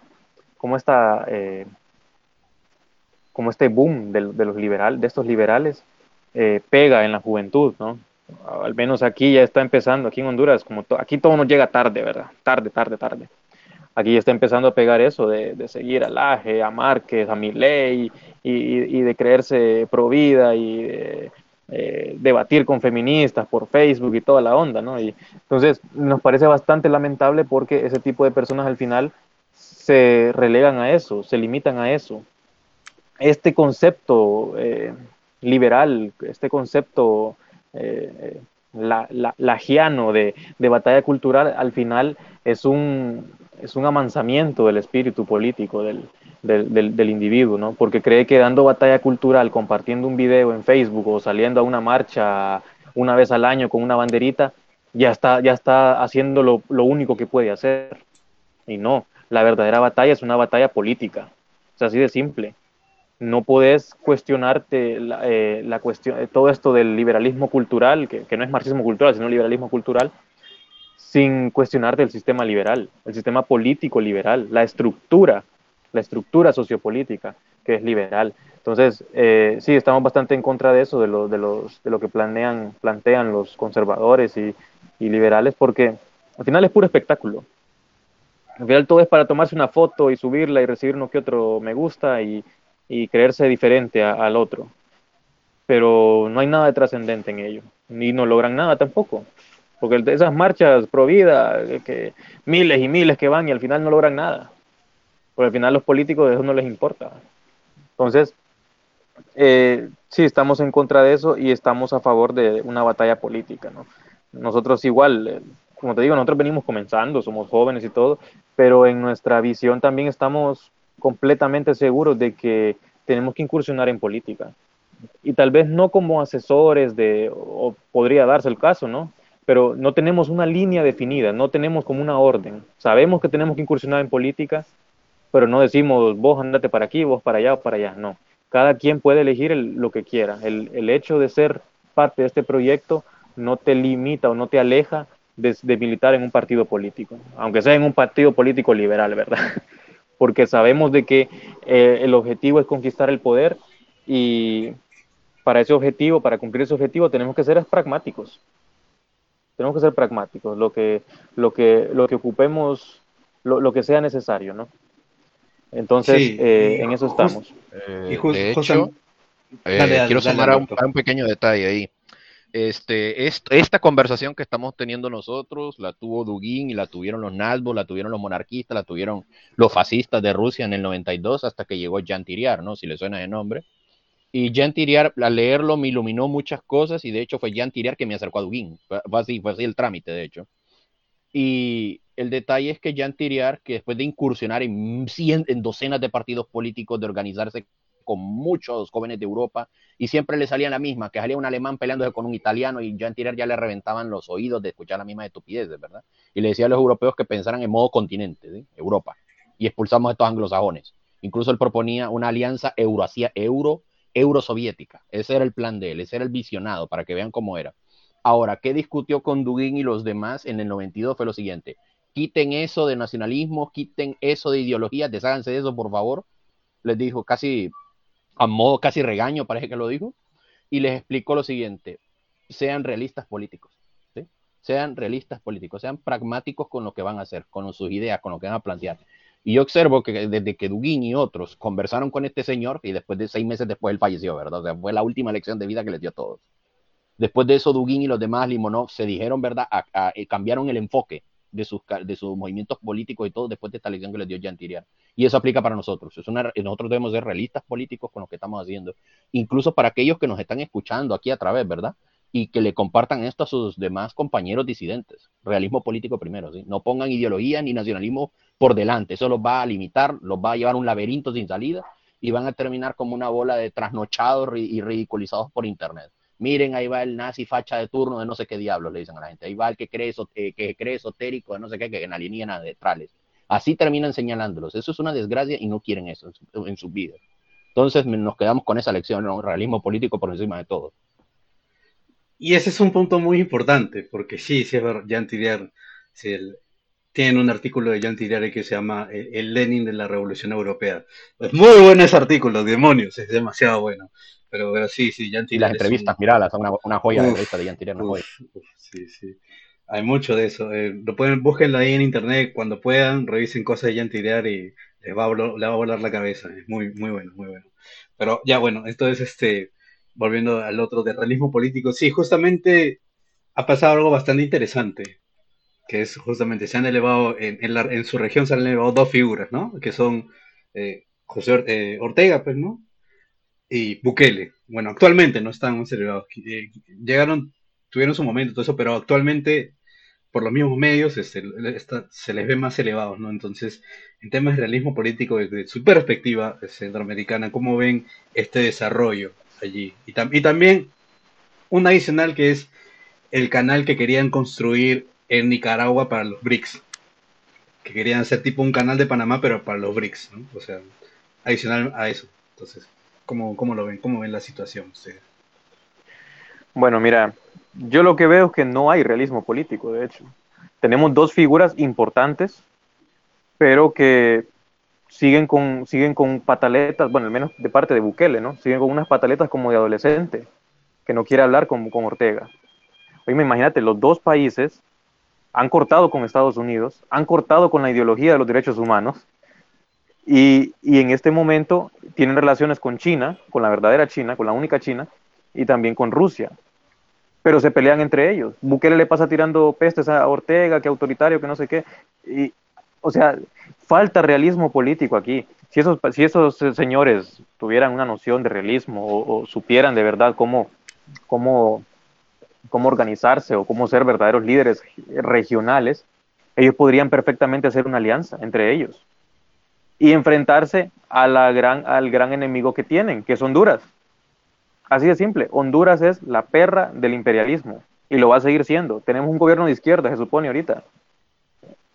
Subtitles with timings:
[0.57, 1.67] cómo esta, eh,
[3.33, 5.83] como este boom de, los liberal, de estos liberales
[6.35, 7.99] eh, pega en la juventud, ¿no?
[8.63, 12.03] Al menos aquí ya está empezando, aquí en Honduras, como aquí todo nos llega tarde,
[12.03, 12.27] ¿verdad?
[12.43, 13.29] Tarde, tarde, tarde
[13.97, 18.13] aquí está empezando a pegar eso de, seguir a Laje, a Márquez, a Milei
[18.43, 21.33] y, de creerse pro vida y de,
[21.69, 25.01] eh, debatir con feministas por Facebook y toda la onda, ¿no?
[25.01, 29.11] Y entonces nos parece bastante lamentable porque ese tipo de personas al final
[29.53, 32.23] se relegan a eso, se limitan a eso.
[33.19, 34.93] Este concepto eh,
[35.41, 37.37] liberal, este concepto
[37.73, 38.41] eh,
[38.75, 39.09] la,
[39.39, 43.33] lagiano de, de batalla cultural, al final es un,
[43.63, 46.09] es un amansamiento del espíritu político del,
[46.43, 47.73] del, individuo, ¿no?
[47.73, 51.81] Porque cree que dando batalla cultural, compartiendo un video en Facebook o saliendo a una
[51.81, 52.63] marcha
[52.95, 54.53] una vez al año con una banderita,
[54.93, 57.99] ya está, ya está haciendo lo, único que puede hacer.
[58.67, 61.29] Y no, la verdadera batalla es una batalla política.
[61.75, 62.55] Es así de simple.
[63.19, 68.51] No puedes cuestionarte la, eh, cuestión, todo esto del liberalismo cultural, que, que no es
[68.51, 70.11] marxismo cultural, sino liberalismo cultural,
[70.97, 75.45] sin cuestionar del sistema liberal, el sistema político liberal, la estructura,
[75.93, 77.35] la estructura sociopolítica
[77.67, 78.33] que es liberal.
[78.59, 82.01] Entonces, eh, sí, estamos bastante en contra de eso, de lo, de los, de lo
[82.01, 84.55] que planean, plantean los conservadores y,
[84.99, 85.95] liberales, porque
[86.39, 87.45] al final es puro espectáculo.
[88.59, 91.61] Al final todo es para tomarse una foto y subirla y recibir uno que otro
[91.61, 92.43] me gusta y,
[93.11, 94.69] creerse diferente al otro.
[95.67, 99.25] Pero no hay nada de trascendente en ello, ni no logran nada tampoco.
[99.81, 103.91] Porque esas marchas pro vida, que miles y miles que van y al final no
[103.91, 104.51] logran nada.
[105.35, 107.13] Porque al final los políticos de eso no les importa.
[107.91, 108.35] Entonces,
[109.35, 113.71] eh, sí, estamos en contra de eso y estamos a favor de una batalla política.
[113.71, 113.87] ¿no?
[114.33, 115.41] Nosotros igual, eh,
[115.79, 118.19] como te digo, nosotros venimos comenzando, somos jóvenes y todo,
[118.55, 124.53] pero en nuestra visión también estamos completamente seguros de que tenemos que incursionar en política.
[125.23, 129.13] Y tal vez no como asesores de, o podría darse el caso, ¿no?
[129.47, 132.65] Pero no tenemos una línea definida, no tenemos como una orden.
[132.79, 134.67] Sabemos que tenemos que incursionar en política,
[135.31, 138.17] pero no decimos vos andate para aquí, vos para allá o para allá, no.
[138.49, 140.39] Cada quien puede elegir lo que quiera.
[140.43, 141.61] El, hecho de ser
[141.95, 143.05] parte de este proyecto
[143.37, 145.07] no te limita o no te aleja
[145.37, 149.39] de, militar en un partido político, aunque sea en un partido político liberal, ¿verdad?
[150.19, 151.29] porque sabemos de que
[151.67, 153.57] eh, el objetivo es conquistar el poder
[154.07, 154.73] y
[155.45, 158.41] para ese objetivo, para cumplir ese objetivo, tenemos que ser pragmáticos.
[159.57, 161.03] Tenemos que ser pragmáticos, lo que,
[161.35, 163.01] lo que, lo que ocupemos,
[163.43, 164.69] lo, que sea necesario, ¿no?
[165.73, 167.53] Entonces, eh, en eso estamos.
[167.73, 168.91] Eh, de hecho,
[169.63, 171.91] quiero sumar a un pequeño detalle ahí.
[172.53, 177.75] Este, esta conversación que estamos teniendo nosotros la tuvo Dugin y la tuvieron los Nazbo,
[177.75, 179.27] la tuvieron los monarquistas, la tuvieron
[179.57, 182.75] los fascistas de Rusia en el 92 hasta que llegó Jean Tiriar, ¿no?
[182.75, 183.65] Si le suena de nombre.
[184.33, 187.97] Y Jean Tiriar, al leerlo, me iluminó muchas cosas y de hecho fue Jean Tiriar
[187.97, 188.79] que me acercó a Dugin.
[188.87, 190.47] Fue, así, el trámite, de hecho.
[191.33, 196.09] Y el detalle es que Jean Tiriar, que después de incursionar en, en docenas de
[196.09, 197.67] partidos políticos, de organizarse
[198.07, 201.77] con muchos jóvenes de Europa y siempre le salía la misma, que salía un alemán
[201.77, 204.99] peleándose con un italiano y ya en tirar ya le reventaban los oídos de escuchar
[204.99, 206.05] la misma estupidez, ¿verdad?
[206.33, 209.17] Y le decía a los europeos que pensaran en modo continente, Europa,
[209.59, 210.95] y expulsamos a estos anglosajones.
[211.21, 213.05] Incluso él proponía una alianza euro,
[213.35, 213.83] euro,
[214.17, 215.03] eurosoviética.
[215.11, 217.75] Ese era el plan de él, ese era el visionado, para que vean cómo era.
[218.23, 221.17] Ahora, ¿qué discutió con Dugin y los demás en el 92?
[221.17, 221.77] Fue lo siguiente.
[222.15, 226.25] Quiten eso de nacionalismo, quiten eso de ideología, desháganse de eso, por favor.
[226.83, 227.71] Les dijo casi
[228.37, 230.15] a modo casi regaño, parece que lo dijo,
[230.71, 232.01] y les explicó lo siguiente,
[232.49, 233.73] sean realistas políticos,
[234.61, 238.33] sean realistas políticos, sean pragmáticos con lo que van a hacer, con sus ideas, con
[238.33, 238.99] lo que van a plantear.
[239.49, 243.17] Y yo observo que desde que Dugin y otros conversaron con este señor, y después
[243.17, 244.59] de seis meses después él falleció, ¿verdad?
[244.59, 246.41] O sea, fue la última lección de vida que les dio a todos.
[247.17, 249.69] Después de eso, Dugin y los demás Limonov se dijeron, ¿verdad?
[250.17, 253.89] Eh, cambiaron el enfoque de sus, de sus movimientos políticos y todo después de esta
[253.89, 254.85] elección que les dio Jean Tiriar.
[255.15, 256.13] Y eso aplica para nosotros.
[256.17, 258.97] Nosotros debemos ser realistas políticos con lo que estamos haciendo.
[259.31, 261.95] Incluso para aquellos que nos están escuchando aquí a través, ¿verdad?
[262.39, 265.31] Y que le compartan esto a sus demás compañeros disidentes.
[265.43, 266.65] Realismo político primero, ¿sí?
[266.67, 269.15] No pongan ideología ni nacionalismo por delante.
[269.15, 271.85] Eso los va a limitar, los va a llevar a un laberinto sin salida
[272.21, 276.87] y van a terminar como una bola de trasnochados y ridiculizados por Internet miren, ahí
[276.87, 279.29] va el nazi facha de turno de no sé qué diablos, le dicen a la
[279.29, 282.03] gente, ahí va el que cree, eh, que cree esotérico de no sé qué, que
[282.05, 283.11] en alienígenas neutrales.
[283.49, 284.75] Así terminan señalándolos.
[284.75, 287.21] Eso es una desgracia y no quieren eso en, sus vidas.
[287.69, 290.93] Entonces nos quedamos con esa lección, realismo político por encima de todo.
[292.39, 295.73] Y ese es un punto muy importante, porque sí, sí es verdad, Jean Tidier,
[297.13, 300.53] tiene un artículo de Jean Tidier que se llama eh, El Lenin de la Revolución
[300.53, 301.05] Europea.
[301.39, 304.11] Es muy bueno ese artículo, demonios, es demasiado bueno.
[304.51, 307.77] Pero, sí, sí, Jan Y las entrevistas, miralas, son una, joya de entrevista de Jan
[307.77, 307.97] Tiriar,
[308.77, 309.39] sí, sí.
[309.89, 310.73] Hay mucho de eso.
[310.73, 314.75] Eh, lo pueden, búsquenlo ahí en internet cuando puedan, revisen cosas de Jan Tiriar y
[315.03, 316.49] les va, a volar, va a volar la cabeza.
[316.57, 317.67] Es muy, muy bueno, muy bueno.
[318.17, 319.73] Pero ya bueno, esto es este,
[320.17, 321.93] volviendo al otro de realismo político.
[321.93, 323.01] Sí, justamente
[323.55, 325.21] ha pasado algo bastante interesante,
[325.89, 329.11] que es justamente, se han elevado, en, la, en su región se han elevado dos
[329.11, 329.73] figuras, ¿no?
[329.81, 330.29] Que son
[330.75, 332.87] eh, José eh, Ortega, pues, ¿no?
[333.69, 334.53] y Bukele.
[334.69, 336.27] Bueno, actualmente no están celebrados.
[336.45, 336.71] Eh,
[337.05, 337.53] llegaron,
[337.91, 339.75] tuvieron su momento, todo eso, pero actualmente,
[340.31, 341.43] por los mismos medios, este,
[342.11, 343.31] se les ve más elevados, ¿no?
[343.31, 343.83] Entonces,
[344.21, 349.95] en temas de realismo político, desde su perspectiva centroamericana, ¿cómo ven este desarrollo allí?
[350.07, 350.91] Y, y también
[351.71, 352.69] un adicional que es
[353.31, 356.83] el canal que querían construir en Nicaragua para los BRICS.
[357.83, 360.47] Que querían hacer tipo un canal de Panamá, pero para los BRICS, ¿no?
[360.55, 360.81] O sea,
[361.45, 362.27] adicional a eso.
[362.55, 362.87] Entonces,
[363.27, 363.99] ¿Cómo, cómo lo ven?
[363.99, 365.21] ¿Cómo ven la situación ustedes?
[366.73, 367.35] Bueno, mira,
[367.75, 370.25] yo lo que veo es que no hay realismo político, de hecho.
[370.81, 372.63] Tenemos dos figuras importantes,
[373.59, 374.45] pero que
[375.09, 378.57] siguen con, siguen con pataletas, bueno, al menos de parte de Bukele, ¿no?
[378.57, 380.47] Siguen con unas pataletas como de adolescente,
[381.05, 382.49] que no quiere hablar con, con Ortega.
[383.27, 384.83] Oye, imagínate, los dos países
[385.53, 389.27] han cortado con Estados Unidos, han cortado con la ideología de los derechos humanos,
[390.27, 394.81] y, en este momento tienen relaciones con China, con la verdadera China, con la única
[394.81, 395.07] China,
[395.55, 396.51] y también con Rusia.
[397.43, 398.55] Pero se pelean entre ellos.
[398.61, 401.85] Bukele le pasa tirando pestes a Ortega, que autoritario, que no sé qué.
[402.27, 402.53] Y,
[403.07, 403.39] o sea,
[403.87, 405.47] falta realismo político aquí.
[405.71, 410.69] Si esos, si esos señores tuvieran una noción de realismo o, supieran de verdad cómo,
[411.29, 411.85] cómo,
[412.69, 416.05] cómo organizarse o cómo ser verdaderos líderes regionales,
[416.57, 419.07] ellos podrían perfectamente hacer una alianza entre ellos
[420.01, 423.83] y enfrentarse a gran, al gran enemigo que tienen, que es Honduras.
[424.91, 429.01] Así de simple, Honduras es la perra del imperialismo y lo va a seguir siendo.
[429.01, 430.83] Tenemos un gobierno de izquierda, se supone ahorita,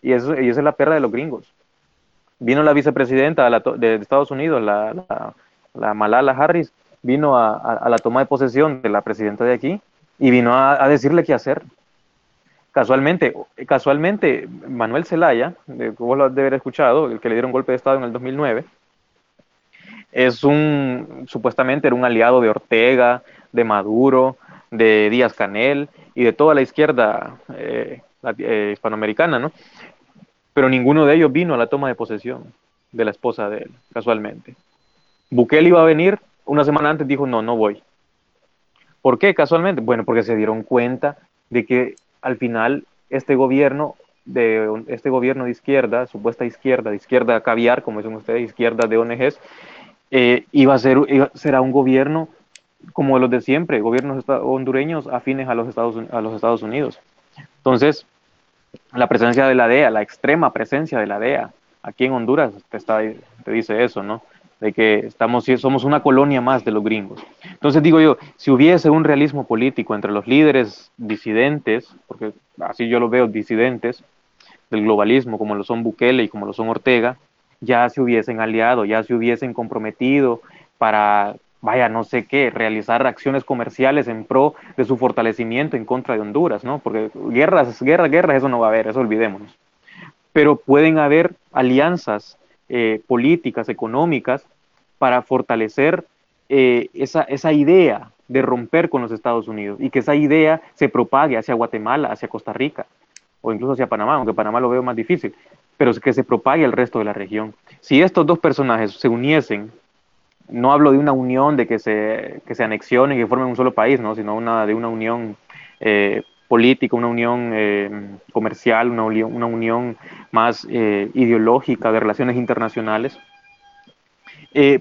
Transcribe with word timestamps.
y 0.01 0.13
eso, 0.13 0.39
y 0.39 0.49
es 0.49 0.57
la 0.57 0.71
perra 0.73 0.95
de 0.95 0.99
los 0.99 1.11
gringos. 1.11 1.53
Vino 2.39 2.63
la 2.63 2.73
vicepresidenta 2.73 3.49
de, 3.49 3.95
Estados 3.95 4.31
Unidos, 4.31 4.61
la, 4.61 5.33
la, 5.73 5.93
Malala 5.93 6.31
Harris, 6.31 6.73
vino 7.03 7.37
a, 7.37 7.87
la 7.87 7.97
toma 7.97 8.21
de 8.21 8.25
posesión 8.25 8.81
de 8.81 8.89
la 8.89 9.01
presidenta 9.01 9.43
de 9.43 9.53
aquí 9.53 9.81
y 10.19 10.31
vino 10.31 10.53
a, 10.53 10.83
a 10.83 10.87
decirle 10.87 11.23
qué 11.23 11.33
hacer. 11.33 11.61
Casualmente, 12.71 13.33
casualmente 13.67 14.47
Manuel 14.67 15.05
Zelaya, 15.05 15.53
vos 15.97 16.17
lo 16.17 16.25
has 16.25 16.35
de 16.35 16.41
haber 16.41 16.53
escuchado, 16.53 17.11
el 17.11 17.19
que 17.19 17.29
le 17.29 17.35
dieron 17.35 17.51
golpe 17.51 17.73
de 17.73 17.75
Estado 17.75 17.97
en 17.97 18.03
el 18.03 18.13
2009, 18.13 18.63
es 20.11 20.43
un, 20.43 21.25
supuestamente 21.27 21.87
era 21.87 21.95
un 21.95 22.05
aliado 22.05 22.41
de 22.41 22.49
Ortega, 22.49 23.23
de 23.51 23.63
Maduro, 23.63 24.37
de 24.69 25.09
Díaz 25.09 25.33
Canel 25.33 25.89
y 26.15 26.23
de 26.23 26.33
toda 26.33 26.53
la 26.53 26.61
izquierda 26.61 27.37
eh, 27.55 28.01
eh, 28.37 28.69
hispanoamericana, 28.73 29.39
¿no? 29.39 29.51
Pero 30.53 30.69
ninguno 30.69 31.05
de 31.05 31.15
ellos 31.15 31.31
vino 31.31 31.53
a 31.53 31.57
la 31.57 31.67
toma 31.67 31.87
de 31.87 31.95
posesión 31.95 32.43
de 32.91 33.05
la 33.05 33.11
esposa 33.11 33.49
de 33.49 33.59
él, 33.59 33.71
casualmente. 33.93 34.55
Bukele 35.29 35.69
iba 35.69 35.81
a 35.81 35.85
venir, 35.85 36.19
una 36.45 36.65
semana 36.65 36.89
antes 36.89 37.07
dijo, 37.07 37.25
no, 37.25 37.41
no 37.41 37.55
voy. 37.55 37.81
¿Por 39.01 39.17
qué 39.17 39.33
casualmente? 39.33 39.81
Bueno, 39.81 40.03
porque 40.03 40.23
se 40.23 40.35
dieron 40.35 40.63
cuenta 40.63 41.17
de 41.49 41.65
que 41.65 41.95
al 42.21 42.37
final 42.37 42.85
este 43.09 43.35
gobierno 43.35 43.95
de 44.25 44.83
este 44.87 45.09
gobierno 45.09 45.45
de 45.45 45.51
izquierda, 45.51 46.05
supuesta 46.05 46.45
izquierda, 46.45 46.91
de 46.91 46.97
izquierda 46.97 47.41
caviar, 47.41 47.81
como 47.81 47.99
dicen 47.99 48.15
ustedes, 48.15 48.43
izquierda 48.43 48.87
de 48.87 48.97
ONGs, 48.97 49.39
eh, 50.11 50.45
iba 50.51 50.75
a 50.75 50.79
ser 50.79 50.99
será 51.33 51.61
un 51.61 51.71
gobierno 51.71 52.29
como 52.93 53.19
los 53.19 53.29
de 53.29 53.41
siempre, 53.41 53.81
gobiernos 53.81 54.23
hondureños 54.27 55.07
afines 55.07 55.47
a 55.47 55.55
los 55.55 55.67
Estados, 55.67 55.95
a 56.11 56.21
los 56.21 56.35
Estados 56.35 56.61
Unidos. 56.63 56.99
Entonces, 57.57 58.05
la 58.93 59.07
presencia 59.07 59.47
de 59.47 59.55
la 59.55 59.67
DEA, 59.67 59.89
la 59.89 60.01
extrema 60.01 60.53
presencia 60.53 60.99
de 60.99 61.07
la 61.07 61.19
DEA, 61.19 61.51
aquí 61.83 62.05
en 62.05 62.13
Honduras 62.13 62.53
te, 62.69 62.77
está, 62.77 62.99
te 63.43 63.51
dice 63.51 63.83
eso, 63.83 64.03
¿no? 64.03 64.21
De 64.59 64.73
que 64.73 64.99
estamos, 64.99 65.45
somos 65.57 65.83
una 65.83 66.03
colonia 66.03 66.39
más 66.39 66.63
de 66.63 66.71
los 66.71 66.83
gringos. 66.83 67.23
Entonces 67.43 67.81
digo 67.81 67.99
yo, 67.99 68.17
si 68.35 68.51
hubiese 68.51 68.89
un 68.89 69.03
realismo 69.03 69.47
político 69.47 69.95
entre 69.95 70.11
los 70.11 70.27
líderes 70.27 70.91
disidentes, 70.97 71.89
porque 72.07 72.31
así 72.59 72.87
yo 72.87 72.99
lo 72.99 73.09
veo, 73.09 73.27
disidentes 73.27 74.03
del 74.69 74.83
globalismo, 74.83 75.37
como 75.39 75.55
lo 75.55 75.63
son 75.63 75.83
Bukele 75.83 76.23
y 76.23 76.29
como 76.29 76.45
lo 76.45 76.53
son 76.53 76.69
Ortega, 76.69 77.17
ya 77.59 77.89
se 77.89 78.01
hubiesen 78.01 78.39
aliado, 78.39 78.85
ya 78.85 79.03
se 79.03 79.13
hubiesen 79.13 79.53
comprometido 79.53 80.41
para 80.77 81.35
vaya, 81.61 81.89
no 81.89 82.03
sé 82.03 82.25
qué, 82.25 82.49
realizar 82.49 83.05
acciones 83.05 83.43
comerciales 83.43 84.07
en 84.07 84.25
pro 84.25 84.55
de 84.77 84.85
su 84.85 84.97
fortalecimiento 84.97 85.77
en 85.77 85.85
contra 85.85 86.15
de 86.15 86.21
Honduras, 86.21 86.63
¿no? 86.63 86.79
Porque 86.79 87.11
guerras, 87.29 87.81
guerras, 87.81 88.09
guerras, 88.09 88.37
eso 88.37 88.49
no 88.49 88.59
va 88.59 88.67
a 88.67 88.69
haber, 88.69 88.87
eso 88.87 88.99
olvidémonos. 88.99 89.55
Pero 90.33 90.55
pueden 90.55 90.97
haber 90.97 91.33
alianzas 91.51 92.37
eh, 92.69 93.01
políticas, 93.07 93.69
económicas, 93.69 94.45
para 94.97 95.21
fortalecer 95.21 96.05
eh, 96.49 96.89
esa, 96.93 97.23
esa 97.23 97.51
idea 97.53 98.11
de 98.27 98.41
romper 98.41 98.89
con 98.89 99.01
los 99.01 99.11
Estados 99.11 99.47
Unidos 99.47 99.79
y 99.81 99.89
que 99.89 99.99
esa 99.99 100.15
idea 100.15 100.61
se 100.75 100.89
propague 100.89 101.37
hacia 101.37 101.53
Guatemala, 101.53 102.09
hacia 102.09 102.27
Costa 102.27 102.53
Rica 102.53 102.85
o 103.41 103.51
incluso 103.51 103.73
hacia 103.73 103.87
Panamá, 103.87 104.15
aunque 104.15 104.33
Panamá 104.33 104.59
lo 104.59 104.69
veo 104.69 104.83
más 104.83 104.95
difícil, 104.95 105.33
pero 105.75 105.93
que 105.95 106.13
se 106.13 106.23
propague 106.23 106.63
al 106.63 106.71
resto 106.71 106.99
de 106.99 107.05
la 107.05 107.13
región. 107.13 107.53
Si 107.79 108.01
estos 108.01 108.25
dos 108.25 108.39
personajes 108.39 108.91
se 108.91 109.07
uniesen 109.07 109.71
no 110.51 110.71
hablo 110.71 110.91
de 110.91 110.97
una 110.97 111.13
unión 111.13 111.55
de 111.57 111.65
que 111.65 111.79
se, 111.79 112.41
que 112.45 112.55
se 112.55 112.63
anexionen 112.63 113.17
y 113.17 113.21
que 113.21 113.27
formen 113.27 113.47
un 113.47 113.55
solo 113.55 113.73
país, 113.73 113.99
¿no? 113.99 114.15
sino 114.15 114.35
una, 114.35 114.65
de 114.65 114.73
una 114.73 114.89
unión 114.89 115.37
eh, 115.79 116.23
política, 116.47 116.95
una 116.95 117.07
unión 117.07 117.51
eh, 117.53 117.89
comercial, 118.33 118.89
una, 118.89 119.05
una, 119.05 119.45
unión 119.45 119.97
más 120.31 120.67
eh, 120.69 121.09
ideológica 121.13 121.91
de 121.91 121.99
relaciones 121.99 122.35
internacionales, 122.35 123.17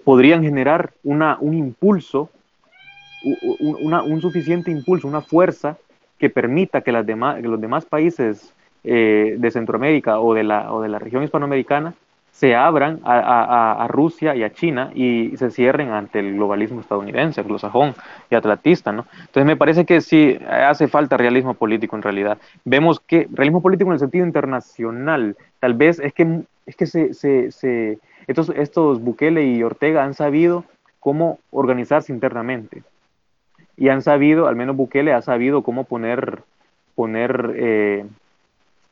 podrían 0.04 0.42
generar 0.42 0.90
una, 1.04 1.36
un 1.38 1.54
impulso, 1.54 2.28
un 3.22 4.20
suficiente 4.20 4.72
impulso, 4.72 5.06
una 5.06 5.20
fuerza 5.20 5.78
que 6.18 6.28
permita 6.28 6.80
que, 6.80 6.90
las 6.90 7.06
demás, 7.06 7.36
que 7.40 7.46
los 7.46 7.60
demás 7.60 7.84
países 7.84 8.52
de 8.82 9.50
Centroamérica 9.52 10.18
o 10.18 10.34
de, 10.34 10.42
la, 10.42 10.72
o 10.72 10.82
de 10.82 10.88
la 10.88 10.98
región 10.98 11.22
hispanoamericana 11.22 11.94
se 12.40 12.56
abran 12.56 13.00
a, 13.04 13.86
Rusia 13.90 14.34
y 14.34 14.42
a 14.42 14.50
China 14.50 14.92
y 14.94 15.36
se 15.36 15.50
cierren 15.50 15.90
ante 15.90 16.20
el 16.20 16.36
globalismo 16.36 16.80
estadounidense, 16.80 17.42
anglosajón 17.42 17.94
y 18.30 18.34
atlantista, 18.34 18.92
¿no? 18.92 19.04
Entonces 19.12 19.44
me 19.44 19.58
parece 19.58 19.84
que 19.84 20.00
sí 20.00 20.38
hace 20.48 20.88
falta 20.88 21.18
realismo 21.18 21.52
político 21.52 21.96
en 21.96 22.02
realidad. 22.02 22.38
Vemos 22.64 22.98
que 22.98 23.28
realismo 23.30 23.60
político 23.60 23.90
en 23.90 23.92
el 23.92 23.98
sentido 23.98 24.24
internacional, 24.24 25.36
tal 25.58 25.74
vez 25.74 25.98
es 25.98 26.14
que, 26.14 26.40
es 26.64 26.76
que 26.76 26.86
se, 26.86 27.12
se, 27.12 27.98
estos, 28.26 28.48
estos 28.56 29.02
Bukele 29.02 29.44
y 29.44 29.62
Ortega 29.62 30.02
han 30.02 30.14
sabido 30.14 30.64
cómo 30.98 31.40
organizarse 31.50 32.10
internamente 32.10 32.82
y 33.76 33.90
han 33.90 34.00
sabido, 34.00 34.48
al 34.48 34.56
menos 34.56 34.76
Bukele 34.76 35.12
ha 35.12 35.20
sabido 35.20 35.62
cómo 35.62 35.84
poner, 35.84 36.38
poner 36.94 37.52
eh, 37.56 38.06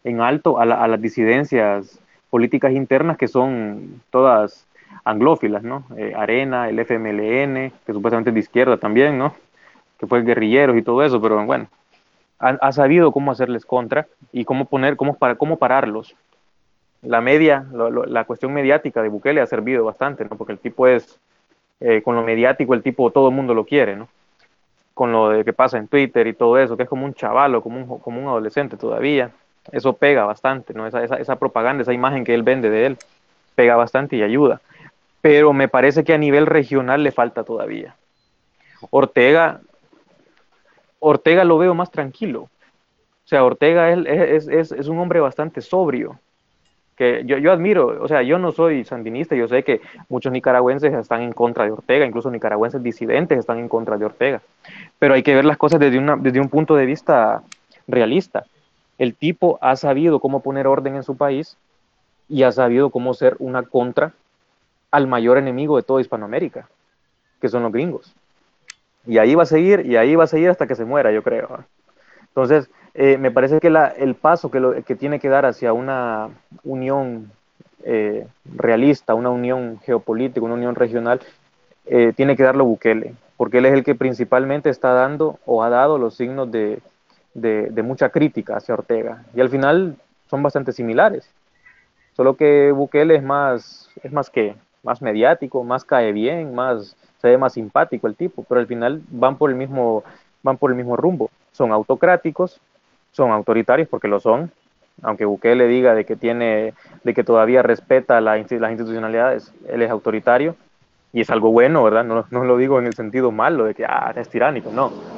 en 0.04 0.20
alto 0.20 0.60
a 0.60 0.66
las 0.66 1.00
disidencias 1.00 1.98
políticas 2.30 2.72
internas 2.72 3.16
que 3.16 3.28
son 3.28 4.02
todas 4.10 4.66
anglófilas, 5.04 5.62
¿no? 5.62 5.84
Eh, 5.96 6.12
Arena, 6.16 6.68
el 6.68 6.78
FMLN, 6.78 7.72
que 7.86 7.92
supuestamente 7.92 8.30
es 8.30 8.34
de 8.34 8.40
izquierda 8.40 8.76
también, 8.76 9.18
¿no? 9.18 9.34
Que 9.98 10.06
fue 10.06 10.22
guerrilleros 10.22 10.76
y 10.76 10.82
todo 10.82 11.02
eso, 11.02 11.20
pero 11.20 11.44
bueno, 11.44 11.68
ha, 12.38 12.72
sabido 12.72 13.10
cómo 13.10 13.32
hacerles 13.32 13.64
contra 13.64 14.06
y 14.32 14.44
cómo 14.44 14.66
poner, 14.66 14.96
cómo, 14.96 15.14
para, 15.14 15.34
cómo 15.34 15.56
pararlos. 15.56 16.14
La 17.02 17.20
media, 17.20 17.66
la 17.72 18.24
cuestión 18.24 18.52
mediática 18.52 19.02
de 19.02 19.08
Bukele 19.08 19.40
ha 19.40 19.46
servido 19.46 19.84
bastante, 19.84 20.24
¿no? 20.24 20.36
Porque 20.36 20.52
el 20.52 20.58
tipo 20.58 20.86
es, 20.86 21.18
eh, 21.80 22.02
con 22.02 22.14
lo 22.14 22.22
mediático, 22.22 22.74
el 22.74 22.82
tipo 22.82 23.10
todo 23.10 23.28
el 23.28 23.34
mundo 23.34 23.54
lo 23.54 23.64
quiere, 23.64 23.96
¿no? 23.96 24.08
Con 24.94 25.12
lo 25.12 25.30
de 25.30 25.44
que 25.44 25.52
pasa 25.52 25.78
en 25.78 25.88
Twitter 25.88 26.26
y 26.26 26.34
todo 26.34 26.58
eso, 26.58 26.76
que 26.76 26.82
es 26.84 26.88
como 26.88 27.04
un 27.04 27.14
chavalo, 27.14 27.62
como 27.62 27.78
un, 27.78 27.98
como 28.00 28.20
un 28.20 28.28
adolescente 28.28 28.76
todavía 28.76 29.30
eso 29.72 29.94
pega 29.94 30.24
bastante, 30.24 30.74
¿no? 30.74 30.86
Esa, 30.86 31.02
esa, 31.04 31.16
esa, 31.16 31.36
propaganda, 31.36 31.82
esa 31.82 31.92
imagen 31.92 32.24
que 32.24 32.34
él 32.34 32.42
vende 32.42 32.70
de 32.70 32.86
él, 32.86 32.98
pega 33.54 33.76
bastante 33.76 34.16
y 34.16 34.22
ayuda. 34.22 34.60
Pero 35.20 35.52
me 35.52 35.68
parece 35.68 36.04
que 36.04 36.14
a 36.14 36.18
nivel 36.18 36.46
regional 36.46 37.02
le 37.02 37.12
falta 37.12 37.44
todavía. 37.44 37.94
Ortega, 38.90 39.60
Ortega 41.00 41.44
lo 41.44 41.58
veo 41.58 41.74
más 41.74 41.90
tranquilo. 41.90 42.42
O 42.42 43.28
sea, 43.28 43.44
Ortega 43.44 43.90
es, 43.90 44.48
es, 44.48 44.72
es 44.72 44.88
un 44.88 44.98
hombre 44.98 45.20
bastante 45.20 45.60
sobrio, 45.60 46.18
que 46.98 47.22
yo, 47.24 47.38
yo, 47.38 47.52
admiro, 47.52 48.02
o 48.02 48.08
sea, 48.08 48.22
yo 48.22 48.38
no 48.38 48.50
soy 48.50 48.84
sandinista, 48.84 49.36
yo 49.36 49.46
sé 49.46 49.62
que 49.62 49.80
muchos 50.08 50.32
nicaragüenses 50.32 50.92
están 50.92 51.22
en 51.22 51.32
contra 51.32 51.64
de 51.64 51.70
Ortega, 51.70 52.04
incluso 52.04 52.28
nicaragüenses 52.28 52.82
disidentes 52.82 53.38
están 53.38 53.58
en 53.58 53.68
contra 53.68 53.96
de 53.96 54.04
Ortega, 54.04 54.42
pero 54.98 55.14
hay 55.14 55.22
que 55.22 55.34
ver 55.34 55.44
las 55.44 55.56
cosas 55.56 55.78
desde, 55.78 55.96
una, 55.96 56.16
desde 56.16 56.40
un 56.40 56.48
punto 56.48 56.74
de 56.74 56.86
vista 56.86 57.42
realista 57.86 58.46
el 58.98 59.14
tipo 59.14 59.58
ha 59.62 59.76
sabido 59.76 60.20
cómo 60.20 60.40
poner 60.40 60.66
orden 60.66 60.96
en 60.96 61.04
su 61.04 61.16
país 61.16 61.56
y 62.28 62.42
ha 62.42 62.52
sabido 62.52 62.90
cómo 62.90 63.14
ser 63.14 63.36
una 63.38 63.62
contra 63.62 64.12
al 64.90 65.06
mayor 65.06 65.38
enemigo 65.38 65.76
de 65.76 65.82
toda 65.82 66.00
Hispanoamérica, 66.00 66.68
que 67.40 67.48
son 67.48 67.62
los 67.62 67.72
gringos. 67.72 68.12
Y 69.06 69.18
ahí 69.18 69.34
va 69.34 69.44
a 69.44 69.46
seguir, 69.46 69.86
y 69.86 69.96
ahí 69.96 70.14
va 70.16 70.24
a 70.24 70.28
seguir 70.28 70.50
hasta 70.50 70.66
que 70.66 70.74
se 70.74 70.84
muera, 70.84 71.12
yo 71.12 71.22
creo. 71.22 71.64
Entonces, 72.28 72.68
eh, 72.94 73.16
me 73.16 73.30
parece 73.30 73.60
que 73.60 73.68
el 73.68 74.14
paso 74.14 74.50
que, 74.50 74.94
tiene 74.96 75.20
que 75.20 75.28
dar 75.28 75.46
hacia 75.46 75.72
una 75.72 76.30
unión 76.64 77.30
eh, 77.84 78.26
realista, 78.44 79.14
una 79.14 79.30
unión 79.30 79.78
geopolítica, 79.84 80.44
una 80.44 80.54
unión 80.54 80.74
regional, 80.74 81.20
eh, 81.86 82.12
tiene 82.16 82.36
que 82.36 82.42
darlo 82.42 82.64
Bukele, 82.64 83.14
porque 83.36 83.58
él 83.58 83.66
es 83.66 83.72
el 83.72 83.84
que 83.84 83.94
principalmente 83.94 84.68
está 84.68 84.92
dando 84.92 85.38
o 85.46 85.62
ha 85.62 85.70
dado 85.70 85.96
los 85.96 86.16
signos 86.16 86.50
de, 86.50 86.80
de, 87.34 87.82
mucha 87.82 88.08
crítica 88.10 88.56
hacia 88.56 88.74
Ortega. 88.74 89.24
Y 89.34 89.40
al 89.40 89.48
final 89.48 89.96
son 90.28 90.42
bastante 90.42 90.72
similares. 90.72 91.30
Solo 92.14 92.36
que 92.36 92.72
Bukele 92.72 93.16
es 93.16 93.22
más, 93.22 93.90
es 94.02 94.12
más 94.12 94.30
que, 94.30 94.56
más 94.82 95.02
mediático, 95.02 95.62
más 95.64 95.84
cae 95.84 96.12
bien, 96.12 96.54
más, 96.54 96.96
se 97.20 97.28
ve 97.28 97.38
más 97.38 97.52
simpático 97.52 98.06
el 98.06 98.16
tipo, 98.16 98.44
pero 98.48 98.60
al 98.60 98.66
final 98.66 99.02
van 99.08 99.36
por 99.36 99.50
el 99.50 99.56
mismo, 99.56 100.02
van 100.42 100.56
por 100.56 100.70
el 100.70 100.76
mismo 100.76 100.96
rumbo. 100.96 101.30
Son 101.52 101.72
autocráticos, 101.72 102.60
son 103.12 103.30
autoritarios 103.30 103.88
porque 103.88 104.08
lo 104.08 104.20
son, 104.20 104.50
aunque 105.02 105.24
Bukele 105.24 105.68
diga 105.68 105.94
de 105.94 106.04
que 106.04 106.16
tiene, 106.16 106.74
de 107.04 107.14
que 107.14 107.24
todavía 107.24 107.62
respeta 107.62 108.20
las 108.20 108.38
institucionalidades, 108.38 109.52
él 109.68 109.82
es 109.82 109.90
autoritario 109.90 110.56
y 111.12 111.20
es 111.20 111.30
algo 111.30 111.52
bueno, 111.52 111.82
¿verdad? 111.84 112.04
No, 112.04 112.26
no 112.30 112.44
lo 112.44 112.56
digo 112.56 112.78
en 112.78 112.86
el 112.86 112.94
sentido 112.94 113.30
malo 113.30 113.64
de 113.64 113.74
que 113.74 113.84
ah, 113.84 114.12
es 114.16 114.28
tiránico, 114.28 114.70
no. 114.72 115.17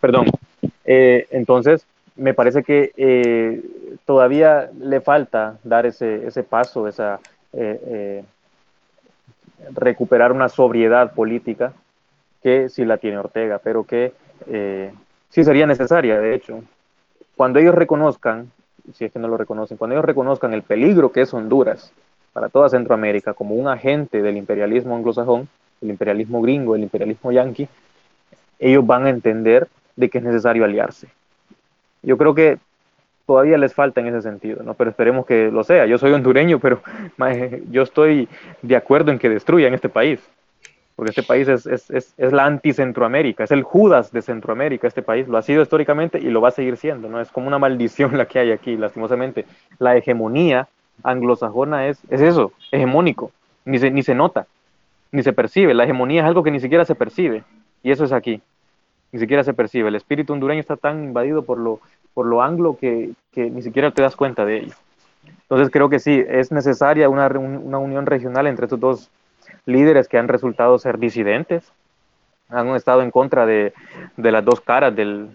Perdón. 0.00 0.26
Eh, 0.84 1.26
entonces, 1.30 1.86
me 2.16 2.34
parece 2.34 2.62
que 2.62 2.92
eh, 2.96 3.62
todavía 4.04 4.70
le 4.80 5.00
falta 5.00 5.58
dar 5.62 5.86
ese, 5.86 6.26
ese 6.26 6.42
paso, 6.42 6.88
esa, 6.88 7.20
eh, 7.52 8.24
recuperar 9.74 10.32
una 10.32 10.48
sobriedad 10.48 11.12
política 11.12 11.72
que 12.42 12.68
sí 12.68 12.84
la 12.84 12.98
tiene 12.98 13.18
Ortega, 13.18 13.60
pero 13.62 13.84
que 13.84 14.12
sí 15.28 15.44
sería 15.44 15.66
necesaria, 15.66 16.18
de 16.20 16.34
hecho. 16.34 16.62
Cuando 17.36 17.58
ellos 17.58 17.74
reconozcan, 17.74 18.50
si 18.94 19.04
es 19.04 19.12
que 19.12 19.18
no 19.18 19.28
lo 19.28 19.36
reconocen, 19.36 19.76
cuando 19.76 19.94
ellos 19.94 20.04
reconozcan 20.04 20.54
el 20.54 20.62
peligro 20.62 21.12
que 21.12 21.22
es 21.22 21.34
Honduras 21.34 21.92
para 22.32 22.48
toda 22.48 22.68
Centroamérica 22.68 23.34
como 23.34 23.54
un 23.54 23.68
agente 23.68 24.22
del 24.22 24.36
imperialismo 24.36 24.96
anglosajón, 24.96 25.48
el 25.82 25.90
imperialismo 25.90 26.40
gringo, 26.40 26.74
el 26.74 26.82
imperialismo 26.82 27.30
yanqui, 27.32 27.68
ellos 28.58 28.86
van 28.86 29.06
a 29.06 29.10
entender 29.10 29.68
de 29.96 30.08
que 30.08 30.18
es 30.18 30.24
necesario 30.24 30.64
aliarse. 30.64 31.08
Yo 32.02 32.16
creo 32.16 32.34
que 32.34 32.58
todavía 33.26 33.58
les 33.58 33.74
falta 33.74 34.00
en 34.00 34.08
ese 34.08 34.22
sentido, 34.22 34.62
¿no? 34.62 34.74
Pero 34.74 34.90
esperemos 34.90 35.26
que 35.26 35.50
lo 35.50 35.64
sea. 35.64 35.86
Yo 35.86 35.98
soy 35.98 36.12
hondureño, 36.12 36.58
pero 36.58 36.80
yo 37.70 37.82
estoy 37.82 38.28
de 38.62 38.76
acuerdo 38.76 39.10
en 39.10 39.18
que 39.18 39.28
destruyan 39.28 39.74
este 39.74 39.88
país 39.88 40.20
porque 40.98 41.10
este 41.10 41.22
país 41.22 41.46
es, 41.46 41.64
es, 41.64 41.88
es, 41.92 42.12
es 42.18 42.32
la 42.32 42.44
anti-Centroamérica, 42.44 43.44
es 43.44 43.52
el 43.52 43.62
Judas 43.62 44.10
de 44.10 44.20
Centroamérica, 44.20 44.88
este 44.88 45.00
país, 45.00 45.28
lo 45.28 45.38
ha 45.38 45.42
sido 45.42 45.62
históricamente 45.62 46.18
y 46.18 46.24
lo 46.24 46.40
va 46.40 46.48
a 46.48 46.50
seguir 46.50 46.76
siendo, 46.76 47.08
¿no? 47.08 47.20
Es 47.20 47.30
como 47.30 47.46
una 47.46 47.60
maldición 47.60 48.16
la 48.18 48.26
que 48.26 48.40
hay 48.40 48.50
aquí, 48.50 48.76
lastimosamente. 48.76 49.44
La 49.78 49.96
hegemonía 49.96 50.66
anglosajona 51.04 51.86
es, 51.86 52.00
es 52.10 52.20
eso, 52.20 52.50
hegemónico, 52.72 53.30
ni 53.64 53.78
se, 53.78 53.92
ni 53.92 54.02
se 54.02 54.16
nota, 54.16 54.48
ni 55.12 55.22
se 55.22 55.32
percibe, 55.32 55.72
la 55.72 55.84
hegemonía 55.84 56.22
es 56.22 56.26
algo 56.26 56.42
que 56.42 56.50
ni 56.50 56.58
siquiera 56.58 56.84
se 56.84 56.96
percibe, 56.96 57.44
y 57.82 57.90
eso 57.90 58.04
es 58.04 58.12
aquí, 58.12 58.40
ni 59.12 59.20
siquiera 59.20 59.44
se 59.44 59.54
percibe, 59.54 59.88
el 59.88 59.94
espíritu 59.94 60.32
hondureño 60.32 60.60
está 60.60 60.76
tan 60.76 61.04
invadido 61.04 61.42
por 61.42 61.58
lo, 61.58 61.80
por 62.14 62.26
lo 62.26 62.42
anglo 62.42 62.76
que, 62.78 63.10
que 63.32 63.50
ni 63.50 63.62
siquiera 63.62 63.90
te 63.90 64.02
das 64.02 64.16
cuenta 64.16 64.44
de 64.44 64.58
ello. 64.58 64.74
Entonces 65.42 65.70
creo 65.70 65.88
que 65.88 65.98
sí, 65.98 66.22
es 66.28 66.52
necesaria 66.52 67.08
una, 67.08 67.26
una 67.28 67.78
unión 67.78 68.06
regional 68.06 68.46
entre 68.46 68.66
estos 68.66 68.80
dos 68.80 69.10
líderes 69.64 70.08
que 70.08 70.18
han 70.18 70.28
resultado 70.28 70.78
ser 70.78 70.98
disidentes, 70.98 71.72
han 72.50 72.68
estado 72.68 73.02
en 73.02 73.10
contra 73.10 73.46
de, 73.46 73.72
de 74.16 74.32
las 74.32 74.44
dos 74.44 74.60
caras 74.60 74.94
del, 74.94 75.28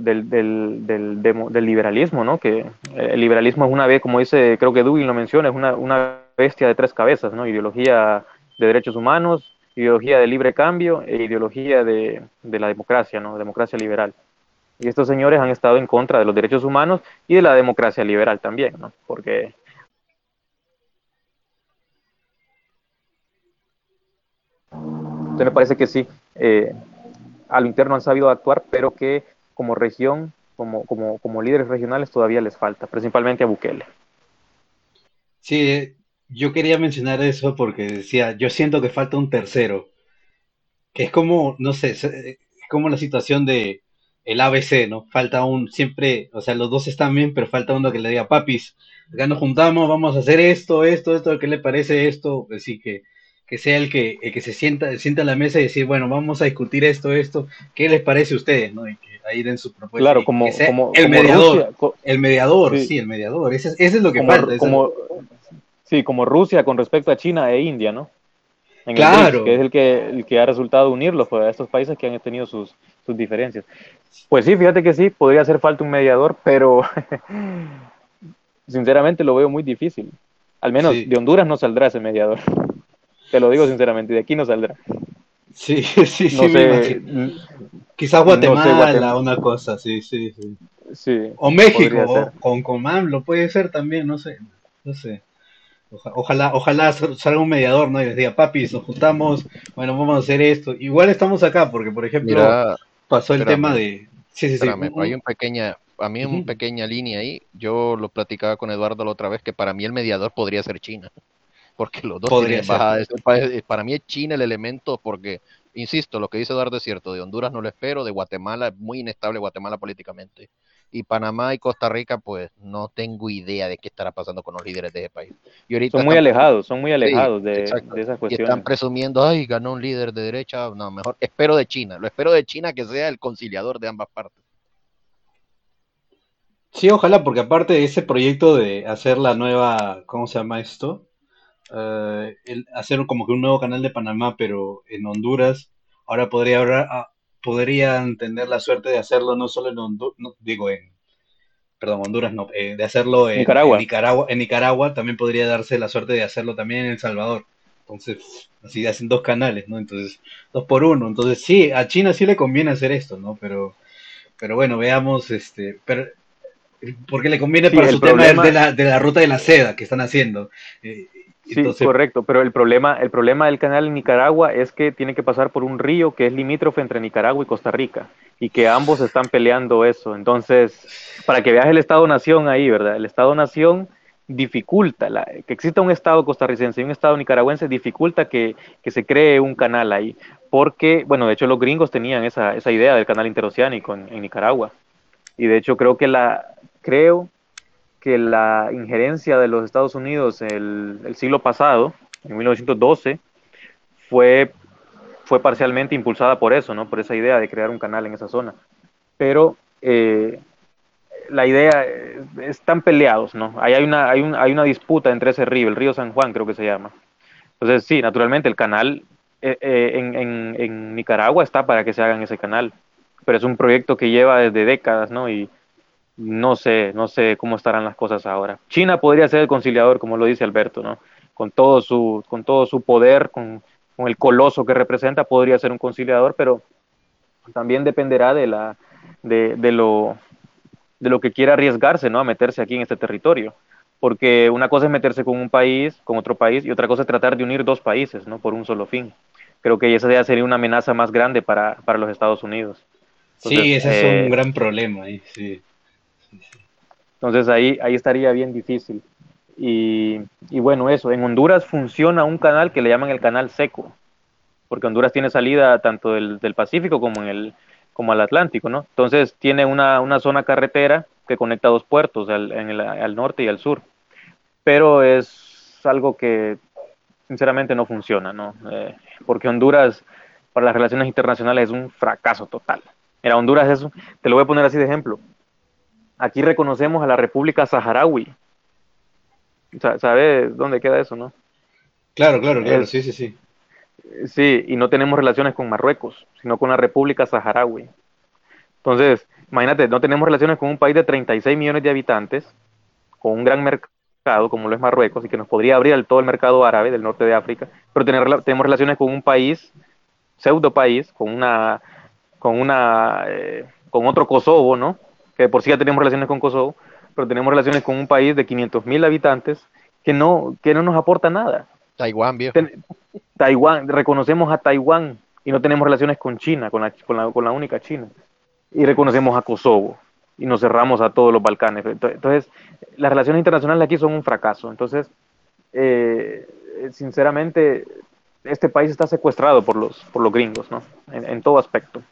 del, 0.00 0.28
del, 0.30 1.22
del, 1.22 1.64
liberalismo, 1.64 2.24
¿no? 2.24 2.38
Que 2.38 2.66
el 2.94 3.20
liberalismo 3.20 3.64
es 3.64 3.72
una 3.72 3.86
vez, 3.86 4.00
como 4.00 4.18
dice, 4.18 4.56
creo 4.58 4.72
que 4.72 4.82
Dugin 4.82 5.06
lo 5.06 5.14
menciona, 5.14 5.48
es 5.48 5.54
una, 5.54 5.74
una 5.74 6.18
bestia 6.36 6.68
de 6.68 6.74
tres 6.74 6.94
cabezas, 6.94 7.32
¿no? 7.32 7.46
Ideología 7.46 8.24
de 8.58 8.66
derechos 8.66 8.96
humanos, 8.96 9.57
ideología 9.80 10.18
de 10.18 10.26
libre 10.26 10.52
cambio 10.54 11.02
e 11.06 11.24
ideología 11.24 11.84
de, 11.84 12.22
de 12.42 12.58
la 12.58 12.68
democracia, 12.68 13.20
¿no? 13.20 13.38
Democracia 13.38 13.78
liberal. 13.78 14.12
Y 14.78 14.88
estos 14.88 15.08
señores 15.08 15.40
han 15.40 15.50
estado 15.50 15.76
en 15.76 15.86
contra 15.86 16.18
de 16.18 16.24
los 16.24 16.34
derechos 16.34 16.64
humanos 16.64 17.00
y 17.28 17.36
de 17.36 17.42
la 17.42 17.54
democracia 17.54 18.04
liberal 18.04 18.40
también, 18.40 18.74
¿no? 18.78 18.92
Porque 19.06 19.54
Entonces 24.72 25.46
me 25.46 25.52
parece 25.52 25.76
que 25.76 25.86
sí, 25.86 26.06
eh, 26.34 26.72
a 27.48 27.60
lo 27.60 27.66
interno 27.68 27.94
han 27.94 28.00
sabido 28.00 28.28
actuar, 28.28 28.64
pero 28.70 28.92
que 28.92 29.22
como 29.54 29.74
región, 29.74 30.32
como, 30.56 30.84
como, 30.84 31.18
como 31.18 31.42
líderes 31.42 31.68
regionales 31.68 32.10
todavía 32.10 32.40
les 32.40 32.56
falta, 32.56 32.88
principalmente 32.88 33.44
a 33.44 33.46
Bukele. 33.46 33.84
Sí, 35.40 35.96
yo 36.28 36.52
quería 36.52 36.78
mencionar 36.78 37.22
eso 37.22 37.56
porque 37.56 37.86
decía, 37.86 38.36
yo 38.36 38.50
siento 38.50 38.80
que 38.80 38.90
falta 38.90 39.16
un 39.16 39.30
tercero, 39.30 39.88
que 40.92 41.04
es 41.04 41.10
como, 41.10 41.56
no 41.58 41.72
sé, 41.72 41.90
es 41.90 42.38
como 42.68 42.88
la 42.88 42.98
situación 42.98 43.46
de 43.46 43.82
el 44.24 44.40
ABC, 44.42 44.88
¿no? 44.88 45.06
Falta 45.06 45.44
un, 45.44 45.70
siempre, 45.70 46.28
o 46.34 46.42
sea, 46.42 46.54
los 46.54 46.70
dos 46.70 46.86
están 46.86 47.14
bien, 47.14 47.32
pero 47.32 47.46
falta 47.46 47.74
uno 47.74 47.90
que 47.90 47.98
le 47.98 48.10
diga, 48.10 48.28
papis, 48.28 48.76
acá 49.12 49.26
nos 49.26 49.38
juntamos, 49.38 49.88
vamos 49.88 50.16
a 50.16 50.18
hacer 50.18 50.38
esto, 50.38 50.84
esto, 50.84 51.16
esto, 51.16 51.38
¿qué 51.38 51.46
le 51.46 51.58
parece 51.58 52.08
esto? 52.08 52.46
Así 52.54 52.78
que 52.78 53.02
que 53.48 53.56
sea 53.56 53.78
el 53.78 53.90
que, 53.90 54.18
el 54.20 54.30
que 54.30 54.42
se 54.42 54.52
sienta, 54.52 54.96
sienta 54.98 55.22
a 55.22 55.24
la 55.24 55.34
mesa 55.34 55.58
y 55.58 55.64
decir, 55.64 55.86
bueno, 55.86 56.06
vamos 56.06 56.42
a 56.42 56.44
discutir 56.44 56.84
esto, 56.84 57.14
esto, 57.14 57.48
¿qué 57.74 57.88
les 57.88 58.02
parece 58.02 58.34
a 58.34 58.36
ustedes? 58.36 58.74
¿no? 58.74 58.86
Y 58.86 58.96
que 58.96 59.08
ahí 59.26 59.42
den 59.42 59.56
su 59.56 59.72
propuesta. 59.72 60.04
Claro, 60.04 60.24
como, 60.24 60.46
como 60.66 60.92
el 60.94 61.08
mediador, 61.08 61.74
el 62.02 62.18
mediador, 62.18 62.78
sí. 62.78 62.98
el 62.98 63.06
mediador, 63.06 63.54
ese, 63.54 63.70
ese 63.70 63.96
es 63.96 64.02
lo 64.02 64.12
que 64.12 64.22
falta. 64.22 64.58
Como, 64.58 64.92
sí, 65.88 66.02
como 66.02 66.24
Rusia 66.24 66.64
con 66.64 66.76
respecto 66.76 67.10
a 67.10 67.16
China 67.16 67.50
e 67.50 67.62
India, 67.62 67.92
¿no? 67.92 68.10
En 68.86 68.96
claro. 68.96 69.44
que 69.44 69.54
es 69.54 69.60
el 69.60 69.70
que, 69.70 70.08
el 70.08 70.24
que 70.24 70.40
ha 70.40 70.46
resultado 70.46 70.90
unirlos 70.90 71.28
pues, 71.28 71.42
a 71.42 71.50
estos 71.50 71.68
países 71.68 71.98
que 71.98 72.06
han 72.06 72.18
tenido 72.20 72.46
sus, 72.46 72.74
sus 73.04 73.16
diferencias. 73.16 73.64
Pues 74.28 74.46
sí, 74.46 74.56
fíjate 74.56 74.82
que 74.82 74.94
sí, 74.94 75.10
podría 75.10 75.42
hacer 75.42 75.58
falta 75.58 75.84
un 75.84 75.90
mediador, 75.90 76.36
pero 76.42 76.82
sinceramente 78.68 79.24
lo 79.24 79.34
veo 79.34 79.50
muy 79.50 79.62
difícil. 79.62 80.10
Al 80.60 80.72
menos 80.72 80.94
de 80.94 81.16
Honduras 81.16 81.46
no 81.46 81.56
saldrá 81.56 81.88
ese 81.88 82.00
mediador. 82.00 82.38
Te 83.30 83.40
lo 83.40 83.50
digo 83.50 83.66
sinceramente, 83.66 84.14
de 84.14 84.20
aquí 84.20 84.34
no 84.34 84.46
saldrá. 84.46 84.74
Sí, 85.52 85.82
sí, 86.06 86.30
sí. 86.30 87.06
Quizás 87.94 88.24
Guatemala, 88.24 89.16
una 89.16 89.36
cosa, 89.36 89.76
sí, 89.76 90.00
sí, 90.00 90.34
sí. 90.94 91.32
o 91.36 91.50
México, 91.50 92.32
con, 92.40 92.62
con 92.62 93.10
lo 93.10 93.22
puede 93.22 93.48
ser 93.50 93.70
también, 93.70 94.06
no 94.06 94.18
sé, 94.18 94.38
no 94.84 94.94
sé. 94.94 95.22
Ojalá, 95.90 96.54
ojalá 96.54 96.92
salga 96.92 97.40
un 97.40 97.48
mediador, 97.48 97.90
¿no? 97.90 98.02
Y 98.02 98.06
les 98.06 98.16
diga, 98.16 98.34
papi, 98.34 98.68
nos 98.72 98.82
juntamos, 98.84 99.46
bueno, 99.74 99.96
vamos 99.96 100.16
a 100.16 100.18
hacer 100.20 100.40
esto. 100.40 100.74
Igual 100.74 101.08
estamos 101.08 101.42
acá, 101.42 101.70
porque, 101.70 101.90
por 101.90 102.04
ejemplo, 102.04 102.76
pasó 103.08 103.34
el 103.34 103.44
tema 103.44 103.74
de... 103.74 104.08
Sí, 104.32 104.48
sí, 104.48 104.58
sí. 104.58 104.68
Hay 104.96 105.14
un 105.14 105.20
pequeña, 105.20 105.76
a 105.98 106.08
mí 106.08 106.24
una 106.24 106.44
pequeña 106.44 106.86
línea 106.86 107.20
ahí, 107.20 107.42
yo 107.52 107.96
lo 107.96 108.08
platicaba 108.08 108.56
con 108.56 108.70
Eduardo 108.70 109.04
la 109.04 109.10
otra 109.10 109.28
vez, 109.28 109.42
que 109.42 109.52
para 109.52 109.74
mí 109.74 109.84
el 109.84 109.92
mediador 109.92 110.32
podría 110.32 110.62
ser 110.62 110.78
China 110.80 111.10
porque 111.76 112.06
los 112.06 112.20
dos 112.20 112.44
tienen 112.44 112.64
Para 113.66 113.84
mí 113.84 113.94
es 113.94 114.06
China 114.06 114.34
el 114.34 114.42
elemento, 114.42 114.98
porque, 115.02 115.40
insisto, 115.74 116.20
lo 116.20 116.28
que 116.28 116.38
dice 116.38 116.52
Eduardo 116.52 116.76
es 116.76 116.82
cierto, 116.82 117.12
de 117.12 117.20
Honduras 117.20 117.52
no 117.52 117.60
lo 117.60 117.68
espero, 117.68 118.04
de 118.04 118.10
Guatemala 118.10 118.68
es 118.68 118.76
muy 118.76 119.00
inestable 119.00 119.38
Guatemala 119.38 119.78
políticamente. 119.78 120.50
Y 120.90 121.02
Panamá 121.02 121.52
y 121.54 121.58
Costa 121.58 121.88
Rica, 121.88 122.18
pues 122.18 122.50
no 122.62 122.88
tengo 122.88 123.28
idea 123.28 123.68
de 123.68 123.76
qué 123.76 123.88
estará 123.88 124.10
pasando 124.10 124.42
con 124.42 124.54
los 124.54 124.64
líderes 124.64 124.92
de 124.92 125.00
ese 125.00 125.10
país. 125.10 125.32
Y 125.68 125.90
son 125.90 126.04
muy 126.04 126.16
alejados, 126.16 126.66
son 126.66 126.80
muy 126.80 126.92
alejados 126.92 127.42
de, 127.42 127.64
esas 127.64 127.82
cuestiones. 127.82 128.30
Y 128.30 128.42
están 128.42 128.62
presumiendo, 128.62 129.22
ay, 129.22 129.46
ganó 129.46 129.72
un 129.72 129.82
líder 129.82 130.12
de 130.12 130.22
derecha. 130.22 130.70
No, 130.74 130.90
mejor 130.90 131.16
espero 131.20 131.56
de 131.56 131.66
China. 131.66 131.98
Lo 131.98 132.06
espero 132.06 132.32
de 132.32 132.44
China 132.44 132.72
que 132.72 132.84
sea 132.84 133.08
el 133.08 133.18
conciliador 133.18 133.78
de 133.78 133.88
ambas 133.88 134.08
partes. 134.12 134.42
Sí, 136.70 136.90
ojalá, 136.90 137.24
porque 137.24 137.40
aparte 137.40 137.74
de 137.74 137.84
ese 137.84 138.02
proyecto 138.02 138.56
de 138.56 138.86
hacer 138.86 139.18
la 139.18 139.34
nueva, 139.34 140.02
¿cómo 140.06 140.26
se 140.26 140.38
llama 140.38 140.60
esto? 140.60 141.06
Eh, 141.74 142.36
el 142.44 142.66
hacer 142.74 143.04
como 143.06 143.26
que 143.26 143.32
un 143.32 143.40
nuevo 143.40 143.60
canal 143.60 143.82
de 143.82 143.90
Panamá, 143.90 144.36
pero 144.36 144.82
en 144.88 145.06
Honduras, 145.06 145.70
ahora 146.06 146.28
podría 146.28 146.62
ah, 146.62 147.10
podrían 147.42 148.16
tener 148.16 148.48
la 148.48 148.60
suerte 148.60 148.88
de 148.90 148.98
hacerlo 148.98 149.36
no 149.36 149.48
solo 149.48 149.70
en 149.70 149.78
Honduras, 149.78 150.16
digo 150.40 150.70
en, 150.70 150.90
perdón, 151.78 152.02
Honduras 152.06 152.32
no, 152.32 152.48
eh, 152.54 152.76
de 152.76 152.84
hacerlo 152.84 153.30
en 153.30 153.38
Nicaragua. 153.38 153.78
en 154.28 154.38
Nicaragua. 154.38 154.94
también 154.94 155.16
podría 155.16 155.46
darse 155.46 155.78
la 155.78 155.88
suerte 155.88 156.12
de 156.12 156.22
hacerlo 156.22 156.54
también 156.54 156.86
en 156.86 156.92
El 156.92 156.98
Salvador. 156.98 157.46
Entonces, 157.80 158.50
así 158.62 158.86
hacen 158.86 159.08
dos 159.08 159.22
canales, 159.22 159.66
¿no? 159.68 159.78
Entonces, 159.78 160.20
dos 160.52 160.64
por 160.64 160.84
uno. 160.84 161.08
Entonces, 161.08 161.42
sí, 161.42 161.70
a 161.72 161.88
China 161.88 162.12
sí 162.12 162.26
le 162.26 162.36
conviene 162.36 162.70
hacer 162.70 162.92
esto, 162.92 163.16
¿no? 163.16 163.38
Pero, 163.40 163.76
pero 164.38 164.56
bueno, 164.56 164.76
veamos, 164.76 165.30
este, 165.30 165.78
pero, 165.84 166.06
porque 167.08 167.28
le 167.28 167.38
conviene 167.38 167.70
para 167.70 167.90
su 167.90 168.00
tema 168.00 168.24
de 168.24 168.52
la, 168.52 168.72
de 168.72 168.84
la 168.84 168.98
ruta 168.98 169.20
de 169.20 169.26
la 169.26 169.38
seda 169.38 169.74
que 169.74 169.84
están 169.84 170.00
haciendo. 170.00 170.50
Eh, 170.82 171.08
Sí, 171.48 171.84
correcto, 171.84 172.22
pero 172.24 172.42
el 172.42 172.52
problema, 172.52 172.98
el 173.00 173.10
problema 173.10 173.46
del 173.46 173.58
canal 173.58 173.86
en 173.86 173.94
Nicaragua 173.94 174.52
es 174.52 174.70
que 174.70 174.92
tiene 174.92 175.14
que 175.14 175.22
pasar 175.22 175.50
por 175.50 175.64
un 175.64 175.78
río 175.78 176.12
que 176.12 176.26
es 176.26 176.32
limítrofe 176.32 176.80
entre 176.80 177.00
Nicaragua 177.00 177.42
y 177.42 177.46
Costa 177.46 177.70
Rica 177.70 178.08
y 178.38 178.50
que 178.50 178.68
ambos 178.68 179.00
están 179.00 179.24
peleando 179.24 179.84
eso. 179.84 180.14
Entonces, 180.14 181.22
para 181.26 181.42
que 181.42 181.52
veas 181.52 181.66
el 181.66 181.78
Estado-Nación 181.78 182.48
ahí, 182.48 182.68
¿verdad? 182.68 182.96
El 182.96 183.06
Estado-Nación 183.06 183.88
dificulta, 184.26 185.08
la, 185.08 185.24
que 185.24 185.54
exista 185.54 185.80
un 185.80 185.90
Estado 185.90 186.22
costarricense 186.24 186.82
y 186.82 186.84
un 186.84 186.90
Estado 186.90 187.16
nicaragüense 187.16 187.66
dificulta 187.66 188.26
que, 188.26 188.54
que, 188.82 188.90
se 188.90 189.06
cree 189.06 189.40
un 189.40 189.54
canal 189.54 189.90
ahí, 189.90 190.16
porque, 190.50 191.04
bueno, 191.06 191.26
de 191.26 191.32
hecho 191.32 191.46
los 191.46 191.58
gringos 191.58 191.90
tenían 191.90 192.24
esa, 192.24 192.54
esa 192.54 192.70
idea 192.70 192.94
del 192.94 193.06
canal 193.06 193.26
interoceánico 193.26 193.94
en, 193.94 194.06
en 194.10 194.20
Nicaragua. 194.20 194.70
Y 195.38 195.46
de 195.46 195.56
hecho 195.56 195.78
creo 195.78 195.96
que 195.96 196.08
la, 196.08 196.44
creo 196.82 197.28
que 198.00 198.18
la 198.18 198.70
injerencia 198.72 199.38
de 199.38 199.48
los 199.48 199.64
Estados 199.64 199.94
Unidos 199.94 200.42
el, 200.42 201.00
el 201.04 201.16
siglo 201.16 201.40
pasado, 201.40 201.94
en 202.24 202.36
1912, 202.36 203.18
fue, 204.08 204.52
fue 205.24 205.40
parcialmente 205.40 205.94
impulsada 205.94 206.38
por 206.38 206.52
eso, 206.52 206.74
¿no? 206.74 206.88
por 206.88 207.00
esa 207.00 207.14
idea 207.14 207.38
de 207.38 207.48
crear 207.48 207.70
un 207.70 207.78
canal 207.78 208.06
en 208.06 208.14
esa 208.14 208.28
zona. 208.28 208.54
Pero 209.16 209.56
eh, 209.82 210.40
la 211.28 211.46
idea, 211.46 211.84
están 212.40 212.82
peleados, 212.82 213.34
¿no? 213.34 213.54
Ahí 213.58 213.74
hay 213.74 213.84
una, 213.84 214.10
hay, 214.10 214.20
un, 214.20 214.34
hay 214.34 214.52
una 214.52 214.64
disputa 214.64 215.10
entre 215.10 215.30
ese 215.30 215.44
río, 215.44 215.68
el 215.68 215.76
río 215.76 215.92
San 215.92 216.12
Juan 216.12 216.32
creo 216.32 216.46
que 216.46 216.54
se 216.54 216.64
llama. 216.64 216.90
Entonces, 217.60 217.84
sí, 217.84 218.00
naturalmente 218.00 218.48
el 218.48 218.56
canal 218.56 219.02
eh, 219.42 219.58
eh, 219.60 219.90
en, 219.94 220.14
en, 220.14 220.56
en, 220.58 220.94
Nicaragua 220.94 221.44
está 221.44 221.66
para 221.66 221.84
que 221.84 221.92
se 221.92 222.02
hagan 222.02 222.22
ese 222.22 222.38
canal, 222.38 222.72
pero 223.24 223.38
es 223.38 223.44
un 223.44 223.56
proyecto 223.56 223.96
que 223.96 224.10
lleva 224.10 224.38
desde 224.38 224.64
décadas, 224.64 225.10
¿no? 225.10 225.28
Y, 225.28 225.50
no 226.18 226.56
sé, 226.56 226.92
no 226.94 227.06
sé 227.06 227.36
cómo 227.38 227.56
estarán 227.56 227.84
las 227.84 227.94
cosas 227.94 228.26
ahora. 228.26 228.58
China 228.68 229.00
podría 229.00 229.28
ser 229.28 229.40
el 229.40 229.48
conciliador, 229.48 229.98
como 229.98 230.16
lo 230.16 230.26
dice 230.26 230.44
Alberto, 230.44 230.82
¿no? 230.82 230.98
Con 231.32 231.52
todo 231.52 231.80
su, 231.80 232.24
con 232.28 232.42
todo 232.42 232.66
su 232.66 232.80
poder, 232.82 233.30
con, 233.30 233.62
el 233.98 234.16
coloso 234.16 234.64
que 234.64 234.74
representa, 234.74 235.24
podría 235.24 235.58
ser 235.58 235.72
un 235.72 235.78
conciliador, 235.78 236.34
pero 236.36 236.62
también 237.52 237.84
dependerá 237.84 238.34
de 238.34 238.46
la, 238.46 238.76
de, 239.22 239.54
de 239.56 239.72
lo, 239.72 240.16
de 240.98 241.08
lo 241.08 241.20
que 241.20 241.32
quiera 241.32 241.52
arriesgarse, 241.52 242.10
¿no? 242.10 242.18
A 242.18 242.24
meterse 242.24 242.62
aquí 242.62 242.74
en 242.74 242.82
este 242.82 242.96
territorio. 242.96 243.54
Porque 244.00 244.50
una 244.50 244.68
cosa 244.68 244.86
es 244.86 244.92
meterse 244.92 245.24
con 245.24 245.36
un 245.36 245.50
país, 245.50 246.00
con 246.04 246.16
otro 246.16 246.34
país, 246.34 246.64
y 246.64 246.70
otra 246.70 246.86
cosa 246.88 247.02
es 247.02 247.08
tratar 247.08 247.36
de 247.36 247.44
unir 247.44 247.64
dos 247.64 247.80
países, 247.80 248.26
¿no? 248.26 248.38
Por 248.38 248.54
un 248.54 248.64
solo 248.64 248.86
fin. 248.86 249.12
creo 249.60 249.78
que 249.78 249.94
esa 249.94 250.10
ya 250.10 250.22
sería 250.24 250.44
una 250.44 250.56
amenaza 250.56 250.94
más 250.94 251.12
grande 251.12 251.42
para, 251.42 251.76
para 251.84 251.98
los 251.98 252.10
Estados 252.10 252.42
Unidos. 252.42 252.84
sí, 253.36 253.74
ese 253.74 253.90
es 253.90 254.04
eh, 254.04 254.22
un 254.24 254.30
gran 254.30 254.52
problema 254.52 255.06
sí. 255.32 255.62
Entonces 257.20 257.48
ahí, 257.48 257.78
ahí 257.82 257.94
estaría 257.94 258.32
bien 258.32 258.52
difícil. 258.52 259.02
Y, 259.56 260.20
y 260.50 260.60
bueno, 260.60 260.88
eso, 260.88 261.10
en 261.10 261.22
Honduras 261.24 261.66
funciona 261.66 262.24
un 262.24 262.38
canal 262.38 262.72
que 262.72 262.80
le 262.80 262.90
llaman 262.90 263.10
el 263.10 263.20
canal 263.20 263.50
seco, 263.50 263.92
porque 264.68 264.86
Honduras 264.86 265.12
tiene 265.12 265.30
salida 265.30 265.80
tanto 265.80 266.12
del, 266.12 266.38
del 266.38 266.54
Pacífico 266.54 267.00
como, 267.00 267.22
en 267.22 267.28
el, 267.28 267.54
como 267.92 268.12
al 268.12 268.20
Atlántico, 268.20 268.68
¿no? 268.68 268.86
Entonces 268.90 269.34
tiene 269.40 269.64
una, 269.64 270.00
una 270.00 270.20
zona 270.20 270.44
carretera 270.44 271.06
que 271.26 271.36
conecta 271.36 271.68
dos 271.68 271.84
puertos, 271.84 272.28
al, 272.28 272.52
en 272.52 272.70
el, 272.70 273.14
norte 273.16 273.42
y 273.42 273.48
al 273.48 273.58
sur. 273.58 273.82
Pero 274.62 275.02
es 275.02 275.80
algo 275.84 276.16
que 276.16 276.58
sinceramente 277.26 277.74
no 277.74 277.86
funciona, 277.86 278.32
¿no? 278.32 278.54
Eh, 278.70 278.94
porque 279.26 279.48
Honduras 279.48 280.04
para 280.52 280.66
las 280.66 280.74
relaciones 280.74 281.08
internacionales 281.08 281.64
es 281.64 281.70
un 281.70 281.90
fracaso 281.90 282.46
total. 282.46 282.80
Mira, 283.22 283.36
Honduras 283.36 283.68
es, 283.68 283.86
te 284.20 284.28
lo 284.28 284.36
voy 284.36 284.44
a 284.44 284.46
poner 284.46 284.64
así 284.64 284.78
de 284.78 284.84
ejemplo. 284.84 285.18
Aquí 286.18 286.42
reconocemos 286.42 287.02
a 287.02 287.06
la 287.06 287.16
República 287.16 287.66
Saharaui. 287.66 288.32
Sa- 289.80 289.98
¿Sabe 289.98 290.48
dónde 290.48 290.80
queda 290.80 290.98
eso, 290.98 291.14
no? 291.14 291.32
Claro, 292.14 292.40
claro, 292.40 292.62
claro, 292.62 292.82
Es- 292.82 292.90
sí, 292.90 293.02
sí, 293.02 293.12
sí. 293.12 293.38
Sí, 294.26 294.64
y 294.66 294.76
no 294.76 294.88
tenemos 294.88 295.18
relaciones 295.18 295.54
con 295.54 295.68
Marruecos, 295.68 296.26
sino 296.40 296.56
con 296.56 296.70
la 296.70 296.76
República 296.76 297.26
Saharaui. 297.26 297.88
Entonces, 298.78 299.26
imagínate, 299.50 299.86
no 299.88 300.00
tenemos 300.00 300.26
relaciones 300.26 300.58
con 300.58 300.70
un 300.70 300.78
país 300.78 300.94
de 300.94 301.04
36 301.04 301.58
millones 301.58 301.82
de 301.82 301.90
habitantes, 301.90 302.52
con 303.18 303.32
un 303.32 303.44
gran 303.44 303.62
mercado 303.62 304.48
como 304.48 304.68
lo 304.68 304.74
es 304.74 304.80
Marruecos, 304.80 305.24
y 305.24 305.28
que 305.28 305.36
nos 305.36 305.48
podría 305.48 305.76
abrir 305.76 305.94
el- 305.94 306.06
todo 306.06 306.20
el 306.20 306.26
mercado 306.26 306.64
árabe 306.64 306.90
del 306.90 307.02
norte 307.02 307.24
de 307.24 307.34
África, 307.34 307.68
pero 307.92 308.04
tener, 308.04 308.42
tenemos 308.42 308.64
relaciones 308.64 308.96
con 308.96 309.12
un 309.12 309.22
país, 309.22 309.72
pseudo 310.36 310.72
país, 310.72 311.12
con 311.12 311.28
una, 311.34 311.80
con 312.38 312.58
una, 312.60 313.24
eh, 313.28 313.64
con 313.90 314.06
otro 314.06 314.26
Kosovo, 314.26 314.76
¿no? 314.76 314.98
Que 315.38 315.44
de 315.44 315.48
por 315.48 315.62
sí 315.62 315.70
ya 315.70 315.78
tenemos 315.78 315.98
relaciones 316.00 316.28
con 316.28 316.38
Kosovo, 316.40 316.74
pero 317.14 317.26
tenemos 317.26 317.50
relaciones 317.50 317.82
con 317.82 317.96
un 317.96 318.06
país 318.06 318.36
de 318.36 318.44
500 318.44 318.84
mil 318.84 319.02
habitantes 319.04 319.64
que 320.04 320.12
no, 320.12 320.54
que 320.62 320.74
no 320.74 320.82
nos 320.82 320.94
aporta 320.96 321.30
nada. 321.30 321.66
Taiwán, 321.96 322.36
viejo. 322.36 322.52
Ten- 322.52 322.84
Taiwán, 323.38 323.88
reconocemos 323.88 324.52
a 324.52 324.58
Taiwán 324.58 325.16
y 325.44 325.52
no 325.52 325.60
tenemos 325.62 325.84
relaciones 325.86 326.18
con 326.18 326.36
China, 326.38 326.70
con 326.70 326.82
la, 326.82 326.90
con 326.90 327.16
la, 327.16 327.30
con 327.30 327.44
la 327.44 327.52
única 327.52 327.80
China. 327.80 328.06
Y 328.72 328.84
reconocemos 328.84 329.34
a 329.38 329.42
Kosovo 329.42 329.96
y 330.36 330.44
nos 330.44 330.60
cerramos 330.60 331.00
a 331.00 331.10
todos 331.10 331.32
los 331.32 331.42
Balcanes. 331.42 331.84
Ento- 331.86 332.12
Entonces, 332.12 332.50
las 332.96 333.10
relaciones 333.10 333.40
internacionales 333.40 333.82
aquí 333.84 333.96
son 333.96 334.12
un 334.12 334.22
fracaso. 334.22 334.70
Entonces, 334.70 335.08
eh, 335.72 336.46
sinceramente, 336.92 337.84
este 338.44 338.68
país 338.68 338.90
está 338.90 339.06
secuestrado 339.06 339.62
por 339.62 339.76
los, 339.76 339.98
por 340.12 340.22
los 340.22 340.32
gringos, 340.32 340.70
¿no? 340.70 340.82
En, 341.12 341.24
en 341.28 341.42
todo 341.42 341.58
aspecto. 341.58 342.02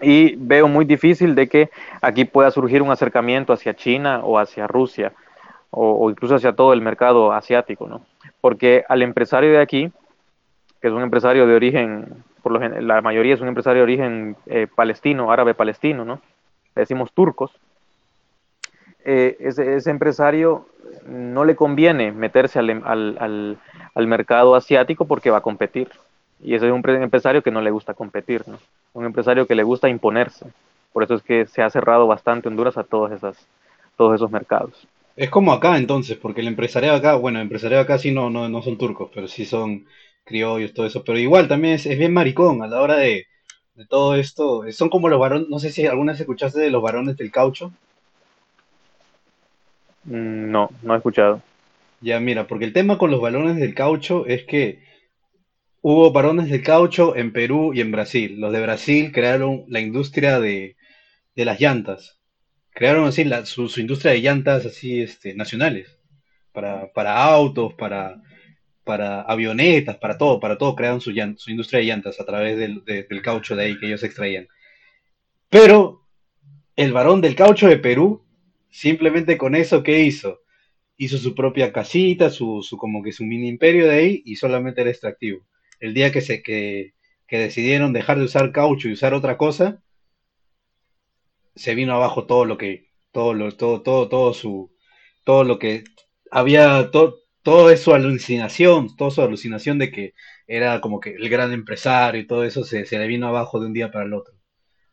Y 0.00 0.36
veo 0.36 0.68
muy 0.68 0.84
difícil 0.84 1.34
de 1.34 1.48
que 1.48 1.70
aquí 2.00 2.24
pueda 2.24 2.50
surgir 2.50 2.82
un 2.82 2.90
acercamiento 2.90 3.52
hacia 3.52 3.74
China 3.74 4.20
o 4.24 4.38
hacia 4.38 4.66
Rusia 4.66 5.12
o, 5.70 6.10
incluso 6.10 6.36
hacia 6.36 6.52
todo 6.52 6.72
el 6.72 6.80
mercado 6.80 7.32
asiático, 7.32 7.86
¿no? 7.88 8.02
Porque 8.40 8.84
al 8.88 9.02
empresario 9.02 9.50
de 9.52 9.60
aquí, 9.60 9.92
que 10.80 10.88
es 10.88 10.94
un 10.94 11.02
empresario 11.02 11.46
de 11.46 11.54
origen, 11.54 12.24
por 12.42 12.52
lo 12.52 12.80
la 12.80 13.02
mayoría 13.02 13.34
es 13.34 13.40
un 13.40 13.48
empresario 13.48 13.80
de 13.80 13.84
origen 13.84 14.36
eh, 14.46 14.66
palestino, 14.74 15.30
árabe 15.30 15.54
palestino, 15.54 16.04
¿no? 16.04 16.20
Decimos 16.74 17.12
turcos. 17.12 17.50
Eh, 19.04 19.36
ese, 19.40 19.90
empresario 19.90 20.66
no 21.06 21.44
le 21.44 21.56
conviene 21.56 22.12
meterse 22.12 22.58
al, 22.58 22.70
em- 22.70 22.82
al, 22.84 24.06
mercado 24.06 24.54
asiático 24.54 25.06
porque 25.06 25.30
va 25.30 25.38
a 25.38 25.42
competir. 25.42 25.88
Y 26.40 26.54
ese 26.54 26.66
es 26.66 26.72
un 26.72 26.82
pre- 26.82 27.02
empresario 27.02 27.42
que 27.42 27.50
no 27.50 27.60
le 27.60 27.70
gusta 27.70 27.94
competir, 27.94 28.46
¿no? 28.46 28.58
Un 28.92 29.06
empresario 29.06 29.46
que 29.46 29.54
le 29.54 29.62
gusta 29.62 29.88
imponerse. 29.88 30.52
Por 30.92 31.02
eso 31.04 31.14
es 31.14 31.22
que 31.22 31.46
se 31.46 31.62
ha 31.62 31.70
cerrado 31.70 32.06
bastante 32.06 32.48
Honduras 32.48 32.76
a 32.76 32.84
todas 32.84 33.12
esas, 33.12 33.48
todos 33.96 34.14
esos 34.16 34.30
mercados. 34.30 34.86
Es 35.16 35.28
como 35.30 35.52
acá 35.52 35.76
entonces, 35.76 36.16
porque 36.16 36.40
el 36.40 36.48
empresariado 36.48 36.96
acá, 36.96 37.14
bueno, 37.16 37.38
el 37.38 37.42
empresariado 37.42 37.82
acá 37.84 37.98
sí 37.98 38.10
no, 38.12 38.30
no, 38.30 38.48
no 38.48 38.62
son 38.62 38.78
turcos, 38.78 39.10
pero 39.14 39.28
sí 39.28 39.44
son 39.44 39.86
criollos, 40.24 40.72
todo 40.74 40.86
eso, 40.86 41.04
pero 41.04 41.18
igual 41.18 41.48
también 41.48 41.74
es, 41.74 41.84
es 41.86 41.98
bien 41.98 42.12
maricón 42.14 42.62
a 42.62 42.68
la 42.68 42.80
hora 42.80 42.96
de, 42.96 43.26
de 43.74 43.86
todo 43.86 44.14
esto. 44.14 44.62
Son 44.72 44.88
como 44.90 45.08
los 45.08 45.20
varones, 45.20 45.48
no 45.48 45.58
sé 45.58 45.70
si 45.72 45.86
alguna 45.86 46.12
vez 46.12 46.20
escuchaste 46.20 46.60
de 46.60 46.70
los 46.70 46.82
varones 46.82 47.16
del 47.16 47.30
caucho. 47.32 47.74
Mm, 50.04 50.50
No, 50.50 50.68
no 50.82 50.94
he 50.94 50.96
escuchado. 50.96 51.42
Ya, 52.00 52.20
mira, 52.20 52.46
porque 52.46 52.64
el 52.64 52.72
tema 52.72 52.98
con 52.98 53.10
los 53.10 53.20
balones 53.20 53.56
del 53.56 53.74
caucho 53.74 54.26
es 54.26 54.44
que 54.44 54.82
hubo 55.90 56.12
varones 56.12 56.50
del 56.50 56.62
caucho 56.62 57.16
en 57.16 57.32
Perú 57.32 57.72
y 57.72 57.80
en 57.80 57.90
Brasil. 57.90 58.38
Los 58.38 58.52
de 58.52 58.60
Brasil 58.60 59.10
crearon 59.10 59.64
la 59.68 59.80
industria 59.80 60.38
de, 60.38 60.76
de 61.34 61.44
las 61.46 61.60
llantas. 61.60 62.20
Crearon 62.72 63.06
así 63.06 63.24
la- 63.24 63.46
su, 63.46 63.72
industria 63.80 64.12
de 64.12 64.20
llantas 64.20 64.66
así 64.66 65.00
este, 65.00 65.34
nacionales. 65.34 65.98
Para, 66.52 66.92
para 66.92 67.24
autos, 67.24 67.72
para, 67.72 68.20
para 68.84 69.22
avionetas, 69.22 69.96
para 69.96 70.18
todo, 70.18 70.38
para 70.40 70.58
todo. 70.58 70.76
Crearon 70.76 71.00
su, 71.00 71.10
industria 71.10 71.80
de 71.80 71.86
llantas 71.86 72.20
a 72.20 72.26
través 72.26 72.58
del, 72.58 72.84
de- 72.84 73.04
del 73.04 73.22
caucho 73.22 73.56
de 73.56 73.64
ahí 73.64 73.78
que 73.78 73.86
ellos 73.86 74.02
extraían. 74.02 74.46
Pero 75.48 76.02
el 76.76 76.92
varón 76.92 77.22
del 77.22 77.34
caucho 77.34 77.66
de 77.66 77.78
Perú, 77.78 78.22
simplemente 78.68 79.38
con 79.38 79.54
eso, 79.54 79.82
¿qué 79.82 80.00
hizo? 80.00 80.40
hizo 80.98 81.16
su 81.16 81.34
propia 81.34 81.72
casita, 81.72 82.28
su, 82.28 82.62
su 82.62 82.76
como 82.76 83.02
que 83.02 83.12
su 83.12 83.24
mini 83.24 83.48
imperio 83.48 83.86
de 83.88 83.94
ahí 83.94 84.22
y 84.26 84.36
solamente 84.36 84.82
era 84.82 84.90
extractivo. 84.90 85.46
El 85.80 85.94
día 85.94 86.12
que 86.12 86.20
se 86.20 86.42
que, 86.42 86.94
que 87.26 87.38
decidieron 87.38 87.92
dejar 87.92 88.18
de 88.18 88.24
usar 88.24 88.52
caucho 88.52 88.88
y 88.88 88.92
usar 88.92 89.14
otra 89.14 89.36
cosa, 89.36 89.82
se 91.54 91.74
vino 91.74 91.94
abajo 91.94 92.26
todo 92.26 92.44
lo 92.44 92.58
que 92.58 92.90
todo 93.12 93.34
lo 93.34 93.52
todo 93.56 93.82
todo 93.82 94.08
todo 94.08 94.34
su 94.34 94.72
todo 95.24 95.44
lo 95.44 95.58
que 95.58 95.84
había 96.30 96.90
todo 96.90 97.16
todo 97.42 97.70
es 97.70 97.80
su 97.82 97.94
alucinación, 97.94 98.96
toda 98.96 99.10
su 99.10 99.22
alucinación 99.22 99.78
de 99.78 99.90
que 99.90 100.14
era 100.46 100.80
como 100.80 101.00
que 101.00 101.10
el 101.14 101.28
gran 101.28 101.52
empresario 101.52 102.20
y 102.20 102.26
todo 102.26 102.44
eso 102.44 102.64
se, 102.64 102.84
se 102.86 102.98
le 102.98 103.06
vino 103.06 103.28
abajo 103.28 103.60
de 103.60 103.66
un 103.66 103.72
día 103.72 103.90
para 103.90 104.04
el 104.04 104.14
otro. 104.14 104.34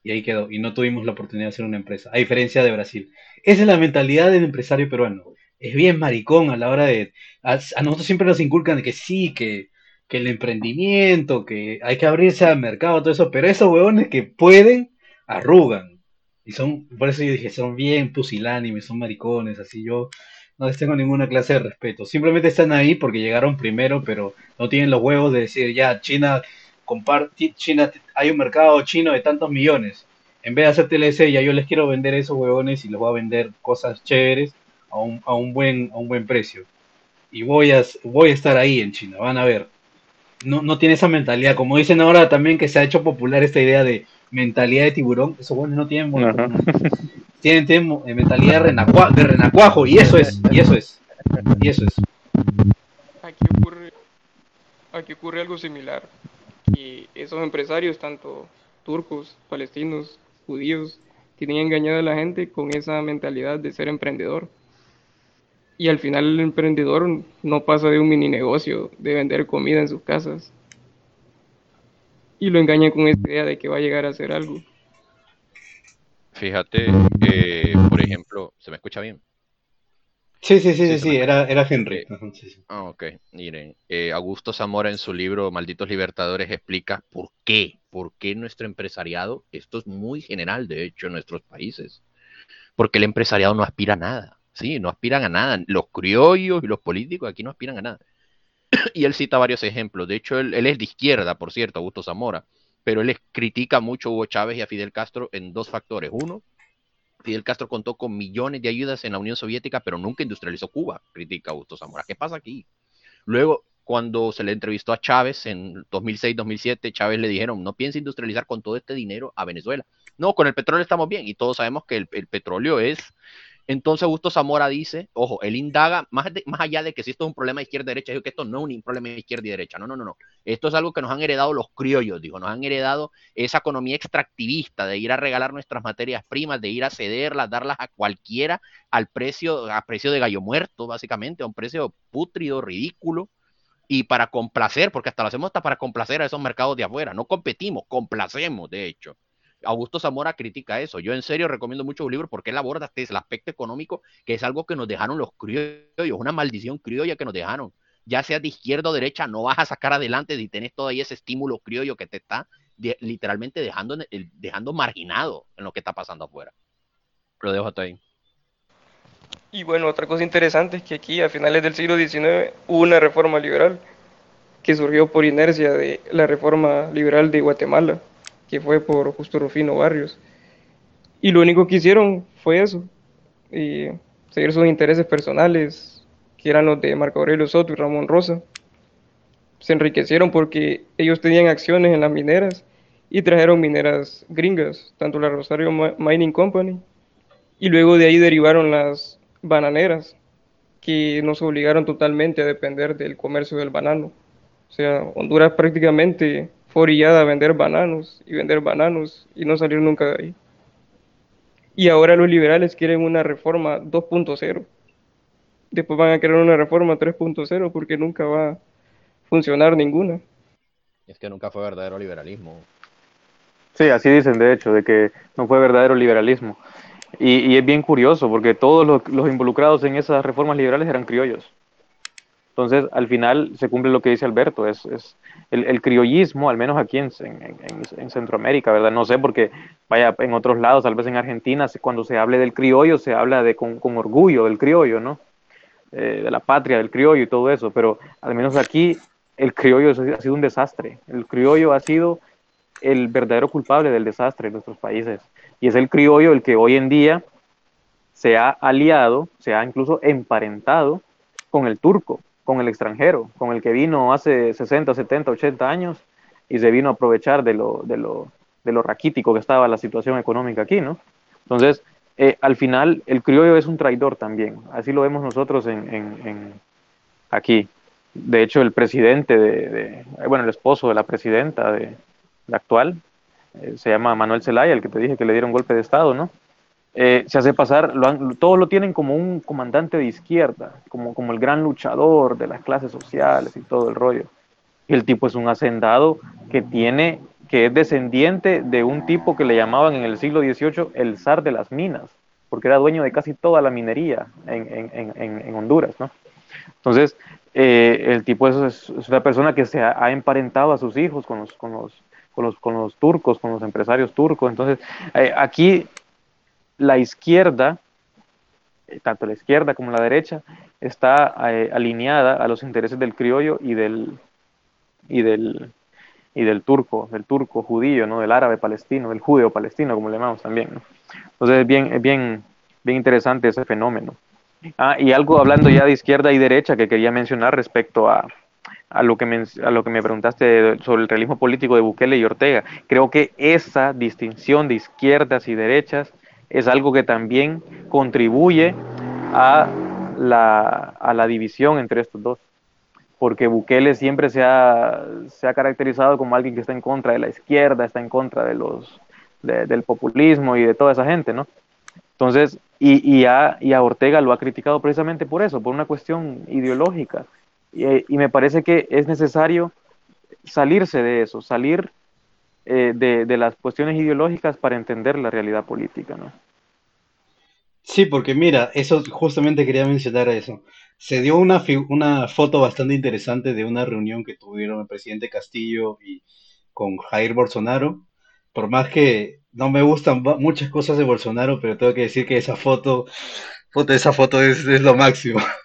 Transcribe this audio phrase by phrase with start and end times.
[0.03, 0.49] Y ahí quedó.
[0.52, 2.12] Y no tuvimos la oportunidad de hacer una empresa.
[2.14, 3.12] A diferencia de Brasil.
[3.44, 7.14] Esa es la mentalidad del empresario peruano es bien maricón a la hora de...
[7.44, 9.70] A, a nosotros siempre nos inculcan de que sí, que,
[10.07, 14.23] que el emprendimiento, que hay que abrirse al mercado, todo eso, pero esos huevones que
[14.23, 14.91] pueden,
[15.27, 16.02] arrugan.
[16.45, 20.10] Y son, por eso yo dije, son bien pusilánimes, son maricones, así yo
[20.57, 22.06] no les tengo ninguna clase de respeto.
[22.06, 26.41] Simplemente están ahí porque llegaron primero, pero no tienen los huevos de decir, ya, China,
[26.86, 30.06] comparte, China, hay un mercado chino de tantos millones.
[30.44, 33.10] En vez de hacer TLC, ya yo les quiero vender esos huevones y les voy
[33.10, 34.53] a vender cosas chéveres
[34.91, 36.64] a un, a un, buen, a un buen precio.
[37.32, 39.68] Y voy a, voy a estar ahí en China, van a ver.
[40.45, 41.55] No, no tiene esa mentalidad.
[41.55, 45.35] Como dicen ahora también que se ha hecho popular esta idea de mentalidad de tiburón.
[45.39, 46.49] Esos buenos no tienen, Ajá.
[47.41, 49.85] tienen, tienen eh, mentalidad de, renacua, de renacuajo.
[49.85, 51.01] Y eso es, y eso es.
[51.61, 51.95] Y eso es.
[53.23, 53.93] Aquí ocurre,
[54.93, 56.03] aquí ocurre algo similar.
[56.76, 58.47] Y esos empresarios, tanto
[58.85, 60.99] turcos, palestinos, judíos,
[61.38, 64.47] tienen engañado a la gente con esa mentalidad de ser emprendedor.
[65.77, 69.89] Y al final el emprendedor no pasa de un mini negocio, de vender comida en
[69.89, 70.53] sus casas.
[72.39, 74.61] Y lo engañan con esa idea de que va a llegar a hacer algo.
[76.34, 76.88] Fíjate,
[77.22, 79.22] eh, por ejemplo, ¿se me escucha bien?
[80.41, 81.97] Sí, sí, sí, Sí, sí, era, era Henry.
[81.97, 82.06] Eh.
[82.68, 83.03] Ah, ok.
[83.31, 88.68] Miren, eh, Augusto Zamora en su libro Malditos Libertadores explica por qué, por qué nuestro
[88.68, 92.03] empresariado, esto es muy general de hecho en nuestros países,
[92.76, 95.64] porque el empresariado no aspira a nada, sí, no aspiran a nada.
[95.68, 97.99] Los criollos y los políticos aquí no aspiran a nada.
[98.94, 100.07] y él cita varios ejemplos.
[100.07, 102.45] De hecho, él, es de izquierda, por cierto, Augusto Zamora,
[102.84, 106.10] pero él critica mucho a Hugo Chávez y a Fidel Castro en dos factores.
[106.14, 106.41] Uno,
[107.23, 111.02] Fidel Castro contó con millones de ayudas en la Unión Soviética, pero nunca industrializó Cuba,
[111.11, 112.03] critica Augusto Zamora.
[112.07, 112.65] ¿Qué pasa aquí?
[113.26, 118.45] Luego, cuando se le entrevistó a Chávez en 2006-2007, Chávez le dijeron, no piense industrializar
[118.45, 119.86] con todo este dinero a Venezuela.
[120.18, 122.99] No, con el petróleo estamos bien y todos sabemos que el petróleo es
[123.68, 127.30] entonces Augusto Zamora dice, ojo, él indaga, más, más allá de que si esto es
[127.30, 129.52] un problema de izquierda derecha, digo que esto no es un problema de izquierda y
[129.52, 130.18] derecha, no, no, no, no.
[130.44, 133.96] Esto es algo que nos han heredado los criollos, digo, nos han heredado esa economía
[133.96, 138.62] extractivista de ir a regalar nuestras materias primas, de ir a cederlas, darlas a cualquiera
[138.92, 143.30] al precio, a precio de gallo muerto, básicamente, a un precio pútrido, ridículo,
[143.88, 147.14] y para complacer, porque hasta lo hacemos hasta para complacer a esos mercados de afuera,
[147.14, 149.18] no competimos, complacemos, de hecho.
[149.66, 151.00] Augusto Zamora critica eso.
[151.00, 154.36] Yo en serio recomiendo mucho un libro porque él aborda este, el aspecto económico, que
[154.36, 157.74] es algo que nos dejaron los criollos, una maldición criolla que nos dejaron.
[158.06, 161.02] Ya sea de izquierda o derecha, no vas a sacar adelante si tenés todo ahí
[161.02, 162.48] ese estímulo criollo que te está
[162.78, 163.98] literalmente dejando,
[164.34, 166.54] dejando marginado en lo que está pasando afuera.
[167.42, 168.00] Lo dejo hasta ahí.
[169.52, 173.00] Y bueno, otra cosa interesante es que aquí a finales del siglo XIX hubo una
[173.00, 173.80] reforma liberal
[174.62, 178.02] que surgió por inercia de la reforma liberal de Guatemala
[178.49, 180.19] que fue por Justo Rufino Barrios.
[181.22, 182.84] Y lo único que hicieron fue eso,
[183.51, 183.88] y
[184.30, 186.05] seguir sus intereses personales,
[186.38, 188.41] que eran los de Marco Aurelio Soto y Ramón Rosa.
[189.59, 192.63] Se enriquecieron porque ellos tenían acciones en las mineras
[193.09, 196.80] y trajeron mineras gringas, tanto la Rosario Mining Company,
[197.59, 200.15] y luego de ahí derivaron las bananeras,
[200.81, 204.11] que nos obligaron totalmente a depender del comercio del banano.
[204.69, 210.06] O sea, Honduras prácticamente orillada a vender bananos y vender bananos y no salir nunca
[210.06, 210.35] de ahí.
[211.76, 214.65] Y ahora los liberales quieren una reforma 2.0.
[215.72, 218.57] Después van a querer una reforma 3.0 porque nunca va a
[219.30, 220.19] funcionar ninguna.
[221.07, 222.60] Es que nunca fue verdadero liberalismo.
[223.73, 226.57] Sí, así dicen de hecho, de que no fue verdadero liberalismo.
[227.19, 231.49] Y, es bien curioso porque todos los, los involucrados en esas reformas liberales eran criollos.
[232.57, 235.18] Entonces, al final se cumple lo que dice Alberto, es, es
[235.52, 238.91] el, criollismo, al menos aquí en, en, Centroamérica, ¿verdad?
[238.91, 239.52] No sé, porque
[239.90, 243.44] vaya, en otros lados, tal vez en Argentina, cuando se hable del criollo, se habla
[243.44, 245.19] de con, orgullo del criollo, ¿no?
[245.91, 248.98] Eh, de la patria, del criollo y todo eso, pero al menos aquí
[249.36, 250.99] el criollo ha sido un desastre.
[251.10, 252.19] El criollo ha sido
[252.80, 255.19] el verdadero culpable del desastre en nuestros países.
[255.60, 257.22] Y es el criollo el que hoy en día
[258.14, 261.02] se ha aliado, se ha incluso emparentado
[261.49, 265.97] con el turco con el extranjero, con el que vino hace 60, 70, 80 años
[266.47, 268.27] y se vino a aprovechar de lo, de lo,
[268.63, 270.97] de lo raquítico que estaba la situación económica aquí, ¿no?
[271.43, 271.84] Entonces,
[272.17, 276.53] eh, al final, el criollo es un traidor también, así lo vemos nosotros en, en,
[277.31, 277.67] aquí.
[278.13, 281.95] De hecho, el presidente de, bueno, el esposo de la presidenta de,
[282.47, 282.95] la actual,
[283.61, 286.13] eh, se llama Manuel Zelaya, el que te dije que le dieron golpe de Estado,
[286.13, 286.30] ¿no?
[286.97, 287.93] Eh, se hace pasar,
[288.39, 292.61] todos lo tienen como un comandante de izquierda, como, como el gran luchador de las
[292.63, 294.23] clases sociales y todo el rollo.
[294.88, 296.19] El tipo es un hacendado
[296.49, 297.19] que tiene,
[297.49, 301.43] que es descendiente de un tipo que le llamaban en el siglo XVIII el zar
[301.43, 302.09] de las minas,
[302.49, 306.09] porque era dueño de casi toda la minería en, en, en, Honduras, ¿no?
[306.77, 307.17] Entonces,
[307.53, 311.39] eh, el tipo es, es, una persona que se ha, emparentado a sus hijos con
[311.39, 311.93] los, con los,
[312.31, 314.49] con los, con los turcos, con los empresarios turcos.
[314.49, 314.80] Entonces,
[315.13, 315.85] eh, aquí
[316.77, 317.77] la izquierda,
[318.88, 320.41] eh, tanto la izquierda como la derecha,
[320.81, 324.18] está eh, alineada a los intereses del criollo y del,
[325.07, 325.72] y del,
[326.34, 328.19] y del turco, del turco judío, ¿no?
[328.19, 330.69] del árabe palestino, del judeo palestino, como le llamamos también.
[331.31, 332.43] Entonces es bien, es bien,
[332.84, 334.15] bien interesante ese fenómeno.
[334.77, 338.27] Ah, y algo hablando ya de izquierda y derecha que quería mencionar respecto a,
[338.89, 342.18] a lo que me, a lo que me preguntaste sobre el realismo político de Bukele
[342.18, 342.64] y Ortega.
[342.88, 346.14] Creo que esa distinción de izquierdas y derechas
[346.49, 348.76] es algo que también contribuye
[349.34, 349.67] a
[350.17, 352.39] la, a la división entre estos dos.
[353.17, 357.19] Porque Bukele siempre se ha, se ha caracterizado como alguien que está en contra de
[357.19, 358.99] la izquierda, está en contra de los,
[359.41, 361.47] del populismo y de toda esa gente, ¿no?
[362.11, 365.85] Entonces, y, y, a, y a Ortega lo ha criticado precisamente por eso, por una
[365.85, 367.26] cuestión ideológica.
[367.73, 369.72] Y, y me parece que es necesario
[370.43, 371.91] salirse de eso, salir
[372.66, 376.32] eh, de, de, las cuestiones ideológicas para entender la realidad política, ¿no?
[377.84, 380.64] Sí, porque mira, eso justamente quería mencionar eso.
[380.98, 386.00] Se dio una, una foto bastante interesante de una reunión que tuvieron el presidente Castillo
[386.04, 386.24] y
[386.74, 388.06] con Jair Bolsonaro.
[388.54, 392.38] Por más que no me gustan muchas cosas de Bolsonaro, pero tengo que decir que
[392.38, 393.06] esa foto,
[393.72, 395.40] foto esa foto es, es lo máximo.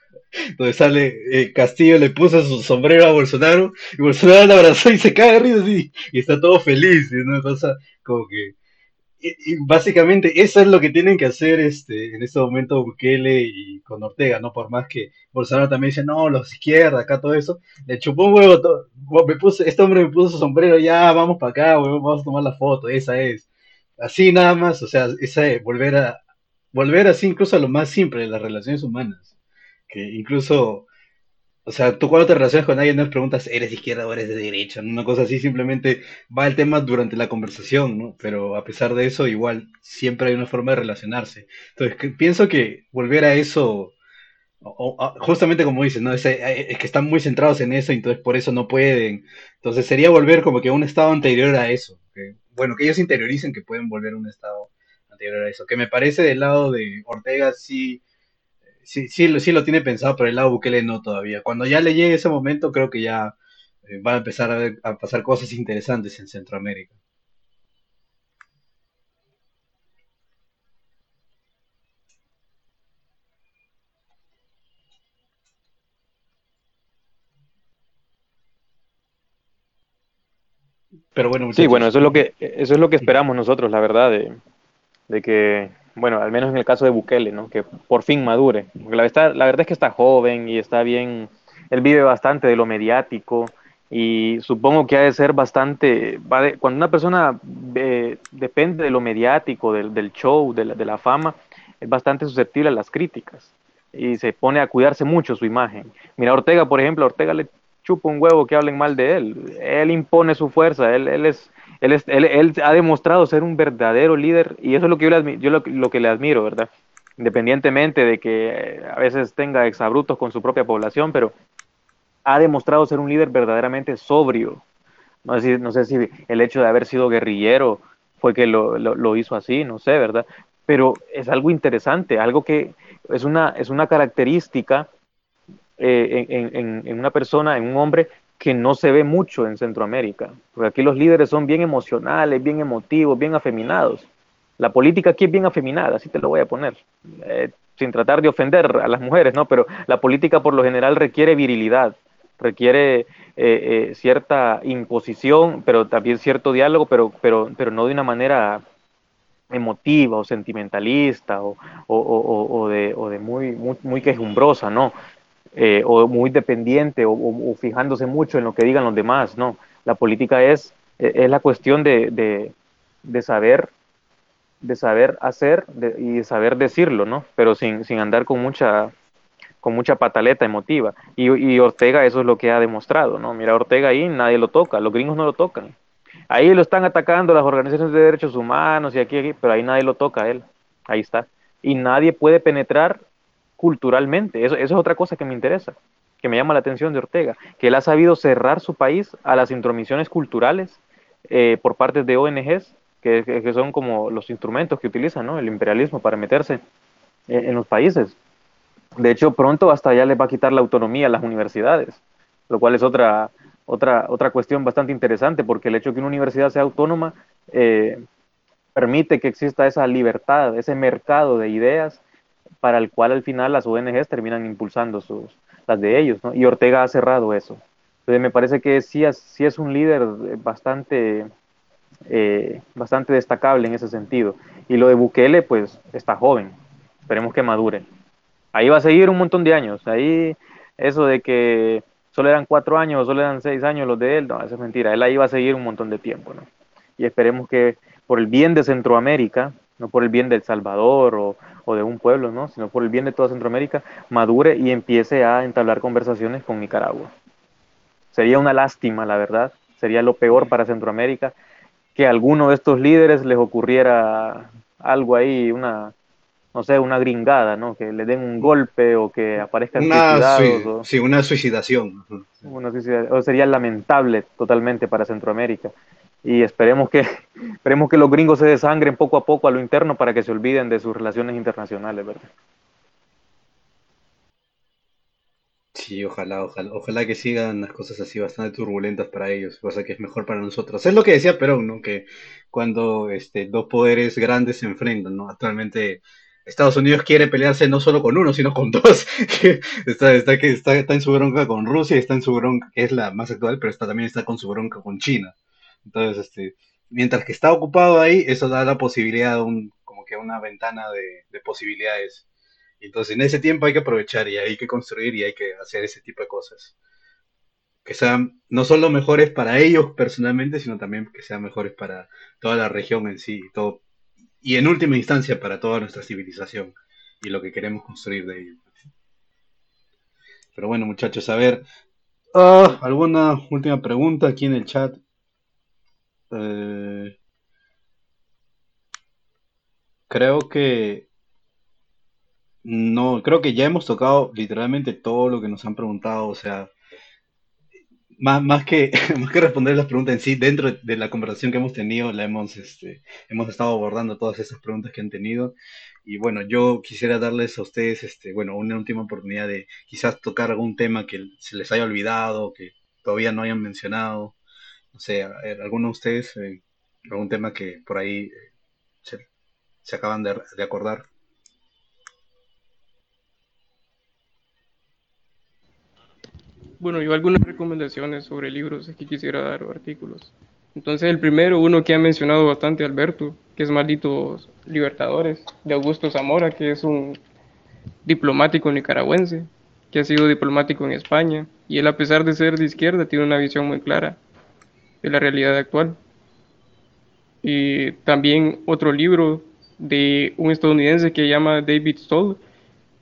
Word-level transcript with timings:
donde 0.57 0.73
sale 0.73 1.15
eh, 1.33 1.53
Castillo 1.53 1.99
le 1.99 2.11
puso 2.11 2.43
su 2.45 2.63
sombrero 2.63 3.07
a 3.07 3.13
Bolsonaro 3.13 3.73
y 3.93 4.03
Bolsonaro 4.03 4.47
lo 4.47 4.55
abrazó 4.55 4.91
y 4.91 4.99
se 4.99 5.15
cae 5.15 5.41
de 5.41 5.41
risa 5.41 5.91
y 6.13 6.19
está 6.19 6.41
todo 6.41 6.61
feliz, 6.61 7.11
no 7.13 7.43
pasa 7.43 7.77
como 8.03 8.27
que 8.29 8.55
básicamente 9.67 10.41
eso 10.41 10.61
es 10.61 10.67
lo 10.67 10.81
que 10.81 10.91
tienen 10.91 11.19
que 11.19 11.27
hacer 11.27 11.61
este 11.61 12.15
en 12.15 12.23
este 12.23 12.41
momento 12.41 12.83
Bukele 12.83 13.43
y 13.43 13.81
con 13.81 14.03
Ortega, 14.03 14.41
¿no? 14.41 14.53
Por 14.53 14.71
más 14.71 14.87
que 14.89 15.13
Bolsonaro 15.33 15.69
también 15.69 15.91
dice, 15.91 16.05
no, 16.05 16.29
los 16.29 16.53
izquierda, 16.53 17.01
acá 17.01 17.21
todo 17.21 17.35
eso, 17.35 17.61
le 17.87 17.99
chupó 17.99 18.27
un 18.27 18.35
huevo, 18.35 18.61
todo, 18.61 18.87
me 19.27 19.37
puse, 19.37 19.69
este 19.69 19.83
hombre 19.83 20.05
me 20.05 20.11
puso 20.11 20.31
su 20.31 20.39
sombrero, 20.39 20.79
ya, 20.79 21.13
vamos 21.13 21.39
para 21.39 21.51
acá, 21.51 21.77
vamos 21.77 22.21
a 22.21 22.25
tomar 22.25 22.43
la 22.43 22.53
foto, 22.53 22.89
esa 22.89 23.21
es. 23.21 23.49
Así 23.99 24.33
nada 24.33 24.55
más, 24.55 24.83
o 24.83 24.87
sea, 24.87 25.09
esa 25.21 25.47
es, 25.47 25.63
volver 25.63 25.97
a, 25.97 26.21
volver 26.73 27.09
así 27.09 27.27
incluso 27.27 27.57
a 27.57 27.59
lo 27.59 27.69
más 27.69 27.91
simple 27.91 28.23
de 28.23 28.29
las 28.29 28.41
relaciones 28.41 28.83
humanas, 28.83 29.37
que 29.91 30.01
incluso 30.01 30.87
o 31.71 31.73
sea, 31.73 31.99
tú 31.99 32.09
cuando 32.09 32.27
te 32.27 32.35
relacionas 32.35 32.67
con 32.67 32.79
alguien 32.79 32.97
no 32.97 33.05
le 33.05 33.11
preguntas, 33.11 33.47
¿eres 33.47 33.73
izquierda 33.73 34.07
o 34.07 34.13
eres 34.13 34.29
de 34.29 34.35
derecha? 34.35 34.81
Una 34.81 35.05
cosa 35.05 35.23
así, 35.23 35.39
simplemente 35.39 36.03
va 36.37 36.47
el 36.47 36.57
tema 36.57 36.81
durante 36.81 37.17
la 37.17 37.29
conversación, 37.29 37.99
¿no? 37.99 38.17
Pero 38.19 38.57
a 38.57 38.65
pesar 38.65 38.95
de 38.95 39.07
eso, 39.07 39.29
igual 39.29 39.69
siempre 39.81 40.29
hay 40.29 40.35
una 40.35 40.47
forma 40.47 40.73
de 40.73 40.77
relacionarse. 40.77 41.47
Entonces, 41.77 42.15
pienso 42.17 42.49
que 42.49 42.87
volver 42.93 43.25
a 43.25 43.35
eso, 43.35 43.93
justamente 45.21 45.65
como 45.65 45.85
dices, 45.85 46.03
¿no? 46.03 46.13
Eh, 46.15 46.67
es, 46.71 46.79
que 46.79 46.87
están 46.87 47.07
muy 47.07 47.21
centrados 47.21 47.61
en 47.61 47.73
eso 47.73 47.93
entonces 47.93 48.23
por 48.23 48.37
eso 48.37 48.53
no 48.53 48.67
pueden. 48.69 49.25
Entonces 49.57 49.87
sería 49.87 50.11
volver 50.11 50.43
como 50.43 50.61
que 50.61 50.71
a 50.71 50.73
un 50.73 50.83
estado 50.85 51.13
anterior 51.13 51.55
a 51.57 51.71
eso. 51.71 52.01
bueno, 52.57 52.75
que 52.77 52.85
ellos 52.85 52.99
interioricen 52.99 53.53
que 53.53 53.63
pueden 53.63 53.89
volver 53.89 54.15
a 54.15 54.17
un 54.17 54.29
estado 54.29 54.71
anterior 55.11 55.45
a 55.45 55.51
eso. 55.51 55.67
Que 55.67 55.77
me 55.77 55.89
parece 55.89 56.23
del 56.23 56.41
lado 56.41 56.73
de 56.73 57.03
Ortega 57.07 57.53
sí 57.53 58.03
sí, 58.91 59.09
sí, 59.09 59.41
sí 59.41 59.53
lo 59.53 59.63
tiene 59.65 59.83
pensado, 59.83 60.17
pero 60.17 60.29
el 60.29 60.35
lado 60.37 60.51
Bukele 60.51 60.83
no 60.83 61.01
todavía. 61.01 61.43
Cuando 61.43 61.65
ya 61.65 61.81
le 61.81 61.95
llegue 61.95 62.15
ese 62.15 62.29
momento, 62.29 62.73
creo 62.73 62.91
que 62.91 63.01
ya 63.03 63.37
eh, 63.85 64.01
van 64.03 64.17
a 64.17 64.19
empezar 64.19 64.51
a, 64.83 64.99
pasar 64.99 65.23
cosas 65.23 65.53
interesantes 65.53 66.19
en 66.19 66.27
Centroamérica. 66.29 66.95
Pero 81.15 81.29
bueno, 81.29 81.53
sí, 81.53 81.67
bueno, 81.69 81.87
eso 81.87 81.99
es 81.99 82.03
lo 82.03 82.13
que 82.13 82.35
eso 82.41 82.75
es 82.75 82.81
lo 82.81 82.91
que 82.91 82.97
esperamos 82.97 83.37
nosotros, 83.37 83.71
la 83.71 83.79
verdad, 83.81 84.11
de, 84.11 84.33
de 85.09 85.23
que 85.23 85.71
bueno, 85.95 86.21
al 86.21 86.31
menos 86.31 86.51
en 86.51 86.57
el 86.57 86.65
caso 86.65 86.85
de 86.85 86.91
Bukele, 86.91 87.33
¿no? 87.33 87.49
que 87.49 87.63
por 87.63 88.03
fin 88.03 88.25
madure. 88.25 88.67
Porque 88.83 88.97
la, 88.97 89.03
verdad 89.03 89.61
es 89.61 89.67
que 89.67 89.73
está 89.73 89.91
joven 89.91 90.49
y 90.49 90.59
está 90.59 90.83
bien, 90.83 91.29
él 91.71 91.81
vive 91.81 92.03
bastante 92.03 92.47
de 92.47 92.57
lo 92.57 92.67
mediático 92.67 93.47
y 93.91 94.39
supongo 94.41 94.87
que 94.87 94.97
ha 94.97 95.03
de 95.03 95.13
ser 95.13 95.33
bastante, 95.33 96.21
cuando 96.61 96.77
una 96.77 96.91
persona 96.91 97.39
eh, 97.75 98.19
depende 98.31 98.85
de 98.85 98.91
lo 98.91 99.01
mediático, 99.01 99.73
del, 99.73 100.13
show, 100.13 100.55
de 100.55 100.65
la, 100.65 100.99
fama, 100.99 101.35
es 101.81 101.89
bastante 101.89 102.25
susceptible 102.25 102.69
a 102.69 102.73
las 102.73 102.91
críticas 102.91 103.53
y 103.93 104.17
se 104.17 104.33
pone 104.33 104.61
a 104.61 104.69
cuidarse 104.69 105.05
mucho 105.05 105.35
su 105.35 105.45
imagen. 105.45 105.91
Mira, 106.17 106.33
Ortega, 106.33 106.69
por 106.69 106.81
ejemplo, 106.81 107.05
Ortega 107.05 107.35
le 107.35 107.49
chupa 107.83 108.09
un 108.09 108.23
huevo 108.23 108.47
que 108.47 108.55
hablen 108.55 108.79
mal 108.79 108.95
de 108.95 109.17
él. 109.17 109.57
Él 109.61 109.91
impone 109.91 110.37
su 110.37 110.51
fuerza, 110.51 110.95
él 110.95 111.27
es 111.27 111.51
él, 111.81 112.53
ha 112.63 112.73
demostrado 112.73 113.27
ser 113.27 113.43
un 113.43 113.57
verdadero 113.57 114.17
líder 114.17 114.57
y 114.61 114.75
eso 114.75 114.87
es 114.87 114.91
lo 114.91 114.99
que 114.99 115.05
yo, 115.05 115.11
le 115.11 115.39
yo 115.39 115.51
lo, 115.51 115.91
que 115.91 116.01
le 116.01 116.09
admiro, 116.09 116.45
¿verdad? 116.45 116.69
Independientemente 117.17 118.05
de 118.05 118.19
que 118.19 118.49
eh, 118.49 118.83
a 118.95 118.99
veces 118.99 119.35
tenga 119.35 119.67
exabrutos 119.67 120.19
con 120.19 120.31
su 120.31 120.43
propia 120.43 120.65
población, 120.65 121.13
pero 121.13 121.33
ha 122.25 122.39
demostrado 122.39 122.85
ser 122.85 122.99
un 122.99 123.09
líder 123.09 123.31
verdaderamente 123.31 123.97
sobrio. 123.97 124.63
No 125.25 125.41
sé 125.41 125.85
si, 125.85 126.09
el 126.29 126.41
hecho 126.41 126.61
de 126.61 126.69
haber 126.69 126.87
sido 126.87 127.09
guerrillero 127.09 127.81
fue 128.21 128.35
que 128.35 128.47
lo, 128.47 129.17
hizo 129.17 129.35
así, 129.35 129.65
no 129.65 129.79
sé, 129.79 129.93
¿verdad? 129.99 130.27
Pero 130.67 130.95
es 131.13 131.29
algo 131.29 131.51
interesante, 131.51 132.19
algo 132.19 132.43
que 132.43 132.75
es 133.09 133.25
una, 133.25 133.51
es 133.51 133.71
una 133.71 133.87
característica 133.87 134.89
eh, 135.79 136.27
en, 136.29 136.87
en, 136.87 136.99
una 136.99 137.11
persona, 137.11 137.57
en 137.57 137.67
un 137.67 137.77
hombre 137.77 138.09
que 138.41 138.55
no 138.55 138.75
se 138.75 138.91
ve 138.91 139.05
mucho 139.05 139.47
en 139.47 139.59
Centroamérica, 139.59 140.31
porque 140.55 140.69
aquí 140.69 140.83
los 140.83 140.97
líderes 140.97 141.29
son 141.29 141.45
bien 141.45 141.61
emocionales, 141.61 142.43
bien 142.43 142.59
emotivos, 142.59 143.19
bien 143.19 143.35
afeminados. 143.35 144.07
La 144.57 144.73
política 144.73 145.11
aquí 145.11 145.27
es 145.27 145.31
bien 145.31 145.45
afeminada, 145.45 145.97
así 145.97 146.09
te 146.09 146.19
lo 146.19 146.31
voy 146.31 146.41
a 146.41 146.47
poner, 146.47 146.75
eh, 147.27 147.51
sin 147.77 147.93
tratar 147.93 148.23
de 148.23 148.29
ofender 148.29 148.79
a 148.79 148.89
las 148.89 149.01
mujeres, 149.03 149.35
¿no? 149.35 149.45
Pero 149.45 149.67
la 149.87 150.01
política 150.01 150.43
por 150.43 150.55
lo 150.55 150.65
general 150.65 150.97
requiere 150.97 151.35
virilidad, 151.35 151.95
requiere 152.39 153.01
eh, 153.01 153.07
eh, 153.37 153.93
cierta 153.95 154.61
imposición, 154.63 155.63
pero 155.63 155.89
también 155.89 156.17
cierto 156.17 156.53
diálogo, 156.53 156.87
pero, 156.87 157.13
pero, 157.21 157.51
pero 157.59 157.71
no 157.71 157.85
de 157.85 157.93
una 157.93 158.05
manera 158.05 158.63
emotiva 159.51 160.17
o 160.17 160.25
sentimentalista 160.25 161.43
o, 161.43 161.59
o, 161.89 162.69
de, 162.69 162.95
o 162.97 163.11
de, 163.11 163.19
muy, 163.19 163.53
muy, 163.53 163.77
muy 163.83 164.01
quejumbrosa, 164.01 164.71
¿no? 164.71 164.95
Eh, 165.53 165.83
o 165.85 166.07
muy 166.07 166.31
dependiente 166.31 167.05
o, 167.05 167.57
fijándose 167.59 168.07
mucho 168.07 168.39
en 168.39 168.45
lo 168.45 168.55
que 168.55 168.65
digan 168.65 168.85
los 168.85 168.95
demás, 168.95 169.37
no. 169.37 169.57
La 169.85 169.97
política 169.97 170.45
es, 170.45 170.73
e, 170.99 171.11
es 171.13 171.29
la 171.29 171.41
cuestión 171.41 171.83
de, 171.83 172.53
de, 173.03 173.23
saber 173.23 173.69
de 174.61 174.77
saber 174.77 175.19
hacer 175.21 175.65
y 175.99 176.23
saber 176.23 176.57
decirlo, 176.57 177.05
¿no? 177.05 177.25
Pero 177.35 177.57
sin, 177.57 177.85
sin 177.85 177.99
andar 177.99 178.25
con 178.25 178.41
mucha 178.41 178.91
con 179.59 179.75
mucha 179.75 179.97
pataleta 179.97 180.45
emotiva. 180.45 180.95
Y, 181.17 181.29
y, 181.31 181.59
Ortega 181.59 182.07
eso 182.07 182.21
es 182.21 182.27
lo 182.27 182.39
que 182.39 182.53
ha 182.53 182.61
demostrado, 182.61 183.19
¿no? 183.19 183.35
Mira, 183.35 183.55
Ortega 183.55 183.89
ahí 183.89 184.09
nadie 184.09 184.39
lo 184.39 184.49
toca, 184.49 184.79
los 184.79 184.93
gringos 184.93 185.17
no 185.17 185.25
lo 185.25 185.33
tocan. 185.33 185.75
Ahí 186.29 186.55
lo 186.55 186.63
están 186.63 186.85
atacando 186.85 187.35
las 187.35 187.43
organizaciones 187.43 187.93
de 187.93 188.01
derechos 188.01 188.37
humanos 188.37 188.95
y 188.95 189.01
aquí, 189.01 189.35
pero 189.41 189.53
ahí 189.53 189.65
nadie 189.65 189.83
lo 189.83 189.95
toca 189.95 190.29
él. 190.31 190.45
Ahí 190.85 191.01
está. 191.01 191.27
Y 191.61 191.75
nadie 191.75 192.13
puede 192.13 192.39
penetrar 192.39 193.01
culturalmente. 193.61 194.43
Eso, 194.43 194.57
es 194.57 194.73
otra 194.73 194.95
cosa 194.95 195.17
que 195.17 195.27
me 195.27 195.35
interesa, 195.35 195.75
que 196.23 196.31
me 196.31 196.39
llama 196.39 196.55
la 196.55 196.61
atención 196.61 196.95
de 196.95 196.99
Ortega, 196.99 197.37
que 197.59 197.67
él 197.67 197.75
ha 197.75 197.83
sabido 197.83 198.17
cerrar 198.17 198.61
su 198.61 198.73
país 198.73 199.15
a 199.23 199.37
las 199.37 199.51
intromisiones 199.51 200.09
culturales 200.09 200.81
eh, 201.29 201.59
por 201.61 201.75
parte 201.75 202.03
de 202.03 202.17
ONGs, 202.17 202.75
que, 203.03 203.53
son 203.53 203.71
como 203.71 204.11
los 204.11 204.31
instrumentos 204.31 204.81
que 204.81 204.87
utilizan 204.87 205.27
¿no? 205.27 205.39
el 205.39 205.47
imperialismo 205.47 205.99
para 205.99 206.17
meterse 206.17 206.61
en, 207.29 207.55
los 207.55 207.67
países. 207.67 208.17
De 208.97 209.11
hecho, 209.11 209.33
pronto 209.33 209.71
hasta 209.71 209.93
ya 209.93 210.07
les 210.07 210.19
va 210.19 210.25
a 210.25 210.29
quitar 210.29 210.55
la 210.55 210.63
autonomía 210.63 211.09
a 211.09 211.11
las 211.11 211.23
universidades, 211.23 212.01
lo 212.49 212.59
cual 212.59 212.75
es 212.75 212.83
otra, 212.83 213.29
otra, 213.67 214.07
otra 214.09 214.31
cuestión 214.31 214.65
bastante 214.65 214.91
interesante, 214.91 215.45
porque 215.45 215.69
el 215.69 215.75
hecho 215.75 215.91
de 215.91 215.95
que 215.97 216.01
una 216.01 216.09
universidad 216.09 216.49
sea 216.49 216.63
autónoma 216.63 217.13
eh, 217.53 218.03
permite 218.73 219.21
que 219.21 219.29
exista 219.29 219.67
esa 219.67 219.87
libertad, 219.87 220.57
ese 220.57 220.75
mercado 220.75 221.37
de 221.37 221.51
ideas 221.51 222.01
para 222.61 222.79
el 222.79 222.91
cual 222.91 223.13
al 223.13 223.23
final 223.23 223.53
las 223.53 223.67
ONGs 223.67 224.09
terminan 224.09 224.47
impulsando 224.47 225.01
sus, 225.01 225.35
las 225.67 225.81
de 225.81 225.99
ellos, 225.99 226.23
¿no? 226.23 226.35
Y 226.35 226.45
Ortega 226.45 226.83
ha 226.83 226.89
cerrado 226.89 227.35
eso. 227.35 227.59
Entonces 228.01 228.21
me 228.21 228.31
parece 228.31 228.61
que 228.61 228.81
sí 228.83 229.05
es, 229.05 229.59
un 229.59 229.73
líder 229.73 230.03
bastante, 230.39 231.27
eh, 232.09 232.61
bastante 232.75 233.13
destacable 233.13 233.69
en 233.69 233.75
ese 233.75 233.89
sentido. 233.89 234.37
Y 234.69 234.77
lo 234.77 234.89
de 234.89 234.95
Bukele, 234.95 235.43
pues 235.43 235.81
está 235.93 236.17
joven, 236.17 236.51
esperemos 237.01 237.33
que 237.33 237.43
madure. 237.43 237.83
Ahí 238.53 238.69
va 238.69 238.79
a 238.79 238.81
seguir 238.81 239.11
un 239.11 239.19
montón 239.19 239.45
de 239.45 239.55
años, 239.55 239.87
ahí 239.87 240.37
eso 240.77 241.07
de 241.07 241.21
que 241.21 241.83
solo 242.11 242.31
eran 242.31 242.47
cuatro 242.47 242.79
años 242.79 243.07
solo 243.07 243.21
eran 243.21 243.41
seis 243.41 243.63
años 243.63 243.87
los 243.87 243.99
de 243.99 244.19
él, 244.19 244.27
no, 244.27 244.43
eso 244.43 244.55
es 244.55 244.61
mentira, 244.61 244.93
él 244.93 245.03
ahí 245.03 245.17
va 245.17 245.27
a 245.27 245.29
seguir 245.29 245.55
un 245.55 245.63
montón 245.63 245.89
de 245.89 245.99
tiempo, 245.99 246.35
¿no? 246.35 246.43
Y 246.99 247.05
esperemos 247.05 247.49
que 247.49 247.77
por 248.07 248.19
el 248.19 248.27
bien 248.27 248.55
de 248.55 248.65
Centroamérica, 248.65 249.53
no 249.79 249.89
por 249.89 250.03
el 250.03 250.09
bien 250.09 250.29
de 250.29 250.37
El 250.37 250.43
Salvador 250.43 251.15
o, 251.15 251.37
o 251.65 251.75
de 251.75 251.83
un 251.83 251.99
pueblo, 251.99 252.31
¿no? 252.31 252.49
sino 252.49 252.69
por 252.69 252.83
el 252.83 252.89
bien 252.89 253.05
de 253.05 253.13
toda 253.13 253.29
Centroamérica, 253.29 253.83
madure 254.09 254.57
y 254.57 254.71
empiece 254.71 255.25
a 255.25 255.45
entablar 255.45 255.81
conversaciones 255.81 256.43
con 256.43 256.61
Nicaragua. 256.61 257.11
Sería 258.13 258.39
una 258.39 258.53
lástima, 258.53 259.07
la 259.07 259.17
verdad, 259.17 259.53
sería 259.79 260.03
lo 260.03 260.15
peor 260.15 260.49
para 260.49 260.67
Centroamérica 260.67 261.33
que 261.95 262.07
a 262.07 262.11
alguno 262.11 262.49
de 262.49 262.55
estos 262.55 262.81
líderes 262.81 263.25
les 263.25 263.39
ocurriera 263.39 264.51
algo 264.79 265.17
ahí, 265.17 265.53
una, 265.53 265.93
no 266.55 266.63
sé, 266.63 266.79
una 266.79 266.99
gringada, 266.99 267.57
¿no? 267.57 267.75
Que 267.75 267.93
le 267.93 268.05
den 268.05 268.21
un 268.21 268.41
golpe 268.41 268.97
o 268.97 269.11
que 269.11 269.41
aparezcan 269.41 269.85
una, 269.85 270.39
sí, 270.83 270.99
una 270.99 271.23
suicidación. 271.23 272.05
Una 272.43 272.71
suicidación. 272.71 273.13
O 273.13 273.23
sería 273.23 273.47
lamentable 273.47 274.25
totalmente 274.37 274.89
para 274.89 275.05
Centroamérica 275.05 275.71
y 276.23 276.43
esperemos 276.43 276.91
que, 276.91 277.01
esperemos 277.55 277.89
que 277.89 277.97
los 277.97 278.11
gringos 278.11 278.39
se 278.39 278.47
desangren 278.47 278.97
poco 278.97 279.17
a 279.17 279.25
poco 279.25 279.49
a 279.49 279.51
lo 279.51 279.61
interno 279.61 279.97
para 279.97 280.15
que 280.15 280.23
se 280.23 280.33
olviden 280.33 280.69
de 280.69 280.81
sus 280.81 280.97
relaciones 280.97 281.37
internacionales, 281.37 282.07
¿verdad? 282.07 282.31
Sí, 285.75 286.05
ojalá, 286.05 286.45
ojalá, 286.45 286.73
ojalá 286.73 287.07
que 287.07 287.15
sigan 287.15 287.61
las 287.63 287.73
cosas 287.73 288.01
así 288.01 288.19
bastante 288.19 288.57
turbulentas 288.57 289.09
para 289.09 289.31
ellos, 289.31 289.59
cosa 289.61 289.83
que 289.85 289.93
es 289.95 290.01
mejor 290.01 290.27
para 290.27 290.41
nosotros. 290.41 290.85
Es 290.85 290.95
lo 290.95 291.03
que 291.03 291.13
decía 291.13 291.39
Perón, 291.39 291.67
¿no? 291.67 291.81
Que 291.81 292.07
cuando 292.51 293.11
este, 293.11 293.47
dos 293.47 293.67
poderes 293.69 294.19
grandes 294.19 294.59
se 294.59 294.67
enfrentan, 294.67 295.17
¿no? 295.17 295.29
Actualmente 295.31 296.03
Estados 296.45 296.77
Unidos 296.77 297.03
quiere 297.05 297.29
pelearse 297.29 297.69
no 297.69 297.81
solo 297.81 298.03
con 298.03 298.17
uno, 298.17 298.33
sino 298.33 298.53
con 298.53 298.71
dos. 298.73 299.07
está, 299.87 300.15
está, 300.15 300.35
está, 300.35 300.75
está 300.77 300.95
en 300.95 301.01
su 301.01 301.13
bronca 301.13 301.47
con 301.47 301.67
Rusia, 301.67 301.97
está 301.97 302.15
en 302.15 302.23
su 302.23 302.35
bronca, 302.35 302.71
que 302.75 302.85
es 302.85 302.93
la 302.93 303.13
más 303.13 303.31
actual, 303.31 303.59
pero 303.59 303.71
está, 303.71 303.87
también 303.87 304.07
está 304.07 304.25
con 304.25 304.39
su 304.39 304.49
bronca 304.49 304.81
con 304.83 304.99
China. 304.99 305.35
Entonces, 305.85 306.27
este, 306.27 306.57
mientras 306.89 307.25
que 307.25 307.33
está 307.33 307.53
ocupado 307.53 308.01
ahí, 308.01 308.25
eso 308.27 308.49
da 308.49 308.65
la 308.65 308.79
posibilidad 308.79 309.37
de 309.37 309.43
un, 309.43 309.73
como 309.85 310.05
que 310.05 310.17
una 310.17 310.41
ventana 310.41 310.91
de, 310.91 311.25
de 311.31 311.41
posibilidades. 311.41 312.27
Entonces, 312.81 313.15
en 313.15 313.23
ese 313.23 313.39
tiempo 313.39 313.67
hay 313.67 313.73
que 313.73 313.81
aprovechar 313.81 314.29
y 314.29 314.39
hay 314.39 314.57
que 314.57 314.67
construir 314.67 315.15
y 315.15 315.25
hay 315.25 315.35
que 315.35 315.55
hacer 315.55 315.85
ese 315.85 316.01
tipo 316.01 316.23
de 316.23 316.29
cosas. 316.29 316.77
Que 317.85 317.95
sean 317.95 318.43
no 318.49 318.65
solo 318.65 318.91
mejores 318.91 319.31
para 319.31 319.59
ellos 319.59 319.93
personalmente, 319.97 320.61
sino 320.61 320.79
también 320.79 321.11
que 321.13 321.23
sean 321.23 321.43
mejores 321.43 321.73
para 321.73 322.09
toda 322.41 322.57
la 322.57 322.69
región 322.69 323.09
en 323.09 323.19
sí, 323.19 323.43
todo, 323.55 323.83
y 324.43 324.57
en 324.57 324.67
última 324.67 324.97
instancia 324.97 325.39
para 325.41 325.61
toda 325.61 325.81
nuestra 325.81 326.03
civilización 326.03 326.75
y 327.23 327.29
lo 327.29 327.43
que 327.43 327.53
queremos 327.53 327.85
construir 327.85 328.27
de 328.27 328.41
ello. 328.41 328.55
Pero 330.55 330.69
bueno, 330.69 330.87
muchachos, 330.87 331.29
a 331.29 331.37
ver, 331.37 331.65
ah, 332.35 332.79
¿alguna 332.83 333.35
última 333.51 333.81
pregunta 333.81 334.29
aquí 334.29 334.47
en 334.47 334.55
el 334.55 334.65
chat? 334.65 334.97
Eh, 336.33 337.17
creo 340.09 340.41
que 340.49 341.09
no, 342.63 343.23
creo 343.23 343.41
que 343.43 343.55
ya 343.55 343.67
hemos 343.67 343.87
tocado 343.87 344.33
literalmente 344.35 344.93
todo 344.95 345.29
lo 345.29 345.41
que 345.41 345.49
nos 345.49 345.65
han 345.65 345.75
preguntado, 345.75 346.29
o 346.29 346.35
sea, 346.35 346.71
más, 348.19 348.43
más 348.43 348.65
que, 348.65 348.91
más 349.19 349.31
que 349.31 349.41
responder 349.41 349.77
las 349.77 349.87
preguntas 349.87 350.15
en 350.15 350.21
sí, 350.21 350.35
dentro 350.35 350.73
de 350.73 350.97
la 350.97 351.11
conversación 351.11 351.51
que 351.53 351.59
hemos 351.59 351.73
tenido, 351.73 352.11
hemos, 352.11 352.57
este, 352.57 353.03
hemos 353.29 353.49
estado 353.49 353.71
abordando 353.73 354.19
todas 354.19 354.39
esas 354.39 354.61
preguntas 354.61 354.93
que 354.93 355.01
han 355.01 355.11
tenido. 355.11 355.55
Y 356.05 356.19
bueno, 356.19 356.43
yo 356.43 356.83
quisiera 356.83 357.19
darles 357.19 357.59
a 357.59 357.63
ustedes, 357.63 358.03
este, 358.05 358.33
bueno, 358.33 358.57
una 358.57 358.77
última 358.77 359.03
oportunidad 359.03 359.49
de 359.49 359.67
quizás 359.87 360.21
tocar 360.21 360.51
algún 360.51 360.77
tema 360.77 361.07
que 361.07 361.21
se 361.39 361.57
les 361.57 361.73
haya 361.73 361.85
olvidado, 361.85 362.53
que 362.53 362.73
todavía 363.03 363.33
no 363.33 363.43
hayan 363.43 363.63
mencionado. 363.63 364.37
No 364.93 365.01
sé, 365.01 365.23
alguno 365.23 365.89
de 365.89 365.93
ustedes, 365.93 366.37
eh, 366.37 366.63
algún 367.11 367.29
tema 367.29 367.53
que 367.53 367.83
por 367.87 367.99
ahí 367.99 368.25
eh, 368.25 369.19
se, 369.83 369.97
acaban 369.97 370.23
de, 370.23 370.41
de 370.57 370.63
acordar. 370.63 371.07
Bueno, 376.79 377.03
yo 377.03 377.13
algunas 377.13 377.43
recomendaciones 377.43 378.25
sobre 378.25 378.51
libros 378.51 378.91
que 378.97 379.07
quisiera 379.07 379.43
dar 379.43 379.63
o 379.65 379.71
artículos. 379.71 380.33
Entonces, 380.75 381.11
el 381.11 381.19
primero, 381.19 381.61
uno 381.61 381.85
que 381.85 381.95
ha 381.95 381.99
mencionado 381.99 382.47
bastante 382.47 382.85
Alberto, 382.85 383.35
que 383.57 383.65
es 383.65 383.71
Malditos 383.71 384.49
Libertadores, 384.67 385.45
de 385.65 385.75
Augusto 385.75 386.11
Zamora, 386.11 386.51
que 386.51 386.71
es 386.71 386.85
un 386.85 387.19
diplomático 388.05 388.71
nicaragüense, 388.71 389.45
que 389.91 390.01
ha 390.01 390.05
sido 390.05 390.29
diplomático 390.29 390.85
en 390.87 390.93
España, 390.93 391.47
y 391.69 391.79
él, 391.79 391.87
a 391.87 391.97
pesar 391.97 392.25
de 392.25 392.35
ser 392.35 392.57
de 392.57 392.65
izquierda, 392.65 393.07
tiene 393.07 393.25
una 393.25 393.37
visión 393.37 393.67
muy 393.67 393.81
clara 393.81 394.17
de 395.03 395.11
la 395.11 395.19
realidad 395.19 395.57
actual. 395.57 395.97
Y 397.43 397.93
también 398.05 398.61
otro 398.67 398.93
libro 398.93 399.43
de 399.79 400.35
un 400.37 400.51
estadounidense 400.51 401.13
que 401.13 401.23
se 401.23 401.29
llama 401.29 401.63
David 401.63 401.99
Stoll, 401.99 402.37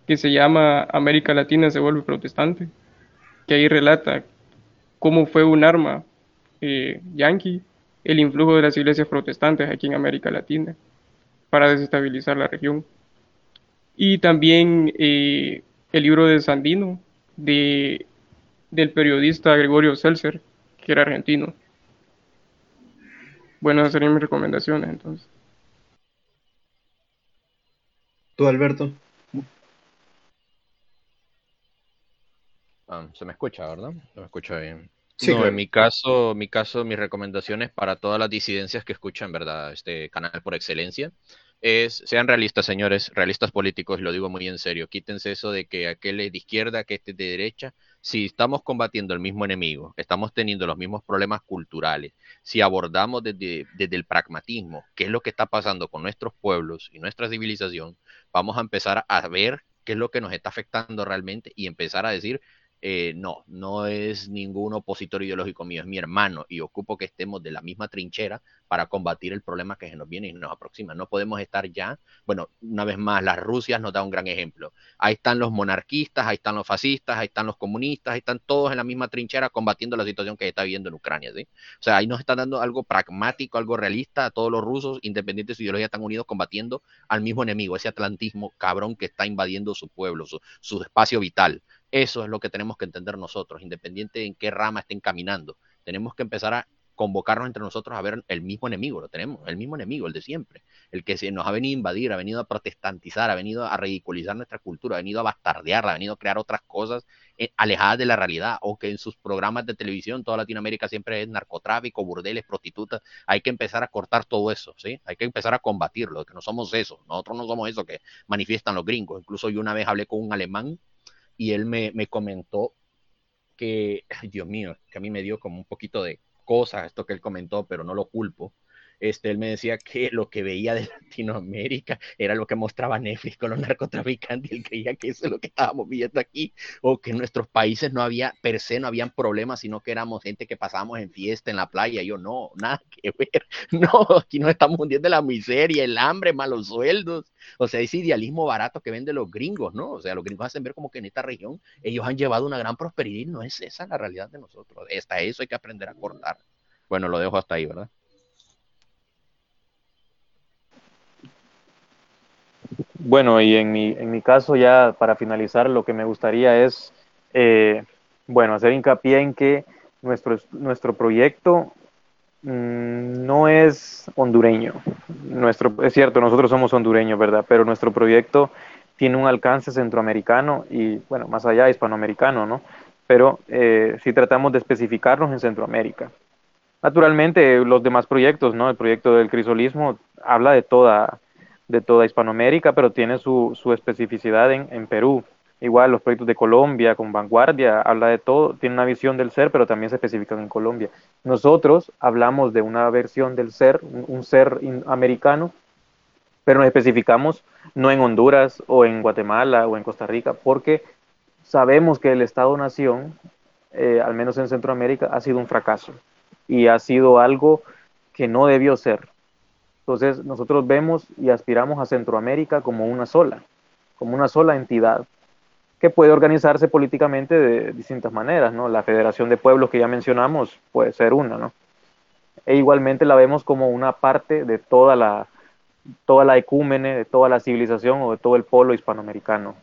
que 0.07 0.17
se 0.17 0.31
llama 0.31 0.87
América 0.93 1.35
Latina 1.35 1.71
se 1.71 1.81
vuelve 1.81 2.03
protestante 2.03 2.69
que 3.49 3.55
ahí 3.55 3.67
relata 3.67 4.23
cómo 4.99 5.27
fue 5.27 5.43
un 5.43 5.65
arma 5.65 6.05
eh, 6.61 7.01
yanqui 7.17 7.63
el 8.05 8.21
influjo 8.21 8.55
de 8.55 8.63
las 8.63 8.77
iglesias 8.77 9.09
protestantes 9.09 9.69
aquí 9.69 9.87
en 9.87 9.95
América 9.95 10.31
Latina 10.31 10.77
para 11.51 11.71
desestabilizar 11.71 12.37
la 12.37 12.47
región. 12.47 12.85
Y 13.97 14.19
también 14.19 14.93
eh, 14.99 15.63
el 15.93 16.03
libro 16.03 16.27
de 16.27 16.41
Sandino, 16.41 17.01
de, 17.37 18.07
del 18.71 18.91
periodista 18.91 19.57
Gregorio 19.57 19.97
Seltzer, 19.97 20.41
que 20.85 20.93
era 20.93 21.03
argentino. 21.03 21.55
Bueno, 23.61 23.83
esas 23.83 23.93
serían 23.93 24.15
mis 24.15 24.23
recomendaciones 24.23 24.89
entonces. 24.91 25.27
¿Tú, 28.37 28.47
Alberto? 28.47 28.93
Ah, 32.87 33.07
se 33.13 33.25
me 33.25 33.33
escucha, 33.33 33.69
¿verdad? 33.69 33.93
Se 34.15 34.21
me 34.21 34.27
escucha 34.27 34.59
bien. 34.59 34.91
Sí, 35.17 35.33
no, 35.33 35.39
claro. 35.39 35.49
en 35.49 35.55
mi 35.57 35.69
caso, 35.69 36.35
mi 36.35 36.49
caso, 36.49 36.85
mis 36.85 36.99
recomendaciones 36.99 37.71
para 37.71 37.97
todas 37.97 38.19
las 38.19 38.31
disidencias 38.31 38.85
que 38.85 38.93
escuchan, 38.93 39.33
¿verdad? 39.33 39.73
Este 39.73 40.09
canal 40.11 40.41
por 40.43 40.55
excelencia, 40.55 41.13
es, 41.61 42.03
sean 42.07 42.29
realistas, 42.29 42.65
señores, 42.67 43.11
realistas 43.15 43.51
políticos, 43.51 44.01
lo 44.01 44.13
digo 44.13 44.29
muy 44.31 44.47
en 44.47 44.59
serio, 44.59 44.87
quítense 44.89 45.33
eso 45.33 45.51
de 45.51 45.67
que 45.67 45.89
aquel 45.89 46.21
es 46.21 46.33
de 46.33 46.39
izquierda, 46.39 46.85
que 46.85 46.95
este 46.95 47.11
es 47.11 47.17
de 47.17 47.25
derecha. 47.25 47.75
Si 48.01 48.27
estamos 48.27 48.63
combatiendo 48.63 49.15
el 49.15 49.21
mismo 49.21 49.45
enemigo, 49.45 49.95
estamos 49.97 50.33
teniendo 50.33 50.67
los 50.67 50.77
mismos 50.77 51.03
problemas 51.05 51.43
culturales, 51.43 52.13
si 52.43 52.61
abordamos 52.61 53.23
desde, 53.23 53.67
desde 53.77 53.97
el 53.97 54.05
pragmatismo, 54.07 54.85
qué 54.95 55.05
es 55.05 55.11
lo 55.11 55.21
que 55.21 55.31
está 55.31 55.47
pasando 55.47 55.89
con 55.89 56.03
nuestros 56.03 56.33
pueblos 56.41 56.89
y 56.93 56.99
nuestra 57.01 57.29
civilización, 57.29 57.97
vamos 58.33 58.57
a 58.57 58.61
empezar 58.63 59.05
a 59.09 59.29
ver 59.29 59.63
qué 59.85 59.93
es 59.93 59.99
lo 59.99 60.11
que 60.11 60.21
nos 60.21 60.33
está 60.33 60.49
afectando 60.51 61.05
realmente 61.05 61.53
y 61.57 61.67
empezar 61.67 62.07
a 62.07 62.11
decir, 62.11 62.41
eh, 62.81 63.13
no, 63.17 63.45
no 63.49 63.87
es 63.87 64.29
ningún 64.29 64.75
opositor 64.75 65.23
ideológico 65.23 65.65
mío, 65.65 65.83
es 65.83 65.87
mi 65.87 65.99
hermano 65.99 66.47
y 66.49 66.61
ocupo 66.61 66.97
que 66.97 67.07
estemos 67.07 67.43
de 67.43 67.51
la 67.51 67.61
misma 67.61 67.89
trinchera 67.89 68.43
para 68.69 68.87
combatir 68.87 69.33
el 69.33 69.43
problema 69.43 69.77
que 69.77 69.91
se 69.91 69.97
nos 69.97 70.09
viene 70.09 70.29
y 70.29 70.33
nos 70.33 70.53
aproxima. 70.53 70.95
No 70.95 71.09
podemos 71.09 71.41
estar 71.41 71.71
ya, 71.73 71.99
bueno, 72.27 72.51
una 72.61 72.85
vez 72.85 72.99
más, 72.99 73.23
las 73.23 73.39
Rusias 73.39 73.81
nos 73.81 73.93
da 73.93 74.03
un 74.03 74.11
gran 74.11 74.27
ejemplo. 74.27 74.73
Ahí 74.99 75.15
están 75.15 75.39
los 75.39 75.51
monarquistas, 75.51 76.27
ahí 76.27 76.37
están 76.37 76.55
los 76.55 76.67
fascistas, 76.67 77.19
ahí 77.19 77.27
están 77.27 77.47
los 77.47 77.57
comunistas, 77.57 78.13
ahí 78.13 78.19
están 78.19 78.41
todos 78.45 78.71
en 78.71 78.77
la 78.77 78.85
misma 78.85 79.09
trinchera 79.09 79.49
combatiendo 79.49 79.97
la 79.97 80.05
situación 80.05 80.37
que 80.37 80.45
se 80.45 80.51
está 80.51 80.63
viviendo 80.63 80.89
en 80.89 80.95
Ucrania, 80.95 81.33
¿sí? 81.35 81.49
O 81.81 81.83
sea, 81.83 81.97
ahí 81.97 82.07
nos 82.07 82.21
están 82.21 82.37
dando 82.39 82.61
algo 82.61 82.85
pragmático, 82.85 83.59
algo 83.59 83.77
realista 83.77 84.27
a 84.27 84.31
todos 84.31 84.51
los 84.53 84.63
rusos, 84.63 84.99
independientes 85.03 85.55
de 85.55 85.57
su 85.57 85.63
ideología, 85.63 85.87
están 85.87 86.03
unidos 86.03 86.27
combatiendo 86.27 86.83
al 87.09 87.23
mismo 87.23 87.43
enemigo, 87.43 87.77
ese 87.77 87.89
atlantismo 87.89 88.53
cabrón 88.59 88.97
que 88.97 89.07
está 89.07 89.27
invadiendo 89.27 89.75
su 89.75 89.89
pueblo, 89.89 90.27
su, 90.27 90.41
su 90.61 90.83
espacio 90.83 91.21
vital. 91.21 91.63
Eso 91.91 92.23
es 92.23 92.29
lo 92.29 92.39
que 92.39 92.51
tenemos 92.51 92.77
que 92.77 92.85
entender 92.85 93.17
nosotros, 93.17 93.63
independiente 93.63 94.25
en 94.25 94.35
qué 94.35 94.51
rama 94.51 94.81
estén 94.81 95.01
caminando. 95.01 95.57
Tenemos 95.85 96.15
que 96.15 96.23
empezar 96.23 96.55
a 96.55 96.69
convocarnos 96.99 97.47
entre 97.47 97.63
nosotros 97.63 97.97
a 97.97 98.03
ver 98.03 98.25
el 98.27 98.43
mismo 98.43 98.67
enemigo, 98.67 99.01
lo 99.01 99.09
tenemos, 99.09 99.47
el 99.47 99.57
mismo 99.57 99.77
enemigo, 99.77 100.09
el 100.09 100.13
de 100.13 100.21
siempre, 100.21 100.65
el 100.91 101.05
que 101.05 101.17
se 101.17 101.31
nos 101.31 101.47
ha 101.47 101.53
venido 101.53 101.77
a 101.77 101.79
invadir, 101.79 102.13
ha 102.13 102.17
venido 102.17 102.41
a 102.41 102.45
protestantizar, 102.45 103.31
ha 103.31 103.37
venido 103.37 103.65
a 103.65 103.77
ridiculizar 103.77 104.35
nuestra 104.35 104.59
cultura, 104.59 104.97
ha 104.97 104.99
venido 104.99 105.21
a 105.21 105.23
bastardearla, 105.23 105.93
ha 105.93 105.95
venido 105.95 106.15
a 106.15 106.17
crear 106.17 106.39
otras 106.39 106.61
cosas 106.67 107.07
eh, 107.39 107.53
alejadas 107.57 107.99
de 107.99 108.07
la 108.07 108.17
realidad, 108.17 108.59
o 108.63 108.79
que 108.79 108.91
en 108.91 108.99
sus 108.99 109.17
programas 109.17 109.65
de 109.65 109.75
televisión, 109.75 110.25
toda 110.25 110.39
Latinoamérica 110.39 110.89
siempre 110.89 111.23
es 111.23 111.29
narcotráfico, 111.29 112.05
burdeles, 112.05 112.45
prostitutas, 112.45 113.01
hay 113.29 113.43
que 113.43 113.51
empezar 113.51 113.85
a 113.85 113.89
cortar 113.89 114.25
todo 114.25 114.51
eso, 114.51 114.75
¿sí? 114.77 115.01
Hay 115.05 115.15
que 115.15 115.25
empezar 115.25 115.55
a 115.55 115.61
combatirlo, 115.61 116.25
que 116.25 116.35
no 116.35 116.41
somos 116.41 116.75
eso, 116.75 116.99
nosotros 117.09 117.37
no 117.37 117.47
somos 117.47 117.69
eso 117.71 117.87
que 117.87 118.01
manifiestan 118.27 118.75
los 118.75 118.85
gringos, 118.85 119.21
incluso 119.21 119.51
yo 119.51 119.61
una 119.61 119.73
vez 119.73 119.87
hablé 119.87 120.07
con 120.07 120.21
un 120.21 120.33
alemán 120.33 120.81
y 121.39 121.53
él 121.53 121.67
me, 121.67 121.93
me 121.95 122.09
comentó 122.09 122.75
que, 123.57 124.05
ay, 124.11 124.29
Dios 124.31 124.47
mío, 124.49 124.77
que 124.91 124.99
a 124.99 125.01
mí 125.01 125.11
me 125.11 125.23
dio 125.23 125.39
como 125.41 125.59
un 125.59 125.65
poquito 125.65 126.03
de 126.03 126.21
cosas 126.45 126.87
esto 126.87 127.07
que 127.07 127.15
él 127.15 127.21
comentó, 127.21 127.67
pero 127.67 127.85
no 127.85 127.95
lo 127.95 128.09
culpo. 128.09 128.55
Este, 129.01 129.31
él 129.31 129.39
me 129.39 129.49
decía 129.49 129.79
que 129.79 130.11
lo 130.13 130.31
que 130.31 130.43
veía 130.43 130.75
de 130.75 130.89
Latinoamérica 131.03 131.99
era 132.19 132.35
lo 132.35 132.47
que 132.47 132.55
mostraba 132.55 132.99
Netflix 132.99 133.37
con 133.39 133.51
los 133.51 133.59
narcotraficantes 133.59 134.53
y 134.53 134.57
él 134.57 134.63
creía 134.63 134.95
que 134.95 135.09
eso 135.09 135.27
es 135.27 135.31
lo 135.33 135.39
que 135.39 135.49
estábamos 135.49 135.89
viendo 135.89 136.21
aquí, 136.21 136.55
o 136.83 136.99
que 137.01 137.11
en 137.11 137.19
nuestros 137.19 137.49
países 137.49 137.93
no 137.93 138.03
había, 138.03 138.35
per 138.43 138.61
se, 138.61 138.81
no 138.81 138.87
habían 138.87 139.11
problemas, 139.11 139.61
sino 139.61 139.81
que 139.81 139.91
éramos 139.93 140.23
gente 140.23 140.47
que 140.47 140.57
pasábamos 140.57 140.99
en 141.01 141.11
fiesta, 141.11 141.51
en 141.51 141.57
la 141.57 141.69
playa. 141.71 142.03
Yo, 142.03 142.19
no, 142.19 142.51
nada 142.57 142.83
que 142.91 143.13
ver. 143.19 143.47
No, 143.71 144.07
aquí 144.19 144.39
nos 144.39 144.51
estamos 144.51 144.79
hundiendo 144.81 145.09
en 145.09 145.13
la 145.13 145.23
miseria, 145.23 145.85
el 145.85 145.99
hambre, 145.99 146.33
malos 146.33 146.69
sueldos. 146.69 147.33
O 147.59 147.69
sea, 147.69 147.81
ese 147.81 147.99
idealismo 147.99 148.45
barato 148.47 148.81
que 148.81 148.91
venden 148.91 149.15
los 149.17 149.31
gringos, 149.31 149.75
¿no? 149.75 149.93
O 149.93 150.01
sea, 150.01 150.15
los 150.15 150.25
gringos 150.25 150.47
hacen 150.47 150.63
ver 150.63 150.75
como 150.75 150.91
que 150.91 150.99
en 150.99 151.07
esta 151.07 151.23
región 151.23 151.61
ellos 151.83 152.07
han 152.07 152.17
llevado 152.17 152.47
una 152.47 152.59
gran 152.59 152.77
prosperidad 152.77 153.09
no 153.27 153.43
es 153.43 153.61
esa 153.61 153.87
la 153.87 153.99
realidad 153.99 154.31
de 154.31 154.39
nosotros. 154.39 154.87
Hasta 154.97 155.21
eso 155.21 155.43
hay 155.43 155.49
que 155.49 155.55
aprender 155.55 155.89
a 155.89 155.95
cortar. 155.95 156.39
Bueno, 156.89 157.09
lo 157.09 157.19
dejo 157.19 157.37
hasta 157.37 157.57
ahí, 157.57 157.67
¿verdad? 157.67 157.91
Bueno, 162.99 163.41
y 163.41 163.57
en 163.57 163.73
mi, 163.73 163.93
en 163.99 164.11
mi 164.11 164.23
caso 164.23 164.57
ya 164.57 164.95
para 164.99 165.17
finalizar 165.17 165.69
lo 165.71 165.85
que 165.85 165.93
me 165.93 166.05
gustaría 166.05 166.65
es, 166.65 166.93
eh, 167.33 167.85
bueno, 168.27 168.55
hacer 168.55 168.73
hincapié 168.73 169.21
en 169.21 169.35
que 169.35 169.65
nuestro, 170.03 170.37
nuestro 170.53 170.93
proyecto 170.93 171.73
mm, 172.43 173.25
no 173.25 173.49
es 173.49 174.11
hondureño. 174.15 174.75
Nuestro, 175.25 175.73
es 175.83 175.93
cierto, 175.93 176.21
nosotros 176.21 176.51
somos 176.51 176.73
hondureños, 176.73 177.19
¿verdad? 177.19 177.45
Pero 177.49 177.65
nuestro 177.65 177.93
proyecto 177.93 178.51
tiene 178.97 179.17
un 179.17 179.27
alcance 179.27 179.71
centroamericano 179.71 180.65
y, 180.71 180.99
bueno, 181.09 181.29
más 181.29 181.47
allá 181.47 181.71
hispanoamericano, 181.71 182.47
¿no? 182.47 182.61
Pero 183.07 183.39
eh, 183.49 183.97
si 184.03 184.13
tratamos 184.13 184.53
de 184.53 184.59
especificarnos 184.59 185.33
en 185.33 185.41
Centroamérica. 185.41 186.11
Naturalmente, 186.83 187.59
los 187.65 187.83
demás 187.83 188.07
proyectos, 188.07 188.55
¿no? 188.55 188.69
El 188.69 188.77
proyecto 188.77 189.15
del 189.15 189.31
crisolismo 189.31 189.99
habla 190.23 190.53
de 190.53 190.63
toda 190.63 191.19
de 191.69 191.81
toda 191.81 192.07
Hispanoamérica, 192.07 192.73
pero 192.73 192.93
tiene 192.93 193.19
su, 193.19 193.53
su 193.55 193.73
especificidad 193.73 194.53
en, 194.53 194.69
en 194.71 194.87
Perú. 194.87 195.23
Igual 195.61 195.91
los 195.91 196.03
proyectos 196.03 196.27
de 196.29 196.37
Colombia 196.37 196.95
con 196.95 197.13
Vanguardia, 197.13 197.83
habla 197.83 198.07
de 198.09 198.19
todo, 198.19 198.55
tiene 198.55 198.75
una 198.75 198.85
visión 198.85 199.17
del 199.17 199.33
ser, 199.33 199.51
pero 199.51 199.67
también 199.67 199.91
se 199.91 199.97
especifican 199.97 200.39
en 200.39 200.49
Colombia. 200.49 200.89
Nosotros 201.25 201.91
hablamos 201.99 202.53
de 202.53 202.63
una 202.63 202.89
versión 202.91 203.35
del 203.35 203.51
ser, 203.51 203.81
un, 203.83 204.23
ser 204.23 204.61
americano, 204.87 205.51
pero 206.45 206.61
nos 206.61 206.67
especificamos 206.69 207.43
no 207.75 207.91
en 207.91 208.01
Honduras 208.01 208.63
o 208.69 208.85
en 208.85 209.03
Guatemala 209.03 209.67
o 209.67 209.77
en 209.77 209.83
Costa 209.83 210.07
Rica, 210.07 210.33
porque 210.33 210.85
sabemos 211.43 211.99
que 211.99 212.13
el 212.13 212.23
Estado-Nación, 212.23 213.19
eh, 213.73 214.01
al 214.03 214.15
menos 214.15 214.39
en 214.39 214.49
Centroamérica, 214.49 215.07
ha 215.13 215.21
sido 215.21 215.39
un 215.39 215.49
fracaso 215.49 215.93
y 216.47 216.69
ha 216.69 216.79
sido 216.79 217.19
algo 217.19 217.63
que 218.13 218.29
no 218.29 218.47
debió 218.47 218.77
ser. 218.77 219.09
Entonces 219.89 220.23
nosotros 220.23 220.67
vemos 220.67 221.07
y 221.17 221.31
aspiramos 221.31 221.79
a 221.79 221.87
Centroamérica 221.87 222.61
como 222.61 222.85
una 222.85 223.07
sola, 223.07 223.43
como 223.97 224.15
una 224.15 224.29
sola 224.29 224.55
entidad 224.55 225.07
que 225.81 225.89
puede 225.89 226.13
organizarse 226.13 226.69
políticamente 226.69 227.35
de 227.35 227.73
distintas 227.73 228.13
maneras, 228.13 228.53
¿no? 228.53 228.69
La 228.69 228.83
Federación 228.83 229.31
de 229.31 229.39
Pueblos 229.39 229.71
que 229.71 229.79
ya 229.79 229.89
mencionamos 229.89 230.61
puede 230.73 230.93
ser 230.93 231.15
una, 231.15 231.39
¿no? 231.39 231.53
E 232.45 232.57
igualmente 232.57 233.07
la 233.07 233.15
vemos 233.15 233.45
como 233.45 233.71
una 233.71 233.93
parte 233.93 234.45
de 234.45 234.59
toda 234.59 234.95
la, 234.95 235.27
toda 236.05 236.27
la 236.27 236.37
ecúmene, 236.37 236.95
de 236.95 237.05
toda 237.07 237.31
la 237.31 237.41
civilización 237.41 238.03
o 238.03 238.11
de 238.11 238.19
todo 238.19 238.37
el 238.37 238.45
polo 238.45 238.75
hispanoamericano. 238.75 239.55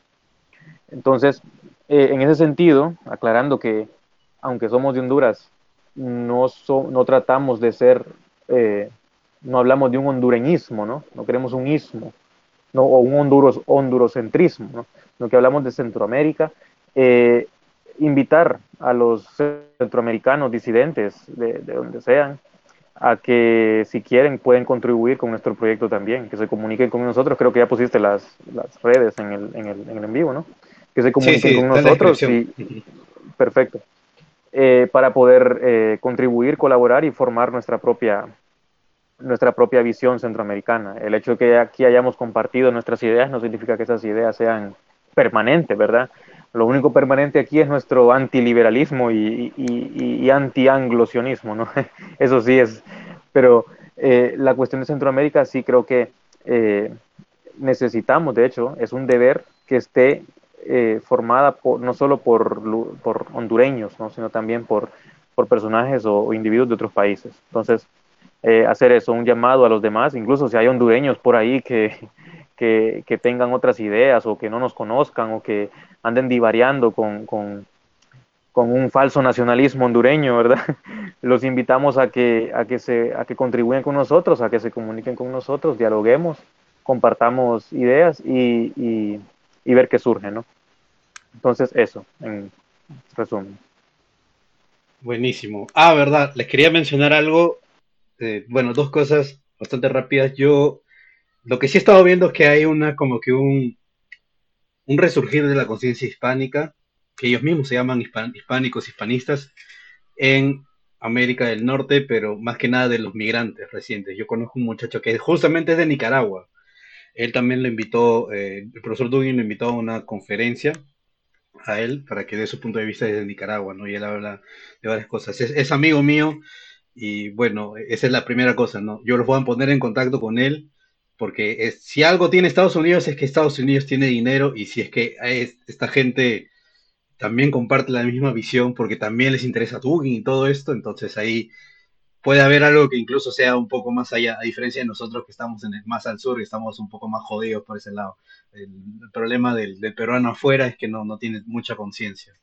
Entonces, 0.90 1.40
eh, 1.88 2.10
en 2.14 2.24
ese 2.24 2.34
sentido, 2.34 2.96
aclarando 3.06 3.60
que 3.60 3.88
aunque 4.42 4.70
somos 4.70 4.96
de 4.96 5.02
Honduras, 5.02 5.52
no, 5.94 6.48
so- 6.50 6.88
no 6.90 7.06
tratamos 7.06 7.60
de 7.60 7.72
ser, 7.74 8.06
eh, 8.48 8.90
no 9.46 9.60
hablamos 9.60 9.90
de 9.92 9.98
un 9.98 10.08
hondureñismo, 10.08 10.86
¿no? 10.86 11.04
No 11.14 11.26
queremos 11.26 11.54
un 11.54 11.68
ismo, 11.68 12.12
no, 12.74 12.84
o 12.84 13.00
un 13.00 13.14
honduros, 13.14 13.62
hondurocentrismo, 13.66 14.70
¿no? 14.74 14.86
Lo 15.20 15.30
que 15.30 15.38
hablamos 15.38 15.64
de 15.64 15.72
Centroamérica, 15.72 16.52
eh, 16.94 17.48
invitar 18.00 18.60
a 18.80 18.92
los 18.92 19.26
centroamericanos 19.78 20.52
disidentes, 20.52 21.16
de, 21.28 21.54
de 21.60 21.74
donde 21.74 22.02
sean, 22.02 22.40
a 22.96 23.16
que 23.16 23.86
si 23.88 24.02
quieren 24.02 24.38
pueden 24.40 24.66
contribuir 24.66 25.18
con 25.18 25.30
nuestro 25.30 25.54
proyecto 25.54 25.88
también, 25.88 26.30
que 26.30 26.38
se 26.38 26.48
comuniquen 26.48 26.90
con 26.90 27.04
nosotros. 27.06 27.38
Creo 27.38 27.52
que 27.52 27.60
ya 27.60 27.68
pusiste 27.68 28.00
las, 28.00 28.38
las 28.54 28.82
redes 28.82 29.18
en 29.20 29.32
el, 29.32 29.50
en, 29.54 29.68
el, 29.68 29.90
en 29.90 29.98
el 29.98 30.04
en 30.04 30.14
vivo, 30.14 30.34
¿no? 30.34 30.46
Que 30.94 31.02
se 31.02 31.12
comuniquen 31.12 31.52
sí, 31.52 31.56
con 31.56 31.66
en 31.66 31.72
la 31.72 31.82
nosotros 31.82 32.22
y, 32.24 32.84
perfecto, 33.38 33.80
Eh, 34.58 34.88
para 34.90 35.12
poder 35.12 35.60
eh, 35.62 35.98
contribuir, 36.00 36.58
colaborar 36.58 37.04
y 37.04 37.12
formar 37.12 37.52
nuestra 37.52 37.78
propia 37.78 38.26
nuestra 39.20 39.54
propia 39.54 39.82
visión 39.82 40.20
centroamericana. 40.20 40.98
El 40.98 41.14
hecho 41.14 41.32
de 41.32 41.38
que 41.38 41.58
aquí 41.58 41.86
hayamos 41.86 42.18
compartido 42.18 42.72
nuestras 42.72 43.02
ideas 43.04 43.30
no 43.30 43.40
significa 43.40 43.78
que 43.78 43.84
esas 43.84 44.04
ideas 44.04 44.36
sean 44.36 44.76
permanentes, 45.14 45.78
¿verdad? 45.78 46.10
Lo 46.54 46.66
único 46.66 46.94
permanente 46.94 47.40
aquí 47.40 47.60
es 47.60 47.68
nuestro 47.68 48.12
antiliberalismo 48.14 49.12
y, 49.12 49.54
y, 49.58 50.30
anti-anglosionismo, 50.30 51.56
¿no? 51.56 51.68
Eso 52.20 52.42
sí 52.42 52.60
es, 52.60 52.84
pero 53.34 53.66
eh, 53.98 54.36
la 54.38 54.54
cuestión 54.56 54.82
de 54.82 54.86
Centroamérica 54.86 55.46
sí 55.46 55.64
creo 55.64 55.86
que 55.86 56.12
eh, 56.46 56.94
necesitamos, 57.58 58.36
de 58.36 58.46
hecho, 58.46 58.76
es 58.80 58.94
un 58.94 59.08
deber 59.08 59.44
que 59.68 59.78
esté 59.78 60.24
eh, 60.66 61.02
formada 61.04 61.58
no 61.80 61.94
solo 61.94 62.18
por, 62.18 62.62
por 63.02 63.26
hondureños, 63.34 64.00
¿no? 64.00 64.10
sino 64.10 64.30
también 64.30 64.66
por, 64.66 64.90
por 65.34 65.48
personajes 65.48 66.06
o, 66.06 66.20
o 66.20 66.34
individuos 66.34 66.70
de 66.70 66.76
otros 66.76 66.92
países. 66.92 67.34
Entonces, 67.50 67.88
eh, 68.48 68.64
hacer 68.68 68.92
eso, 68.92 69.12
un 69.12 69.26
llamado 69.26 69.66
a 69.66 69.70
los 69.70 69.82
demás, 69.82 70.14
incluso 70.14 70.48
si 70.48 70.56
hay 70.56 70.68
hondureños 70.68 71.18
por 71.18 71.36
ahí 71.36 71.64
que, 71.64 71.98
que, 72.56 73.04
que 73.08 73.18
tengan 73.18 73.54
otras 73.54 73.80
ideas 73.80 74.28
o 74.28 74.38
que 74.38 74.52
no 74.52 74.60
nos 74.60 74.76
conozcan 74.76 75.34
o 75.34 75.42
que 75.42 75.70
anden 76.04 76.30
divariando 76.30 76.92
con, 76.92 77.26
con, 77.26 77.66
con 78.52 78.72
un 78.72 78.92
falso 78.92 79.24
nacionalismo 79.24 79.88
hondureño, 79.88 80.38
¿verdad? 80.38 80.62
Los 81.24 81.44
invitamos 81.44 81.98
a 81.98 82.10
que, 82.12 82.52
a, 82.54 82.66
que 82.66 82.78
se, 82.78 83.16
a 83.16 83.26
que 83.26 83.36
contribuyan 83.36 83.82
con 83.82 83.96
nosotros, 83.96 84.42
a 84.42 84.52
que 84.52 84.60
se 84.60 84.70
comuniquen 84.70 85.16
con 85.16 85.32
nosotros, 85.32 85.80
dialoguemos, 85.80 86.38
compartamos 86.84 87.74
ideas 87.74 88.22
y, 88.24 88.72
y, 88.76 89.20
y 89.66 89.74
ver 89.74 89.90
qué 89.90 89.98
surge, 89.98 90.30
¿no? 90.30 90.46
Entonces, 91.34 91.72
eso, 91.76 92.06
en 92.22 92.52
resumen. 93.18 93.58
Buenísimo. 95.02 95.66
Ah, 95.74 95.96
verdad, 95.96 96.32
les 96.36 96.46
quería 96.46 96.70
mencionar 96.70 97.12
algo. 97.12 97.58
Eh, 98.20 98.46
bueno, 98.50 98.74
dos 98.74 98.90
cosas 98.92 99.42
bastante 99.60 99.90
rápidas. 99.90 100.34
Yo, 100.36 100.82
lo 101.44 101.60
que 101.60 101.68
sí 101.68 101.78
he 101.78 101.80
estado 101.80 102.04
viendo 102.04 102.28
es 102.28 102.34
que 102.34 102.48
hay 102.48 102.66
una, 102.66 102.96
como 102.96 103.20
que 103.20 103.34
un, 103.34 103.78
un 104.86 104.98
resurgir 104.98 105.48
de 105.48 105.56
la 105.56 105.68
conciencia 105.68 106.08
hispánica, 106.08 106.76
que 107.18 107.28
ellos 107.28 107.44
mismos 107.44 107.68
se 107.68 107.76
llaman 107.76 108.02
hispánicos, 108.02 108.88
hispanistas, 108.88 109.54
en 110.18 110.64
América 111.00 111.46
del 111.46 111.66
Norte, 111.66 112.02
pero 112.02 112.38
más 112.38 112.58
que 112.58 112.68
nada 112.68 112.90
de 112.90 113.00
los 113.00 113.16
migrantes 113.16 113.72
recientes. 113.72 114.18
Yo 114.18 114.28
conozco 114.28 114.60
un 114.60 114.66
muchacho 114.66 115.02
que 115.02 115.18
justamente 115.18 115.74
es 115.74 115.78
de 115.78 115.86
Nicaragua. 115.86 116.50
Él 117.14 117.32
también 117.32 117.64
lo 117.64 117.70
invitó, 117.70 118.32
eh, 118.34 118.70
el 118.74 118.82
profesor 118.82 119.10
Dugin 119.10 119.38
lo 119.38 119.44
invitó 119.44 119.70
a 119.70 119.72
una 119.72 120.06
conferencia 120.06 120.74
a 121.66 121.80
él 121.80 122.04
para 122.08 122.26
que 122.28 122.36
dé 122.36 122.48
su 122.48 122.60
punto 122.60 122.80
de 122.80 122.86
vista 122.86 123.06
desde 123.06 123.26
Nicaragua, 123.26 123.74
¿no? 123.74 123.88
Y 123.88 123.96
él 123.96 124.04
habla 124.04 124.42
de 124.82 124.90
varias 124.90 125.08
cosas. 125.08 125.40
Es 125.40 125.72
amigo 125.72 126.04
mío 126.04 126.40
y 126.96 127.30
bueno, 127.32 127.76
esa 127.78 128.08
es 128.08 128.14
la 128.14 128.26
primera 128.26 128.56
cosa, 128.56 128.82
¿no? 128.82 129.02
Yo 129.06 129.18
los 129.18 129.28
voy 129.28 129.42
a 129.42 129.46
poner 129.46 129.70
en 129.70 129.80
contacto 129.80 130.20
con 130.22 130.40
él 130.40 130.72
porque 131.18 131.72
si 131.80 132.04
algo 132.04 132.30
tiene 132.30 132.48
Estados 132.48 132.76
Unidos 132.76 133.08
es 133.08 133.16
que 133.18 133.26
Estados 133.26 133.60
Unidos 133.60 133.86
tiene 133.86 134.08
dinero 134.08 134.54
y 134.56 134.66
si 134.68 134.82
es 134.82 134.90
que 134.90 135.16
es- 135.24 135.58
esta 135.68 135.88
gente 135.90 136.50
también 137.18 137.52
comparte 137.52 137.92
la 137.92 138.04
misma 138.04 138.34
visión 138.34 138.74
porque 138.76 138.96
también 138.98 139.34
les 139.34 139.44
interesa 139.46 139.80
Tugin 139.82 140.14
y 140.16 140.24
todo 140.24 140.48
esto, 140.48 140.74
entonces 140.74 141.18
ahí 141.18 141.50
puede 142.22 142.42
haber 142.42 142.64
algo 142.64 142.90
que 142.90 142.98
incluso 142.98 143.32
sea 143.32 143.56
un 143.56 143.68
poco 143.68 143.92
más 143.92 144.12
allá, 144.14 144.38
a 144.40 144.44
diferencia 144.44 144.82
de 144.82 144.88
nosotros 144.88 145.24
que 145.26 145.32
estamos 145.32 145.64
en 145.64 145.76
el, 145.76 145.84
más 145.86 146.08
al 146.08 146.20
sur 146.20 146.40
y 146.40 146.44
estamos 146.44 146.80
un 146.80 146.90
poco 146.90 147.08
más 147.08 147.24
jodidos 147.24 147.64
por 147.64 147.78
ese 147.78 147.92
lado. 147.92 148.18
El, 148.52 148.70
problema 149.14 149.54
del, 149.56 149.80
del 149.80 149.94
peruano 149.96 150.30
afuera 150.30 150.68
es 150.68 150.78
que 150.78 150.88
no, 150.88 151.06
no 151.06 151.18
tiene 151.20 151.44
mucha 151.46 151.76
conciencia. 151.76 152.34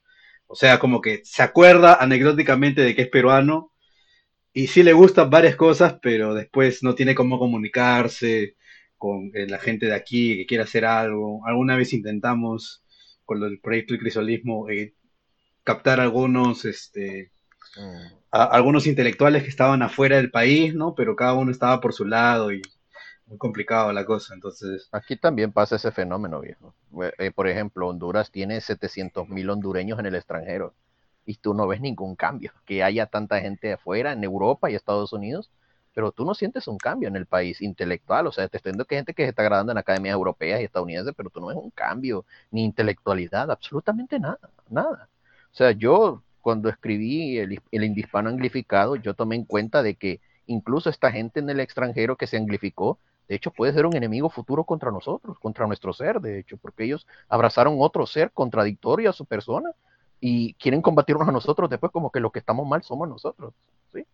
O 0.47 0.55
sea, 0.55 0.79
como 0.79 1.01
que 1.01 1.23
se 1.25 1.43
acuerda 1.43 1.95
anecdóticamente 1.97 2.83
de 2.83 2.95
que 2.95 3.03
es 3.03 3.09
peruano 3.09 3.72
y 4.53 4.67
sí 4.69 4.83
le 4.83 4.93
gustan 4.93 5.31
varias 5.31 5.57
cosas, 5.57 5.99
pero 6.03 6.35
después 6.35 6.83
no 6.83 6.95
tiene 6.95 7.15
cómo 7.15 7.39
comunicarse 7.39 8.57
con 8.99 9.31
eh, 9.35 9.47
la 9.49 9.59
gente 9.59 9.87
de 9.87 9.95
aquí 9.95 10.37
que 10.37 10.47
quiere 10.47 10.65
hacer 10.65 10.85
algo. 10.85 11.47
Alguna 11.47 11.77
vez 11.77 11.93
intentamos 11.93 12.85
con 13.25 13.41
del 13.41 13.61
proyecto 13.61 13.95
del 13.95 14.01
crisolismo 14.03 14.69
eh, 14.71 14.95
captar 15.65 16.01
algunos, 16.01 16.65
este, 16.67 17.33
a- 18.31 18.45
algunos 18.45 18.87
intelectuales 18.87 19.43
que 19.43 19.49
estaban 19.51 19.83
afuera 19.83 20.17
del 20.17 20.31
país, 20.31 20.75
¿no? 20.75 20.95
Pero 20.95 21.17
cada 21.17 21.35
uno 21.35 21.51
estaba 21.51 21.81
por 21.81 21.93
su 21.93 22.05
lado 22.05 22.53
y 22.53 22.63
muy 23.27 23.39
complicado 23.39 23.93
la 23.93 24.05
cosa, 24.05 24.35
entonces... 24.35 24.89
Aquí 24.93 25.17
también 25.17 25.53
pasa 25.53 25.77
ese 25.77 25.91
fenómeno, 25.91 26.41
viejo. 26.41 26.75
Eh, 27.19 27.31
por 27.31 27.49
ejemplo, 27.49 27.89
Honduras 27.89 28.31
tiene 28.31 28.61
700 28.61 29.29
mil 29.29 29.51
hondureños 29.51 29.99
en 29.99 30.07
el 30.07 30.15
extranjero 30.15 30.75
y 31.26 31.36
tú 31.36 31.55
no 31.55 31.67
ves 31.67 31.81
ningún 31.81 32.17
cambio. 32.17 32.52
Que 32.65 32.83
haya 32.83 33.07
tanta 33.07 33.41
gente 33.41 33.73
afuera, 33.75 34.12
en 34.12 34.25
Europa 34.25 34.70
y 34.70 34.75
Estados 34.75 35.12
Unidos, 35.12 35.51
pero 35.94 36.12
tú 36.12 36.25
no 36.25 36.34
sientes 36.34 36.68
un 36.68 36.78
cambio 36.78 37.09
en 37.09 37.17
el 37.17 37.26
país 37.26 37.60
intelectual. 37.60 38.26
O 38.26 38.33
sea, 38.33 38.49
te 38.49 38.57
estoy 38.57 38.73
viendo 38.73 38.84
que 38.84 38.94
hay 38.97 39.01
gente 39.01 39.15
que 39.15 39.25
se 39.25 39.31
está 39.31 39.42
graduando 39.42 39.73
en 39.73 39.78
academias 39.78 40.15
europeas 40.15 40.60
y 40.60 40.65
estadounidenses, 40.65 41.15
pero 41.17 41.31
tú 41.31 41.41
no 41.41 41.49
ves 41.49 41.57
un 41.57 41.70
cambio, 41.70 42.25
ni 42.51 42.65
intelectualidad, 42.65 43.51
absolutamente 43.51 44.18
nada, 44.18 44.39
nada. 44.68 45.09
O 45.52 45.55
sea, 45.55 45.73
yo 45.73 46.23
cuando 46.41 46.68
escribí 46.68 47.39
el, 47.39 47.60
el 47.70 47.84
indispano 47.84 48.28
anglificado, 48.28 48.97
yo 48.97 49.15
tomé 49.15 49.36
en 49.36 49.44
cuenta 49.44 49.83
de 49.83 49.94
que 49.94 50.20
incluso 50.47 50.91
esta 50.91 51.12
gente 51.12 51.41
en 51.41 51.51
el 51.51 51.60
extranjero 51.60 52.17
que 52.17 52.26
se 52.26 52.36
anglificó, 52.36 52.99
de 53.28 53.36
hecho 53.36 53.51
puede 53.52 53.73
ser 53.73 53.86
un 53.86 53.97
enemigo 53.97 54.28
futuro 54.31 54.65
contra 54.65 54.91
nosotros, 54.91 55.39
contra 55.39 55.67
nuestro 55.67 55.92
ser, 55.92 56.20
de 56.20 56.41
hecho, 56.41 56.57
porque 56.57 56.84
ellos 56.84 57.07
abrazaron 57.28 57.76
otro 57.78 58.07
ser 58.07 58.33
contradictorio 58.33 59.10
a 59.10 59.12
su 59.12 59.25
persona 59.25 59.70
y 60.23 60.55
quieren 60.57 60.83
combatirnos 60.83 61.28
a 61.28 61.33
nosotros 61.33 61.70
después 61.70 61.92
como 61.92 62.12
que 62.12 62.20
lo 62.20 62.33
que 62.33 62.41
estamos 62.41 62.67
mal 62.68 62.83
somos 62.84 63.09
nosotros, 63.10 63.55
¿sí? 63.94 64.05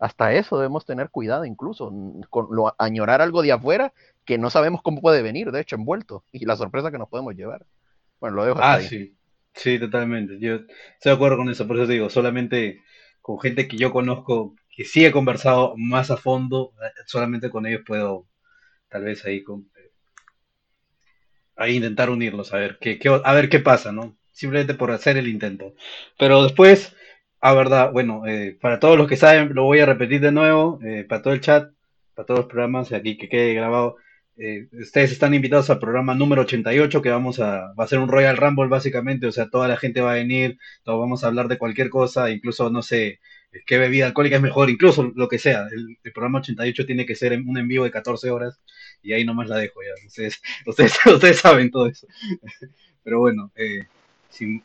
Hasta 0.00 0.32
eso 0.34 0.58
debemos 0.58 0.84
tener 0.86 1.10
cuidado 1.10 1.44
incluso, 1.46 1.92
con 2.30 2.48
lo, 2.54 2.74
añorar 2.78 3.22
algo 3.22 3.42
de 3.42 3.52
afuera 3.52 3.94
que 4.26 4.38
no 4.38 4.50
sabemos 4.50 4.82
cómo 4.82 5.00
puede 5.02 5.22
venir, 5.22 5.52
de 5.52 5.60
hecho, 5.60 5.76
envuelto, 5.76 6.24
y 6.32 6.44
la 6.46 6.56
sorpresa 6.56 6.90
que 6.92 6.98
nos 6.98 7.08
podemos 7.08 7.34
llevar. 7.36 7.66
Bueno, 8.20 8.36
lo 8.36 8.44
dejo 8.46 8.60
hasta 8.60 8.76
Ah, 8.76 8.78
ahí. 8.78 8.90
sí, 8.90 9.16
sí, 9.54 9.78
totalmente. 9.78 10.38
Yo 10.40 10.54
estoy 10.56 10.66
de 11.04 11.12
acuerdo 11.12 11.36
con 11.38 11.50
eso, 11.50 11.66
por 11.66 11.76
eso 11.76 11.86
te 11.86 11.94
digo, 11.94 12.10
solamente 12.10 12.82
con 13.20 13.40
gente 13.40 13.68
que 13.68 13.76
yo 13.76 13.92
conozco, 13.92 14.54
que 14.70 14.84
sí 14.84 15.04
he 15.04 15.12
conversado 15.12 15.74
más 15.76 16.10
a 16.10 16.16
fondo, 16.16 16.72
eh, 16.82 16.90
solamente 17.06 17.50
con 17.50 17.66
ellos 17.66 17.82
puedo 17.86 18.28
tal 18.90 19.04
vez 19.04 19.24
ahí, 19.26 19.42
con, 19.44 19.70
ahí 21.56 21.76
intentar 21.76 22.10
unirlos, 22.10 22.52
a 22.52 22.58
ver 22.58 22.78
qué, 22.80 22.98
qué- 22.98 23.08
a 23.24 23.32
ver 23.34 23.48
qué 23.48 23.58
pasa, 23.60 23.92
¿no? 23.92 24.16
Simplemente 24.32 24.74
por 24.74 24.90
hacer 24.90 25.16
el 25.16 25.28
intento. 25.28 25.74
Pero 26.18 26.42
después, 26.42 26.94
a 27.40 27.54
verdad, 27.54 27.92
bueno, 27.92 28.26
eh, 28.26 28.56
para 28.60 28.80
todos 28.80 28.96
los 28.98 29.08
que 29.08 29.16
saben, 29.16 29.54
lo 29.54 29.64
voy 29.64 29.80
a 29.80 29.86
repetir 29.86 30.20
de 30.20 30.32
nuevo, 30.32 30.80
eh, 30.84 31.04
para 31.08 31.22
todo 31.22 31.34
el 31.34 31.40
chat, 31.40 31.70
para 32.14 32.26
todos 32.26 32.40
los 32.40 32.48
programas, 32.48 32.92
aquí 32.92 33.16
que 33.16 33.28
quede 33.28 33.54
grabado. 33.54 33.96
eh, 34.36 34.68
ustedes 34.72 35.12
están 35.12 35.34
invitados 35.34 35.68
al 35.70 35.78
programa 35.78 36.14
número 36.14 36.42
88 36.42 37.02
que 37.02 37.10
vamos 37.10 37.38
a, 37.40 37.74
va 37.78 37.84
a 37.84 37.86
ser 37.86 37.98
un 37.98 38.08
Royal 38.08 38.36
Rumble 38.36 38.68
básicamente, 38.68 39.26
o 39.26 39.32
sea, 39.32 39.48
toda 39.50 39.68
la 39.68 39.76
gente 39.76 40.00
va 40.00 40.12
a 40.12 40.14
venir, 40.14 40.58
todos 40.84 40.98
vamos 41.00 41.24
a 41.24 41.28
hablar 41.28 41.48
de 41.48 41.58
cualquier 41.58 41.90
cosa, 41.90 42.30
incluso, 42.30 42.70
no 42.70 42.82
sé, 42.82 43.20
qué 43.66 43.78
bebida 43.78 44.06
alcohólica 44.06 44.36
es 44.36 44.42
mejor, 44.42 44.70
incluso 44.70 45.12
lo 45.14 45.28
que 45.28 45.38
sea. 45.38 45.66
El, 45.72 45.98
programa 46.12 46.38
88 46.40 46.86
tiene 46.86 47.06
que 47.06 47.14
ser 47.14 47.32
un 47.32 47.58
en 47.58 47.68
vivo 47.68 47.84
de 47.84 47.90
14 47.90 48.30
horas 48.30 48.60
y 49.02 49.12
ahí 49.12 49.24
nomás 49.24 49.48
la 49.48 49.56
dejo 49.58 49.80
ya. 49.82 50.06
Ustedes, 50.06 50.40
ustedes, 50.66 50.94
ustedes 51.06 51.38
saben 51.38 51.70
todo 51.70 51.86
eso. 51.86 52.06
Pero 53.02 53.20
bueno, 53.20 53.52
eh, 53.56 53.86
sin, 54.32 54.64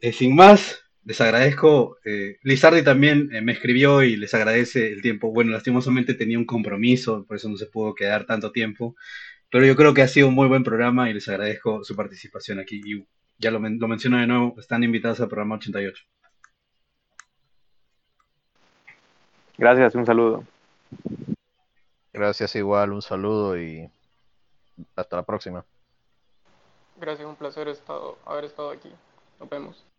eh, 0.00 0.12
sin 0.12 0.34
más, 0.34 0.82
les 1.04 1.20
agradezco. 1.20 1.98
Eh, 2.04 2.38
Lizardi 2.42 2.82
también 2.82 3.28
eh, 3.34 3.42
me 3.42 3.52
escribió 3.52 4.02
y 4.02 4.16
les 4.16 4.32
agradece 4.34 4.92
el 4.92 5.02
tiempo. 5.02 5.32
Bueno, 5.32 5.50
lastimosamente 5.52 6.14
tenía 6.14 6.38
un 6.38 6.46
compromiso, 6.46 7.24
por 7.26 7.36
eso 7.36 7.48
no 7.48 7.56
se 7.56 7.66
pudo 7.66 7.94
quedar 7.94 8.26
tanto 8.26 8.52
tiempo. 8.52 8.96
Pero 9.50 9.66
yo 9.66 9.76
creo 9.76 9.92
que 9.92 10.02
ha 10.02 10.08
sido 10.08 10.28
un 10.28 10.34
muy 10.34 10.46
buen 10.48 10.62
programa 10.62 11.10
y 11.10 11.14
les 11.14 11.28
agradezco 11.28 11.82
su 11.84 11.96
participación 11.96 12.60
aquí. 12.60 12.80
Y 12.84 13.04
ya 13.38 13.50
lo, 13.50 13.58
lo 13.58 13.88
menciono 13.88 14.18
de 14.18 14.26
nuevo, 14.26 14.54
están 14.58 14.84
invitados 14.84 15.20
al 15.20 15.28
programa 15.28 15.56
88. 15.56 16.04
Gracias, 19.58 19.94
un 19.94 20.06
saludo. 20.06 20.44
Gracias 22.12 22.54
igual, 22.56 22.92
un 22.92 23.02
saludo 23.02 23.60
y 23.60 23.90
hasta 24.96 25.16
la 25.16 25.22
próxima. 25.24 25.64
Gracias, 27.00 27.26
un 27.26 27.34
placer 27.34 27.66
estado, 27.68 28.18
haber 28.26 28.44
estado 28.44 28.70
aquí. 28.70 28.92
Nos 29.38 29.48
vemos. 29.48 29.89